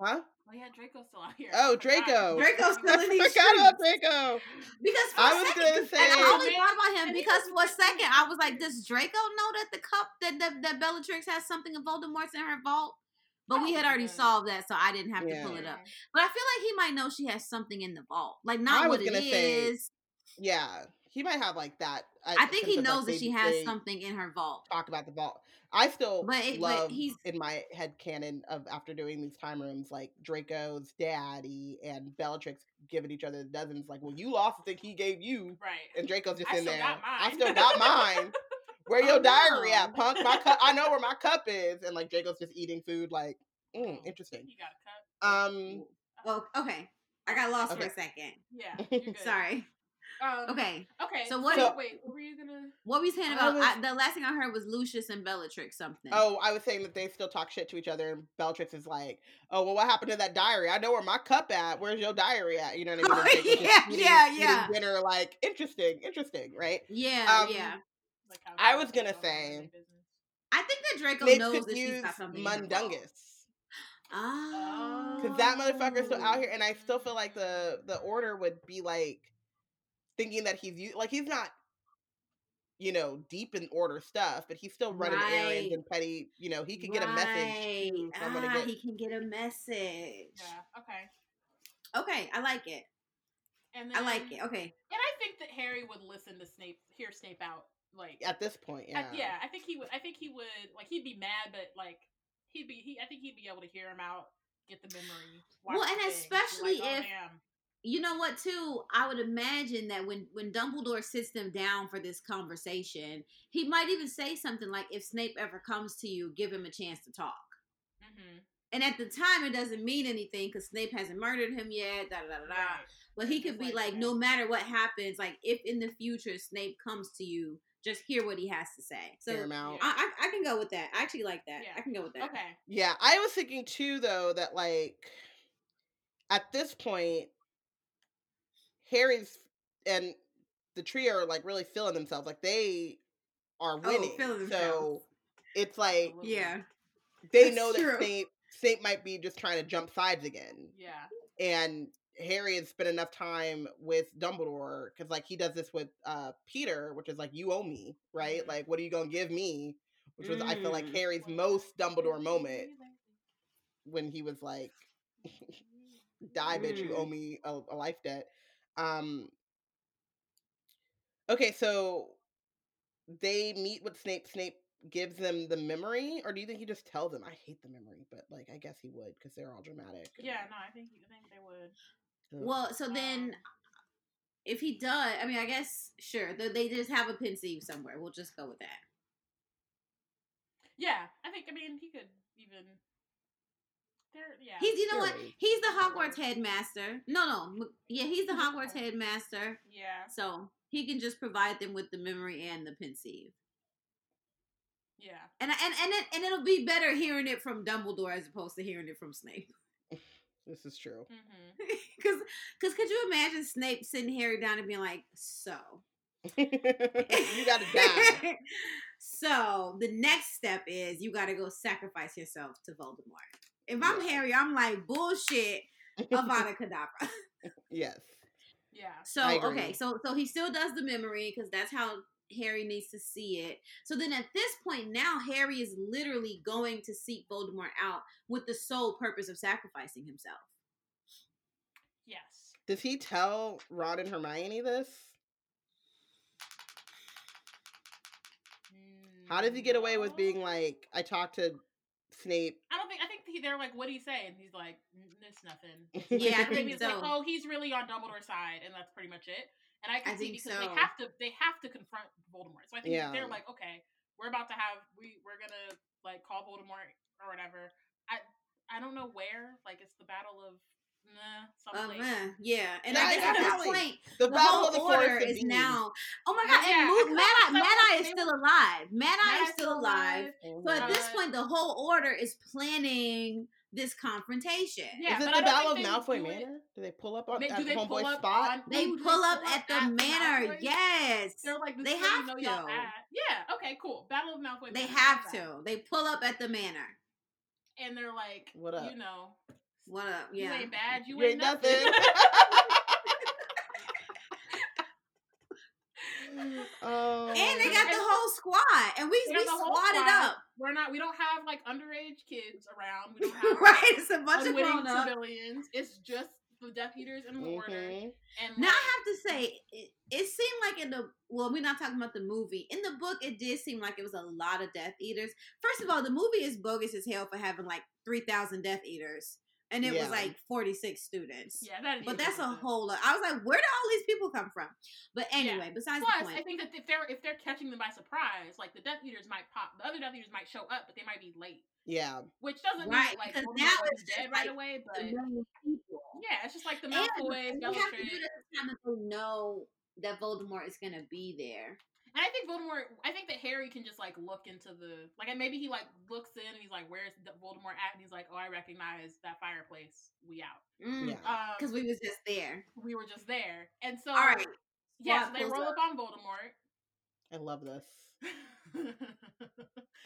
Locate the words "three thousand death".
328.04-328.84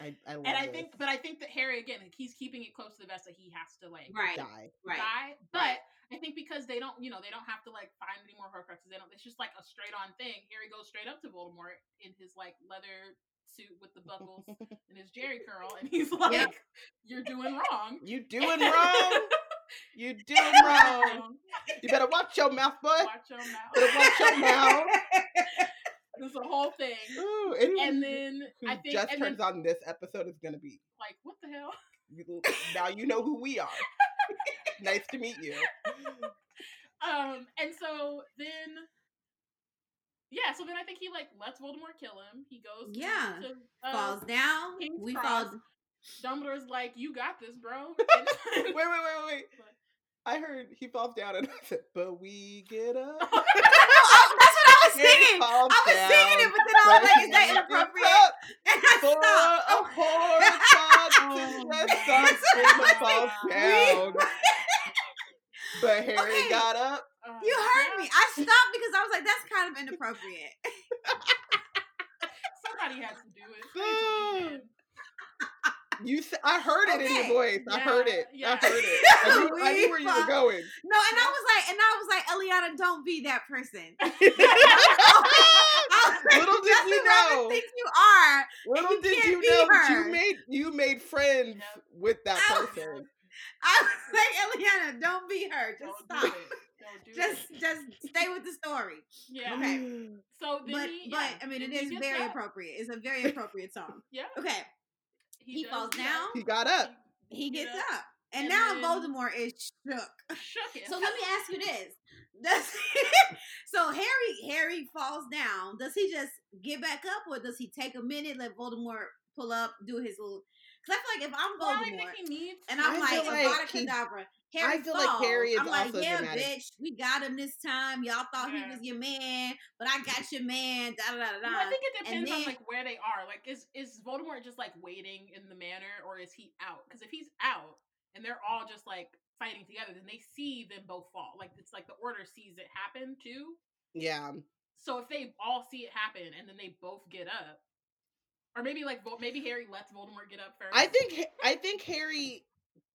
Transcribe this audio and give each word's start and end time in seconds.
I, 0.01 0.15
I 0.27 0.35
love 0.35 0.45
and 0.47 0.57
I 0.57 0.65
this. 0.65 0.75
think, 0.75 0.87
but 0.97 1.07
I 1.09 1.17
think 1.17 1.39
that 1.41 1.49
Harry 1.49 1.79
again, 1.79 1.99
like, 2.01 2.15
he's 2.17 2.33
keeping 2.33 2.63
it 2.63 2.73
close 2.73 2.95
to 2.97 3.01
the 3.03 3.07
vest 3.07 3.25
that 3.25 3.35
he 3.37 3.51
has 3.53 3.77
to 3.83 3.89
like 3.89 4.09
Right. 4.15 4.37
die. 4.37 4.71
Right. 4.85 4.97
die. 4.97 5.35
But 5.53 5.59
Right. 5.61 5.77
I 6.11 6.17
think 6.17 6.33
because 6.35 6.65
they 6.65 6.79
don't, 6.79 6.97
you 6.99 7.11
know, 7.11 7.21
they 7.21 7.29
don't 7.29 7.45
have 7.45 7.61
to 7.65 7.71
like 7.71 7.91
find 8.01 8.17
any 8.25 8.33
more 8.33 8.49
Horcruxes. 8.49 8.89
They 8.89 8.97
don't. 8.97 9.11
It's 9.13 9.21
just 9.23 9.37
like 9.37 9.51
a 9.59 9.63
straight 9.63 9.93
on 9.93 10.09
thing. 10.17 10.41
Harry 10.49 10.65
goes 10.71 10.87
straight 10.89 11.05
up 11.07 11.21
to 11.21 11.29
Voldemort 11.29 11.77
in 12.01 12.13
his 12.17 12.33
like 12.35 12.55
leather 12.65 13.13
suit 13.45 13.77
with 13.81 13.93
the 13.93 14.01
buckles 14.01 14.45
and 14.89 14.97
his 14.97 15.11
Jheri 15.13 15.45
curl, 15.45 15.69
and 15.79 15.85
he's 15.87 16.09
like, 16.25 16.57
"You're 17.05 17.21
doing 17.23 17.53
wrong." 17.53 17.99
You 18.01 18.21
doing 18.29 18.59
wrong. 18.59 19.11
You 19.93 20.13
doing 20.25 20.53
wrong. 20.65 21.37
You 21.83 21.89
better 21.89 22.07
watch 22.09 22.35
your 22.37 22.49
mouth, 22.51 22.81
boy. 22.81 22.89
Watch 23.05 23.29
your 23.29 23.37
mouth. 23.37 23.69
Better 23.75 23.97
watch 23.97 24.19
your 24.19 24.37
mouth. 24.39 24.85
There's 26.19 26.35
a 26.35 26.41
whole 26.47 26.71
thing. 26.71 26.95
Ooh, 27.17 27.55
And 27.59 28.03
then 28.03 28.41
who 28.61 28.69
I 28.69 28.75
think, 28.75 28.93
just 28.93 29.11
and 29.11 29.21
then 29.21 29.29
turns 29.31 29.41
on 29.41 29.63
this 29.63 29.77
episode 29.85 30.27
is 30.27 30.37
gonna 30.43 30.57
be 30.59 30.79
like, 30.99 31.15
what 31.23 31.35
the 31.41 31.49
hell? 31.49 31.71
you- 32.13 32.41
now 32.75 32.87
you 32.89 33.05
know 33.07 33.21
who 33.23 33.39
we 33.39 33.59
are. 33.59 33.69
nice 34.81 35.05
to 35.11 35.17
meet 35.17 35.37
you. 35.41 35.53
Um, 37.01 37.47
and 37.59 37.71
so 37.79 38.23
then, 38.37 38.75
yeah, 40.31 40.53
so 40.57 40.65
then 40.65 40.75
I 40.75 40.83
think 40.83 40.99
he 40.99 41.09
like 41.09 41.27
lets 41.39 41.59
Voldemort 41.61 41.97
kill 41.99 42.11
him. 42.33 42.45
He 42.49 42.57
goes, 42.61 42.89
Yeah. 42.93 43.33
to, 43.41 43.53
uh, 43.87 43.91
Falls 43.91 44.23
down. 44.25 44.79
King's 44.79 44.99
we 45.01 45.13
Cross. 45.13 45.49
fall. 45.49 45.59
Dumbledore's 46.23 46.67
like, 46.69 46.93
"You 46.95 47.13
got 47.13 47.39
this, 47.41 47.57
bro." 47.57 47.93
And- 48.17 48.27
Wait, 48.55 48.75
wait, 48.75 48.75
wait, 48.75 49.25
wait, 49.27 49.27
wait. 49.27 49.45
I 50.25 50.37
heard 50.39 50.67
he 50.77 50.87
falls 50.87 51.13
down 51.15 51.35
and 51.35 51.47
I 51.63 51.65
said, 51.65 51.79
but 51.95 52.19
we 52.21 52.65
get 52.69 52.95
up. 52.95 53.19
No, 54.95 55.03
I- 55.03 55.19
that's 55.19 55.39
what 55.39 55.49
I 55.49 55.63
was 55.63 55.69
singing. 55.69 55.69
I 55.69 55.81
was 55.85 55.99
singing 56.09 56.39
it, 56.39 56.49
but 56.53 56.63
then 56.65 56.75
I 56.79 56.85
was 56.89 57.03
like, 57.05 57.19
is 57.23 57.31
that 57.35 57.47
inappropriate? 57.53 58.31
And 58.69 58.77
I 58.79 58.93
For 58.99 59.13
stopped. 59.13 59.69
a 59.69 59.77
poor 59.93 60.39
child 60.73 61.09
to 61.13 61.33
something 62.09 62.97
falls 62.99 63.33
down. 63.49 64.13
But 65.81 65.97
Harry 66.03 66.17
Okay. 66.19 66.49
got 66.49 66.75
up. 66.75 67.05
Uh, 67.27 67.39
You 67.43 67.55
heard 67.55 67.99
me. 68.01 68.09
I 68.09 68.23
stopped 68.33 68.71
because 68.73 68.93
I 68.95 69.01
was 69.05 69.11
like, 69.13 69.25
that's 69.25 69.45
kind 69.51 69.67
of 69.71 69.75
inappropriate. 69.81 70.55
Somebody 72.65 73.01
had 73.01 73.15
to 73.17 73.27
do 73.35 73.45
it. 73.53 73.63
They 73.75 73.81
had 73.81 73.99
to 73.99 74.45
lean 74.45 74.53
in. 74.53 74.61
You, 76.03 76.19
s- 76.19 76.33
I 76.43 76.59
heard 76.61 76.87
it 76.89 77.01
in 77.01 77.13
your 77.15 77.23
Okay. 77.25 77.33
voice. 77.33 77.59
I 77.71 77.79
heard 77.79 78.07
it. 78.07 78.27
yeah. 78.33 78.53
I 78.61 78.65
heard 78.65 78.83
it. 78.83 79.05
I 79.25 79.39
knew, 79.43 79.63
I 79.63 79.73
knew 79.73 79.89
where 79.89 79.99
you 79.99 80.07
were 80.07 80.27
going. 80.27 80.61
No, 80.83 80.97
and 81.09 81.17
I 81.19 81.27
was 81.27 81.43
like, 81.55 81.69
and 81.69 81.77
I 81.79 81.91
was 81.99 82.07
like, 82.09 82.25
Eliana, 82.27 82.77
don't 82.77 83.05
be 83.05 83.21
that 83.23 83.43
person. 83.47 83.95
Like, 86.25 86.39
Little 86.39 86.61
did 86.61 86.73
that's 86.73 86.87
you 86.89 87.03
know. 87.03 87.49
thinks 87.49 87.67
you 87.77 87.85
are. 87.87 88.45
Little 88.67 88.91
you 88.91 89.01
did 89.01 89.17
can't 89.21 89.31
you 89.31 89.41
be 89.41 89.49
know 89.49 89.67
her. 89.69 90.05
you 90.05 90.11
made 90.11 90.35
you 90.47 90.71
made 90.73 91.01
friends 91.01 91.55
Yep. 91.57 91.83
with 91.97 92.17
that 92.25 92.39
I 92.49 92.59
was- 92.59 92.69
person. 92.69 93.07
I 93.63 93.81
was 93.81 94.13
like, 94.13 94.61
Eliana, 94.93 95.01
don't 95.01 95.29
be 95.29 95.49
her. 95.49 95.71
Just 95.79 95.81
Don't 95.81 96.05
stop. 96.05 96.21
do 96.21 96.27
it. 96.27 96.33
Don't 96.79 97.15
Just, 97.15 97.51
it. 97.51 97.59
just 97.61 97.81
stay 98.09 98.27
with 98.29 98.43
the 98.43 98.51
story. 98.51 98.95
Yeah. 99.29 99.53
Okay. 99.55 100.09
So 100.39 100.61
But, 100.65 100.87
he, 100.89 101.09
but 101.11 101.19
yeah, 101.19 101.29
I 101.43 101.45
mean, 101.47 101.61
it 101.61 101.69
then 101.71 101.79
he 101.79 101.85
is 101.87 101.91
gets 101.91 102.01
very 102.05 102.23
up. 102.23 102.29
appropriate. 102.29 102.75
It's 102.79 102.89
a 102.89 102.97
very 102.97 103.25
appropriate 103.25 103.73
song. 103.73 104.01
Yeah. 104.09 104.23
Okay, 104.37 104.55
he 105.45 105.63
does 105.63 105.71
falls 105.71 105.89
down. 105.95 106.27
he 106.33 106.43
got 106.43 106.67
up. 106.67 106.91
he 107.29 107.49
gets 107.49 107.71
Yeah. 107.73 107.81
up, 107.97 108.03
and, 108.33 108.41
And 108.45 108.49
now 108.49 108.73
then- 108.73 108.83
Voldemort 108.83 109.35
is 109.37 109.71
shook. 109.87 110.09
Shook 110.37 110.75
it. 110.75 110.87
So 110.89 110.97
let 110.99 111.13
me 111.13 111.21
ask 111.27 111.51
you 111.51 111.59
this: 111.65 111.93
Does 112.43 112.63
so 113.73 113.91
Harry 113.91 114.51
Harry 114.51 114.87
falls 114.93 115.25
down? 115.31 115.77
Does 115.77 115.93
he 115.93 116.11
just 116.11 116.31
get 116.63 116.81
back 116.81 117.03
up, 117.05 117.23
or 117.29 117.39
does 117.39 117.57
he 117.57 117.67
take 117.69 117.95
a 117.95 118.01
minute, 118.01 118.37
let 118.37 118.55
Voldemort 118.57 119.05
pull 119.35 119.51
up, 119.51 119.73
do 119.87 119.97
his 119.97 120.15
little? 120.19 120.43
Because 120.85 120.99
I 120.99 121.17
feel 121.19 121.21
like 121.21 121.29
if 121.29 121.35
I'm 121.37 121.59
Well, 121.59 121.69
I 121.69 121.83
Voldemort 121.83 121.97
think 121.97 122.11
he 122.15 122.23
needs. 122.23 122.59
and. 122.69 122.79
I'm 122.81 122.95
I 122.95 122.99
like 122.99 123.09
feel 123.09 123.25
like 123.25 123.45
Avada 123.47 123.67
he- 123.69 123.85
Kedavra, 123.85 124.25
Harry 124.53 124.73
I 124.73 124.81
feel 124.81 124.93
like. 124.93 125.21
Harry 125.21 125.51
is 125.51 125.59
I'm 125.59 125.67
like, 125.67 125.85
also 125.87 126.01
yeah, 126.01 126.17
dramatic. 126.17 126.43
bitch, 126.43 126.71
we 126.79 126.95
got 126.95 127.21
him 127.23 127.35
this 127.37 127.55
time. 127.57 128.03
Y'all 128.03 128.25
thought 128.33 128.51
Yeah. 128.51 128.65
he 128.65 128.71
was 128.71 128.81
your 128.81 128.97
man, 128.97 129.53
but 129.77 129.87
I 129.87 129.99
got 130.03 130.31
your 130.31 130.43
man. 130.43 130.95
Da 130.97 131.13
da 131.13 131.17
da 131.19 131.39
da. 131.41 131.49
Well, 131.49 131.67
I 131.67 131.69
think 131.69 131.81
it 131.83 131.93
and 132.13 132.25
depends 132.25 132.31
on 132.31 132.53
like 132.53 132.59
where 132.67 132.83
they 132.83 132.97
are. 132.97 133.25
Like, 133.27 133.43
is 133.45 133.67
is 133.75 134.01
Voldemort 134.05 134.43
just 134.43 134.57
like 134.57 134.73
waiting 134.81 135.29
in 135.35 135.47
the 135.49 135.55
manor, 135.55 136.01
or 136.07 136.17
is 136.19 136.33
he 136.33 136.51
out? 136.61 136.83
Because 136.87 137.01
if 137.01 137.09
he's 137.11 137.27
out 137.41 137.77
and 138.15 138.25
they're 138.25 138.39
all 138.47 138.65
just 138.67 138.87
like 138.87 139.09
fighting 139.37 139.65
together, 139.65 139.93
then 139.93 140.03
they 140.07 140.19
see 140.35 140.67
them 140.69 140.83
both 140.87 141.05
fall. 141.13 141.33
Like 141.37 141.51
it's 141.57 141.71
like 141.73 141.87
the 141.87 141.93
Order 142.01 142.25
sees 142.25 142.57
it 142.57 142.67
happen 142.73 143.15
too. 143.23 143.53
Yeah. 143.93 144.31
So 144.77 144.97
if 144.99 145.09
they 145.09 145.33
all 145.43 145.67
see 145.69 145.79
it 145.85 145.91
happen 145.93 146.31
and 146.37 146.47
then 146.47 146.55
they 146.57 146.75
both 146.81 147.01
get 147.09 147.27
up, 147.27 147.59
or 148.57 148.63
maybe 148.63 148.83
like 148.83 149.01
maybe 149.19 149.41
Harry 149.45 149.67
lets 149.71 149.91
Voldemort 149.93 150.29
get 150.29 150.39
up 150.39 150.55
first. 150.59 150.73
I 150.73 150.87
think 150.87 151.25
I 151.43 151.55
think 151.55 151.81
Harry 151.83 152.45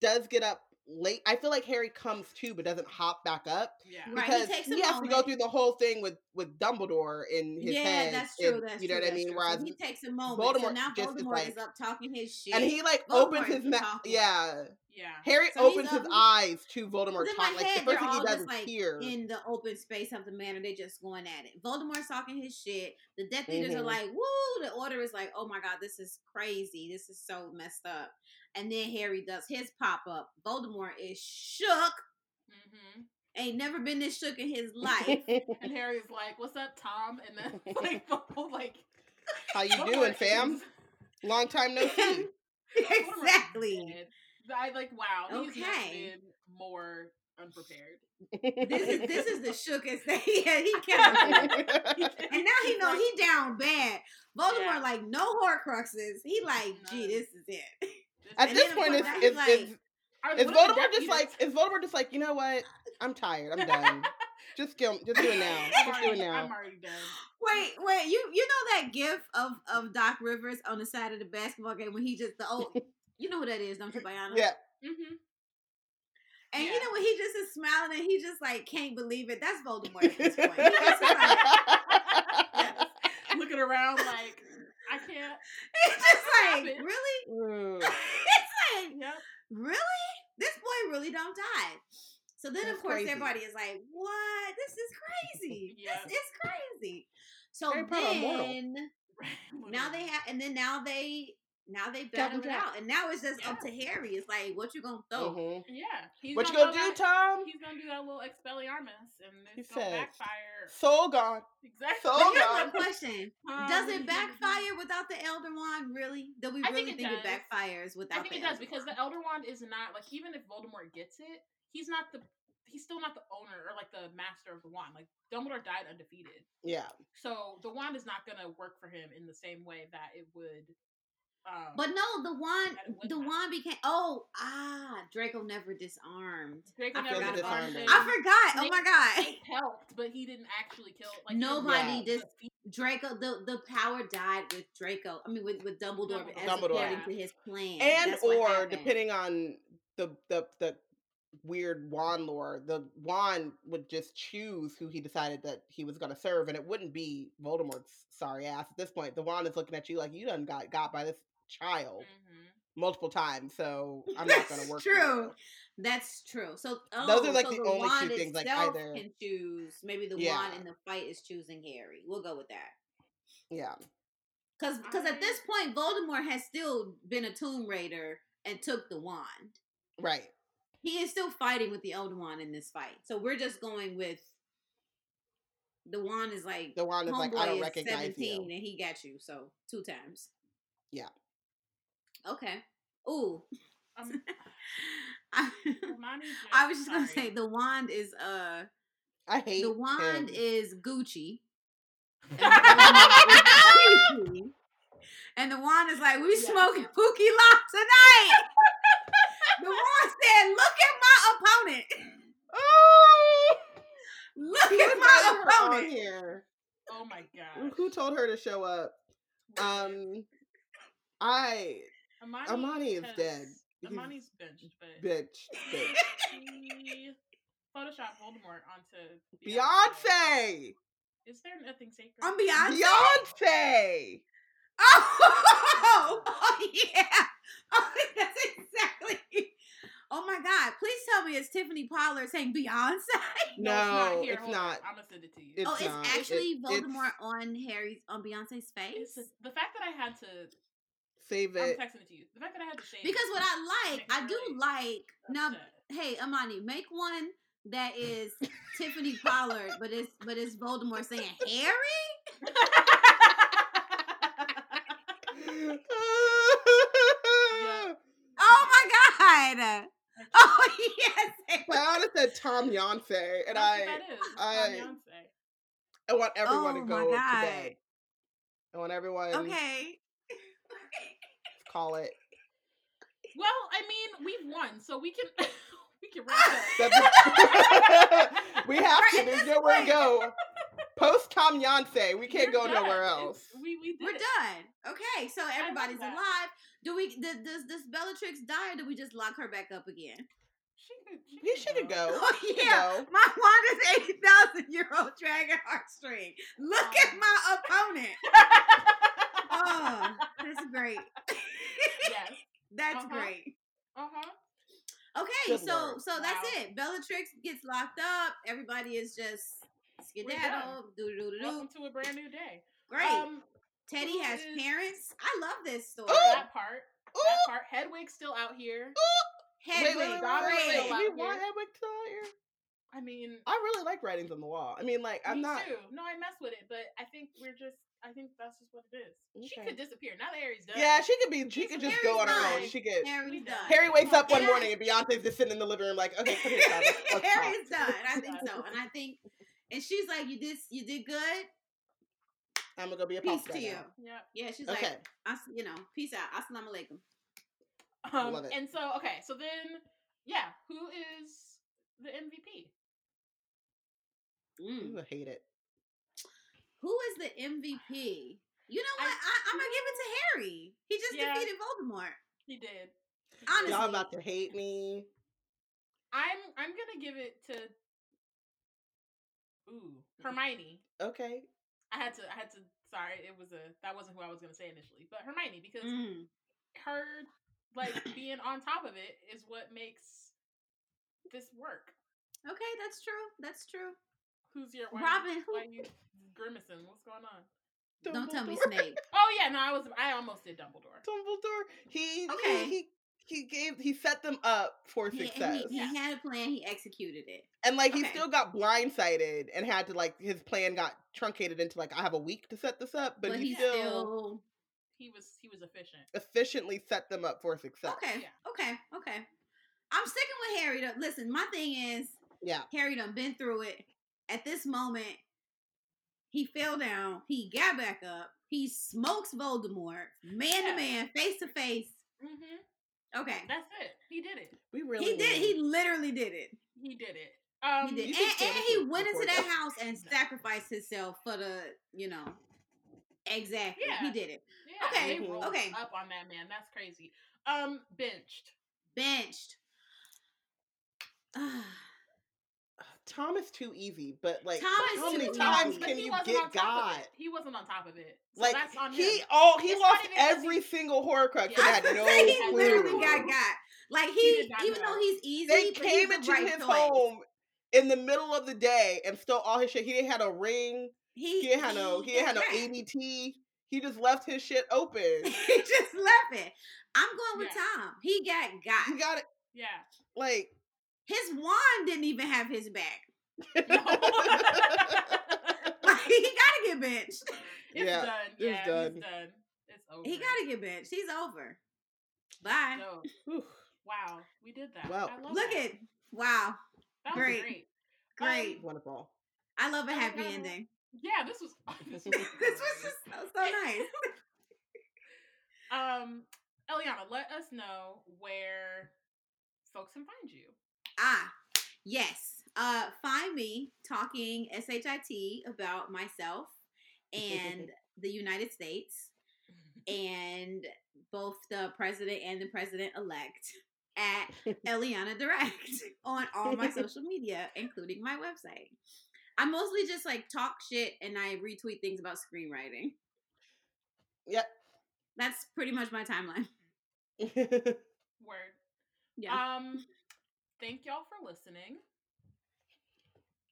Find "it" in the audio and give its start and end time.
21.46-21.60, 57.48-57.60, 65.30-65.38, 66.12-66.18, 79.30-79.40, 102.44-102.48, 113.88-114.06, 117.00-117.08, 117.24-117.26, 118.40-118.42, 121.20-121.42, 130.16-130.26, 132.88-132.96, 156.56-156.64, 245.24-245.34, 246.50-246.58, 252.02-252.08, 281.96-282.10, 286.78-288.30, 294.14-294.22, 316.62-316.74, 336.52-336.66, 338.92-339.00, 358.44-358.52, 365.28-365.42, 369.88-369.96, 377.16-377.40, 383.24-383.32, 388.96-389.18, 407.26-407.44, 423.62-423.82, 433.80-433.92, 434.38-434.52, 436.32-436.50, 437.16-437.34, 444.30-444.42, 457.98-458.18, 476.46-476.52, 479.18-479.24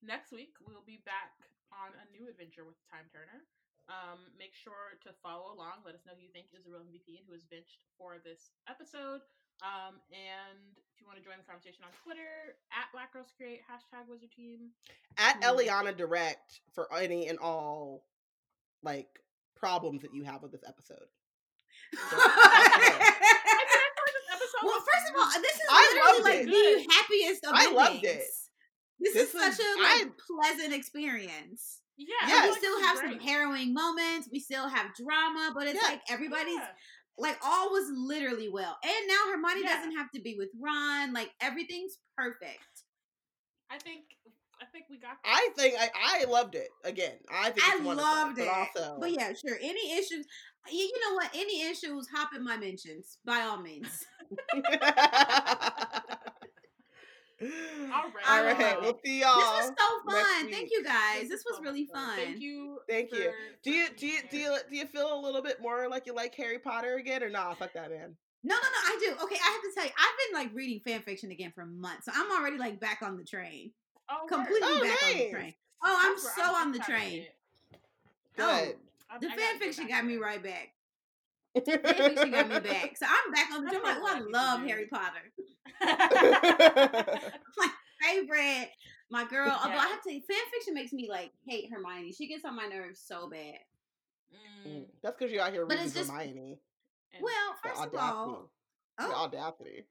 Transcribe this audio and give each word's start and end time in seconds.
Next 0.03 0.33
week 0.35 0.59
we'll 0.67 0.85
be 0.87 1.03
back 1.07 1.35
on 1.71 1.95
a 1.95 2.05
new 2.11 2.29
adventure 2.29 2.67
with 2.67 2.77
Time 2.91 3.07
Turner. 3.15 3.47
Um, 3.91 4.31
make 4.39 4.55
sure 4.55 4.99
to 5.03 5.11
follow 5.23 5.55
along. 5.55 5.83
Let 5.83 5.95
us 5.95 6.07
know 6.07 6.15
who 6.15 6.23
you 6.23 6.33
think 6.33 6.51
is 6.55 6.63
the 6.63 6.71
real 6.71 6.83
MVP 6.83 7.19
and 7.19 7.27
who 7.27 7.35
is 7.35 7.43
benched 7.47 7.83
for 7.99 8.23
this 8.23 8.55
episode. 8.71 9.23
Um, 9.63 9.99
and 10.11 10.75
if 10.95 10.99
you 10.99 11.07
want 11.07 11.19
to 11.19 11.25
join 11.25 11.39
the 11.39 11.47
conversation 11.47 11.85
on 11.87 11.93
Twitter 12.03 12.59
at 12.71 12.91
Black 12.91 13.13
Girls 13.13 13.31
Create 13.37 13.63
hashtag 13.67 14.09
Wizard 14.09 14.31
Team. 14.35 14.75
At. 15.19 15.41
Eliana 15.43 15.97
Direct 15.97 16.61
for 16.75 16.93
any 16.95 17.29
and 17.29 17.39
all 17.39 18.05
like 18.83 19.21
problems 19.55 20.03
that 20.03 20.15
you 20.15 20.25
have 20.25 20.43
with 20.43 20.51
this 20.53 20.65
episode. 20.67 21.07
I 24.61 24.65
mean, 24.65 24.73
I 24.73 24.79
thought 24.79 24.85
this 24.85 24.85
episode 24.85 24.85
well, 24.85 24.85
first 24.93 25.09
of 25.09 25.15
all, 25.17 25.43
this 25.43 25.55
is 25.57 25.69
I 25.71 25.83
literally 25.95 26.47
like 26.47 26.49
it. 26.49 26.87
the 26.89 26.95
happiest 26.95 27.45
of 27.45 27.53
I 27.55 27.73
loved 27.73 28.05
it. 28.05 28.23
This, 29.01 29.15
This 29.15 29.17
is 29.17 29.33
such 29.33 29.59
a 29.59 29.63
a 29.63 29.75
I- 29.81 30.03
like, 30.05 30.13
pleasant 30.19 30.73
experience. 30.75 31.81
yeah, 31.97 32.15
And 32.23 32.31
Yes. 32.31 32.53
we 32.55 32.59
still 32.59 32.81
have 32.83 32.97
is 32.97 33.01
some 33.03 33.19
harrowing 33.21 33.75
moments. 33.75 34.29
We 34.31 34.39
still 34.41 34.69
have 34.69 34.95
drama, 34.95 35.53
but 35.55 35.67
it's 35.67 35.81
Yeah. 35.83 35.89
like 35.89 36.03
everybody's 36.09 36.55
Yeah. 36.57 36.69
like 37.19 37.39
all 37.43 37.71
was 37.71 37.91
literally 37.93 38.49
well. 38.49 38.79
And 38.83 39.07
now 39.09 39.31
Hermione 39.31 39.63
Yeah. 39.63 39.77
doesn't 39.77 39.97
have 39.97 40.11
to 40.13 40.21
be 40.21 40.37
with 40.37 40.51
Ron. 40.61 41.13
Like 41.13 41.33
everything's 41.41 41.99
perfect. 42.17 42.85
I 43.71 43.79
think 43.79 44.05
I 44.61 44.65
think 44.67 44.85
we 44.89 44.97
got. 44.97 45.21
This. 45.25 45.33
I 45.35 45.49
think 45.57 45.75
I, 45.77 45.91
I 46.21 46.25
loved 46.27 46.55
it. 46.55 46.69
Again, 46.85 47.19
I 47.29 47.51
think 47.51 47.67
I 47.69 47.75
it's 47.77 47.83
wonderful, 47.85 48.13
loved 48.13 48.37
but 48.37 48.45
it. 48.45 48.49
Also, 48.49 48.97
But 49.01 49.11
yeah, 49.11 49.33
sure. 49.33 49.59
Any 49.61 49.99
issues? 49.99 50.25
You, 50.71 50.79
you 50.79 51.01
know 51.11 51.15
what? 51.17 51.31
Any 51.35 51.63
issues? 51.69 52.09
Hop 52.15 52.31
in 52.37 52.45
my 52.45 52.57
mentions 52.57 53.19
by 53.25 53.41
all 53.43 53.61
means. 53.61 54.05
All 54.53 54.61
right. 57.43 58.29
All 58.29 58.45
love 58.45 58.59
right. 58.59 58.73
it. 58.77 58.81
We'll 58.81 58.99
see 59.05 59.21
y'all. 59.21 59.37
This 59.37 59.71
was 59.71 59.73
so 59.77 60.11
fun. 60.11 60.51
Thank 60.51 60.71
you 60.71 60.85
guys. 60.85 61.23
This 61.23 61.31
This 61.31 61.45
was 61.45 61.53
was 61.53 61.57
so 61.59 61.63
really 61.65 61.89
much 61.93 61.95
fun. 61.95 62.17
Thank 62.17 62.41
you. 62.41 62.79
Thank 62.89 63.13
you. 63.13 63.33
Do 63.65 63.71
you 63.73 63.89
do 63.97 64.07
you 64.07 64.19
do 64.31 64.37
you 64.37 64.57
do 64.71 64.77
you 64.77 64.87
feel 64.87 65.19
a 65.19 65.21
little 65.21 65.43
bit 65.43 65.61
more 65.61 65.89
like 65.89 66.07
you 66.07 66.15
like 66.15 66.35
Harry 66.37 66.59
Potter 66.59 66.95
again 66.97 67.23
or 67.25 67.29
nah? 67.31 67.55
Fuck 67.55 67.73
that 67.75 67.91
man. 67.91 68.15
No, 68.45 68.55
no, 68.57 68.61
no, 68.61 68.67
I 68.87 68.99
do. 69.01 69.25
Okay, 69.25 69.37
I 69.37 69.51
have 69.53 69.63
to 69.63 69.71
tell 69.75 69.85
you, 69.85 69.91
I've 69.97 70.31
been 70.31 70.41
like 70.47 70.55
reading 70.55 70.81
fan 70.81 71.01
fiction 71.03 71.31
again 71.31 71.53
for 71.55 71.65
months. 71.65 72.07
So 72.07 72.13
I'm 72.15 72.31
already 72.33 72.59
like 72.59 72.81
back 72.81 73.01
on 73.03 73.17
the 73.17 73.25
train. 73.25 73.71
Oh, 74.11 74.23
word. 74.23 74.29
Completely 74.29 74.69
Oh, 74.69 74.81
back 74.83 75.03
on 75.05 75.19
the 75.19 75.31
train. 75.31 75.55
Oh, 75.85 75.99
I'm 76.01 76.13
That's 76.15 76.37
where 76.37 76.47
so 76.47 76.55
on 76.55 76.73
the 76.73 76.79
excited. 76.79 77.01
train. 77.03 77.27
Good. 78.37 78.45
Oh, 78.45 78.49
I'm- 78.51 78.73
the 79.21 79.29
fan 79.29 79.59
fiction 79.59 79.87
got 79.89 80.05
me 80.05 80.17
right 80.17 80.43
back. 80.43 80.71
Fan 81.55 81.79
fiction 81.83 82.31
got 82.31 82.49
me 82.49 82.61
back. 82.61 82.97
So 82.97 83.07
I'm 83.07 83.33
back 83.33 83.49
on 83.53 83.65
the 83.65 83.71
That's. 83.71 83.77
I'm 83.77 83.83
like, 83.83 83.97
I 83.97 84.01
oh, 84.01 84.17
I 84.17 84.21
love. 84.31 84.63
Harry 84.67 84.87
Potter. 84.87 85.33
My 87.59 87.69
favorite. 88.01 88.71
My 89.11 89.25
girl. 89.25 89.51
Although 89.63 89.77
I 89.77 89.89
have 89.89 90.03
to 90.03 90.09
say, 90.11 90.21
fan 90.21 90.39
fiction 90.53 90.75
makes 90.75 90.93
me 90.93 91.09
like 91.11 91.33
hate 91.47 91.71
Hermione. 91.71 92.13
She 92.13 92.27
gets 92.29 92.45
on 92.45 92.57
my 92.57 92.67
nerves 92.67 93.01
so 93.05 93.29
bad. 93.29 93.59
Mm, 94.67 94.85
That's 95.03 95.17
because 95.19 95.31
you're 95.33 95.43
out 95.43 95.53
here 95.53 95.67
But 95.67 95.77
reading 95.79 95.93
just- 95.93 96.11
Hermione. 96.11 96.59
and 97.13 97.23
Well, 97.23 97.55
The 97.63 97.69
first 97.69 97.81
of 97.83 97.89
audacity. 97.95 98.13
all, 98.17 98.51
The 98.99 99.05
oh, 99.05 99.15
audacity. 99.25 99.85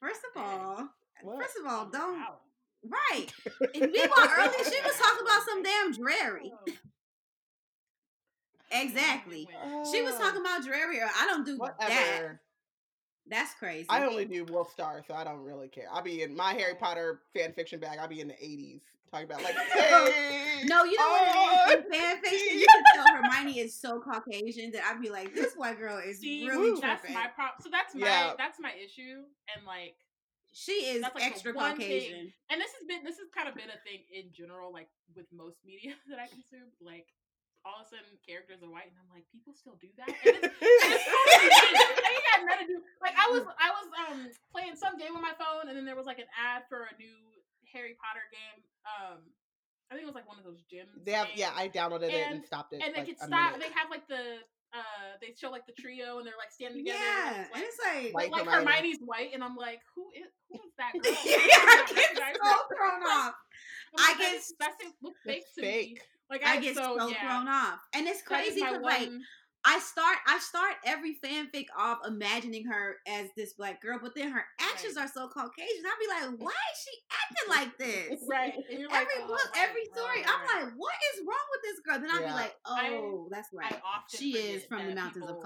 first 0.00 0.20
of 0.34 0.42
all, 0.42 0.88
What? 1.22 1.42
first 1.42 1.56
of 1.58 1.66
all, 1.66 1.86
oh, 1.88 1.90
don't 1.90 2.18
wow. 2.20 2.36
right. 2.84 3.26
And 3.74 3.90
meanwhile, 3.90 4.28
earlier 4.36 4.64
she 4.64 4.80
was 4.84 4.98
talking 4.98 5.24
about 5.24 5.42
some 5.48 5.62
damn 5.62 5.92
Drarry. 5.92 6.52
Oh, 8.72 8.82
Exactly. 8.82 9.48
She 9.92 10.02
was 10.02 10.14
Oh, 10.16 10.18
talking 10.18 10.40
about 10.40 10.64
Drarry. 10.64 11.00
or 11.00 11.06
I 11.06 11.26
don't 11.26 11.44
do 11.44 11.56
that. 11.58 12.38
That's 13.28 13.54
crazy. 13.54 13.86
I 13.88 14.04
only 14.06 14.24
do 14.24 14.44
Wolfstar, 14.44 15.04
so 15.06 15.12
I 15.14 15.24
don't 15.24 15.42
really 15.42 15.66
care. 15.68 15.86
I'll 15.92 16.02
be 16.02 16.22
in 16.22 16.36
my 16.36 16.52
Harry 16.52 16.74
Oh. 16.74 16.78
Potter 16.80 17.22
fan 17.34 17.52
fiction 17.52 17.80
bag. 17.80 17.98
I'll 18.00 18.06
be 18.06 18.20
in 18.20 18.28
the 18.28 18.34
'80s 18.34 18.82
talking 19.10 19.26
about 19.26 19.42
like. 19.42 19.54
no, 20.64 20.84
you 20.84 20.96
know 20.96 21.08
what? 21.10 21.28
oh, 21.34 21.64
is? 21.70 21.74
In 21.84 21.90
fan 21.92 22.16
fiction, 22.22 22.58
you 22.60 22.66
can 22.66 22.82
tell 22.94 23.14
Hermione 23.16 23.58
is 23.58 23.74
so 23.74 24.00
Caucasian 24.00 24.70
that 24.72 24.82
I'd 24.84 25.02
be 25.02 25.10
like, 25.10 25.34
this 25.34 25.54
white 25.54 25.76
girl 25.76 25.98
is 25.98 26.20
See, 26.20 26.46
really 26.46 26.80
that's 26.80 27.00
tripping. 27.00 27.14
my 27.14 27.26
problem. 27.34 27.56
So 27.62 27.68
that's 27.72 27.94
my 27.96 28.06
Yeah. 28.06 28.32
that's 28.38 28.60
my 28.60 28.72
issue, 28.78 29.22
and 29.56 29.66
like, 29.66 29.96
She 30.52 30.72
is 30.72 31.02
like 31.02 31.12
extra 31.20 31.52
one 31.52 31.76
thing- 31.76 31.86
Caucasian. 31.88 32.32
and 32.50 32.60
this 32.60 32.70
has 32.78 32.86
been 32.86 33.02
this 33.02 33.18
has 33.18 33.26
kind 33.36 33.48
of 33.48 33.56
been 33.56 33.70
a 33.70 33.80
thing 33.82 34.04
in 34.14 34.30
general, 34.32 34.72
like 34.72 34.88
with 35.16 35.26
most 35.32 35.56
media 35.66 35.94
that 36.10 36.20
I 36.20 36.28
consume. 36.28 36.70
Like, 36.80 37.06
all 37.66 37.82
of 37.82 37.86
a 37.86 37.88
sudden, 37.90 38.14
characters 38.22 38.62
are 38.62 38.70
white, 38.70 38.86
and 38.86 38.98
I'm 39.02 39.10
like, 39.10 39.26
people 39.34 39.50
still 39.58 39.74
do 39.82 39.90
that. 39.98 40.06
And 40.06 40.38
it's, 40.38 40.54
it's. 40.62 41.06
It 42.06 42.22
got 42.22 42.46
nothing 42.46 42.70
to 42.70 42.72
do. 42.72 42.78
Like, 43.02 43.18
I 43.18 43.26
was 43.34 43.42
I 43.58 43.68
was 43.74 43.86
um 44.06 44.18
playing 44.54 44.76
some 44.78 44.94
game 44.96 45.16
on 45.18 45.22
my 45.22 45.34
phone, 45.34 45.66
and 45.68 45.74
then 45.76 45.84
there 45.84 45.96
was 45.98 46.06
like 46.06 46.18
an 46.22 46.30
ad 46.38 46.62
for 46.70 46.86
a 46.86 46.94
new 46.96 47.12
Harry 47.74 47.98
Potter 47.98 48.22
game. 48.30 48.62
Um, 48.86 49.18
I 49.90 49.94
think 49.98 50.02
it 50.06 50.10
was 50.10 50.14
like 50.18 50.28
one 50.30 50.38
of 50.38 50.44
those 50.46 50.62
gyms. 50.70 50.94
They 51.04 51.12
have, 51.12 51.28
yeah. 51.34 51.50
I 51.54 51.68
downloaded 51.68 52.10
it 52.10 52.22
and 52.26 52.38
And- 52.38 52.46
stopped 52.46 52.72
it. 52.72 52.82
and 52.82 52.94
they 52.94 53.02
like, 53.02 53.08
could 53.10 53.18
stop. 53.18 53.58
They 53.58 53.70
have 53.74 53.90
like 53.90 54.06
the 54.08 54.42
uh, 54.74 55.14
they 55.20 55.34
show 55.38 55.50
like 55.50 55.66
the 55.66 55.74
trio, 55.78 56.18
and 56.18 56.26
they're 56.26 56.38
like 56.38 56.50
standing 56.54 56.84
together. 56.84 56.98
Yeah, 57.02 57.34
and 57.34 57.46
and 57.54 57.62
it's 57.66 57.76
it's 57.78 57.86
like, 57.86 58.14
White 58.14 58.30
like, 58.32 58.46
like 58.46 58.54
Hermione. 58.54 58.76
Hermione's 58.76 59.02
white, 59.04 59.30
and 59.34 59.42
I'm 59.42 59.56
like, 59.56 59.80
who 59.94 60.06
is 60.14 60.30
who 60.50 60.58
is 60.62 60.74
that 60.78 60.92
girl? 61.02 61.12
yeah, 61.26 61.38
I 61.42 61.86
get 61.90 62.36
so 62.42 62.54
thrown 62.70 63.02
off. 63.10 63.34
I 63.98 64.14
get 64.14 64.18
that 64.18 64.34
is- 64.38 64.54
that 64.60 64.72
seems 64.80 64.94
look 65.02 65.14
fake 65.26 65.44
to 65.56 65.62
me. 65.62 65.66
fake. 65.68 66.00
Like 66.30 66.44
I 66.44 66.56
I, 66.56 66.60
get 66.60 66.74
so, 66.74 66.96
so 66.98 67.08
yeah, 67.08 67.20
thrown 67.20 67.48
off, 67.48 67.78
and 67.94 68.06
it's 68.06 68.22
crazy 68.22 68.60
because 68.60 68.82
like 68.82 69.08
I 69.64 69.78
start 69.80 70.18
I 70.28 70.38
start 70.38 70.74
every 70.84 71.16
fanfic 71.24 71.66
off 71.76 71.98
imagining 72.06 72.66
her 72.66 72.96
as 73.08 73.28
this 73.36 73.52
black 73.54 73.82
girl, 73.82 73.98
but 74.00 74.14
then 74.14 74.30
her 74.30 74.44
actions 74.60 74.96
Right. 74.96 75.04
are 75.06 75.08
so 75.12 75.28
Caucasian. 75.28 75.84
I'd 75.84 75.98
be 75.98 76.06
like, 76.30 76.40
why 76.40 76.50
is 76.50 76.78
she 76.84 76.94
acting 77.10 77.48
like 77.56 77.78
this? 77.78 78.24
right. 78.30 78.54
You're 78.70 78.88
like, 78.88 79.02
Every 79.02 79.24
oh, 79.24 79.26
book, 79.26 79.50
every 79.56 79.84
story, 79.86 80.22
right, 80.22 80.26
I'm 80.26 80.64
like, 80.66 80.72
what 80.76 80.94
is 81.14 81.20
wrong 81.26 81.46
with 81.50 81.62
this 81.62 81.80
girl? 81.84 82.00
Then 82.00 82.10
I'd 82.10 82.20
Yeah. 82.22 82.28
be 82.28 82.32
like, 82.34 82.54
I- 82.64 82.90
oh, 82.94 83.28
that's 83.30 83.48
right. 83.52 83.74
She 84.14 84.32
is 84.38 84.64
from 84.66 84.86
the 84.86 84.94
mountains 84.94 85.24
of 85.28 85.36
people- 85.36 85.42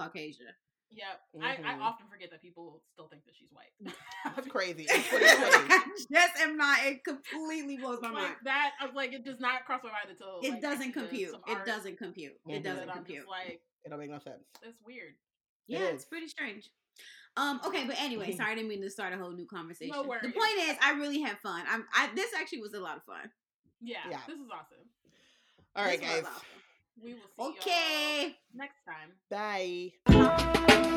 Caucasia. 0.91 0.97
Yep. 1.33 1.43
I, 1.43 1.51
I 1.73 1.77
Mhm. 1.77 1.81
often 1.81 2.07
forget 2.07 2.29
that 2.31 2.41
people 2.41 2.81
still 2.93 3.07
think 3.07 3.25
that 3.25 3.35
she's 3.35 3.49
white. 3.51 3.71
It's 4.37 4.47
crazy. 4.47 4.85
It's 4.89 5.07
crazy. 5.09 6.15
I 6.15 6.29
am 6.43 6.57
not. 6.57 6.79
It 6.85 7.03
completely 7.03 7.77
blows 7.77 8.01
my 8.01 8.11
mind. 8.11 8.35
that, 8.43 8.73
I 8.79 8.85
was 8.85 8.95
like, 8.95 9.13
it 9.13 9.23
does 9.25 9.39
not 9.39 9.65
cross 9.65 9.81
my 9.83 9.89
mind 9.91 10.09
until 10.09 10.39
It 10.43 10.51
like, 10.51 10.61
doesn't 10.61 10.93
compute. 10.93 11.35
It 11.47 11.65
doesn't 11.65 11.97
compute. 11.97 12.33
Mhm. 12.47 12.55
It 12.55 12.63
doesn't 12.63 12.91
compute. 12.91 13.27
like, 13.27 13.61
It 13.83 13.89
don't 13.89 13.99
make 13.99 14.09
no 14.09 14.19
sense. 14.19 14.43
it's 14.61 14.77
weird. 14.85 15.13
It 15.67 15.79
Yeah, 15.79 15.79
it's 15.85 16.05
pretty 16.05 16.27
strange. 16.27 16.69
Um. 17.37 17.61
Okay, 17.65 17.85
but 17.87 17.95
anyway, 17.99 18.35
sorry, 18.35 18.51
I 18.51 18.55
didn't 18.55 18.67
mean 18.69 18.81
to 18.81 18.89
start 18.89 19.13
a 19.13 19.17
whole 19.17 19.31
new 19.31 19.45
conversation. 19.45 19.95
The 19.95 20.03
worries. 20.03 20.21
The 20.23 20.31
point 20.33 20.51
is, 20.67 20.75
I 20.81 20.91
really 20.93 21.21
had 21.21 21.39
fun. 21.39 21.63
I'm. 21.65 21.87
I 21.93 22.09
this 22.13 22.33
actually 22.37 22.59
was 22.59 22.73
a 22.73 22.79
lot 22.81 22.97
of 22.97 23.03
fun. 23.05 23.31
Yeah, 23.79 23.99
Yeah. 24.09 24.19
this 24.27 24.35
is 24.37 24.49
awesome. 24.51 24.85
All 25.75 25.85
right, 25.85 25.99
This 26.01 26.11
was 26.11 26.23
guys. 26.23 26.41
We 27.03 27.13
will 27.13 27.53
see 27.53 27.59
Okay. 27.59 28.37
next 28.53 28.77
time. 28.85 29.11
Bye. 29.29 30.87